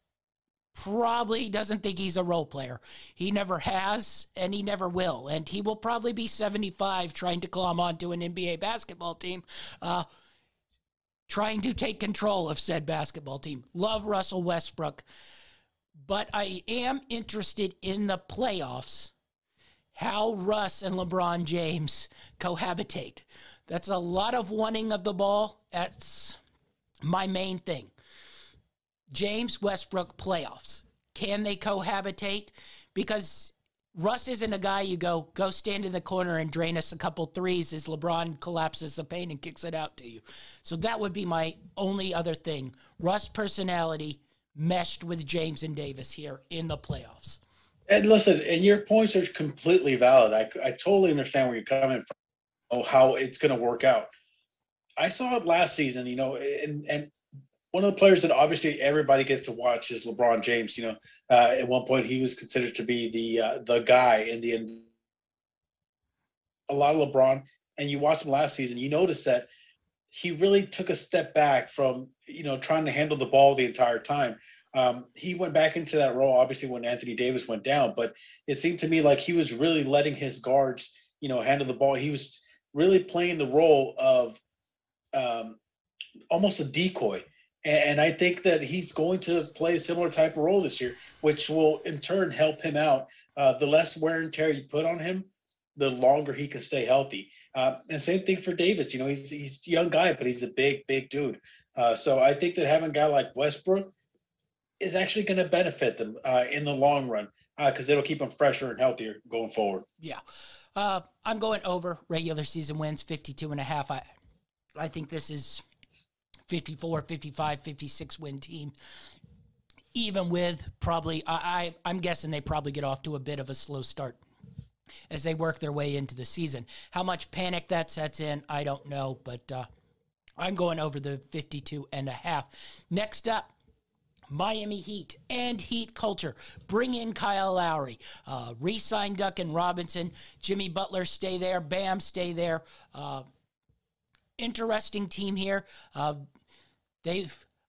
probably 0.76 1.50
doesn't 1.50 1.82
think 1.82 1.98
he's 1.98 2.18
a 2.18 2.24
role 2.24 2.46
player. 2.46 2.80
He 3.14 3.32
never 3.32 3.60
has, 3.60 4.28
and 4.36 4.54
he 4.54 4.62
never 4.62 4.88
will. 4.88 5.28
And 5.28 5.48
he 5.48 5.62
will 5.62 5.76
probably 5.76 6.14
be 6.14 6.28
75 6.28 7.14
trying 7.14 7.42
to 7.42 7.48
climb 7.48 7.80
onto 7.80 8.12
an 8.12 8.20
NBA 8.20 8.60
basketball 8.60 9.16
team, 9.16 9.44
uh, 9.82 10.04
trying 11.28 11.62
to 11.62 11.74
take 11.74 12.00
control 12.00 12.50
of 12.50 12.60
said 12.60 12.86
basketball 12.86 13.40
team. 13.40 13.64
Love 13.74 14.06
Russell 14.06 14.44
Westbrook, 14.44 15.04
but 16.06 16.30
I 16.34 16.64
am 16.68 17.02
interested 17.10 17.76
in 17.82 18.08
the 18.08 18.18
playoffs. 18.18 19.12
How 19.94 20.34
Russ 20.34 20.82
and 20.82 20.96
LeBron 20.96 21.46
James 21.46 22.10
cohabitate. 22.38 23.20
That's 23.68 23.88
a 23.88 23.98
lot 23.98 24.36
of 24.36 24.52
wanting 24.52 24.92
of 24.92 25.06
the 25.06 25.14
ball. 25.14 25.64
That's 25.72 26.38
my 27.06 27.28
main 27.28 27.60
thing. 27.60 27.92
James 29.12 29.62
Westbrook 29.62 30.18
playoffs. 30.18 30.82
Can 31.14 31.44
they 31.44 31.56
cohabitate? 31.56 32.50
Because 32.94 33.54
Russ 33.96 34.28
isn't 34.28 34.52
a 34.52 34.58
guy 34.58 34.82
you 34.82 34.98
go, 34.98 35.30
go 35.36 35.52
stand 35.52 35.86
in 35.86 35.94
the 35.94 36.02
corner 36.02 36.38
and 36.38 36.52
drain 36.52 36.78
us 36.78 36.92
a 36.92 36.98
couple 36.98 37.26
threes 37.28 37.72
as 37.72 37.86
LeBron 37.86 38.42
collapses 38.42 38.96
the 38.96 39.04
paint 39.04 39.32
and 39.32 39.42
kicks 39.42 39.64
it 39.64 39.74
out 39.74 39.96
to 39.98 40.10
you. 40.10 40.22
So 40.64 40.76
that 40.78 41.00
would 41.00 41.14
be 41.14 41.26
my 41.26 41.56
only 41.78 42.14
other 42.14 42.34
thing. 42.34 42.76
Russ 43.00 43.30
personality 43.30 44.20
meshed 44.56 45.04
with 45.04 45.26
James 45.26 45.64
and 45.64 45.76
Davis 45.76 46.12
here 46.12 46.42
in 46.50 46.68
the 46.68 46.78
playoffs. 46.78 47.40
And 47.88 48.08
listen, 48.08 48.42
and 48.42 48.66
your 48.66 48.80
points 48.80 49.16
are 49.16 49.26
completely 49.28 49.96
valid. 49.96 50.34
I, 50.34 50.50
I 50.68 50.72
totally 50.72 51.12
understand 51.12 51.48
where 51.48 51.56
you're 51.56 51.66
coming 51.66 52.04
from, 52.04 52.18
oh, 52.72 52.84
how 52.84 53.14
it's 53.14 53.38
going 53.38 53.56
to 53.56 53.62
work 53.62 53.84
out. 53.84 54.08
I 54.98 55.10
saw 55.10 55.36
it 55.36 55.46
last 55.46 55.76
season, 55.76 56.08
you 56.08 56.16
know, 56.16 56.36
and 56.38 56.86
and 56.90 57.12
one 57.72 57.84
of 57.84 57.92
the 57.94 58.00
players 58.00 58.22
that 58.22 58.32
obviously 58.32 58.82
everybody 58.82 59.26
gets 59.26 59.44
to 59.44 59.52
watch 59.52 59.92
is 59.92 60.06
LeBron 60.06 60.42
James. 60.42 60.78
You 60.78 60.86
know, 60.86 60.96
uh, 61.30 61.56
at 61.60 61.68
one 61.68 61.86
point 61.86 62.06
he 62.06 62.22
was 62.22 62.34
considered 62.34 62.76
to 62.76 62.84
be 62.84 63.12
the 63.12 63.42
uh, 63.42 63.58
the 63.66 63.80
guy 63.80 64.28
in 64.30 64.42
the 64.42 64.82
a 66.70 66.74
lot 66.74 66.96
of 66.96 67.10
LeBron. 67.10 67.44
And 67.78 67.92
you 67.92 68.00
watched 68.00 68.24
him 68.24 68.32
last 68.32 68.56
season, 68.56 68.78
you 68.78 68.90
notice 68.90 69.26
that 69.26 69.48
he 70.10 70.32
really 70.32 70.66
took 70.66 70.90
a 70.90 70.96
step 70.96 71.34
back 71.34 71.70
from 71.70 72.08
you 72.26 72.44
know 72.44 72.58
trying 72.58 72.86
to 72.86 72.92
handle 72.92 73.18
the 73.18 73.26
ball 73.26 73.56
the 73.56 73.66
entire 73.66 74.00
time. 74.00 74.38
Um, 74.74 75.08
he 75.14 75.36
went 75.36 75.54
back 75.54 75.76
into 75.76 75.98
that 75.98 76.16
role 76.16 76.38
obviously 76.38 76.70
when 76.70 76.86
Anthony 76.86 77.16
Davis 77.16 77.48
went 77.48 77.64
down, 77.64 77.94
but 77.96 78.14
it 78.48 78.58
seemed 78.58 78.80
to 78.80 78.88
me 78.88 79.02
like 79.02 79.20
he 79.20 79.34
was 79.34 79.54
really 79.54 79.84
letting 79.84 80.16
his 80.16 80.40
guards 80.40 80.98
you 81.20 81.28
know 81.28 81.42
handle 81.42 81.68
the 81.68 81.74
ball. 81.74 81.96
He 81.96 82.12
was 82.12 82.40
really 82.74 83.04
playing 83.04 83.38
the 83.38 83.48
role 83.48 83.96
of 83.98 84.40
um, 85.16 85.58
almost 86.30 86.60
a 86.60 86.66
decoy. 86.66 87.24
And 87.64 88.00
I 88.00 88.12
think 88.12 88.44
that 88.44 88.62
he's 88.62 88.92
going 88.92 89.20
to 89.22 89.46
play 89.56 89.76
a 89.76 89.80
similar 89.80 90.12
type 90.12 90.34
of 90.34 90.44
role 90.44 90.62
this 90.62 90.80
year, 90.80 90.96
which 91.22 91.50
will 91.50 91.80
in 91.80 91.98
turn 91.98 92.30
help 92.30 92.62
him 92.62 92.78
out. 92.78 93.08
Uh, 93.36 93.58
the 93.58 93.66
less 93.66 93.98
wear 93.98 94.22
and 94.22 94.32
tear 94.32 94.52
you 94.52 94.66
put 94.70 94.86
on 94.86 95.00
him, 95.00 95.26
the 95.76 95.90
longer 95.90 96.32
he 96.32 96.48
can 96.48 96.62
stay 96.62 96.86
healthy. 96.86 97.32
Uh, 97.56 97.78
and 97.90 98.00
same 98.00 98.24
thing 98.24 98.38
for 98.38 98.54
Davis. 98.54 98.94
You 98.94 99.00
know, 99.00 99.08
he's 99.08 99.32
he's 99.32 99.62
a 99.68 99.72
young 99.72 99.90
guy, 99.90 100.14
but 100.14 100.28
he's 100.28 100.44
a 100.44 100.48
big, 100.48 100.86
big 100.88 101.10
dude. 101.10 101.42
Uh, 101.76 101.96
so 101.96 102.22
I 102.22 102.34
think 102.34 102.56
that 102.56 102.68
having 102.68 102.90
a 102.90 102.94
guy 102.94 103.08
like 103.08 103.36
Westbrook 103.36 103.92
is 104.80 104.94
actually 104.94 105.26
going 105.26 105.38
to 105.38 105.46
benefit 105.46 105.98
them 105.98 106.18
uh, 106.24 106.44
in 106.52 106.66
the 106.66 106.74
long 106.74 107.08
run 107.08 107.30
because 107.58 107.90
uh, 107.90 107.94
it'll 107.94 108.04
keep 108.04 108.20
them 108.20 108.30
fresher 108.30 108.70
and 108.70 108.80
healthier 108.80 109.16
going 109.30 109.50
forward. 109.50 109.84
Yeah. 110.00 110.20
Uh, 110.76 111.02
I'm 111.24 111.40
going 111.40 111.62
over 111.64 112.00
regular 112.10 112.44
season 112.44 112.78
wins, 112.78 113.02
52 113.02 113.52
and 113.52 113.62
a 113.62 113.64
half. 113.64 113.90
I, 113.90 114.04
I 114.78 114.88
think 114.88 115.10
this 115.10 115.30
is 115.30 115.62
54, 116.48 117.02
55, 117.02 117.62
56 117.62 118.20
win 118.20 118.40
team. 118.40 118.72
Even 119.94 120.30
with 120.30 120.70
probably, 120.80 121.24
I, 121.26 121.34
I, 121.34 121.76
I'm 121.90 122.00
guessing 122.00 122.32
they 122.32 122.42
probably 122.42 122.72
get 122.72 122.84
off 122.84 123.02
to 123.04 123.16
a 123.16 123.20
bit 123.20 123.40
of 123.40 123.50
a 123.50 123.54
slow 123.54 123.82
start 123.82 124.18
as 125.10 125.24
they 125.24 125.34
work 125.34 125.60
their 125.60 125.72
way 125.72 125.96
into 125.96 126.16
the 126.16 126.26
season. 126.26 126.66
How 126.92 127.04
much 127.04 127.32
panic 127.32 127.70
that 127.70 127.90
sets 127.90 128.20
in, 128.20 128.44
I 128.50 128.64
don't 128.64 128.86
know, 128.88 129.20
but 129.24 129.52
uh, 129.52 129.66
I'm 130.38 130.56
going 130.56 130.80
over 130.80 131.00
the 131.00 131.18
52 131.32 131.88
and 131.92 132.10
a 132.10 132.14
half. 132.14 132.48
Next 132.90 133.28
up, 133.28 133.52
Miami 134.30 134.78
Heat 134.78 135.18
and 135.30 135.62
Heat 135.62 135.94
culture. 135.94 136.36
Bring 136.68 136.94
in 136.94 137.14
Kyle 137.14 137.54
Lowry. 137.54 138.00
Uh, 138.26 138.54
re-sign 138.60 139.14
Duncan 139.14 139.54
Robinson. 139.54 140.12
Jimmy 140.42 140.68
Butler, 140.68 141.06
stay 141.06 141.38
there. 141.38 141.62
Bam, 141.62 142.00
stay 142.00 142.34
there. 142.34 142.64
Uh, 142.94 143.24
interesting 144.38 145.08
team 145.08 145.36
here. 145.36 145.66
Uh, 145.94 146.16
they 147.04 147.28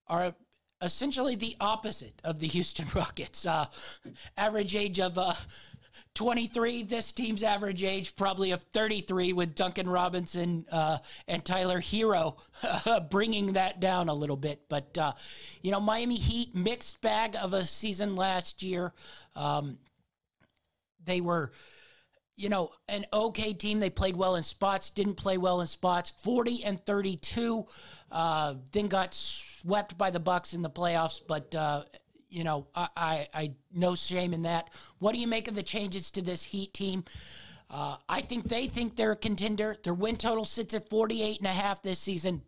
are 0.08 0.34
essentially 0.80 1.34
the 1.34 1.56
opposite 1.60 2.20
of 2.24 2.40
the 2.40 2.46
Houston 2.48 2.86
Rockets. 2.94 3.46
Uh, 3.46 3.66
average 4.36 4.74
age 4.76 5.00
of 5.00 5.18
uh, 5.18 5.34
23. 6.14 6.82
This 6.82 7.12
team's 7.12 7.42
average 7.42 7.82
age 7.82 8.16
probably 8.16 8.50
of 8.50 8.62
33, 8.62 9.32
with 9.32 9.54
Duncan 9.54 9.88
Robinson 9.88 10.66
uh, 10.70 10.98
and 11.26 11.44
Tyler 11.44 11.80
Herro 11.80 12.36
bringing 13.10 13.54
that 13.54 13.80
down 13.80 14.08
a 14.08 14.14
little 14.14 14.36
bit. 14.36 14.62
But 14.68 14.96
uh, 14.98 15.12
you 15.62 15.70
know, 15.70 15.80
Miami 15.80 16.16
Heat 16.16 16.54
mixed 16.54 17.00
bag 17.00 17.36
of 17.40 17.52
a 17.52 17.64
season 17.64 18.16
last 18.16 18.62
year. 18.62 18.92
Um, 19.34 19.78
they 21.04 21.20
were 21.20 21.52
you 22.36 22.48
know, 22.48 22.70
an 22.88 23.06
okay 23.12 23.52
team. 23.52 23.80
They 23.80 23.90
played 23.90 24.16
well 24.16 24.36
in 24.36 24.42
spots, 24.42 24.90
didn't 24.90 25.14
play 25.14 25.38
well 25.38 25.60
in 25.60 25.66
spots. 25.66 26.12
40 26.22 26.64
and 26.64 26.84
32, 26.84 27.66
uh, 28.12 28.54
then 28.72 28.88
got 28.88 29.14
swept 29.14 29.96
by 29.96 30.10
the 30.10 30.20
Bucks 30.20 30.52
in 30.52 30.62
the 30.62 30.70
playoffs. 30.70 31.20
But 31.26 31.54
uh, 31.54 31.82
you 32.28 32.44
know, 32.44 32.66
I, 32.74 32.88
I, 32.96 33.28
I 33.34 33.52
no 33.72 33.94
shame 33.94 34.34
in 34.34 34.42
that. 34.42 34.70
What 34.98 35.12
do 35.12 35.18
you 35.18 35.26
make 35.26 35.48
of 35.48 35.54
the 35.54 35.62
changes 35.62 36.10
to 36.12 36.22
this 36.22 36.44
Heat 36.44 36.74
team? 36.74 37.04
Uh, 37.70 37.96
I 38.08 38.20
think 38.20 38.48
they 38.48 38.68
think 38.68 38.96
they're 38.96 39.12
a 39.12 39.16
contender. 39.16 39.76
Their 39.82 39.94
win 39.94 40.16
total 40.16 40.44
sits 40.44 40.74
at 40.74 40.88
48 40.88 41.38
and 41.38 41.48
a 41.48 41.52
half 41.52 41.82
this 41.82 41.98
season. 41.98 42.42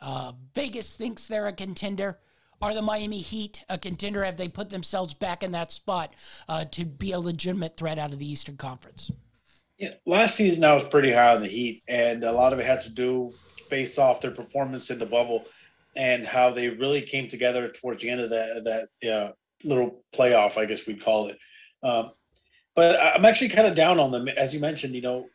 Uh, 0.00 0.32
Vegas 0.54 0.94
thinks 0.96 1.26
they're 1.26 1.46
a 1.46 1.52
contender. 1.52 2.18
Are 2.62 2.74
the 2.74 2.82
Miami 2.82 3.20
Heat 3.20 3.64
a 3.68 3.78
contender? 3.78 4.24
Have 4.24 4.36
they 4.36 4.48
put 4.48 4.70
themselves 4.70 5.14
back 5.14 5.42
in 5.42 5.52
that 5.52 5.72
spot 5.72 6.14
uh, 6.48 6.64
to 6.66 6.84
be 6.84 7.12
a 7.12 7.20
legitimate 7.20 7.76
threat 7.76 7.98
out 7.98 8.12
of 8.12 8.18
the 8.18 8.30
Eastern 8.30 8.56
Conference? 8.56 9.10
Yeah, 9.78 9.94
last 10.04 10.36
season 10.36 10.62
I 10.64 10.74
was 10.74 10.86
pretty 10.86 11.10
high 11.10 11.34
on 11.34 11.40
the 11.40 11.48
Heat, 11.48 11.82
and 11.88 12.22
a 12.22 12.32
lot 12.32 12.52
of 12.52 12.58
it 12.58 12.66
had 12.66 12.82
to 12.82 12.90
do 12.90 13.32
based 13.70 13.98
off 13.98 14.20
their 14.20 14.30
performance 14.30 14.90
in 14.90 14.98
the 14.98 15.06
bubble 15.06 15.46
and 15.96 16.26
how 16.26 16.50
they 16.50 16.68
really 16.68 17.00
came 17.00 17.28
together 17.28 17.68
towards 17.68 18.02
the 18.02 18.10
end 18.10 18.20
of 18.20 18.30
that 18.30 18.88
that 19.02 19.10
uh, 19.10 19.32
little 19.64 20.04
playoff, 20.14 20.58
I 20.58 20.66
guess 20.66 20.86
we'd 20.86 21.02
call 21.02 21.28
it. 21.28 21.38
Um, 21.82 22.10
but 22.74 23.00
I'm 23.00 23.24
actually 23.24 23.48
kind 23.48 23.66
of 23.66 23.74
down 23.74 23.98
on 23.98 24.10
them, 24.10 24.28
as 24.28 24.52
you 24.52 24.60
mentioned. 24.60 24.94
You 24.94 25.02
know, 25.02 25.26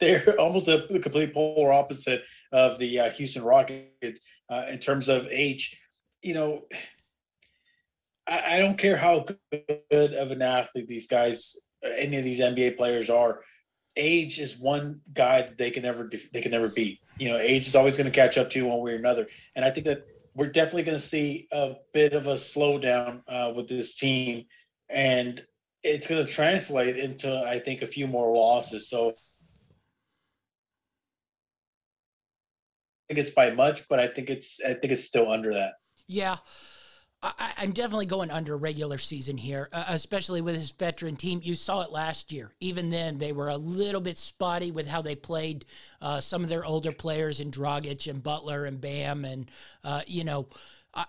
they're 0.00 0.36
almost 0.38 0.68
a, 0.68 0.86
complete 1.02 1.32
polar 1.32 1.72
opposite 1.72 2.24
of 2.52 2.78
the 2.78 3.00
uh, 3.00 3.10
Houston 3.10 3.42
Rockets 3.42 4.20
uh, 4.50 4.64
in 4.70 4.78
terms 4.78 5.08
of 5.08 5.26
age. 5.30 5.80
You 6.26 6.34
know, 6.34 6.64
I, 8.28 8.56
I, 8.56 8.58
don't 8.58 8.76
care 8.76 8.96
how 8.96 9.24
good 9.52 10.14
of 10.14 10.32
an 10.32 10.42
athlete 10.42 10.88
these 10.88 11.06
guys, 11.06 11.56
any 11.84 12.16
of 12.16 12.24
these 12.24 12.40
NBA 12.40 12.76
players 12.76 13.08
are. 13.08 13.42
Age 13.96 14.40
is 14.40 14.58
one 14.58 15.00
guy 15.12 15.42
that 15.42 15.56
they 15.56 15.70
can 15.70 15.84
never 15.84 16.10
they 16.32 16.42
can 16.42 16.50
never 16.50 16.68
beat. 16.68 16.98
You 17.18 17.30
know, 17.30 17.38
age 17.38 17.66
is 17.66 17.76
always 17.76 17.96
going 17.96 18.10
to 18.10 18.14
catch 18.14 18.36
up 18.36 18.50
to 18.50 18.58
you 18.58 18.66
one 18.66 18.80
way 18.80 18.92
or 18.92 18.96
another. 18.96 19.26
And 19.54 19.64
I 19.64 19.70
think 19.70 19.86
that 19.86 20.06
we're 20.34 20.48
definitely 20.48 20.82
going 20.82 20.98
to 20.98 21.02
see 21.02 21.46
a 21.50 21.76
bit 21.94 22.12
of 22.12 22.26
a 22.26 22.34
slowdown 22.34 23.22
uh, 23.26 23.52
with 23.54 23.68
this 23.68 23.94
team, 23.94 24.46
and 24.90 25.42
it's 25.82 26.08
going 26.08 26.26
to 26.26 26.30
translate 26.30 26.98
into 26.98 27.42
I 27.42 27.60
think 27.60 27.80
a 27.80 27.86
few 27.86 28.06
more 28.06 28.36
losses. 28.36 28.90
So 28.90 29.10
I 33.08 33.14
think 33.14 33.20
it's 33.20 33.30
by 33.30 33.50
much, 33.50 33.88
but 33.88 34.00
I 34.00 34.08
think 34.08 34.28
it's 34.28 34.60
I 34.60 34.74
think 34.74 34.92
it's 34.92 35.04
still 35.04 35.30
under 35.30 35.54
that. 35.54 35.74
Yeah. 36.06 36.36
I, 37.22 37.64
am 37.64 37.72
definitely 37.72 38.06
going 38.06 38.30
under 38.30 38.56
regular 38.56 38.98
season 38.98 39.36
here, 39.38 39.68
uh, 39.72 39.84
especially 39.88 40.40
with 40.40 40.54
his 40.54 40.72
veteran 40.72 41.16
team. 41.16 41.40
You 41.42 41.54
saw 41.54 41.82
it 41.82 41.90
last 41.90 42.30
year. 42.30 42.52
Even 42.60 42.90
then, 42.90 43.18
they 43.18 43.32
were 43.32 43.48
a 43.48 43.56
little 43.56 44.00
bit 44.00 44.18
spotty 44.18 44.70
with 44.70 44.86
how 44.86 45.02
they 45.02 45.16
played 45.16 45.64
uh, 46.00 46.20
some 46.20 46.42
of 46.42 46.48
their 46.48 46.64
older 46.64 46.92
players 46.92 47.40
in 47.40 47.50
Dragic 47.50 48.08
and 48.08 48.22
Butler 48.22 48.66
and 48.66 48.80
Bam, 48.80 49.24
and 49.24 49.50
uh, 49.82 50.02
you 50.06 50.24
know 50.24 50.46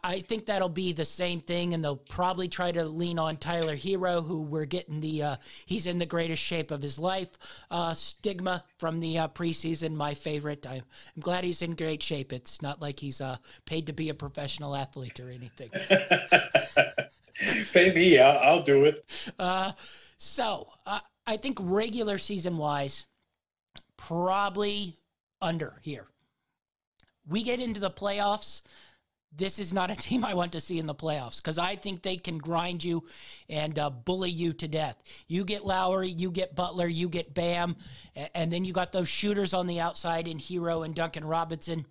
I 0.04 0.20
think 0.20 0.46
that'll 0.46 0.68
be 0.68 0.92
the 0.92 1.06
same 1.06 1.40
thing, 1.40 1.74
and 1.74 1.82
they'll 1.82 1.96
probably 1.96 2.50
try 2.50 2.74
to 2.74 2.84
lean 2.84 3.18
on 3.18 3.38
Tyler 3.38 3.76
Herro, 3.76 4.26
who 4.26 4.42
we're 4.42 4.66
getting 4.66 5.00
the 5.00 5.24
uh, 5.24 5.36
he's 5.66 5.86
in 5.86 5.98
the 5.98 6.06
greatest 6.06 6.44
shape 6.44 6.72
of 6.72 6.82
his 6.82 7.00
life 7.00 7.30
uh, 7.72 7.94
stigma 7.94 8.66
from 8.78 9.00
the 9.00 9.18
uh, 9.18 9.28
preseason. 9.30 9.96
My 9.96 10.14
favorite. 10.14 10.68
I, 10.68 10.76
am 10.76 10.84
glad 11.22 11.46
he's 11.46 11.62
in 11.62 11.76
great 11.76 12.04
shape. 12.04 12.34
It's 12.34 12.62
not 12.62 12.82
like 12.82 13.00
he's 13.00 13.22
uh, 13.22 13.38
paid 13.66 13.88
to 13.88 13.94
be 13.94 14.10
a 14.10 14.14
professional 14.14 14.76
athlete 14.76 15.22
or 15.22 15.30
anything. 15.30 15.70
Maybe 17.74 18.20
I'll, 18.20 18.38
I'll 18.40 18.64
do 18.64 18.84
it. 18.84 19.06
Uh, 19.40 19.72
so 20.18 20.68
uh, 20.86 21.00
I 21.26 21.38
think 21.38 21.60
regular 21.62 22.18
season 22.18 22.58
wise, 22.58 23.08
probably 23.96 24.96
under 25.42 25.76
here. 25.82 26.08
We 27.30 27.44
get 27.44 27.62
into 27.62 27.80
the 27.80 27.92
playoffs 27.92 28.64
this 29.36 29.60
is 29.60 29.72
not 29.74 29.92
a 29.92 29.96
team 29.98 30.26
I 30.26 30.34
want 30.34 30.52
to 30.54 30.62
see 30.62 30.80
in 30.80 30.86
the 30.86 30.96
playoffs 30.96 31.38
because 31.38 31.58
I 31.58 31.76
think 31.76 32.02
they 32.02 32.18
can 32.18 32.38
grind 32.38 32.84
you 32.84 33.06
and 33.50 33.78
uh, 33.78 33.90
bully 33.90 34.32
you 34.32 34.54
to 34.54 34.68
death. 34.68 35.02
You 35.28 35.46
get 35.46 35.66
Lowry, 35.66 36.10
you 36.10 36.32
get 36.32 36.56
Butler, 36.56 36.88
you 36.88 37.10
get 37.10 37.34
Bam, 37.34 37.76
and 38.34 38.52
then 38.52 38.66
you 38.66 38.74
got 38.74 38.92
those 38.92 39.08
shooters 39.08 39.54
on 39.54 39.68
the 39.68 39.80
outside 39.80 40.28
in 40.28 40.40
Herro 40.40 40.84
and 40.84 40.96
Duncan 40.96 41.26
Robinson. 41.26 41.86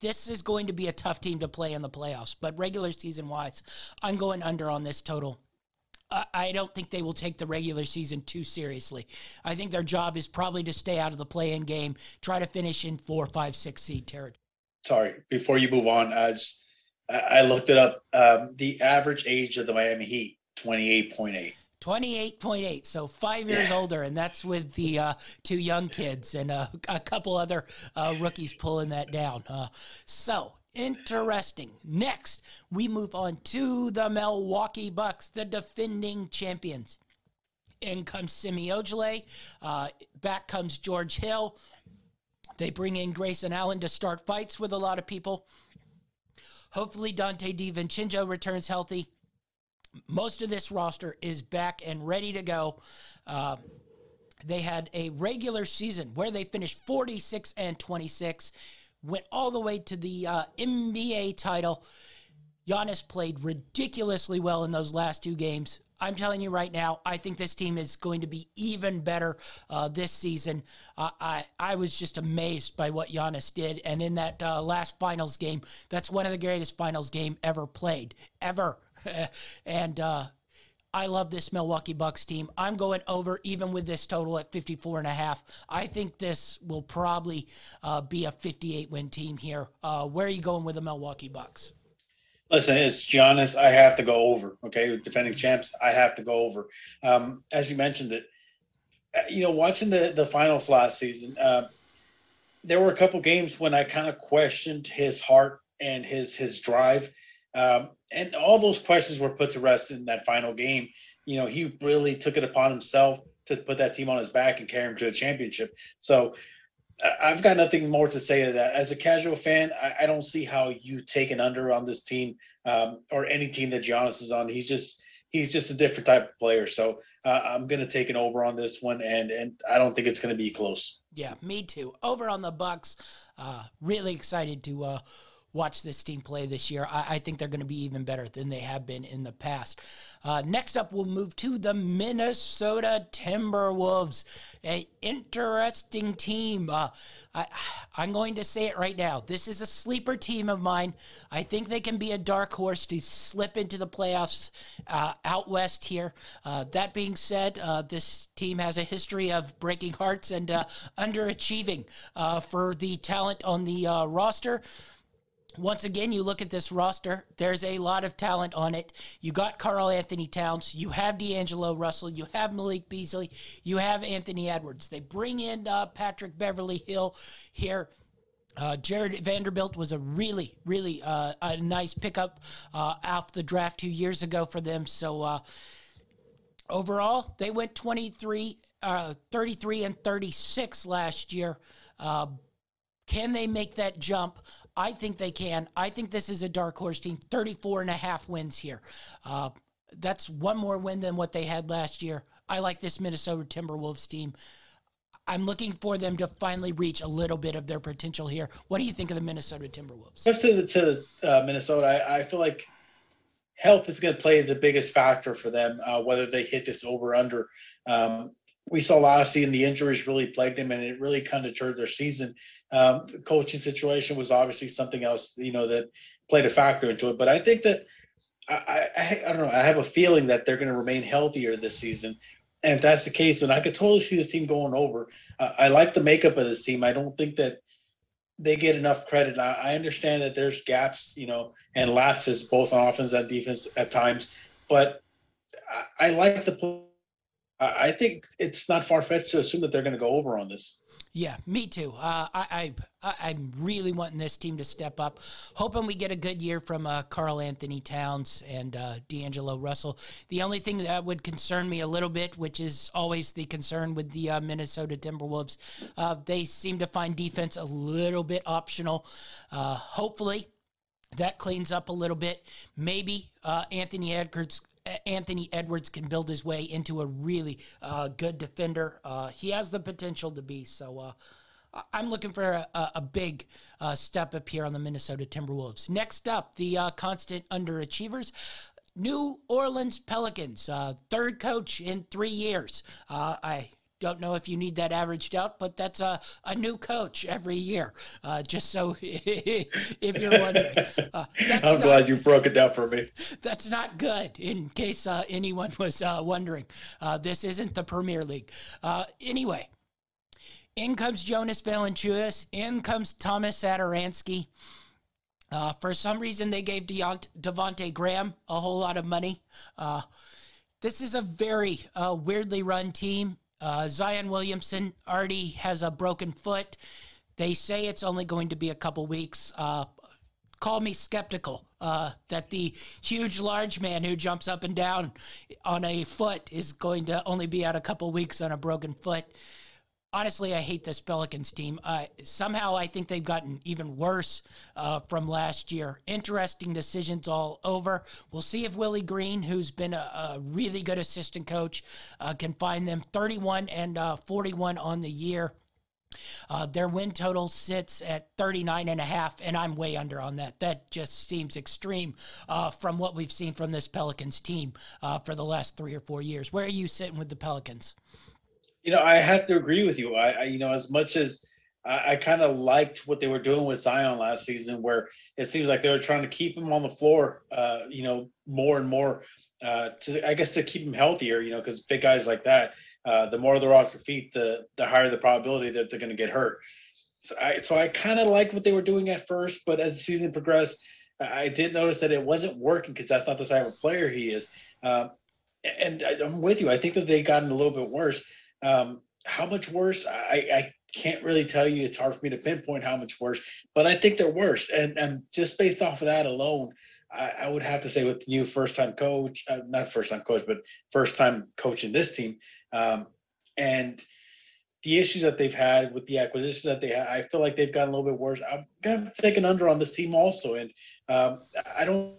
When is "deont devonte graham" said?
316.84-318.34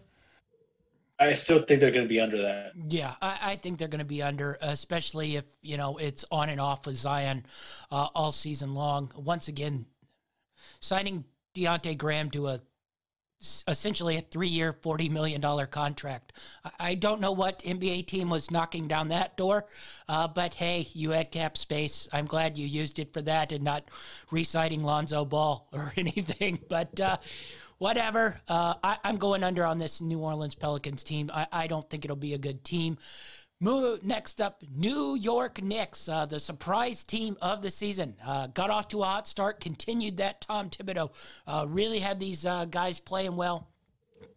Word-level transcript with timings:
I 1.20 1.34
still 1.34 1.62
think 1.64 1.82
they're 1.82 1.92
going 1.92 2.06
to 2.06 2.10
be 2.10 2.20
under 2.20 2.38
that. 2.44 2.74
Yeah, 2.88 3.16
I, 3.22 3.40
I 3.42 3.56
think 3.56 3.80
they're 3.80 3.88
going 3.88 4.00
to 4.00 4.06
be 4.06 4.22
under, 4.22 4.58
especially 4.62 5.36
if 5.36 5.46
you 5.62 5.78
know 5.78 5.98
it's 5.98 6.24
on 6.32 6.50
and 6.50 6.62
off 6.62 6.86
with 6.86 6.96
Zion 6.96 7.46
uh, 7.92 8.08
all 8.14 8.32
season 8.32 8.76
long. 8.76 9.12
Once 9.16 9.48
again, 9.48 9.86
signing 10.80 11.26
Devonte 11.56 11.98
Graham 11.98 12.30
to 12.32 12.48
a 12.48 12.60
essentially 13.68 14.18
a 14.18 14.22
three-year, 14.22 14.74
forty 14.74 15.10
million 15.10 15.42
dollar 15.42 15.66
contract. 15.66 16.34
I 16.80 16.96
don't 16.96 17.22
know 17.22 17.32
what 17.32 17.60
NBA 17.60 18.06
team 18.08 18.30
was 18.30 18.52
knocking 18.52 18.88
down 18.88 19.08
that 19.08 19.38
door, 19.38 19.66
uh, 20.08 20.28
but 20.28 20.56
hey, 20.56 20.88
you 20.94 21.12
had 21.12 21.32
cap 21.32 21.58
space. 21.58 22.08
I'm 22.14 22.26
glad 22.26 22.58
you 22.58 22.68
used 22.68 23.00
it 23.00 23.14
for 23.14 23.22
that 23.24 23.52
and 23.52 23.64
not 23.64 23.86
re-signing 24.32 24.84
Lonzo 24.84 25.26
Ball 25.26 25.68
or 25.72 25.94
anything. 25.98 26.60
But 26.70 27.00
uh, 27.00 27.18
whatever. 27.78 28.40
Uh, 28.48 28.76
I, 28.84 28.98
am 29.04 29.18
going 29.18 29.44
under 29.44 29.66
on 29.66 29.78
this 29.78 30.02
New 30.02 30.20
Orleans 30.20 30.56
Pelicans 30.56 31.04
team. 31.04 31.30
I, 31.34 31.48
I 31.52 31.68
don't 31.68 31.88
think 31.90 32.06
it'll 32.06 32.16
be 32.16 32.34
a 32.34 32.38
good 32.38 32.64
team. 32.64 32.98
next 33.60 34.42
up, 34.42 34.64
New 34.76 35.16
York 35.16 35.62
Knicks, 35.62 36.10
uh, 36.10 36.26
the 36.26 36.40
surprise 36.40 37.04
team 37.04 37.38
of 37.42 37.62
the 37.62 37.70
season. 37.70 38.16
Uh, 38.26 38.48
got 38.48 38.70
off 38.70 38.88
to 38.90 39.02
a 39.02 39.06
hot 39.06 39.28
start, 39.28 39.60
continued 39.60 40.18
that. 40.18 40.42
Tom 40.42 40.70
Thibodeau 40.70 41.12
uh, 41.46 41.66
really 41.68 42.00
had 42.00 42.20
these 42.20 42.46
uh, 42.46 42.66
guys 42.66 43.00
playing 43.00 43.36
well. 43.36 43.68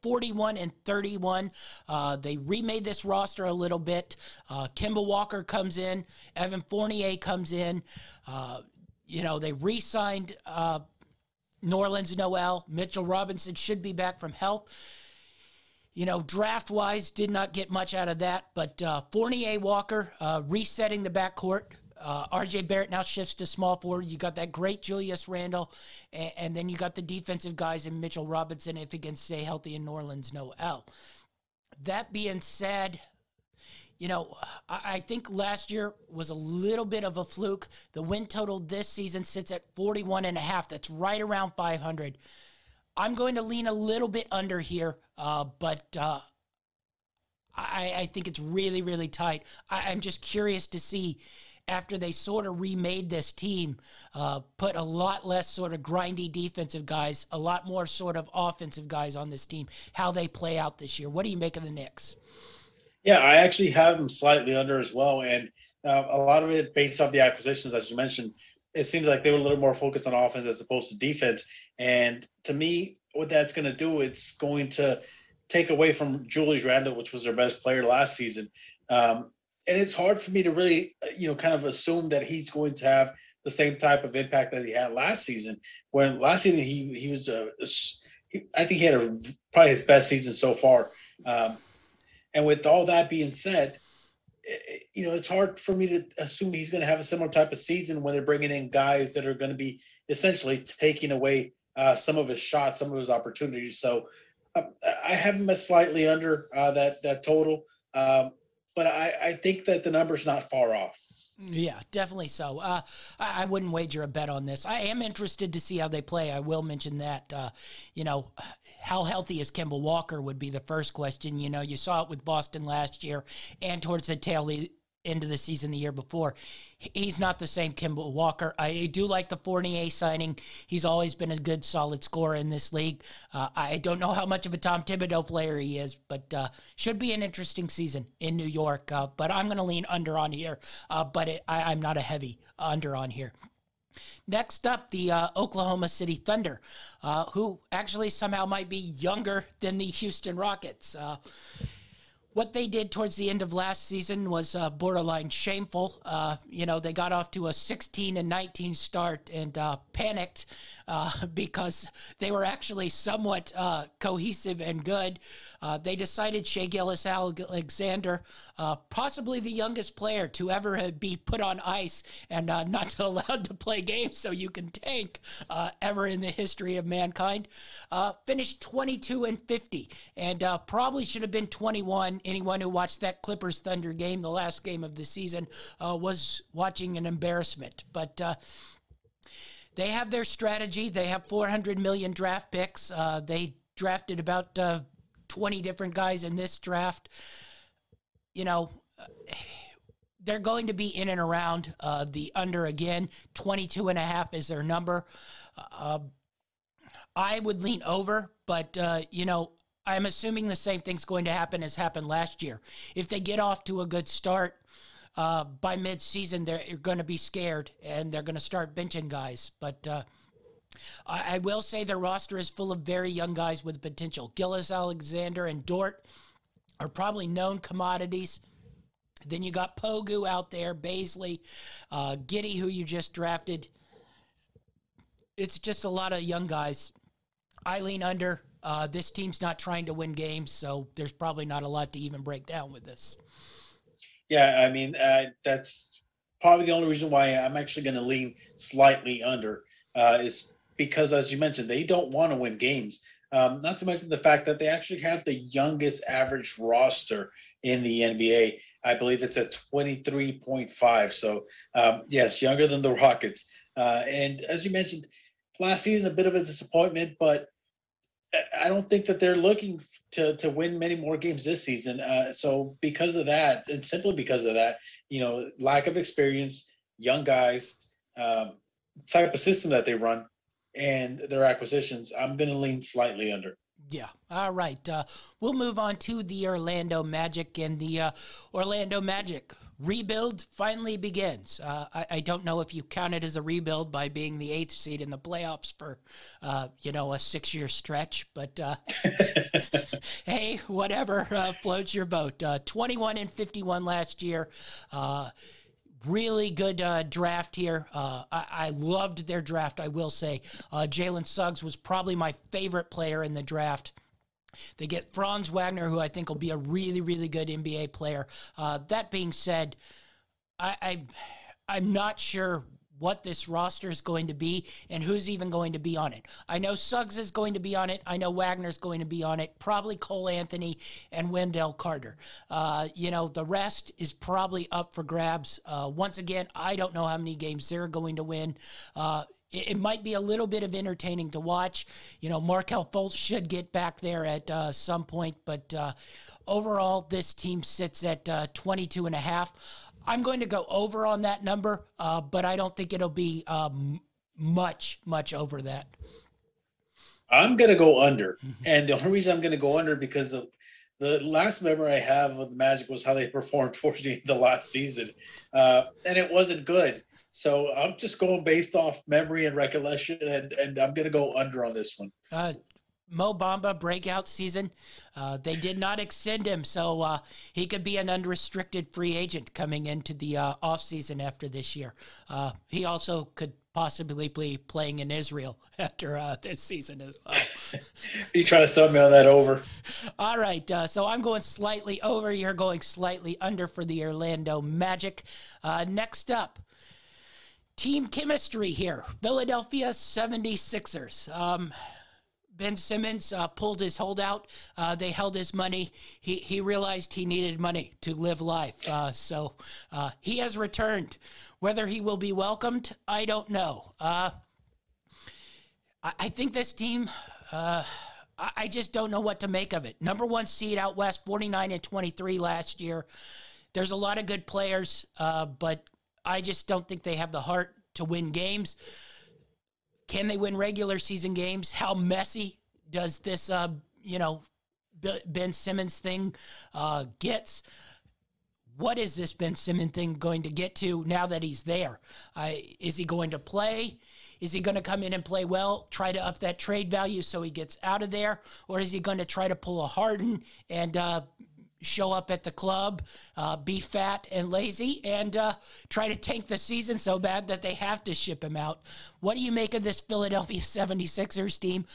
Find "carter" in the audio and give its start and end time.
331.72-332.16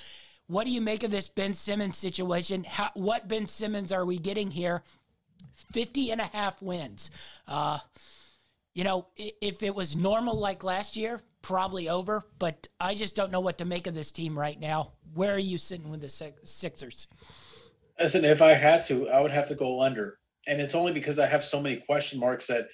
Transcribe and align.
What 0.48 0.66
do 0.66 0.72
you 0.72 0.82
make 0.82 1.04
of 1.04 1.12
this 1.12 1.28
Ben 1.28 1.54
Simmons 1.54 1.98
situation? 1.98 2.64
How, 2.64 2.92
what 2.94 3.28
Ben 3.28 3.48
Simmons 3.48 3.92
are 3.92 4.06
we 4.06 4.18
getting 4.18 4.52
here? 4.52 4.84
50 5.74 6.12
and 6.12 6.22
a 6.22 6.26
half 6.26 6.62
wins. 6.62 7.10
Uh, 7.48 7.80
you 8.74 8.84
know, 8.84 9.08
if 9.16 9.64
it 9.64 9.74
was 9.74 9.96
normal 9.96 10.38
like 10.38 10.64
last 10.64 10.98
year, 10.98 11.22
probably 11.42 11.88
over, 11.88 12.26
but 12.40 12.68
I 12.80 12.96
just 12.96 13.16
don't 13.16 13.32
know 13.32 13.40
what 13.40 13.60
to 13.60 13.66
make 13.66 13.88
of 13.88 13.96
this 13.96 14.12
team 14.12 14.38
right 14.38 14.60
now. 14.60 14.92
Where 15.14 15.34
are 15.34 15.40
you 15.40 15.58
sitting 15.58 15.90
with 15.90 16.02
the 16.02 16.10
Sixers? 16.44 17.08
Listen, 18.00 18.26
if 18.26 18.42
I 18.42 18.54
had 18.54 18.86
to, 18.88 19.10
I 19.10 19.22
would 19.22 19.32
have 19.32 19.48
to 19.50 19.56
go 19.56 19.82
under, 19.82 20.18
and 20.48 20.62
it's 20.62 20.76
only 20.76 20.92
because 20.92 21.20
I 21.20 21.28
have 21.28 21.46
so 21.46 21.62
many 21.62 21.78
question 21.78 22.20
marks 22.20 22.48
that 22.48 22.68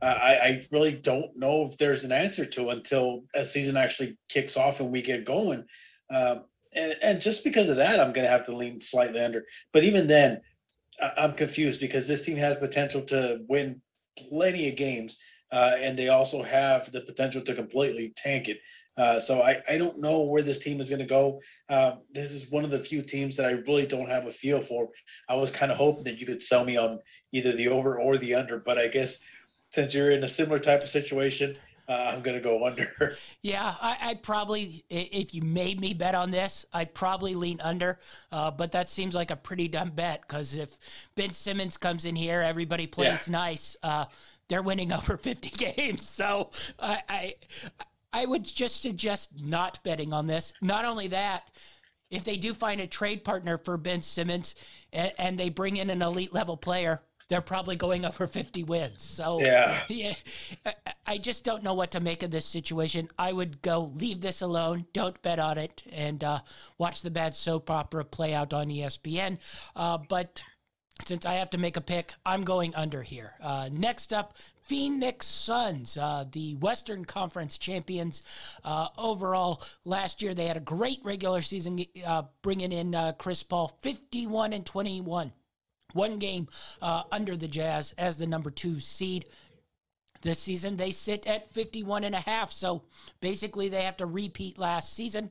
uh, 0.00 0.06
I, 0.06 0.30
I, 0.30 0.66
really 0.70 0.92
don't 0.92 1.36
know 1.36 1.66
if 1.66 1.76
there's 1.76 2.04
an 2.04 2.12
answer 2.12 2.46
to 2.46 2.68
until 2.68 3.24
a 3.34 3.44
season 3.44 3.76
actually 3.76 4.16
kicks 4.28 4.56
off 4.56 4.78
and 4.78 4.92
we 4.92 5.02
get 5.02 5.24
going. 5.24 5.64
Um, 6.08 6.44
and 6.72 6.94
and 7.02 7.20
just 7.20 7.42
because 7.42 7.68
of 7.68 7.76
that, 7.76 7.98
I'm 7.98 8.12
going 8.12 8.24
to 8.24 8.30
have 8.30 8.46
to 8.46 8.56
lean 8.56 8.80
slightly 8.80 9.20
under. 9.20 9.44
But 9.72 9.84
even 9.84 10.06
then, 10.06 10.40
I'm 11.16 11.32
confused 11.32 11.80
because 11.80 12.06
this 12.06 12.24
team 12.24 12.36
has 12.36 12.56
potential 12.56 13.02
to 13.02 13.40
win 13.48 13.80
plenty 14.28 14.68
of 14.68 14.76
games, 14.76 15.18
uh, 15.50 15.76
and 15.78 15.98
they 15.98 16.08
also 16.08 16.42
have 16.42 16.92
the 16.92 17.00
potential 17.00 17.42
to 17.42 17.54
completely 17.54 18.12
tank 18.16 18.48
it. 18.48 18.58
Uh, 18.98 19.20
so 19.20 19.42
I, 19.42 19.62
I 19.68 19.78
don't 19.78 19.98
know 19.98 20.22
where 20.22 20.42
this 20.42 20.58
team 20.58 20.80
is 20.80 20.90
going 20.90 20.98
to 20.98 21.06
go. 21.06 21.40
Uh, 21.68 21.92
this 22.12 22.32
is 22.32 22.50
one 22.50 22.64
of 22.64 22.70
the 22.70 22.80
few 22.80 23.00
teams 23.00 23.36
that 23.36 23.46
I 23.46 23.52
really 23.52 23.86
don't 23.86 24.08
have 24.08 24.26
a 24.26 24.32
feel 24.32 24.60
for. 24.60 24.88
I 25.28 25.36
was 25.36 25.52
kind 25.52 25.70
of 25.70 25.78
hoping 25.78 26.04
that 26.04 26.18
you 26.18 26.26
could 26.26 26.42
sell 26.42 26.64
me 26.64 26.76
on 26.76 26.98
either 27.32 27.52
the 27.52 27.68
over 27.68 28.00
or 28.00 28.18
the 28.18 28.34
under, 28.34 28.58
but 28.58 28.76
I 28.76 28.88
guess 28.88 29.20
since 29.70 29.94
you're 29.94 30.10
in 30.10 30.24
a 30.24 30.28
similar 30.28 30.58
type 30.58 30.82
of 30.82 30.88
situation, 30.88 31.56
uh, 31.88 32.12
I'm 32.12 32.22
going 32.22 32.36
to 32.36 32.42
go 32.42 32.66
under. 32.66 33.16
Yeah, 33.42 33.74
I, 33.80 34.08
would 34.08 34.22
probably, 34.22 34.84
if 34.90 35.32
you 35.32 35.42
made 35.42 35.80
me 35.80 35.94
bet 35.94 36.14
on 36.14 36.30
this, 36.30 36.66
I'd 36.72 36.92
probably 36.92 37.34
lean 37.34 37.60
under. 37.62 37.98
Uh, 38.30 38.50
but 38.50 38.72
that 38.72 38.90
seems 38.90 39.14
like 39.14 39.30
a 39.30 39.36
pretty 39.36 39.68
dumb 39.68 39.90
bet 39.90 40.22
because 40.22 40.56
if 40.56 40.76
Ben 41.14 41.32
Simmons 41.32 41.76
comes 41.76 42.04
in 42.04 42.16
here, 42.16 42.40
everybody 42.42 42.86
plays 42.86 43.28
yeah. 43.28 43.32
nice. 43.32 43.76
Uh, 43.82 44.04
they're 44.48 44.62
winning 44.62 44.92
over 44.98 45.16
50 45.16 45.50
games. 45.50 46.06
So 46.06 46.50
I, 46.78 47.02
I, 47.08 47.34
I 48.12 48.24
would 48.24 48.44
just 48.44 48.82
suggest 48.82 49.44
not 49.44 49.82
betting 49.84 50.12
on 50.12 50.26
this. 50.26 50.52
Not 50.60 50.84
only 50.84 51.08
that, 51.08 51.48
if 52.10 52.24
they 52.24 52.36
do 52.36 52.54
find 52.54 52.80
a 52.80 52.86
trade 52.86 53.24
partner 53.24 53.58
for 53.58 53.76
Ben 53.76 54.02
Simmons 54.02 54.54
and, 54.92 55.12
and 55.18 55.38
they 55.38 55.50
bring 55.50 55.76
in 55.76 55.90
an 55.90 56.02
elite 56.02 56.32
level 56.32 56.56
player, 56.56 57.02
they're 57.28 57.42
probably 57.42 57.76
going 57.76 58.04
over 58.04 58.26
50 58.26 58.64
wins. 58.64 59.02
So 59.02 59.40
yeah, 59.40 59.78
yeah, 59.88 60.14
I 61.06 61.18
just 61.18 61.44
don't 61.44 61.62
know 61.62 61.74
what 61.74 61.90
to 61.92 62.00
make 62.00 62.22
of 62.22 62.30
this 62.30 62.46
situation. 62.46 63.08
I 63.18 63.32
would 63.32 63.60
go 63.62 63.92
leave 63.94 64.20
this 64.20 64.40
alone. 64.40 64.86
Don't 64.92 65.20
bet 65.22 65.38
on 65.38 65.58
it 65.58 65.82
and 65.92 66.24
uh, 66.24 66.40
watch 66.78 67.02
the 67.02 67.10
bad 67.10 67.36
soap 67.36 67.70
opera 67.70 68.04
play 68.04 68.34
out 68.34 68.54
on 68.54 68.68
ESPN. 68.68 69.38
Uh, 69.76 69.98
but 70.08 70.42
since 71.06 71.24
I 71.24 71.34
have 71.34 71.50
to 71.50 71.58
make 71.58 71.76
a 71.76 71.80
pick, 71.80 72.14
I'm 72.26 72.42
going 72.42 72.74
under 72.74 73.02
here. 73.02 73.34
Uh, 73.40 73.68
next 73.72 74.12
up, 74.12 74.36
Phoenix 74.60 75.26
Suns, 75.26 75.96
uh, 75.96 76.24
the 76.30 76.54
Western 76.56 77.04
Conference 77.04 77.56
champions. 77.56 78.22
Uh, 78.64 78.88
overall, 78.98 79.62
last 79.84 80.20
year 80.20 80.34
they 80.34 80.46
had 80.46 80.56
a 80.56 80.60
great 80.60 81.00
regular 81.02 81.40
season, 81.40 81.84
uh, 82.06 82.22
bringing 82.42 82.72
in 82.72 82.94
uh, 82.94 83.12
Chris 83.12 83.42
Paul, 83.42 83.68
51 83.82 84.52
and 84.52 84.66
21. 84.66 85.32
One 85.94 86.18
game 86.18 86.48
uh, 86.82 87.04
under 87.10 87.34
the 87.34 87.48
Jazz 87.48 87.94
as 87.96 88.18
the 88.18 88.26
number 88.26 88.50
two 88.50 88.78
seed. 88.78 89.24
This 90.20 90.38
season 90.38 90.76
they 90.76 90.90
sit 90.90 91.26
at 91.26 91.48
51 91.48 92.04
and 92.04 92.14
a 92.14 92.20
half. 92.20 92.50
So 92.50 92.82
basically, 93.20 93.68
they 93.68 93.84
have 93.84 93.96
to 93.98 94.06
repeat 94.06 94.58
last 94.58 94.92
season. 94.92 95.30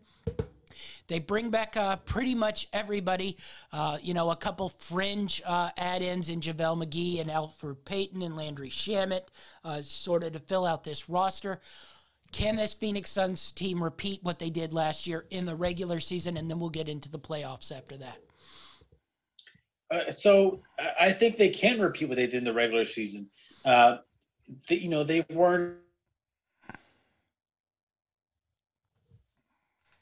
They 1.08 1.20
bring 1.20 1.49
back 1.49 1.78
uh, 1.78 1.98
pretty 1.98 2.36
much 2.36 2.68
everybody. 2.74 3.38
Uh, 3.72 3.98
you 4.02 4.14
know, 4.14 4.30
a 4.32 4.36
couple 4.36 4.70
fringe 4.70 5.41
uh, 5.45 5.70
add-ins 5.78 6.30
in 6.30 6.41
JaVale 6.41 6.86
McGee 6.86 7.22
and 7.22 7.30
Elfrid 7.30 7.78
Payton 7.86 8.22
and 8.22 8.36
Landry 8.36 8.70
Shamet, 8.70 9.28
uh, 9.64 9.82
sort 9.82 10.24
of 10.24 10.34
to 10.34 10.40
fill 10.40 10.66
out 10.66 10.84
this 10.84 11.10
roster. 11.10 11.60
Can 12.32 12.58
this 12.58 12.74
Phoenix 12.74 13.10
Suns 13.10 13.52
team 13.52 13.82
repeat 13.82 14.24
what 14.24 14.40
they 14.40 14.49
did 14.49 14.74
last 14.74 15.08
year 15.08 15.26
in 15.30 15.45
the 15.45 15.56
regular 15.56 15.99
season, 15.99 16.36
and 16.38 16.49
then 16.49 16.60
we'll 16.60 16.70
get 16.70 16.90
into 16.90 17.10
the 17.10 17.20
playoffs 17.20 17.72
after 17.76 17.95
that? 17.98 18.18
Uh, 19.90 20.12
so 20.12 20.62
I 20.99 21.14
think 21.14 21.38
they 21.38 21.49
can 21.49 21.80
repeat 21.80 22.10
what 22.10 22.18
they 22.18 22.26
did 22.26 22.36
in 22.36 22.44
the 22.44 22.54
regular 22.54 22.84
season. 22.84 23.30
Uh, 23.64 23.98
you 24.70 24.90
know, 24.90 25.04
they 25.04 25.26
weren't 25.30 25.78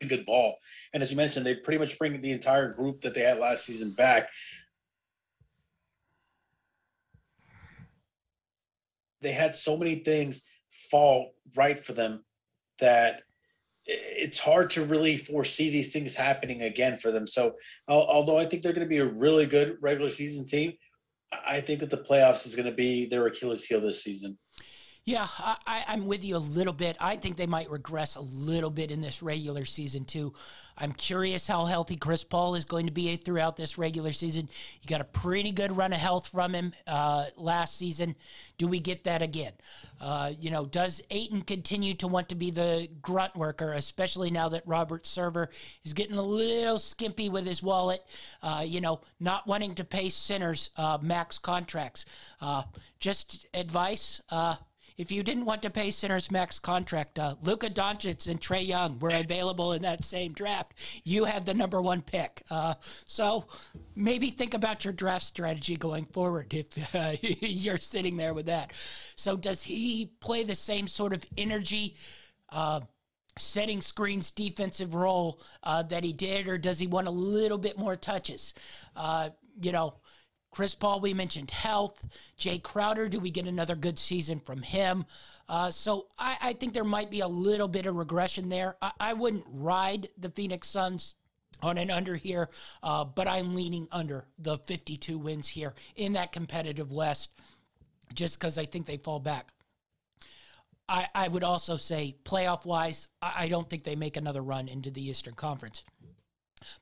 good 0.04 0.26
ball. 0.26 0.56
And 0.94 1.02
as 1.02 1.12
you 1.12 1.18
mentioned, 1.18 1.46
they 1.46 1.56
pretty 1.56 1.78
much 1.78 1.98
bring 1.98 2.20
the 2.20 2.32
entire 2.32 2.74
group 2.74 3.02
that 3.02 3.14
they 3.14 3.22
had 3.22 3.40
last 3.40 3.66
season 3.66 3.94
back. 3.94 4.30
They 9.22 9.32
had 9.32 9.56
so 9.56 9.78
many 9.78 9.96
things 9.96 10.44
fall 10.90 11.34
right 11.56 11.80
for 11.84 11.94
them 11.94 12.24
that 12.80 13.22
it's 13.88 14.40
hard 14.40 14.72
to 14.72 14.84
really 14.84 15.16
foresee 15.18 15.70
these 15.70 15.94
things 15.94 16.16
happening 16.16 16.64
again 16.64 16.98
for 16.98 17.12
them. 17.12 17.28
So, 17.28 17.56
although 17.88 18.38
I 18.38 18.46
think 18.46 18.64
they're 18.64 18.74
going 18.74 18.88
to 18.88 18.90
be 18.90 18.98
a 18.98 19.06
really 19.06 19.46
good 19.46 19.78
regular 19.82 20.10
season 20.10 20.46
team, 20.46 20.74
I 21.32 21.62
think 21.62 21.80
that 21.80 21.90
the 21.90 21.98
playoffs 21.98 22.46
is 22.46 22.56
going 22.56 22.68
to 22.68 22.72
be 22.72 23.06
their 23.06 23.26
Achilles 23.28 23.66
heel 23.66 23.82
this 23.82 24.04
season. 24.04 24.38
Yeah, 25.08 25.28
I, 25.68 25.84
am 25.90 26.08
with 26.08 26.26
you 26.26 26.36
a 26.36 26.40
little 26.40 26.74
bit. 26.74 26.98
I 27.00 27.16
think 27.16 27.38
they 27.38 27.46
might 27.46 27.70
regress 27.70 28.16
a 28.16 28.22
little 28.22 28.72
bit 28.72 28.90
in 28.90 29.02
this 29.02 29.22
regular 29.22 29.64
season, 29.64 30.04
too. 30.04 30.34
I'm 30.80 30.94
curious 30.94 31.46
how 31.46 31.66
healthy 31.66 31.96
Chris 31.96 32.24
Paul 32.24 32.56
is 32.56 32.66
going 32.66 32.88
to 32.88 32.92
be 32.92 33.16
throughout 33.16 33.56
this 33.56 33.78
regular 33.78 34.12
season. 34.12 34.50
You 34.82 34.88
got 34.88 35.02
a 35.02 35.06
pretty 35.06 35.52
good 35.52 35.78
run 35.78 35.94
of 35.94 36.00
health 36.00 36.30
from 36.30 36.56
him 36.56 36.74
uh, 36.88 37.26
last 37.38 37.78
season. 37.78 38.16
Do 38.58 38.68
we 38.68 38.80
get 38.80 39.04
that 39.04 39.22
again? 39.22 39.52
Uh, 40.02 40.32
you 40.40 40.50
know, 40.50 40.66
does 40.66 41.04
Ayton 41.12 41.44
continue 41.44 41.94
to 41.94 42.08
want 42.08 42.30
to 42.30 42.36
be 42.36 42.50
the 42.50 42.90
grunt 43.04 43.36
worker, 43.36 43.74
especially 43.74 44.32
now 44.32 44.50
that 44.50 44.64
Robert 44.66 45.04
Sarver 45.04 45.50
is 45.84 45.94
getting 45.94 46.18
a 46.18 46.24
little 46.24 46.80
skimpy 46.80 47.30
with 47.30 47.46
his 47.46 47.62
wallet, 47.62 48.02
uh, 48.42 48.64
you 48.66 48.82
know, 48.82 49.02
not 49.20 49.46
wanting 49.46 49.76
to 49.76 49.84
pay 49.84 50.10
sinners 50.10 50.72
uh, 50.78 50.98
max 51.00 51.38
contracts? 51.38 52.08
Uh, 52.42 52.64
just 52.98 53.46
advice 53.54 54.20
uh, 54.32 54.56
if 54.98 55.12
you 55.12 55.24
didn't 55.24 55.46
want 55.46 55.62
to 55.64 55.70
pay 55.70 55.92
Sinners 55.92 56.32
Max 56.32 56.58
contract, 56.60 57.20
uh, 57.20 57.36
Luka 57.42 57.70
Doncic 57.70 58.28
and 58.30 58.40
Trae 58.40 58.66
Young 58.66 59.00
were 59.00 59.12
available 59.14 59.74
in 59.74 59.82
that 59.82 60.04
same 60.04 60.34
draft. 60.34 60.74
You 61.04 61.26
had 61.26 61.46
the 61.46 61.54
number 61.54 61.82
one 61.82 62.02
pick. 62.02 62.44
Uh, 62.50 62.76
so 63.06 63.46
maybe 63.96 64.30
think 64.30 64.54
about 64.54 64.86
your 64.86 64.94
draft 64.94 65.26
strategy 65.26 65.76
going 65.76 66.06
forward 66.06 66.54
if 66.54 66.96
uh, 66.96 67.16
you're 67.22 67.78
sitting 67.78 68.18
there 68.18 68.34
with 68.34 68.46
that. 68.46 68.72
So 69.16 69.36
does 69.36 69.64
he 69.64 70.12
play 70.22 70.44
the 70.44 70.56
same 70.56 70.88
sort 70.88 71.14
of 71.14 71.26
energy? 71.38 71.96
Uh, 72.50 72.82
setting 73.38 73.82
screens 73.82 74.32
defensive 74.32 74.96
role 74.96 75.42
uh, 75.64 75.84
that 75.84 76.06
he 76.06 76.14
did, 76.14 76.48
or 76.48 76.58
does 76.58 76.80
he 76.80 76.88
want 76.88 77.06
a 77.06 77.12
little 77.12 77.58
bit 77.58 77.78
more 77.78 77.98
touches? 77.98 78.54
Uh, 78.96 79.30
you 79.62 79.72
know, 79.72 79.96
Chris 80.56 80.74
Paul, 80.74 81.02
we 81.02 81.14
mentioned 81.14 81.52
health. 81.52 82.08
Jae 82.40 82.64
Crowder, 82.64 83.10
do 83.10 83.20
we 83.20 83.30
get 83.30 83.46
another 83.46 83.76
good 83.76 84.00
season 84.00 84.40
from 84.40 84.62
him? 84.62 85.06
Uh, 85.50 85.70
so 85.70 86.08
I, 86.18 86.38
I, 86.42 86.54
think 86.54 86.74
there 86.74 86.86
might 86.86 87.12
be 87.12 87.20
a 87.20 87.28
little 87.28 87.68
bit 87.68 87.86
of 87.86 87.98
regression 87.98 88.48
there. 88.48 88.78
I, 88.82 88.92
I 89.02 89.14
wouldn't 89.14 89.44
ride 89.52 90.08
the 90.18 90.30
Phoenix 90.30 90.70
Suns 90.70 91.16
on 91.62 91.78
an 91.78 91.92
under 91.92 92.16
here, 92.16 92.50
uh, 92.82 93.04
but 93.04 93.28
I'm 93.28 93.54
leaning 93.54 93.90
under 93.92 94.28
the 94.40 94.58
52 94.58 95.18
wins 95.18 95.50
here 95.50 95.74
in 95.98 96.14
that 96.14 96.32
competitive 96.32 96.90
West 96.90 97.32
just 98.14 98.40
because 98.40 98.58
I 98.58 98.64
think 98.64 98.86
they 98.86 98.96
fall 98.96 99.20
back. 99.20 99.52
I, 100.88 101.10
I 101.14 101.28
would 101.28 101.44
also 101.44 101.76
say, 101.76 102.16
playoff 102.24 102.66
wise, 102.66 103.10
I, 103.22 103.34
I 103.40 103.48
don't 103.50 103.70
think 103.70 103.84
they 103.84 103.98
make 103.98 104.16
another 104.16 104.42
run 104.42 104.70
into 104.70 104.90
the 104.90 105.06
Eastern 105.06 105.34
Conference 105.34 105.84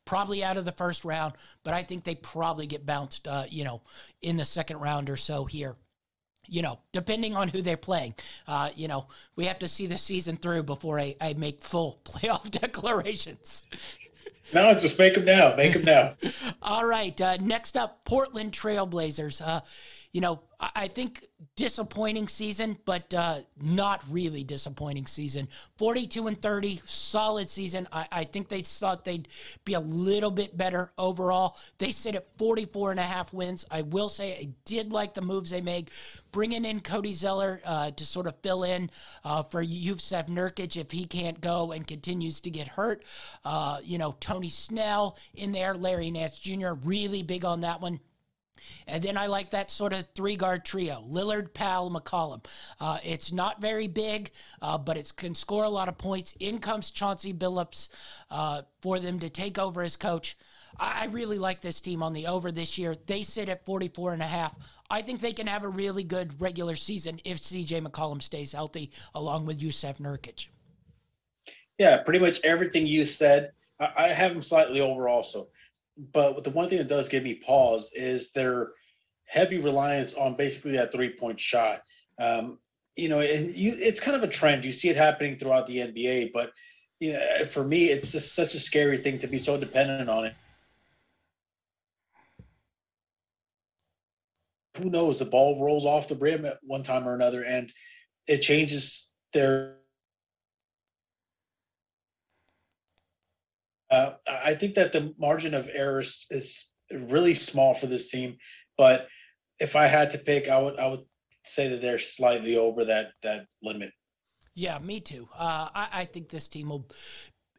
probably 0.05 0.43
out 0.43 0.57
of 0.57 0.65
the 0.65 0.72
first 0.72 1.05
round, 1.05 1.34
but 1.64 1.73
I 1.73 1.84
think 1.84 2.03
they 2.03 2.15
probably 2.15 2.68
get 2.68 2.85
bounced, 2.85 3.27
uh, 3.27 3.45
you 3.49 3.64
know, 3.64 3.81
in 4.22 4.38
the 4.38 4.45
second 4.45 4.80
round 4.80 5.10
or 5.10 5.15
so 5.15 5.45
here. 5.45 5.76
You 6.45 6.61
know, 6.61 6.80
depending 6.91 7.35
on 7.35 7.47
who 7.47 7.61
they're 7.61 7.77
playing, 7.77 8.15
uh, 8.47 8.69
you 8.76 8.89
know, 8.89 9.07
we 9.38 9.45
have 9.45 9.60
to 9.60 9.68
see 9.68 9.88
the 9.88 9.97
season 9.97 10.35
through 10.35 10.64
before 10.64 10.99
I, 10.99 11.15
I 11.22 11.34
make 11.34 11.61
full 11.61 12.01
playoff 12.05 12.51
declarations. 12.51 13.64
No, 14.53 14.73
just 14.73 14.99
make 14.99 15.14
them 15.15 15.26
now. 15.26 15.55
Make 15.55 15.73
them 15.73 15.85
now. 15.85 16.15
All 16.61 16.85
right. 16.85 17.19
Uh, 17.19 17.38
next 17.38 17.77
up, 17.77 18.03
Portland 18.03 18.51
Trailblazers. 18.51 19.45
Uh, 19.45 19.61
you 20.14 20.22
know, 20.22 20.41
I 20.76 20.88
think 20.88 21.26
disappointing 21.56 22.27
season, 22.27 22.77
but 22.85 23.14
uh, 23.15 23.40
not 23.60 24.03
really 24.10 24.44
disappointing 24.44 25.07
season. 25.07 25.48
42 25.77 26.27
and 26.27 26.41
30, 26.41 26.81
solid 26.85 27.49
season. 27.49 27.88
I, 27.91 28.07
I, 28.11 28.23
think 28.23 28.48
they 28.48 28.61
thought 28.61 29.06
they'd 29.06 29.27
be 29.65 29.73
a 29.73 29.80
little 29.80 30.30
bit 30.31 30.56
better 30.56 30.91
overall. 30.98 31.57
They 31.80 31.91
sit 31.91 32.15
at 32.15 32.27
44 32.38 32.91
and 32.91 32.99
a 32.99 33.03
half 33.03 33.34
wins. 33.34 33.65
I 33.72 33.81
will 33.81 34.07
say 34.07 34.34
I 34.34 34.49
did 34.65 34.94
like 34.94 35.15
the 35.15 35.22
moves 35.22 35.49
they 35.49 35.61
made, 35.61 35.90
bringing 36.31 36.64
in 36.64 36.80
Cody 36.80 37.14
Zeller 37.14 37.60
uh, 37.65 37.91
to 37.91 38.06
sort 38.06 38.27
of 38.27 38.35
fill 38.41 38.64
in 38.64 38.91
uh, 39.26 39.44
for 39.44 39.64
Jusuf 39.64 40.27
Nurkic 40.27 40.77
if 40.77 40.91
he 40.91 41.06
can't 41.06 41.41
go 41.41 41.72
and 41.72 41.85
continues 41.85 42.40
to 42.41 42.52
get 42.52 42.68
hurt. 42.68 43.03
Uh, 43.44 43.80
you 43.84 43.98
know, 43.98 44.15
Tony 44.19 44.49
Snell 44.49 45.18
in 45.34 45.52
there, 45.52 45.73
Larry 45.73 46.11
Nance 46.11 46.38
Jr., 46.38 46.73
really 46.84 47.23
big 47.23 47.45
on 47.45 47.61
that 47.61 47.81
one. 47.81 47.99
And 48.88 49.04
then 49.04 49.18
I 49.18 49.28
like 49.28 49.52
that 49.52 49.72
sort 49.72 49.94
of 49.94 50.06
three 50.16 50.36
guard 50.36 50.66
trio 50.66 51.04
Lillard, 51.08 51.54
Powell, 51.54 51.92
McCollum. 51.92 52.46
Uh, 52.80 53.00
it's 53.04 53.32
not 53.32 53.62
very 53.62 53.88
big, 53.88 54.32
uh, 54.62 54.78
but 54.78 54.98
it 54.98 55.12
can 55.16 55.36
score 55.36 55.64
a 55.64 55.70
lot 55.70 55.88
of 55.88 55.98
points. 55.98 56.36
In 56.40 56.60
comes 56.60 56.92
Chauncey 56.92 57.34
Billups 57.34 57.90
uh, 58.30 58.64
for 58.82 59.00
them 59.00 59.20
to 59.20 59.30
take 59.30 59.58
over 59.58 59.82
as 59.82 59.96
coach. 59.96 60.38
I 60.80 61.06
really 61.06 61.38
like 61.38 61.62
this 61.62 61.80
team 61.82 62.02
on 62.02 62.14
the 62.14 62.28
over 62.28 62.52
this 62.52 62.78
year. 62.78 62.96
They 63.06 63.22
sit 63.22 63.48
at 63.48 63.66
44 63.66 64.14
and 64.14 64.24
a 64.24 64.28
half. 64.28 64.58
I 64.90 65.02
think 65.02 65.22
they 65.22 65.34
can 65.34 65.48
have 65.48 65.64
a 65.64 65.70
really 65.70 66.04
good 66.04 66.42
regular 66.42 66.76
season 66.76 67.20
if 67.24 67.40
CJ 67.40 67.86
McCollum 67.86 68.22
stays 68.22 68.54
healthy, 68.54 68.92
along 69.14 69.46
with 69.46 69.60
Jusuf 69.60 70.00
Nurkic. 70.00 70.48
Yeah, 71.78 71.98
pretty 71.98 72.20
much 72.20 72.40
everything 72.44 72.88
you 72.88 73.06
said. 73.06 73.52
I 73.80 74.10
have 74.10 74.34
them 74.34 74.42
slightly 74.42 74.82
over 74.82 75.10
also 75.10 75.48
but 75.98 76.44
the 76.44 76.49
one 76.49 76.70
thing 76.70 76.80
that 76.80 76.88
does 76.88 77.10
give 77.10 77.24
me 77.24 77.36
pause 77.36 77.91
is 77.94 78.32
their 78.32 78.72
heavy 79.26 79.57
reliance 79.57 80.14
on 80.14 80.36
basically 80.36 80.74
that 80.74 80.91
three 80.91 81.10
point 81.10 81.40
shot. 81.40 81.82
Um, 82.20 82.60
you 82.95 83.10
know, 83.10 83.20
and 83.20 83.56
you, 83.56 83.76
it's 83.78 83.99
kind 83.99 84.15
of 84.15 84.24
a 84.24 84.32
trend. 84.32 84.65
You 84.65 84.72
see 84.72 84.90
it 84.90 84.95
happening 84.95 85.38
throughout 85.38 85.68
the 85.68 85.78
NBA, 85.78 86.32
but 86.34 86.52
you 86.99 87.14
know, 87.14 87.45
for 87.45 87.64
me, 87.64 87.86
it's 87.86 88.11
just 88.11 88.34
such 88.34 88.53
a 88.53 88.60
scary 88.60 88.98
thing 88.98 89.20
to 89.20 89.28
be 89.28 89.38
so 89.38 89.57
dependent 89.57 90.10
on 90.10 90.26
it. 90.26 90.36
Who 94.78 94.90
knows? 94.90 95.20
The 95.20 95.26
ball 95.26 95.61
rolls 95.64 95.86
off 95.86 96.07
the 96.07 96.15
rim 96.15 96.45
at 96.45 96.60
one 96.64 96.84
time 96.84 97.07
or 97.07 97.14
another, 97.14 97.44
and 97.44 97.72
it 98.28 98.40
changes 98.40 99.11
their 99.34 99.76
Uh, 103.94 104.15
I 104.28 104.56
think 104.56 104.74
that 104.76 104.91
the 104.91 105.14
margin 105.20 105.53
of 105.53 105.70
error 105.72 105.99
is, 105.99 106.26
is 106.32 106.74
really 106.91 107.36
small 107.36 107.76
for 107.76 107.86
this 107.86 108.10
team, 108.10 108.38
but 108.76 109.07
if 109.60 109.76
I 109.76 109.86
had 109.86 110.11
to 110.11 110.18
pick, 110.18 110.49
I 110.49 110.57
would 110.60 110.80
I 110.80 110.88
would 110.88 111.06
say 111.45 111.68
that 111.70 111.82
they're 111.82 111.99
slightly 111.99 112.57
over 112.57 112.86
that 112.86 113.11
that 113.22 113.45
limit. 113.61 113.91
Yeah, 114.56 114.80
me 114.80 114.99
too. 114.99 115.30
Uh, 115.38 115.70
I, 115.74 115.88
I 115.91 116.06
think 116.06 116.30
this 116.30 116.48
team 116.48 116.70
will 116.70 116.90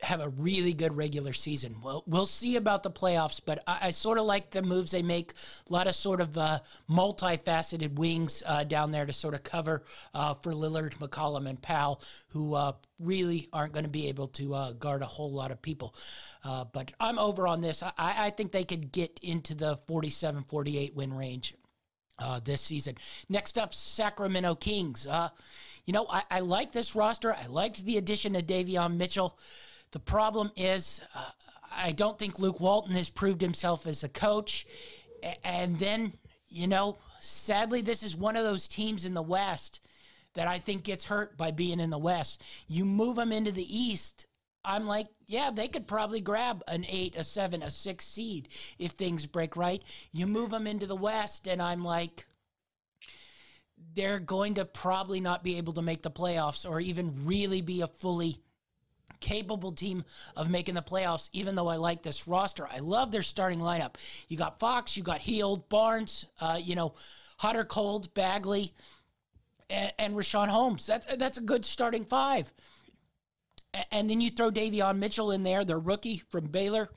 have 0.05 0.21
a 0.21 0.29
really 0.29 0.73
good 0.73 0.97
regular 0.97 1.33
season. 1.33 1.77
Well, 1.83 2.05
we'll 2.07 2.27
see 2.27 2.57
about 2.57 2.83
the 2.83 2.91
playoffs, 2.91 3.41
but 3.45 3.63
I, 3.67 3.79
I 3.83 3.91
sort 3.91 4.19
of 4.19 4.27
like 4.27 4.51
the 4.51 4.63
moves 4.63 4.91
they 4.91 5.03
make. 5.03 5.33
A 5.69 5.73
lot 5.73 5.87
of 5.87 5.95
sort 5.95 6.21
of 6.21 6.37
uh, 6.39 6.61
multifaceted 6.89 7.95
wings 7.97 8.43
uh, 8.47 8.65
down 8.65 8.93
there 8.93 9.07
to 9.07 9.13
sort 9.13 9.35
of 9.35 9.43
cover 9.43 9.85
uh, 10.13 10.35
for 10.35 10.53
Lillard, 10.53 10.99
McCollum, 10.99 11.49
and 11.49 11.61
Powell, 11.61 12.01
who 12.29 12.55
uh, 12.55 12.73
really 12.99 13.49
aren't 13.53 13.73
going 13.73 13.85
to 13.85 13.91
be 13.91 14.09
able 14.09 14.29
to 14.29 14.55
uh, 14.55 14.73
guard 14.73 15.03
a 15.03 15.07
whole 15.07 15.33
lot 15.33 15.51
of 15.51 15.61
people. 15.61 15.95
Uh, 16.45 16.65
but 16.73 16.93
I'm 17.01 17.19
over 17.19 17.49
on 17.49 17.61
this. 17.61 17.83
I, 17.83 17.93
I 17.99 18.31
think 18.31 18.53
they 18.53 18.65
could 18.65 18.93
get 18.93 19.19
into 19.23 19.55
the 19.55 19.77
47 19.89 20.45
48 20.45 20.95
win 20.95 21.13
range 21.13 21.55
this 22.45 22.61
season. 22.61 22.97
Next 23.29 23.59
up, 23.59 23.75
Sacramento 23.75 24.55
Kings. 24.55 25.07
you 25.85 25.93
know, 25.93 26.07
I, 26.09 26.23
I 26.31 26.41
like 26.41 26.73
this 26.73 26.95
roster. 26.95 27.35
I 27.35 27.47
liked 27.47 27.85
the 27.85 27.97
addition 27.97 28.37
of 28.37 28.47
Davion 28.47 28.97
Mitchell. 28.97 29.37
The 29.95 30.01
problem 30.01 30.51
is, 30.57 31.03
uh, 31.15 31.31
I 31.71 31.93
don't 31.93 32.19
think 32.19 32.41
Luke 32.41 32.59
Walton 32.59 32.97
has 32.97 33.11
proved 33.11 33.41
himself 33.41 33.87
as 33.87 34.03
a 34.03 34.09
coach. 34.09 34.67
And 35.45 35.79
then, 35.79 36.15
you 36.49 36.67
know, 36.67 36.99
sadly, 37.21 37.81
this 37.81 38.03
is 38.03 38.17
one 38.17 38.35
of 38.35 38.43
those 38.43 38.67
teams 38.67 39.05
in 39.05 39.15
the 39.15 39.23
West 39.23 39.79
that 40.35 40.49
I 40.49 40.59
think 40.59 40.83
gets 40.83 41.05
hurt 41.05 41.37
by 41.37 41.53
being 41.53 41.79
in 41.79 41.91
the 41.91 41.99
West. 41.99 42.43
You 42.67 42.85
move 42.85 43.15
them 43.15 43.31
into 43.31 43.53
the 43.53 43.63
East. 43.73 44.27
I'm 44.65 44.89
like, 44.89 45.07
yeah, 45.29 45.53
they 45.53 45.69
could 45.69 45.87
probably 45.87 46.21
grab 46.21 46.65
an 46.67 46.85
eight, 46.89 47.15
a 47.15 47.23
seven, 47.23 47.63
a 47.63 47.71
six 47.71 48.05
seed 48.05 48.49
if 48.81 48.93
things 48.93 49.27
break 49.27 49.57
right. 49.57 49.81
You 50.11 50.27
move 50.27 50.51
them 50.51 50.67
into 50.67 50.89
the 50.89 50.97
West, 50.97 51.47
and 51.47 51.63
I'm 51.63 51.85
like, 51.85 52.27
they're 53.95 54.19
going 54.19 54.55
to 54.55 54.65
probably 54.65 55.21
not 55.21 55.45
be 55.45 55.57
able 55.57 55.75
to 55.75 55.83
make 55.83 56.03
the 56.03 56.11
playoffs 56.11 56.69
or 56.69 56.81
even 56.81 57.25
really 57.25 57.61
be 57.61 57.81
a 57.81 57.87
fully 57.87 58.41
capable 59.33 59.73
team 59.73 60.05
of 60.37 60.49
making 60.51 60.75
the 60.77 60.83
playoffs, 60.83 61.29
even 61.33 61.55
though 61.57 61.71
I 61.75 61.77
like 61.89 62.03
this 62.03 62.29
roster. 62.29 62.67
I 62.77 62.81
love 62.81 63.11
their 63.11 63.23
starting 63.23 63.61
lineup. 63.61 63.95
You 64.29 64.37
got 64.37 64.59
Fox, 64.59 64.97
you 64.97 65.03
got 65.03 65.21
Hield, 65.21 65.69
Barnes, 65.69 66.27
uh, 66.41 66.59
you 66.69 66.75
know, 66.75 66.95
hot 67.39 67.57
or 67.57 67.65
cold, 67.65 68.13
Bagley. 68.15 68.73
and, 69.71 69.93
and 69.99 70.15
Richaun 70.15 70.49
Holmes. 70.49 70.87
That's 70.87 71.07
that's 71.17 71.39
a 71.39 71.43
good 71.43 71.65
starting 71.65 72.05
five. 72.05 72.53
And 73.91 74.09
then 74.09 74.21
you 74.21 74.31
throw 74.31 74.51
Davion 74.51 74.99
Mitchell 74.99 75.33
in 75.33 75.43
there, 75.43 75.65
the 75.65 75.77
rookie 75.77 76.23
from 76.29 76.47
Baylor, 76.47 76.91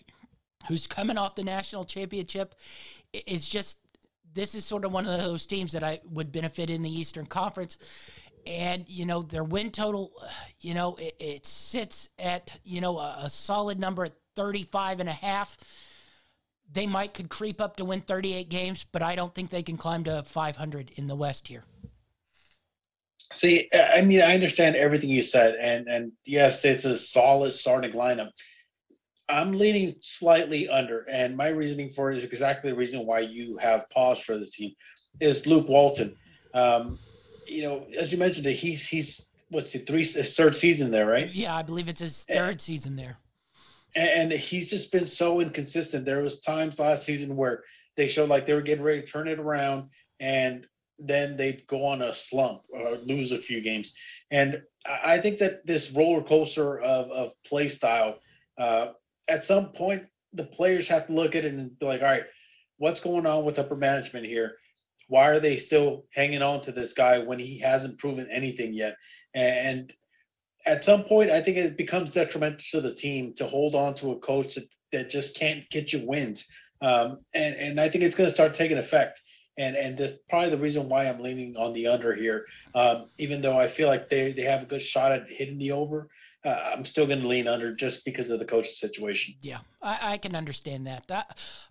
who's 0.68 0.86
coming 0.86 1.18
off 1.18 1.36
the 1.36 1.44
national 1.44 1.86
championship. 1.86 2.54
It's 3.14 3.50
just 3.50 3.80
this 4.34 4.54
is 4.54 4.66
sort 4.66 4.86
of 4.86 4.92
one 4.92 5.08
of 5.08 5.20
those 5.20 5.46
teams 5.48 5.72
that 5.72 5.84
I 5.84 6.00
would 6.12 6.32
benefit 6.32 6.70
in 6.70 6.84
the 6.84 6.92
Eastern 6.92 7.26
Conference. 7.26 7.78
And, 8.48 8.86
you 8.88 9.06
know, 9.06 9.22
their 9.22 9.44
win 9.44 9.72
total, 9.72 10.12
you 10.62 10.74
know, 10.74 10.96
it, 10.96 11.16
it 11.20 11.46
sits 11.46 12.10
at, 12.18 12.58
you 12.64 12.82
know, 12.82 12.98
a, 12.98 13.20
a 13.24 13.30
solid 13.30 13.80
number 13.80 14.06
at 14.06 14.14
35 14.36 15.02
and 15.02 15.10
a 15.10 15.14
half. 15.14 15.58
They 16.72 16.88
might 16.88 17.14
could 17.14 17.30
creep 17.30 17.62
up 17.62 17.78
to 17.78 17.86
win 17.86 18.02
38 18.02 18.50
games, 18.50 18.86
but 18.92 19.02
I 19.02 19.16
don't 19.16 19.34
think 19.34 19.50
they 19.50 19.64
can 19.64 19.78
climb 19.78 20.04
to 20.06 20.24
500 20.24 20.92
in 20.96 21.08
the 21.08 21.16
West 21.16 21.48
here. 21.48 21.64
See, 23.32 23.70
I 23.74 24.02
mean, 24.02 24.22
I 24.22 24.34
understand 24.34 24.76
everything 24.78 25.10
you 25.10 25.22
said, 25.22 25.56
and 25.56 25.88
and 25.88 26.14
yes, 26.26 26.64
it's 26.64 26.86
a 26.86 26.96
solid 26.96 27.52
starting 27.52 27.92
lineup. 27.92 28.30
I'm 29.28 29.52
leaning 29.52 29.96
slightly 30.02 30.70
under, 30.70 31.06
and 31.12 31.36
my 31.36 31.50
reasoning 31.50 31.90
for 31.90 32.12
it 32.12 32.18
is 32.18 32.24
exactly 32.24 32.70
the 32.70 32.78
reason 32.78 33.06
why 33.06 33.20
you 33.20 33.58
have 33.58 33.90
paused 33.90 34.24
for 34.24 34.38
this 34.38 34.52
team 34.52 34.72
is 35.20 35.46
Luke 35.46 35.68
Walton. 35.68 36.16
Um, 36.54 37.00
you 37.48 37.64
know, 37.64 37.88
as 37.98 38.12
you 38.12 38.18
mentioned, 38.18 38.46
he's 38.48 38.88
he's 38.88 39.30
what's 39.50 39.74
the 39.74 39.80
three 39.80 40.00
his 40.00 40.36
third 40.36 40.56
season 40.56 40.92
there, 40.92 41.06
right? 41.06 41.34
Yeah, 41.34 41.56
I 41.56 41.64
believe 41.64 41.88
it's 41.88 42.02
his 42.02 42.26
third 42.26 42.50
and, 42.50 42.62
season 42.62 42.96
there. 42.96 43.18
And 43.96 44.32
he's 44.32 44.70
just 44.70 44.92
been 44.92 45.08
so 45.08 45.40
inconsistent. 45.40 46.06
There 46.06 46.22
was 46.22 46.42
times 46.42 46.80
last 46.80 47.06
season 47.06 47.36
where 47.36 47.64
they 47.96 48.08
showed 48.08 48.30
like 48.30 48.46
they 48.46 48.54
were 48.54 48.62
getting 48.62 48.84
ready 48.84 49.02
to 49.02 49.08
turn 49.08 49.28
it 49.28 49.40
around, 49.40 49.90
and 50.20 50.68
then 51.00 51.38
they'd 51.38 51.66
go 51.68 51.86
on 51.86 52.02
a 52.02 52.14
slump 52.14 52.62
or 52.70 52.98
lose 52.98 53.32
a 53.32 53.38
few 53.38 53.62
games. 53.62 53.96
And 54.32 54.62
I 54.86 55.20
think 55.20 55.40
that 55.40 55.66
this 55.66 55.92
roller 55.92 56.22
coaster 56.22 56.80
of, 56.80 57.12
of 57.12 57.34
play 57.44 57.68
style, 57.68 58.20
uh, 58.58 58.88
at 59.28 59.46
some 59.46 59.68
point, 59.70 60.06
the 60.34 60.46
players 60.46 60.88
have 60.88 61.08
to 61.08 61.14
look 61.14 61.36
at 61.36 61.46
it 61.46 61.54
and 61.54 61.78
be 61.80 61.86
like, 61.86 62.02
all 62.02 62.08
right, 62.08 62.24
what's 62.78 63.00
going 63.00 63.26
on 63.26 63.46
with 63.46 63.60
upper 63.60 63.76
management 63.76 64.26
here? 64.26 64.58
Why 65.08 65.30
are 65.30 65.40
they 65.40 65.58
still 65.58 66.06
hanging 66.14 66.42
on 66.42 66.62
to 66.62 66.72
this 66.72 66.94
guy 66.94 67.20
when 67.20 67.40
he 67.40 67.60
hasn't 67.60 67.98
proven 67.98 68.28
anything 68.32 68.74
yet? 68.74 68.96
And 69.34 69.94
at 70.66 70.84
some 70.84 71.04
point, 71.04 71.32
I 71.32 71.42
think 71.42 71.58
it 71.58 71.78
becomes 71.78 72.10
detrimental 72.10 72.60
to 72.72 72.82
the 72.82 72.94
team 72.94 73.34
to 73.36 73.48
hold 73.48 73.76
on 73.76 73.94
to 73.96 74.12
a 74.12 74.20
coach 74.20 74.56
that, 74.56 74.68
that 74.92 75.10
just 75.10 75.38
can't 75.38 75.70
get 75.70 75.94
you 75.94 76.06
wins. 76.06 76.46
Um, 76.82 77.20
and, 77.34 77.56
and 77.56 77.80
I 77.80 77.90
think 77.90 78.04
it's 78.04 78.16
going 78.16 78.30
to 78.30 78.34
start 78.34 78.54
taking 78.54 78.78
effect 78.78 79.20
and 79.58 79.76
and 79.76 79.98
that's 79.98 80.14
probably 80.30 80.52
the 80.52 80.58
reason 80.58 80.88
why 80.88 81.06
I'm 81.06 81.20
leaning 81.20 81.58
on 81.58 81.74
the 81.74 81.88
under 81.88 82.14
here. 82.14 82.46
Um, 82.76 83.10
even 83.18 83.42
though 83.42 83.60
I 83.60 83.68
feel 83.68 83.88
like 83.88 84.10
they 84.10 84.32
they 84.32 84.44
have 84.44 84.64
a 84.64 84.68
good 84.68 84.82
shot 84.82 85.12
at 85.12 85.26
hitting 85.30 85.58
the 85.58 85.72
over, 85.72 86.10
uh, 86.48 86.72
I'm 86.74 86.86
still 86.86 87.06
going 87.06 87.22
to 87.22 87.28
lean 87.28 87.48
under 87.48 87.74
just 87.74 88.06
because 88.06 88.30
of 88.30 88.40
the 88.40 88.46
coaching 88.46 88.72
situation. 88.72 89.36
Yeah, 89.42 89.60
I, 89.82 90.14
I 90.14 90.18
can 90.18 90.34
understand 90.34 90.88
that. 90.88 91.04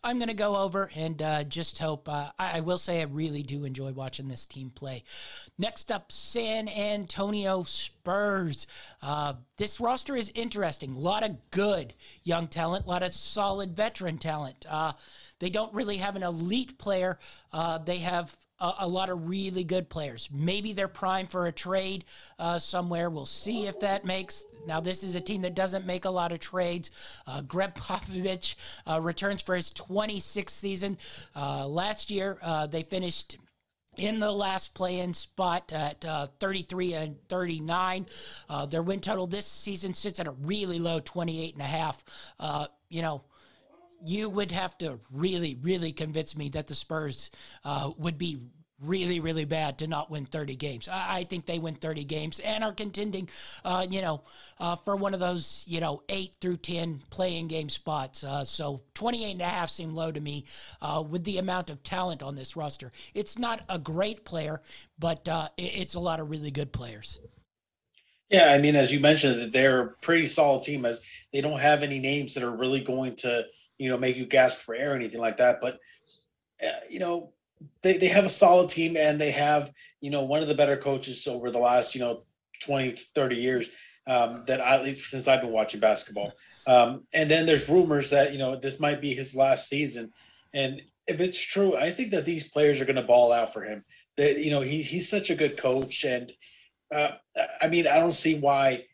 I, 0.05 0.11
am 0.11 0.19
going 0.19 0.29
to 0.29 0.35
go 0.35 0.57
over 0.57 0.91
and 0.95 1.21
uh, 1.23 1.45
just 1.45 1.79
hope. 1.79 2.09
Uh, 2.09 2.31
I, 2.39 2.59
I, 2.59 2.61
will 2.61 2.77
say 2.77 3.01
I 3.01 3.05
really 3.05 3.43
do 3.43 3.65
enjoy 3.65 3.93
watching 3.93 4.29
this 4.29 4.45
team 4.45 4.69
play. 4.69 5.03
Next 5.57 5.91
up, 5.91 6.13
San 6.13 6.69
Antonio 6.69 7.63
Spurs. 7.63 8.67
Uh, 9.01 9.35
this 9.57 9.81
roster 9.81 10.15
is 10.15 10.31
interesting. 10.35 10.93
A 10.93 10.99
lot 10.99 11.23
of 11.23 11.51
good 11.51 11.95
young 12.23 12.47
talent, 12.47 12.85
a 12.85 12.89
lot 12.89 13.03
of 13.03 13.15
solid 13.15 13.75
veteran 13.75 14.19
talent. 14.19 14.67
Uh, 14.69 14.93
they 15.39 15.49
don't 15.49 15.73
really 15.73 15.97
have 15.99 16.17
an 16.17 16.23
elite 16.23 16.77
player. 16.79 17.19
Uh, 17.51 17.79
they 17.79 17.99
have 17.99 18.37
a, 18.61 18.73
a, 18.81 18.89
lot 18.89 19.09
of 19.09 19.29
really 19.29 19.65
good 19.65 19.89
players. 19.89 20.29
Maybe 20.33 20.73
they're 20.73 20.89
prime 20.89 21.27
for 21.27 21.47
a 21.47 21.53
trade 21.53 22.05
uh, 22.39 22.59
somewhere. 22.59 23.11
We'll 23.11 23.27
see 23.27 23.67
if 23.67 23.81
that 23.81 24.05
makes. 24.05 24.45
Now, 24.67 24.81
this 24.81 25.03
is 25.03 25.15
a 25.15 25.21
team 25.21 25.43
that 25.43 25.55
doesn't 25.55 25.87
make 25.87 26.05
a 26.05 26.11
lot 26.11 26.33
of 26.33 26.41
trades. 26.41 26.91
Uh, 27.27 27.43
Gregg 27.43 27.75
Popovich 27.75 28.55
uh, 28.87 29.01
returns 29.01 29.43
for 29.43 29.55
his 29.55 29.71
26th 29.71 30.51
season. 30.51 30.99
Uh, 31.35 31.67
last 31.67 32.11
year, 32.11 32.39
uh, 32.43 32.67
they 32.67 32.83
finished 32.83 33.39
in 33.97 34.21
the 34.21 34.31
last 34.31 34.75
play-in 34.75 35.15
spot 35.15 35.73
at 35.73 36.05
uh, 36.05 36.27
33 36.39 36.95
and 36.95 37.29
39. 37.29 38.07
Uh, 38.49 38.67
their 38.67 38.83
win 38.83 39.01
total 39.01 39.27
this 39.27 39.47
season 39.47 39.95
sits 39.95 40.21
at 40.21 40.27
a 40.27 40.33
really 40.33 40.79
low 40.79 41.01
28 41.01 41.55
and 41.55 41.63
a 41.63 41.67
half. 41.67 42.05
Uh, 42.39 42.67
you 42.89 43.03
know, 43.03 43.23
you 44.05 44.29
would 44.29 44.51
have 44.51 44.77
to 44.79 45.01
really, 45.11 45.57
really 45.61 45.93
convince 45.93 46.37
me 46.37 46.49
that 46.51 46.67
the 46.67 46.75
Spurs 46.75 47.31
uh, 47.65 47.91
would 47.99 48.19
be 48.19 48.39
really, 48.81 49.21
really 49.21 49.45
bad 49.45 49.79
to 49.79 49.87
not 49.87 50.11
win 50.11 50.27
30 50.27 50.57
games. 50.57 50.89
I, 50.89 51.19
I 51.19 51.25
think 51.25 51.47
they 51.47 51.59
win 51.59 51.75
30 51.77 52.05
games 52.05 52.41
and 52.41 52.63
are 52.63 52.73
contending, 52.73 53.29
uh, 53.65 53.87
you 53.89 54.03
know, 54.03 54.23
uh, 54.61 54.77
for 54.77 54.97
one 54.97 55.15
of 55.15 55.21
those, 55.21 55.65
you 55.67 55.81
know, 55.81 56.03
8 56.09 56.37
through 56.41 56.59
10 56.59 57.03
play-in 57.11 57.49
game 57.49 57.69
spots. 57.69 58.23
Uh, 58.23 58.45
so 58.45 58.83
28 58.95 59.33
and 59.33 59.41
a 59.41 59.47
half 59.47 59.71
seem 59.71 59.95
low 59.95 60.13
to 60.13 60.21
me 60.21 60.45
uh, 60.83 61.03
with 61.09 61.25
the 61.25 61.39
amount 61.39 61.71
of 61.71 61.83
talent 61.83 62.23
on 62.23 62.37
this 62.37 62.57
roster. 62.57 62.93
It's 63.15 63.39
not 63.39 63.63
a 63.69 63.79
great 63.79 64.25
player, 64.25 64.61
but 64.99 65.27
uh, 65.29 65.49
it, 65.57 65.73
it's 65.75 65.95
a 65.95 66.01
lot 66.01 66.21
of 66.21 66.31
really 66.31 66.51
good 66.51 66.73
players. 66.73 67.21
Yeah, 68.29 68.53
I 68.53 68.59
mean, 68.59 68.75
as 68.75 68.93
you 68.93 68.99
mentioned, 68.99 69.53
they're 69.53 69.81
a 69.81 69.91
pretty 70.03 70.27
solid 70.27 70.65
team 70.65 70.85
as 70.85 71.01
they 71.33 71.41
don't 71.41 71.61
have 71.61 71.85
any 71.85 72.01
names 72.01 72.35
that 72.35 72.43
are 72.43 72.55
really 72.55 72.81
going 72.81 73.17
to– 73.17 73.47
you 73.79 73.91
know, 73.91 73.99
make 73.99 74.17
you 74.17 74.27
gasp 74.27 74.59
for 74.59 74.75
air 74.75 74.93
or 74.93 74.97
anything 74.97 75.21
like 75.21 75.39
that. 75.39 75.61
But, 75.61 75.79
uh, 76.65 76.81
you 76.89 76.99
know, 76.99 77.33
they, 77.83 77.97
they 77.99 78.09
have 78.09 78.25
a 78.25 78.31
solid 78.31 78.71
team 78.71 78.97
and 78.97 79.21
they 79.21 79.31
have, 79.31 79.73
you 80.01 80.11
know, 80.11 80.23
one 80.23 80.43
of 80.43 80.49
the 80.49 80.55
better 80.55 80.77
coaches 80.77 81.27
over 81.27 81.51
the 81.51 81.59
last, 81.59 81.95
you 81.95 82.01
know, 82.01 82.23
20, 82.63 82.93
30 83.15 83.37
years 83.37 83.71
um, 84.07 84.45
that 84.47 84.61
I, 84.61 84.77
at 84.77 84.85
least 84.85 85.11
since 85.11 85.29
I've 85.29 85.41
been 85.41 85.53
watching 85.53 85.81
basketball. 85.81 86.33
Um, 86.67 87.05
and 87.13 87.31
then 87.31 87.47
there's 87.47 87.69
rumors 87.69 88.11
that, 88.11 88.33
you 88.33 88.39
know, 88.39 88.57
this 88.57 88.81
might 88.81 89.01
be 89.01 89.15
his 89.15 89.37
last 89.37 89.69
season. 89.69 90.13
And 90.53 90.83
if 91.07 91.21
it's 91.21 91.41
true, 91.41 91.77
I 91.77 91.93
think 91.93 92.11
that 92.11 92.25
these 92.25 92.49
players 92.49 92.81
are 92.81 92.85
going 92.85 92.97
to 92.97 93.03
ball 93.03 93.33
out 93.33 93.53
for 93.53 93.63
him. 93.63 93.85
That, 94.17 94.39
you 94.39 94.51
know, 94.51 94.63
he, 94.63 94.83
he's 94.83 95.09
such 95.09 95.31
a 95.31 95.37
good 95.37 95.57
coach. 95.57 96.05
And 96.05 96.33
uh, 96.95 97.11
I 97.61 97.69
mean, 97.69 97.87
I 97.87 97.97
don't 97.97 98.13
see 98.13 98.39
why 98.39 98.85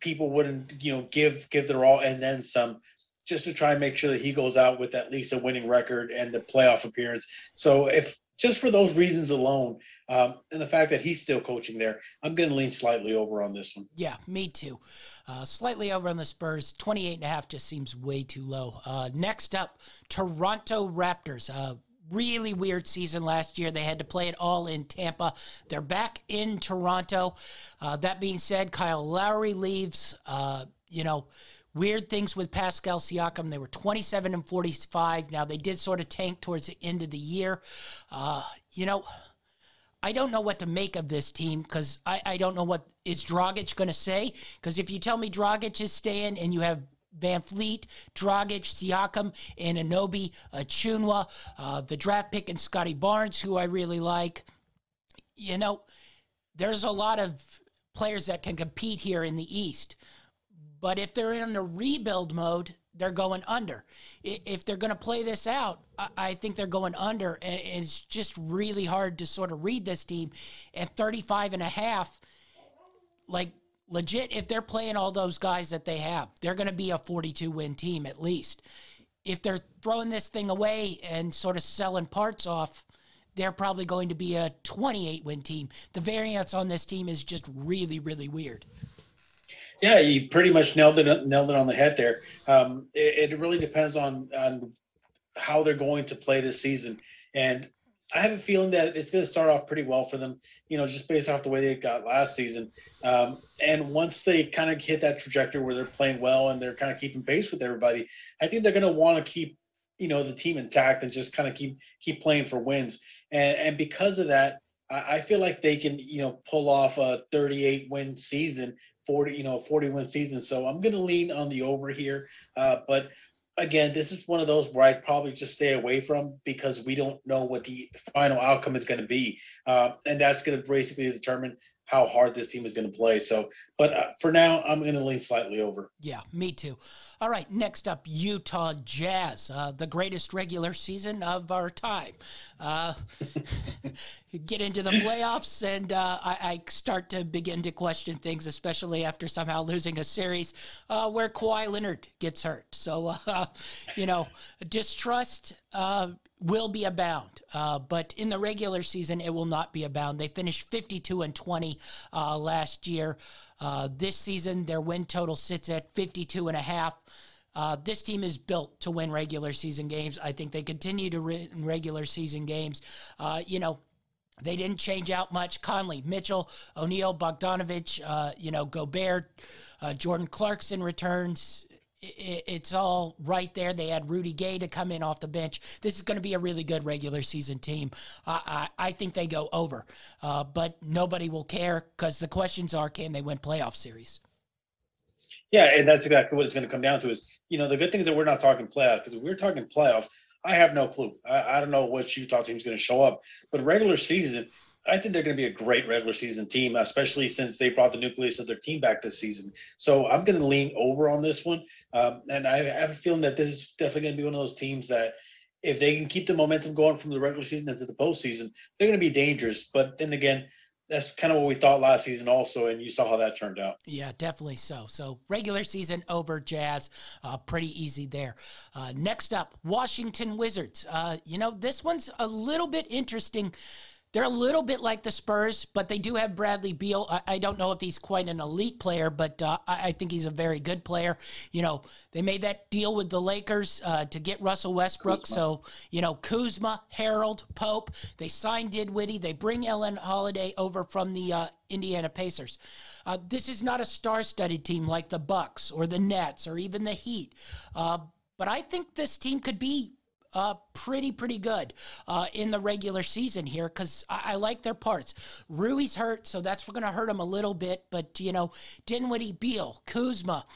people 0.00 0.30
wouldn't, 0.30 0.82
you 0.82 0.96
know, 0.96 1.08
give, 1.10 1.48
give 1.50 1.66
their 1.66 1.84
all 1.84 2.00
and 2.00 2.22
then 2.22 2.42
some 2.42 2.80
just 3.26 3.44
to 3.44 3.54
try 3.54 3.72
and 3.72 3.80
make 3.80 3.96
sure 3.96 4.10
that 4.10 4.20
he 4.20 4.32
goes 4.32 4.56
out 4.56 4.80
with 4.80 4.94
at 4.94 5.10
least 5.10 5.32
a 5.32 5.38
winning 5.38 5.68
record 5.68 6.10
and 6.10 6.32
the 6.32 6.40
playoff 6.40 6.84
appearance. 6.84 7.26
So 7.54 7.86
if 7.86 8.18
just 8.36 8.60
for 8.60 8.70
those 8.70 8.94
reasons 8.94 9.30
alone, 9.30 9.78
um, 10.08 10.34
and 10.50 10.60
the 10.60 10.66
fact 10.66 10.90
that 10.90 11.00
he's 11.00 11.22
still 11.22 11.40
coaching 11.40 11.78
there, 11.78 12.00
I'm 12.22 12.34
going 12.34 12.48
to 12.48 12.54
lean 12.54 12.70
slightly 12.70 13.14
over 13.14 13.42
on 13.42 13.54
this 13.54 13.74
one. 13.76 13.88
Yeah, 13.94 14.16
me 14.26 14.48
too. 14.48 14.80
Uh, 15.28 15.44
slightly 15.44 15.92
over 15.92 16.08
on 16.08 16.16
the 16.16 16.24
Spurs. 16.24 16.72
28 16.72 17.14
and 17.14 17.24
a 17.24 17.28
half 17.28 17.48
just 17.48 17.66
seems 17.66 17.96
way 17.96 18.22
too 18.22 18.42
low. 18.42 18.80
Uh, 18.84 19.10
next 19.14 19.54
up, 19.54 19.78
Toronto 20.08 20.88
Raptors. 20.88 21.48
Uh, 21.48 21.76
really 22.10 22.52
weird 22.52 22.86
season 22.86 23.24
last 23.24 23.58
year. 23.58 23.70
They 23.70 23.84
had 23.84 24.00
to 24.00 24.04
play 24.04 24.28
it 24.28 24.34
all 24.38 24.66
in 24.66 24.84
Tampa. 24.84 25.34
They're 25.68 25.80
back 25.80 26.20
in 26.28 26.58
Toronto. 26.58 27.36
Uh, 27.80 27.96
that 27.96 28.20
being 28.20 28.38
said, 28.38 28.72
Kyle 28.72 29.06
Lowry 29.06 29.54
leaves. 29.54 30.16
Uh, 30.26 30.66
you 30.88 31.04
know, 31.04 31.26
Weird 31.74 32.10
things 32.10 32.36
with 32.36 32.50
Pascal 32.50 33.00
Siakam. 33.00 33.50
They 33.50 33.58
were 33.58 33.66
27 33.66 34.34
and 34.34 34.46
45. 34.46 35.30
Now, 35.30 35.44
they 35.44 35.56
did 35.56 35.78
sort 35.78 36.00
of 36.00 36.08
tank 36.08 36.40
towards 36.40 36.66
the 36.66 36.76
end 36.82 37.02
of 37.02 37.10
the 37.10 37.18
year. 37.18 37.62
Uh, 38.10 38.42
you 38.72 38.84
know, 38.84 39.04
I 40.02 40.12
don't 40.12 40.30
know 40.30 40.40
what 40.40 40.58
to 40.58 40.66
make 40.66 40.96
of 40.96 41.08
this 41.08 41.30
team 41.32 41.62
because 41.62 41.98
I, 42.04 42.20
I 42.26 42.36
don't 42.36 42.54
know 42.54 42.64
what 42.64 42.86
is 43.04 43.24
Dragic 43.24 43.74
going 43.74 43.88
to 43.88 43.94
say. 43.94 44.34
Because 44.60 44.78
if 44.78 44.90
you 44.90 44.98
tell 44.98 45.16
me 45.16 45.30
Dragic 45.30 45.80
is 45.80 45.92
staying 45.92 46.38
and 46.38 46.52
you 46.52 46.60
have 46.60 46.82
VanVleet, 47.18 47.86
Dragic, 48.14 48.62
Siakam, 48.62 49.32
and 49.56 49.78
Anunoby, 49.78 50.32
Achiuwa, 50.52 51.28
uh, 51.58 51.80
the 51.82 51.96
draft 51.96 52.32
pick 52.32 52.48
and 52.48 52.60
Scottie 52.60 52.94
Barnes, 52.94 53.40
who 53.40 53.56
I 53.56 53.64
really 53.64 54.00
like, 54.00 54.44
you 55.36 55.56
know, 55.56 55.82
there's 56.54 56.84
a 56.84 56.90
lot 56.90 57.18
of 57.18 57.42
players 57.94 58.26
that 58.26 58.42
can 58.42 58.56
compete 58.56 59.00
here 59.00 59.22
in 59.22 59.36
the 59.36 59.60
East. 59.60 59.96
But 60.82 60.98
if 60.98 61.14
they're 61.14 61.32
in 61.32 61.56
a 61.56 61.62
rebuild 61.62 62.34
mode, 62.34 62.74
they're 62.94 63.12
going 63.12 63.44
under. 63.46 63.84
If 64.22 64.64
they're 64.64 64.76
going 64.76 64.90
to 64.90 64.96
play 64.96 65.22
this 65.22 65.46
out, 65.46 65.80
I 66.18 66.34
think 66.34 66.56
they're 66.56 66.66
going 66.66 66.96
under. 66.96 67.38
And 67.40 67.58
it's 67.64 68.00
just 68.00 68.36
really 68.36 68.84
hard 68.84 69.18
to 69.18 69.26
sort 69.26 69.52
of 69.52 69.64
read 69.64 69.86
this 69.86 70.04
team 70.04 70.32
at 70.74 70.96
35 70.96 71.54
and 71.54 71.62
a 71.62 71.68
half. 71.68 72.18
Like, 73.28 73.52
legit, 73.88 74.34
if 74.34 74.48
they're 74.48 74.60
playing 74.60 74.96
all 74.96 75.12
those 75.12 75.38
guys 75.38 75.70
that 75.70 75.84
they 75.84 75.98
have, 75.98 76.28
they're 76.40 76.56
going 76.56 76.66
to 76.66 76.74
be 76.74 76.90
a 76.90 76.98
42 76.98 77.50
win 77.50 77.76
team 77.76 78.04
at 78.04 78.20
least. 78.20 78.60
If 79.24 79.40
they're 79.40 79.60
throwing 79.82 80.10
this 80.10 80.28
thing 80.28 80.50
away 80.50 80.98
and 81.08 81.32
sort 81.32 81.56
of 81.56 81.62
selling 81.62 82.06
parts 82.06 82.44
off, 82.44 82.84
they're 83.36 83.52
probably 83.52 83.84
going 83.84 84.08
to 84.08 84.14
be 84.16 84.34
a 84.34 84.52
28 84.64 85.24
win 85.24 85.42
team. 85.42 85.68
The 85.92 86.00
variance 86.00 86.52
on 86.52 86.66
this 86.66 86.84
team 86.84 87.08
is 87.08 87.22
just 87.22 87.48
really, 87.54 88.00
really 88.00 88.28
weird. 88.28 88.66
Yeah, 89.82 89.98
you 89.98 90.28
pretty 90.28 90.50
much 90.50 90.76
nailed 90.76 90.98
it 90.98 91.26
nailed 91.26 91.50
it 91.50 91.56
on 91.56 91.66
the 91.66 91.74
head 91.74 91.96
there. 91.96 92.22
Um, 92.46 92.86
it, 92.94 93.32
it, 93.32 93.38
really 93.38 93.58
depends 93.58 93.96
on 93.96 94.28
on 94.36 94.72
how 95.36 95.64
they're 95.64 95.74
going 95.74 96.04
to 96.06 96.14
play 96.14 96.40
this 96.40 96.62
season, 96.62 97.00
and 97.34 97.68
I 98.14 98.20
have 98.20 98.32
a 98.32 98.38
feeling 98.38 98.70
that 98.72 98.96
it's 98.96 99.10
going 99.10 99.24
to 99.24 99.30
start 99.30 99.48
off 99.48 99.66
pretty 99.66 99.82
well 99.82 100.04
for 100.04 100.18
them, 100.18 100.38
you 100.68 100.76
know, 100.76 100.86
just 100.86 101.08
based 101.08 101.28
off 101.28 101.42
the 101.42 101.48
way 101.48 101.60
they 101.60 101.74
got 101.74 102.04
last 102.04 102.36
season. 102.36 102.70
Um, 103.02 103.38
and 103.58 103.90
once 103.90 104.22
they 104.22 104.44
kind 104.44 104.70
of 104.70 104.82
hit 104.82 105.00
that 105.00 105.18
trajectory 105.18 105.62
where 105.62 105.74
they're 105.74 105.86
playing 105.86 106.20
well 106.20 106.50
and 106.50 106.60
they're 106.60 106.74
kind 106.74 106.92
of 106.92 107.00
keeping 107.00 107.22
pace 107.22 107.50
with 107.50 107.62
everybody, 107.62 108.08
I 108.40 108.48
think 108.48 108.62
they're 108.62 108.72
going 108.72 108.82
to 108.82 108.92
want 108.92 109.24
to 109.24 109.32
keep, 109.32 109.56
you 109.98 110.08
know, 110.08 110.22
the 110.22 110.34
team 110.34 110.58
intact 110.58 111.02
and 111.02 111.12
just 111.12 111.34
kind 111.34 111.48
of 111.48 111.54
keep 111.54 111.78
keep 112.00 112.22
playing 112.22 112.44
for 112.44 112.58
wins. 112.58 113.00
And 113.30 113.56
and 113.56 113.78
because 113.78 114.18
of 114.18 114.28
that, 114.28 114.58
I, 114.90 115.20
feel 115.20 115.40
like 115.40 115.62
they 115.62 115.76
can, 115.76 115.98
you 115.98 116.20
know, 116.20 116.42
pull 116.48 116.68
off 116.68 116.98
a 116.98 117.22
38 117.32 117.86
win 117.90 118.16
season 118.16 118.76
40, 119.06 119.34
you 119.34 119.44
know, 119.44 119.58
41 119.58 120.08
seasons. 120.08 120.48
So 120.48 120.66
I'm 120.66 120.80
going 120.80 120.94
to 120.94 121.00
lean 121.00 121.30
on 121.30 121.48
the 121.48 121.62
over 121.62 121.88
here. 121.90 122.28
Uh, 122.56 122.78
but 122.86 123.10
again, 123.56 123.92
this 123.92 124.12
is 124.12 124.26
one 124.26 124.40
of 124.40 124.46
those 124.46 124.68
where 124.68 124.86
I'd 124.86 125.04
probably 125.04 125.32
just 125.32 125.54
stay 125.54 125.74
away 125.74 126.00
from 126.00 126.38
because 126.44 126.84
we 126.84 126.94
don't 126.94 127.20
know 127.26 127.44
what 127.44 127.64
the 127.64 127.90
final 128.14 128.40
outcome 128.40 128.76
is 128.76 128.84
going 128.84 129.00
to 129.00 129.06
be. 129.06 129.40
Uh, 129.66 129.90
and 130.06 130.20
that's 130.20 130.42
going 130.42 130.60
to 130.60 130.68
basically 130.68 131.10
determine 131.10 131.56
how 131.92 132.06
hard 132.06 132.34
this 132.34 132.48
team 132.48 132.64
is 132.64 132.72
going 132.72 132.90
to 132.90 132.96
play. 132.96 133.18
So, 133.18 133.50
but 133.76 133.92
uh, 133.92 134.06
for 134.18 134.32
now, 134.32 134.62
I'm 134.62 134.80
going 134.80 134.94
to 134.94 135.04
lean 135.04 135.18
slightly 135.18 135.60
over. 135.60 135.90
Yeah, 136.00 136.20
me 136.32 136.50
too. 136.50 136.78
All 137.20 137.28
right, 137.28 137.48
next 137.50 137.86
up, 137.86 138.02
Utah 138.06 138.72
Jazz, 138.82 139.50
uh, 139.54 139.72
the 139.72 139.86
greatest 139.86 140.32
regular 140.32 140.72
season 140.72 141.22
of 141.22 141.52
our 141.52 141.68
time. 141.68 142.14
Uh, 142.58 142.94
get 144.46 144.62
into 144.62 144.82
the 144.82 144.90
playoffs, 144.90 145.62
and 145.64 145.92
uh, 145.92 146.18
I, 146.24 146.36
I, 146.40 146.62
start 146.68 147.10
to 147.10 147.24
begin 147.24 147.62
to 147.62 147.70
question 147.70 148.16
things, 148.16 148.46
especially 148.46 149.04
after 149.04 149.28
somehow 149.28 149.62
losing 149.62 149.98
a 149.98 150.04
series 150.04 150.54
uh, 150.88 151.10
where 151.10 151.28
Kawhi 151.28 151.70
Leonard 151.70 152.08
gets 152.18 152.42
hurt. 152.42 152.74
So, 152.74 153.14
uh, 153.26 153.46
you 153.96 154.06
know, 154.06 154.26
distrust 154.68 155.52
will 156.42 156.68
be 156.68 156.84
abound, 156.84 157.42
uh, 157.54 157.78
but 157.78 158.14
in 158.16 158.28
the 158.28 158.38
regular 158.38 158.82
season, 158.82 159.20
it 159.20 159.32
will 159.32 159.46
not 159.46 159.72
be 159.72 159.84
abound. 159.84 160.18
They 160.18 160.28
finished 160.28 160.70
52 160.70 161.22
and 161.22 161.34
20 161.34 161.78
uh, 162.12 162.38
last 162.38 162.86
year. 162.86 163.16
Uh, 163.60 163.88
this 163.96 164.16
season, 164.16 164.66
their 164.66 164.80
win 164.80 165.04
total 165.04 165.36
sits 165.36 165.68
at 165.68 165.94
52 165.94 166.48
and 166.48 166.56
a 166.56 166.62
half. 166.62 166.94
Uh, 167.54 167.76
this 167.84 168.02
team 168.02 168.24
is 168.24 168.38
built 168.38 168.80
to 168.80 168.90
win 168.90 169.10
regular 169.10 169.52
season 169.52 169.88
games. 169.88 170.18
I 170.22 170.32
think 170.32 170.52
they 170.52 170.62
continue 170.62 171.10
to 171.10 171.20
win 171.20 171.48
regular 171.64 172.04
season 172.04 172.46
games. 172.46 172.80
Uh, 173.18 173.42
you 173.46 173.60
know, 173.60 173.80
they 174.42 174.56
didn't 174.56 174.78
change 174.78 175.10
out 175.10 175.32
much. 175.32 175.60
Conley, 175.60 176.02
Mitchell, 176.04 176.48
O'Neale, 176.76 177.14
Bogdanovic, 177.14 178.00
uh, 178.04 178.32
you 178.38 178.50
know, 178.50 178.64
Gobert, 178.64 179.30
Jordan 179.98 180.26
Clarkson 180.26 180.82
returns 180.82 181.66
it's 182.02 182.74
all 182.74 183.14
right 183.22 183.52
there. 183.54 183.72
They 183.72 183.88
had 183.88 184.10
Rudy 184.10 184.32
Gay 184.32 184.58
to 184.58 184.66
come 184.66 184.90
in 184.90 185.02
off 185.02 185.20
the 185.20 185.28
bench. 185.28 185.60
This 185.82 185.96
is 185.96 186.02
going 186.02 186.16
to 186.16 186.22
be 186.22 186.34
a 186.34 186.38
really 186.38 186.64
good 186.64 186.84
regular 186.84 187.22
season 187.22 187.58
team. 187.58 187.92
I, 188.26 188.68
I, 188.78 188.88
I 188.88 188.92
think 188.92 189.14
they 189.14 189.26
go 189.26 189.48
over, 189.52 189.86
uh, 190.22 190.44
but 190.44 190.76
nobody 190.82 191.28
will 191.28 191.44
care 191.44 191.86
because 191.96 192.18
the 192.18 192.28
questions 192.28 192.74
are 192.74 192.88
can 192.88 193.12
they 193.12 193.22
win 193.22 193.38
playoff 193.38 193.76
series? 193.76 194.20
Yeah, 195.52 195.76
and 195.76 195.88
that's 195.88 196.06
exactly 196.06 196.36
what 196.36 196.46
it's 196.46 196.54
going 196.54 196.66
to 196.66 196.70
come 196.70 196.80
down 196.80 196.98
to. 197.00 197.10
Is 197.10 197.30
you 197.48 197.58
know 197.58 197.68
the 197.68 197.76
good 197.76 197.92
thing 197.92 198.00
is 198.00 198.06
that 198.06 198.16
we're 198.16 198.24
not 198.24 198.40
talking 198.40 198.66
playoffs 198.66 199.04
because 199.04 199.16
we're 199.16 199.36
talking 199.36 199.64
playoffs. 199.64 200.08
I 200.44 200.54
have 200.56 200.74
no 200.74 200.88
clue. 200.88 201.12
I, 201.24 201.42
I 201.42 201.60
don't 201.60 201.70
know 201.70 201.84
what 201.84 202.16
Utah 202.16 202.42
team's 202.42 202.64
going 202.64 202.76
to 202.76 202.82
show 202.82 203.02
up, 203.02 203.20
but 203.52 203.64
regular 203.64 203.96
season, 203.96 204.48
I 204.86 204.98
think 204.98 205.14
they're 205.14 205.22
going 205.22 205.36
to 205.36 205.40
be 205.40 205.46
a 205.46 205.52
great 205.52 205.86
regular 205.86 206.12
season 206.12 206.48
team, 206.48 206.76
especially 206.76 207.28
since 207.28 207.56
they 207.56 207.68
brought 207.68 207.92
the 207.92 207.98
nucleus 207.98 208.38
of 208.38 208.46
their 208.46 208.56
team 208.56 208.80
back 208.80 209.00
this 209.00 209.18
season. 209.18 209.52
So 209.76 210.08
I'm 210.08 210.24
going 210.24 210.38
to 210.38 210.44
lean 210.44 210.74
over 210.76 211.08
on 211.08 211.22
this 211.22 211.44
one. 211.44 211.64
Um, 211.92 212.22
and 212.28 212.46
I 212.48 212.64
have 212.64 212.90
a 212.90 212.94
feeling 212.94 213.20
that 213.20 213.36
this 213.36 213.48
is 213.48 213.74
definitely 213.78 214.02
going 214.02 214.16
to 214.16 214.22
be 214.22 214.24
one 214.24 214.34
of 214.34 214.40
those 214.40 214.54
teams 214.54 214.88
that 214.88 215.14
if 215.62 215.78
they 215.78 215.96
can 215.96 216.06
keep 216.06 216.26
the 216.26 216.34
momentum 216.34 216.74
going 216.74 216.96
from 216.96 217.10
the 217.10 217.20
regular 217.20 217.44
season 217.44 217.68
into 217.68 217.86
the 217.86 217.94
postseason, 217.94 218.50
they're 218.78 218.88
going 218.88 218.98
to 218.98 219.06
be 219.06 219.10
dangerous. 219.10 219.70
But 219.72 219.98
then 219.98 220.12
again, 220.12 220.46
that's 220.92 221.12
kind 221.12 221.32
of 221.32 221.38
what 221.38 221.46
we 221.46 221.54
thought 221.54 221.80
last 221.80 222.04
season 222.04 222.28
also 222.28 222.66
and 222.66 222.82
you 222.82 222.90
saw 222.90 223.08
how 223.08 223.16
that 223.16 223.36
turned 223.36 223.58
out 223.58 223.76
yeah 223.86 224.12
definitely 224.18 224.56
so 224.56 224.84
so 224.88 225.18
regular 225.28 225.64
season 225.64 226.04
over 226.08 226.38
jazz 226.38 226.90
uh, 227.24 227.36
pretty 227.38 227.82
easy 227.82 228.06
there 228.06 228.36
uh, 228.74 228.92
next 228.94 229.32
up 229.32 229.54
washington 229.64 230.36
wizards 230.36 230.86
uh, 230.90 231.16
you 231.24 231.38
know 231.38 231.50
this 231.50 231.82
one's 231.82 232.10
a 232.18 232.26
little 232.26 232.66
bit 232.66 232.86
interesting 232.90 233.54
they're 234.12 234.24
a 234.24 234.28
little 234.28 234.62
bit 234.62 234.80
like 234.80 235.02
the 235.02 235.10
Spurs, 235.10 235.64
but 235.64 235.88
they 235.88 235.96
do 235.96 236.16
have 236.16 236.36
Bradley 236.36 236.74
Beal. 236.74 237.06
I, 237.10 237.20
I 237.26 237.38
don't 237.38 237.58
know 237.58 237.72
if 237.72 237.80
he's 237.80 237.98
quite 237.98 238.28
an 238.28 238.40
elite 238.40 238.78
player, 238.78 239.08
but 239.08 239.40
uh, 239.40 239.58
I, 239.66 239.88
I, 239.88 239.92
think 239.92 240.12
he's 240.12 240.26
a 240.26 240.30
very 240.30 240.60
good 240.60 240.84
player. 240.84 241.16
You 241.50 241.62
know, 241.62 241.82
they 242.12 242.20
made 242.20 242.42
that 242.42 242.68
deal 242.68 242.94
with 242.94 243.08
the 243.08 243.20
Lakers 243.20 243.80
uh, 243.84 244.04
to 244.06 244.20
get 244.20 244.40
Russell 244.42 244.74
Westbrook. 244.74 245.22
Kuzma. 245.22 245.34
So, 245.34 245.62
you 245.90 246.02
know, 246.02 246.14
Kuzma, 246.14 246.82
Harrell, 246.94 247.42
Pope, 247.54 247.90
they 248.18 248.28
signed 248.28 248.72
Dinwiddie. 248.72 249.18
They 249.18 249.32
bring 249.32 249.66
Aaron 249.66 249.96
Holiday 249.96 250.52
over 250.58 250.84
from 250.84 251.14
the 251.14 251.32
uh, 251.32 251.46
Indiana 251.70 252.10
Pacers. 252.10 252.58
Uh, 253.06 253.16
this 253.26 253.48
is 253.48 253.62
not 253.62 253.80
a 253.80 253.84
star-studded 253.86 254.62
team 254.62 254.86
like 254.86 255.08
the 255.08 255.18
Bucks 255.18 255.70
or 255.70 255.86
the 255.86 255.98
Nets 255.98 256.46
or 256.46 256.58
even 256.58 256.84
the 256.84 256.92
Heat. 256.92 257.34
Uh, 257.74 257.98
but 258.36 258.48
I 258.48 258.60
think 258.60 258.94
this 258.94 259.16
team 259.16 259.40
could 259.40 259.58
be 259.58 259.94
uh, 260.34 260.54
pretty, 260.74 261.12
pretty 261.12 261.38
good 261.38 261.74
uh, 262.06 262.26
in 262.32 262.50
the 262.50 262.60
regular 262.60 263.02
season 263.02 263.46
here 263.46 263.68
because 263.68 264.04
I, 264.08 264.20
I, 264.24 264.34
like 264.36 264.62
their 264.62 264.74
parts. 264.74 265.44
Rui's 265.48 265.94
hurt, 265.94 266.26
so 266.26 266.40
that's 266.40 266.66
going 266.66 266.82
to 266.82 266.92
hurt 266.92 267.08
him 267.08 267.20
a 267.20 267.24
little 267.24 267.54
bit. 267.54 267.84
But, 267.90 268.18
you 268.20 268.32
know, 268.32 268.52
Dinwiddie, 268.86 269.32
Beal, 269.32 269.82
Kuzma, 269.86 270.46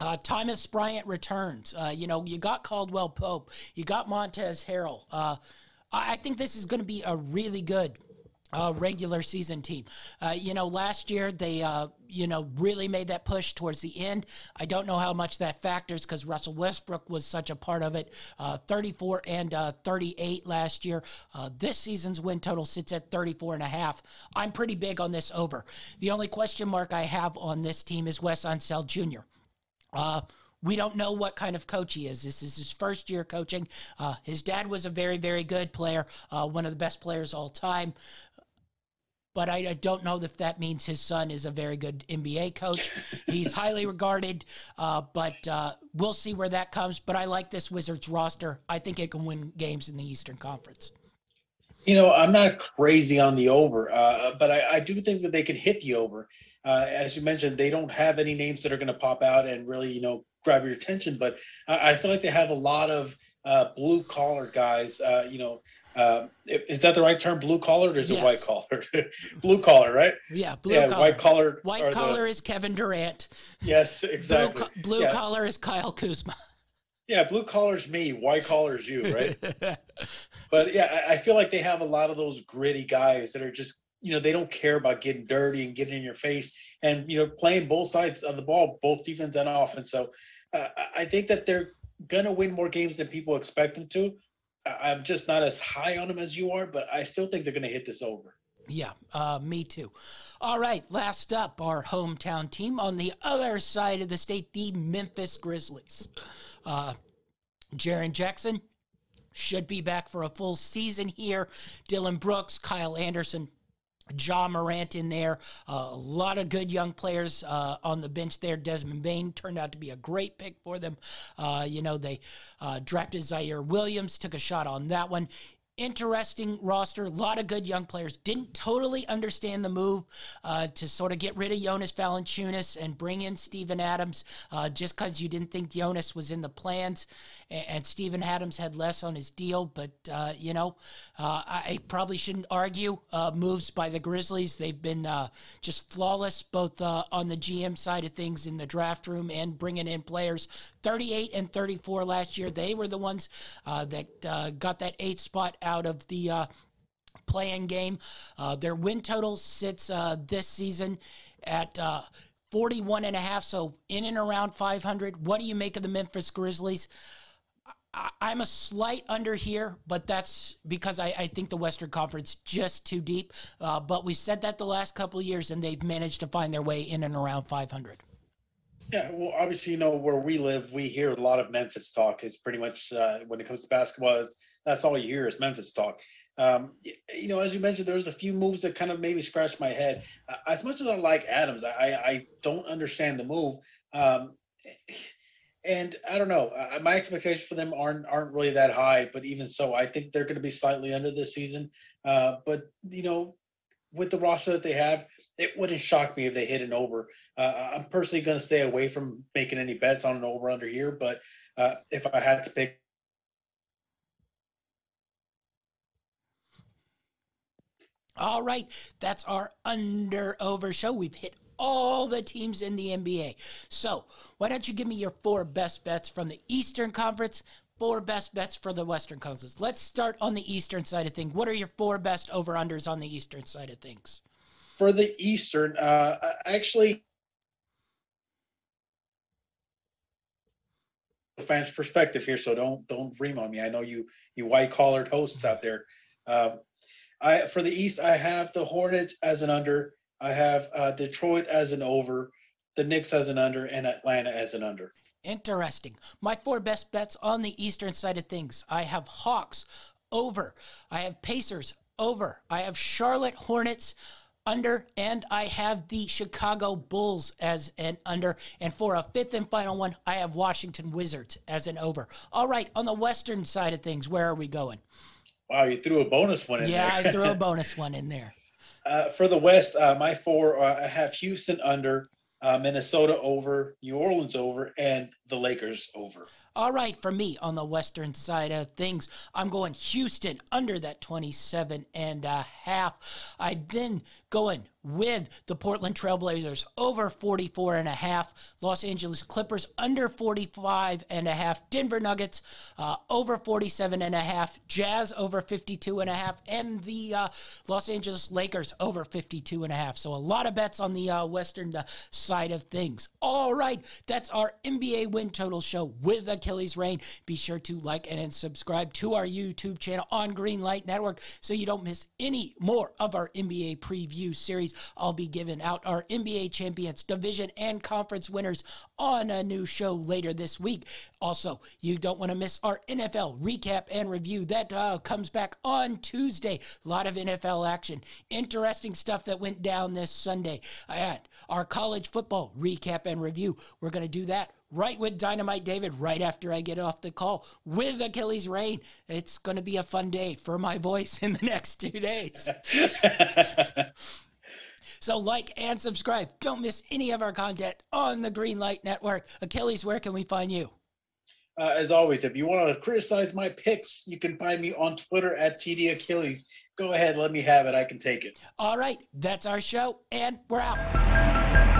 uh, 0.00 0.16
Thomas 0.22 0.66
Bryant 0.66 1.06
returns. 1.06 1.74
Uh, 1.74 1.92
you 1.94 2.06
know, 2.06 2.24
you 2.24 2.38
got 2.38 2.64
Caldwell 2.64 3.10
Pope, 3.10 3.50
you 3.74 3.84
got 3.84 4.08
Montrezl 4.08 4.64
Harrell. 4.64 5.02
Uh, 5.10 5.36
I 5.92 6.16
think 6.16 6.38
this 6.38 6.56
is 6.56 6.66
going 6.66 6.80
to 6.80 6.86
be 6.86 7.02
a 7.04 7.16
really 7.16 7.62
good 7.62 7.98
uh, 8.52 8.72
regular 8.76 9.22
season 9.22 9.62
team. 9.62 9.84
Uh, 10.20 10.34
you 10.36 10.54
know, 10.54 10.66
last 10.66 11.10
year 11.10 11.32
they, 11.32 11.62
uh, 11.62 11.88
you 12.08 12.26
know, 12.26 12.48
really 12.56 12.88
made 12.88 13.08
that 13.08 13.24
push 13.24 13.52
towards 13.52 13.80
the 13.80 13.98
end. 13.98 14.26
I 14.56 14.64
don't 14.66 14.86
know 14.86 14.96
how 14.96 15.12
much 15.12 15.38
that 15.38 15.62
factors 15.62 16.02
because 16.02 16.24
Russell 16.24 16.54
Westbrook 16.54 17.08
was 17.08 17.24
such 17.24 17.50
a 17.50 17.56
part 17.56 17.82
of 17.82 17.94
it. 17.94 18.12
Uh, 18.38 18.58
34 18.58 19.22
and 19.26 19.54
uh, 19.54 19.72
38 19.84 20.46
last 20.46 20.84
year. 20.84 21.02
Uh, 21.34 21.50
this 21.56 21.76
season's 21.76 22.20
win 22.20 22.40
total 22.40 22.64
sits 22.64 22.92
at 22.92 23.10
34 23.10 23.54
and 23.54 23.62
a 23.62 23.66
half. 23.66 24.02
I'm 24.34 24.52
pretty 24.52 24.74
big 24.74 25.00
on 25.00 25.12
this 25.12 25.30
over. 25.34 25.64
The 26.00 26.10
only 26.10 26.28
question 26.28 26.68
mark 26.68 26.92
I 26.92 27.02
have 27.02 27.36
on 27.36 27.62
this 27.62 27.82
team 27.82 28.06
is 28.06 28.20
Wes 28.20 28.44
Unseld 28.44 28.86
Jr. 28.86 29.20
We 30.62 30.76
don't 30.76 30.96
know 30.96 31.12
what 31.12 31.36
kind 31.36 31.56
of 31.56 31.66
coach 31.66 31.94
he 31.94 32.06
is. 32.06 32.22
This 32.22 32.42
is 32.42 32.56
his 32.56 32.72
first 32.72 33.08
year 33.08 33.24
coaching. 33.24 33.66
Uh, 33.98 34.14
his 34.22 34.42
dad 34.42 34.66
was 34.66 34.84
a 34.84 34.90
very, 34.90 35.16
very 35.16 35.42
good 35.42 35.72
player, 35.72 36.04
uh, 36.30 36.46
one 36.46 36.66
of 36.66 36.72
the 36.72 36.76
best 36.76 37.00
players 37.00 37.32
all 37.32 37.48
time 37.48 37.94
but 39.34 39.48
I, 39.48 39.68
I, 39.68 39.74
don't 39.74 40.04
know 40.04 40.16
if 40.16 40.36
that 40.38 40.58
means 40.58 40.84
his 40.84 41.00
son 41.00 41.30
is 41.30 41.44
a 41.44 41.50
very 41.50 41.76
good 41.76 42.04
NBA 42.08 42.54
coach. 42.54 42.90
He's 43.26 43.52
highly 43.52 43.86
regarded, 43.86 44.44
uh, 44.76 45.02
but 45.14 45.46
uh, 45.46 45.74
we'll 45.94 46.12
see 46.12 46.34
where 46.34 46.48
that 46.48 46.72
comes. 46.72 46.98
But 46.98 47.16
I 47.16 47.26
like 47.26 47.50
this 47.50 47.70
Wizards 47.70 48.08
roster. 48.08 48.60
I 48.68 48.78
think 48.78 48.98
it 48.98 49.10
can 49.10 49.24
win 49.24 49.52
games 49.56 49.88
in 49.88 49.96
the 49.96 50.04
Eastern 50.04 50.36
Conference. 50.36 50.92
You 51.84 51.94
know, 51.94 52.12
I'm 52.12 52.32
not 52.32 52.58
crazy 52.58 53.18
on 53.20 53.36
the 53.36 53.48
over, 53.48 53.90
uh, 53.90 54.32
but 54.38 54.50
I, 54.50 54.76
I, 54.76 54.80
do 54.80 55.00
think 55.00 55.22
that 55.22 55.32
they 55.32 55.42
can 55.42 55.56
hit 55.56 55.80
the 55.80 55.94
over. 55.94 56.28
Uh, 56.62 56.84
as 56.86 57.16
you 57.16 57.22
mentioned, 57.22 57.56
they 57.56 57.70
don't 57.70 57.90
have 57.90 58.18
any 58.18 58.34
names 58.34 58.62
that 58.62 58.72
are 58.72 58.76
going 58.76 58.88
to 58.88 58.94
pop 58.94 59.22
out 59.22 59.46
and 59.46 59.66
really, 59.66 59.90
you 59.90 60.02
know, 60.02 60.24
grab 60.44 60.62
your 60.64 60.72
attention. 60.72 61.16
But 61.18 61.38
I, 61.66 61.90
I 61.90 61.96
feel 61.96 62.10
like 62.10 62.20
they 62.20 62.28
have 62.28 62.50
a 62.50 62.54
lot 62.54 62.90
of 62.90 63.16
uh, 63.46 63.66
blue 63.76 64.02
collar 64.02 64.50
guys. 64.50 65.00
Uh, 65.00 65.26
you 65.30 65.38
know, 65.38 65.62
uh, 65.96 66.26
is 66.46 66.82
that 66.82 66.94
the 66.94 67.02
right 67.02 67.18
term? 67.18 67.40
Blue 67.40 67.58
collar, 67.58 67.90
or 67.90 67.98
is 67.98 68.10
yes. 68.10 68.20
it 68.20 68.24
white 68.24 68.40
collar? 68.40 68.82
blue 69.40 69.58
collar, 69.58 69.92
right? 69.92 70.14
Yeah, 70.30 70.56
blue 70.56 70.74
yeah, 70.74 70.88
collar. 70.88 71.00
White 71.00 71.18
collar. 71.18 71.60
White 71.62 71.92
collar 71.92 72.22
the... 72.22 72.28
is 72.28 72.40
Kevin 72.40 72.74
Durant. 72.74 73.28
Yes, 73.62 74.04
exactly. 74.04 74.68
Blue, 74.76 74.82
blue 74.82 75.00
yeah. 75.02 75.12
collar 75.12 75.44
is 75.44 75.58
Kyle 75.58 75.92
Kuzma. 75.92 76.36
Yeah, 77.08 77.24
blue 77.24 77.42
collar's 77.42 77.90
me, 77.90 78.12
white 78.12 78.44
collar's 78.44 78.88
you, 78.88 79.12
right? 79.12 79.36
but 80.50 80.72
yeah, 80.72 81.02
I, 81.08 81.14
I 81.14 81.16
feel 81.16 81.34
like 81.34 81.50
they 81.50 81.58
have 81.58 81.80
a 81.80 81.84
lot 81.84 82.08
of 82.08 82.16
those 82.16 82.44
gritty 82.44 82.84
guys 82.84 83.32
that 83.32 83.42
are 83.42 83.50
just, 83.50 83.82
you 84.00 84.12
know, 84.12 84.20
they 84.20 84.30
don't 84.30 84.50
care 84.50 84.76
about 84.76 85.00
getting 85.00 85.26
dirty 85.26 85.64
and 85.64 85.74
getting 85.74 85.94
in 85.94 86.02
your 86.04 86.14
face, 86.14 86.56
and 86.84 87.10
you 87.10 87.18
know, 87.18 87.26
playing 87.26 87.66
both 87.66 87.90
sides 87.90 88.22
of 88.22 88.36
the 88.36 88.42
ball, 88.42 88.78
both 88.80 89.04
defense 89.04 89.34
and 89.34 89.48
offense. 89.48 89.90
So 89.90 90.10
uh, 90.56 90.68
I 90.96 91.04
think 91.04 91.26
that 91.26 91.46
they're 91.46 91.72
gonna 92.06 92.32
win 92.32 92.52
more 92.52 92.68
games 92.68 92.98
than 92.98 93.08
people 93.08 93.34
expect 93.34 93.74
them 93.74 93.88
to. 93.88 94.14
I'm 94.66 95.04
just 95.04 95.26
not 95.26 95.42
as 95.42 95.58
high 95.58 95.96
on 95.96 96.08
them 96.08 96.18
as 96.18 96.36
you 96.36 96.52
are, 96.52 96.66
but 96.66 96.86
I 96.92 97.02
still 97.02 97.26
think 97.26 97.44
they're 97.44 97.52
going 97.52 97.62
to 97.62 97.68
hit 97.68 97.86
this 97.86 98.02
over. 98.02 98.36
Yeah, 98.68 98.92
uh, 99.12 99.40
me 99.42 99.64
too. 99.64 99.90
All 100.40 100.58
right, 100.58 100.84
last 100.90 101.32
up, 101.32 101.60
our 101.60 101.82
hometown 101.82 102.50
team 102.50 102.78
on 102.78 102.96
the 102.96 103.12
other 103.22 103.58
side 103.58 104.00
of 104.00 104.08
the 104.08 104.16
state, 104.16 104.52
the 104.52 104.70
Memphis 104.72 105.36
Grizzlies. 105.36 106.08
Uh, 106.64 106.94
Jaren 107.74 108.12
Jackson 108.12 108.60
should 109.32 109.66
be 109.66 109.80
back 109.80 110.08
for 110.08 110.22
a 110.22 110.28
full 110.28 110.56
season 110.56 111.08
here. 111.08 111.48
Dillon 111.88 112.16
Brooks, 112.16 112.58
Kyle 112.58 112.96
Anderson, 112.96 113.48
Ja 114.18 114.48
Morant 114.48 114.94
in 114.94 115.08
there. 115.08 115.38
Uh, 115.68 115.88
a 115.90 115.96
lot 115.96 116.38
of 116.38 116.48
good 116.48 116.70
young 116.70 116.92
players 116.92 117.44
uh, 117.46 117.76
on 117.82 118.00
the 118.00 118.08
bench 118.08 118.40
there. 118.40 118.56
Desmond 118.56 119.02
Bane 119.02 119.32
turned 119.32 119.58
out 119.58 119.72
to 119.72 119.78
be 119.78 119.90
a 119.90 119.96
great 119.96 120.38
pick 120.38 120.56
for 120.64 120.78
them. 120.78 120.96
Uh, 121.38 121.66
you 121.68 121.82
know, 121.82 121.98
they 121.98 122.20
uh, 122.60 122.80
drafted 122.84 123.22
Ziaire 123.22 123.64
Williams, 123.64 124.18
took 124.18 124.34
a 124.34 124.38
shot 124.38 124.66
on 124.66 124.88
that 124.88 125.10
one. 125.10 125.28
interesting 125.80 126.58
roster, 126.60 127.04
a 127.04 127.08
lot 127.08 127.38
of 127.38 127.46
good 127.46 127.66
young 127.66 127.86
players. 127.86 128.18
Didn't 128.18 128.52
totally 128.52 129.06
understand 129.08 129.64
the 129.64 129.70
move 129.70 130.04
uh, 130.44 130.66
to 130.66 130.88
sort 130.88 131.10
of 131.10 131.18
get 131.18 131.36
rid 131.36 131.52
of 131.52 131.60
Jonas 131.60 131.92
Valanciunas 131.92 132.76
and 132.78 132.96
bring 132.96 133.22
in 133.22 133.36
Steven 133.36 133.80
Adams 133.80 134.24
uh, 134.52 134.68
just 134.68 134.96
because 134.96 135.20
you 135.20 135.28
didn't 135.28 135.50
think 135.50 135.70
Jonas 135.70 136.14
was 136.14 136.30
in 136.30 136.42
the 136.42 136.50
plans 136.50 137.06
and, 137.50 137.86
Steven 137.86 138.22
Adams 138.22 138.58
had 138.58 138.74
less 138.74 139.02
on 139.02 139.14
his 139.14 139.30
deal. 139.30 139.64
But, 139.64 139.90
uh, 140.10 140.32
you 140.38 140.54
know, 140.54 140.76
uh, 141.18 141.42
I 141.46 141.78
probably 141.88 142.16
shouldn't 142.16 142.46
argue 142.50 142.98
uh, 143.12 143.32
moves 143.34 143.70
by 143.70 143.88
the 143.88 143.98
Grizzlies. 143.98 144.56
They've 144.56 144.80
been 144.80 145.06
uh, 145.06 145.28
just 145.60 145.90
flawless 145.90 146.42
both 146.42 146.80
on 146.80 147.28
the 147.28 147.36
GM 147.36 147.76
side 147.76 148.04
of 148.04 148.12
things 148.12 148.46
in 148.46 148.56
the 148.56 148.66
draft 148.66 149.06
room 149.06 149.30
and 149.30 149.58
bringing 149.58 149.88
in 149.88 150.02
players. 150.02 150.48
38 150.82 151.30
and 151.34 151.52
34 151.52 152.04
last 152.04 152.38
year. 152.38 152.50
They 152.50 152.74
were 152.74 152.88
the 152.88 152.98
ones 152.98 153.28
that 153.66 154.58
got 154.58 154.78
that 154.78 154.94
eight 154.98 155.20
spot 155.20 155.56
out 155.62 155.86
of 155.86 156.06
the 156.08 156.30
uh, 156.30 156.46
play-in 157.26 157.66
game. 157.66 157.98
Uh, 158.38 158.56
their 158.56 158.74
win 158.74 159.00
total 159.00 159.36
sits 159.36 159.90
uh, 159.90 160.16
this 160.26 160.46
season 160.46 160.98
at 161.44 161.78
uh, 161.78 162.02
41 162.50 163.04
and 163.04 163.16
a 163.16 163.20
half, 163.20 163.44
so 163.44 163.74
in 163.88 164.04
and 164.04 164.16
around 164.16 164.54
500. 164.54 165.26
What 165.26 165.40
do 165.40 165.46
you 165.46 165.54
make 165.54 165.76
of 165.76 165.82
the 165.82 165.88
Memphis 165.88 166.30
Grizzlies? 166.30 166.88
I, 167.92 168.32
am 168.32 168.40
a 168.40 168.46
slight 168.46 169.04
under 169.08 169.34
here, 169.34 169.76
but 169.86 170.06
that's 170.06 170.56
because 170.66 170.98
I, 170.98 171.14
I, 171.18 171.26
think 171.26 171.50
the 171.50 171.56
Western 171.56 171.90
Conference 171.90 172.36
just 172.36 172.86
too 172.86 173.00
deep. 173.00 173.32
Uh, 173.60 173.80
but 173.80 174.04
we 174.04 174.14
said 174.14 174.42
that 174.42 174.58
the 174.58 174.66
last 174.66 174.94
couple 174.94 175.20
years, 175.20 175.50
and 175.50 175.62
they've 175.62 175.82
managed 175.82 176.20
to 176.20 176.28
find 176.28 176.54
their 176.54 176.62
way 176.62 176.82
in 176.82 177.02
and 177.02 177.16
around 177.16 177.44
500. 177.44 177.98
Yeah, 178.92 179.10
well, 179.12 179.32
obviously, 179.36 179.72
you 179.72 179.78
know 179.78 179.90
where 179.90 180.16
we 180.16 180.38
live, 180.38 180.72
we 180.72 180.88
hear 180.88 181.10
a 181.10 181.20
lot 181.20 181.40
of 181.40 181.50
Memphis 181.50 181.90
talk. 181.92 182.24
Is 182.24 182.36
pretty 182.36 182.58
much 182.58 182.92
uh, 182.92 183.18
when 183.26 183.40
it 183.40 183.46
comes 183.46 183.62
to 183.62 183.68
basketball, 183.68 184.24
that's 184.64 184.84
all 184.84 184.98
you 184.98 185.08
hear 185.08 185.26
is 185.26 185.40
Memphis 185.40 185.72
talk. 185.72 186.00
Um, 186.38 186.72
you 186.82 187.28
know, 187.28 187.40
as 187.40 187.54
you 187.54 187.60
mentioned, 187.60 187.86
there's 187.86 188.06
a 188.06 188.12
few 188.12 188.32
moves 188.32 188.62
that 188.62 188.74
kind 188.74 188.90
of 188.90 188.98
maybe 188.98 189.20
scratch 189.20 189.60
my 189.60 189.68
head. 189.68 190.04
Uh, 190.28 190.36
as 190.46 190.64
much 190.64 190.80
as 190.80 190.86
I 190.86 190.96
like 190.96 191.24
Adams, 191.26 191.64
I, 191.64 192.00
I 192.04 192.26
don't 192.42 192.66
understand 192.66 193.20
the 193.20 193.24
move. 193.24 193.58
Um, 193.92 194.34
and 195.64 195.94
I 196.10 196.18
don't 196.18 196.28
know. 196.28 196.50
My 196.82 196.94
expectations 196.94 197.46
for 197.46 197.54
them 197.54 197.74
aren't 197.74 198.06
aren't 198.06 198.32
really 198.32 198.50
that 198.52 198.72
high, 198.72 199.10
but 199.12 199.24
even 199.24 199.48
so, 199.48 199.74
I 199.74 199.86
think 199.86 200.12
they're 200.12 200.24
going 200.24 200.36
to 200.36 200.40
be 200.40 200.50
slightly 200.50 200.94
under 200.94 201.10
this 201.10 201.34
season. 201.34 201.70
Uh, 202.04 202.36
but 202.46 202.62
you 202.88 203.02
know, 203.02 203.34
with 203.92 204.10
the 204.10 204.18
roster 204.18 204.52
that 204.52 204.62
they 204.62 204.72
have, 204.72 205.06
it 205.38 205.58
wouldn't 205.58 205.80
shock 205.80 206.16
me 206.16 206.26
if 206.26 206.34
they 206.34 206.46
hit 206.46 206.62
an 206.62 206.72
over. 206.72 207.08
Uh, 207.36 207.70
I'm 207.74 207.84
personally 207.84 208.24
going 208.24 208.38
to 208.38 208.44
stay 208.44 208.62
away 208.62 208.88
from 208.88 209.24
making 209.34 209.58
any 209.58 209.74
bets 209.74 210.04
on 210.04 210.16
an 210.16 210.24
over 210.24 210.50
under 210.50 210.66
here, 210.66 210.92
but 210.92 211.20
uh, 211.58 211.74
if 211.90 212.06
I 212.06 212.20
had 212.20 212.44
to 212.44 212.50
pick 212.50 212.80
All 218.16 218.42
right, 218.42 218.66
that's 219.00 219.24
our 219.24 219.50
under 219.64 220.36
over 220.40 220.74
show. 220.74 220.92
We've 220.92 221.14
hit 221.14 221.34
all 221.60 222.08
the 222.08 222.22
teams 222.22 222.62
in 222.62 222.74
the 222.74 222.88
NBA. 222.88 223.36
So, 223.68 224.06
why 224.38 224.48
don't 224.48 224.66
you 224.66 224.74
give 224.74 224.88
me 224.88 224.96
your 224.96 225.14
four 225.22 225.44
best 225.44 225.84
bets 225.84 226.08
from 226.08 226.28
the 226.28 226.40
Eastern 226.48 226.90
Conference, 226.90 227.42
four 227.78 228.00
best 228.00 228.34
bets 228.34 228.56
for 228.56 228.72
the 228.72 228.84
Western 228.84 229.20
Conference? 229.20 229.60
Let's 229.60 229.80
start 229.80 230.16
on 230.20 230.34
the 230.34 230.52
Eastern 230.52 230.84
side 230.84 231.06
of 231.06 231.14
things. 231.14 231.34
What 231.34 231.46
are 231.46 231.52
your 231.52 231.68
four 231.68 231.98
best 231.98 232.30
over 232.30 232.54
unders 232.54 232.90
on 232.90 232.98
the 232.98 233.14
Eastern 233.14 233.44
side 233.44 233.70
of 233.70 233.78
things? 233.78 234.22
For 234.78 234.92
the 234.92 235.14
Eastern, 235.22 235.76
uh, 235.76 236.16
actually, 236.46 237.04
fans' 241.40 241.70
perspective 241.70 242.24
here, 242.24 242.36
so 242.36 242.54
don't 242.54 242.86
don't 242.88 243.14
dream 243.14 243.38
on 243.38 243.50
me. 243.50 243.60
I 243.60 243.68
know 243.68 243.82
you 243.82 244.06
you 244.36 244.46
white 244.46 244.70
collared 244.70 245.08
hosts 245.08 245.44
out 245.44 245.60
there. 245.62 245.84
Uh, 246.26 246.56
I 247.20 247.42
for 247.42 247.62
the 247.62 247.70
East, 247.70 248.00
I 248.00 248.16
have 248.16 248.52
the 248.52 248.64
Hornets 248.64 249.16
as 249.22 249.42
an 249.42 249.50
under. 249.50 249.94
I 250.20 250.32
have 250.32 250.68
uh, 250.74 250.90
Detroit 250.92 251.46
as 251.46 251.72
an 251.72 251.82
over, 251.82 252.30
the 252.76 252.84
Knicks 252.84 253.12
as 253.12 253.28
an 253.28 253.38
under, 253.38 253.64
and 253.64 253.86
Atlanta 253.86 254.30
as 254.30 254.54
an 254.54 254.62
under. 254.62 254.92
Interesting. 255.22 255.96
My 256.20 256.34
four 256.34 256.60
best 256.60 256.92
bets 256.92 257.16
on 257.22 257.42
the 257.42 257.62
Eastern 257.62 257.94
side 257.94 258.18
of 258.18 258.26
things. 258.26 258.64
I 258.68 258.82
have 258.82 259.06
Hawks 259.06 259.64
over. 260.10 260.54
I 260.90 261.00
have 261.00 261.22
Pacers 261.22 261.74
over. 261.98 262.40
I 262.48 262.60
have 262.60 262.78
Charlotte 262.78 263.34
Hornets 263.34 263.94
under, 264.46 264.86
and 264.96 265.24
I 265.30 265.44
have 265.44 265.88
the 265.88 266.06
Chicago 266.06 266.74
Bulls 266.74 267.34
as 267.38 267.72
an 267.76 267.98
under. 268.06 268.36
And 268.60 268.72
for 268.72 268.94
a 268.94 269.02
fifth 269.02 269.34
and 269.34 269.48
final 269.48 269.76
one, 269.76 269.96
I 270.06 270.14
have 270.14 270.34
Washington 270.34 270.90
Wizards 270.90 271.38
as 271.46 271.66
an 271.66 271.78
over. 271.78 272.08
All 272.32 272.48
right, 272.48 272.70
on 272.74 272.86
the 272.86 272.94
Western 272.94 273.44
side 273.44 273.74
of 273.74 273.82
things, 273.82 274.08
where 274.08 274.28
are 274.28 274.34
we 274.34 274.48
going? 274.48 274.78
Wow, 275.50 275.64
you 275.64 275.76
threw 275.76 276.00
a 276.00 276.04
bonus 276.04 276.48
one 276.48 276.62
in 276.62 276.70
yeah, 276.70 276.88
there. 276.88 277.02
Yeah, 277.02 277.08
I 277.08 277.12
threw 277.12 277.24
a 277.24 277.34
bonus 277.46 277.76
one 277.76 277.94
in 277.94 278.08
there. 278.08 278.34
Uh, 278.86 279.10
for 279.10 279.28
the 279.28 279.38
West, 279.38 279.76
uh, 279.76 279.94
my 279.98 280.14
four, 280.14 280.60
uh, 280.60 280.84
I 280.84 280.86
have 280.86 281.14
Houston 281.14 281.60
under, 281.62 282.08
uh, 282.42 282.58
Minnesota 282.58 283.18
over, 283.20 283.76
New 283.82 283.96
Orleans 283.96 284.34
over, 284.34 284.72
and 284.78 285.10
the 285.28 285.36
Lakers 285.36 285.90
over. 285.94 286.26
All 286.56 286.72
right, 286.72 286.96
for 286.96 287.12
me 287.12 287.38
on 287.40 287.54
the 287.54 287.64
western 287.64 288.14
side 288.14 288.50
of 288.50 288.72
things, 288.72 289.08
I'm 289.34 289.50
going 289.50 289.74
Houston 289.74 290.40
under 290.50 290.78
that 290.78 291.00
27 291.00 291.86
and 291.94 292.24
a 292.24 292.46
half. 292.64 293.34
I 293.38 293.58
then 293.70 294.02
going 294.30 294.64
with 294.82 295.28
the 295.46 295.56
Portland 295.56 295.94
Trailblazers 295.94 296.64
over 296.76 297.10
44 297.10 297.76
and 297.76 297.88
a 297.88 297.92
half, 297.92 298.32
Los 298.60 298.84
Angeles 298.84 299.22
Clippers 299.22 299.66
under 299.78 300.08
45 300.08 301.04
and 301.10 301.26
a 301.26 301.32
half, 301.32 301.68
Denver 301.70 302.00
Nuggets 302.00 302.42
uh, 302.78 302.96
over 303.08 303.36
47 303.36 304.02
and 304.02 304.14
a 304.14 304.20
half, 304.20 304.58
Jazz 304.68 305.12
over 305.16 305.40
52 305.40 306.00
and 306.00 306.10
a 306.10 306.14
half, 306.14 306.42
and 306.46 306.82
the 306.84 307.14
uh, 307.14 307.28
Los 307.68 307.88
Angeles 307.88 308.30
Lakers 308.30 308.72
over 308.80 309.04
52 309.04 309.64
and 309.64 309.72
a 309.72 309.76
half. 309.76 309.96
So 309.96 310.12
a 310.12 310.16
lot 310.16 310.46
of 310.46 310.54
bets 310.54 310.80
on 310.80 310.92
the 310.92 311.10
uh, 311.10 311.26
western 311.26 311.74
uh, 311.74 311.84
side 312.10 312.52
of 312.52 312.64
things. 312.64 313.08
All 313.20 313.54
right, 313.54 313.84
that's 314.06 314.30
our 314.30 314.54
NBA 314.64 315.10
win 315.10 315.30
total 315.30 315.60
show 315.60 315.94
with 316.02 316.28
Achilles 316.28 316.76
Reign. 316.76 317.00
Be 317.26 317.36
sure 317.36 317.58
to 317.60 317.78
like 317.80 318.10
and 318.10 318.32
subscribe 318.32 318.92
to 318.94 319.14
our 319.14 319.26
YouTube 319.26 319.78
channel 319.78 320.06
on 320.10 320.34
Greenlight 320.34 320.86
Network 320.86 321.20
so 321.40 321.54
you 321.54 321.66
don't 321.66 321.84
miss 321.84 322.06
any 322.18 322.54
more 322.60 322.92
of 322.98 323.14
our 323.14 323.30
NBA 323.34 323.78
preview 323.78 324.10
review 324.10 324.32
I'll 324.96 325.12
be 325.12 325.26
giving 325.26 325.62
out 325.62 325.82
our 325.86 326.04
NBA 326.10 326.52
champions, 326.52 327.02
division, 327.02 327.50
and 327.56 327.82
conference 327.82 328.30
winners 328.30 328.64
on 328.98 329.30
a 329.30 329.42
new 329.42 329.66
show 329.66 329.92
later 329.94 330.32
this 330.32 330.58
week. 330.60 330.84
Also, 331.20 331.60
you 331.80 331.98
don't 331.98 332.18
want 332.18 332.30
to 332.30 332.36
miss 332.36 332.58
our 332.62 332.80
NFL 332.88 333.40
recap 333.40 333.86
and 333.90 334.10
review 334.10 334.44
that 334.46 334.72
uh, 334.72 334.98
comes 334.98 335.30
back 335.30 335.56
on 335.64 335.98
Tuesday. 335.98 336.60
A 336.84 336.88
lot 336.88 337.06
of 337.06 337.14
NFL 337.14 337.68
action, 337.68 338.02
interesting 338.28 338.94
stuff 338.94 339.24
that 339.24 339.40
went 339.40 339.62
down 339.62 339.94
this 339.94 340.10
Sunday. 340.10 340.60
And 340.88 341.20
our 341.48 341.64
college 341.64 342.10
football 342.10 342.52
recap 342.58 343.06
and 343.06 343.20
review. 343.20 343.56
We're 343.80 343.90
going 343.90 344.04
to 344.04 344.10
do 344.10 344.26
that 344.26 344.52
right 344.70 344.98
with 344.98 345.18
Dynamite 345.18 345.64
David 345.64 345.94
right 345.94 346.22
after 346.22 346.52
I 346.52 346.60
get 346.60 346.78
off 346.78 347.00
the 347.00 347.10
call 347.10 347.46
with 347.64 348.00
Achilles 348.00 348.48
Reign. 348.48 348.80
It's 349.08 349.38
going 349.38 349.56
to 349.56 349.62
be 349.62 349.76
a 349.76 349.82
fun 349.82 350.10
day 350.10 350.34
for 350.34 350.58
my 350.58 350.78
voice 350.78 351.18
in 351.18 351.32
the 351.34 351.46
next 351.46 351.76
two 351.76 351.90
days. 351.90 352.48
so, 355.00 355.16
like 355.16 355.52
and 355.56 355.80
subscribe. 355.80 356.30
Don't 356.40 356.60
miss 356.60 356.82
any 356.90 357.10
of 357.10 357.22
our 357.22 357.32
content 357.32 357.76
on 357.92 358.20
the 358.20 358.30
Greenlight 358.30 358.84
Network. 358.84 359.26
Achilles, 359.40 359.84
where 359.84 359.98
can 359.98 360.12
we 360.12 360.24
find 360.24 360.52
you? 360.52 360.70
Uh, 361.58 361.74
as 361.76 361.90
always, 361.90 362.24
if 362.24 362.36
you 362.36 362.46
want 362.46 362.68
to 362.68 362.80
criticize 362.80 363.34
my 363.34 363.48
picks, 363.48 364.04
you 364.06 364.18
can 364.18 364.36
find 364.36 364.60
me 364.60 364.72
on 364.74 364.96
Twitter 364.96 365.36
at 365.36 365.60
TD 365.60 365.92
Achilles. 365.92 366.48
Go 366.76 366.92
ahead, 366.92 367.16
let 367.16 367.32
me 367.32 367.42
have 367.42 367.66
it. 367.66 367.74
I 367.74 367.84
can 367.84 367.98
take 367.98 368.24
it. 368.24 368.38
All 368.58 368.78
right, 368.78 368.98
that's 369.14 369.46
our 369.46 369.60
show, 369.60 370.00
and 370.10 370.38
we're 370.48 370.60
out. 370.60 371.79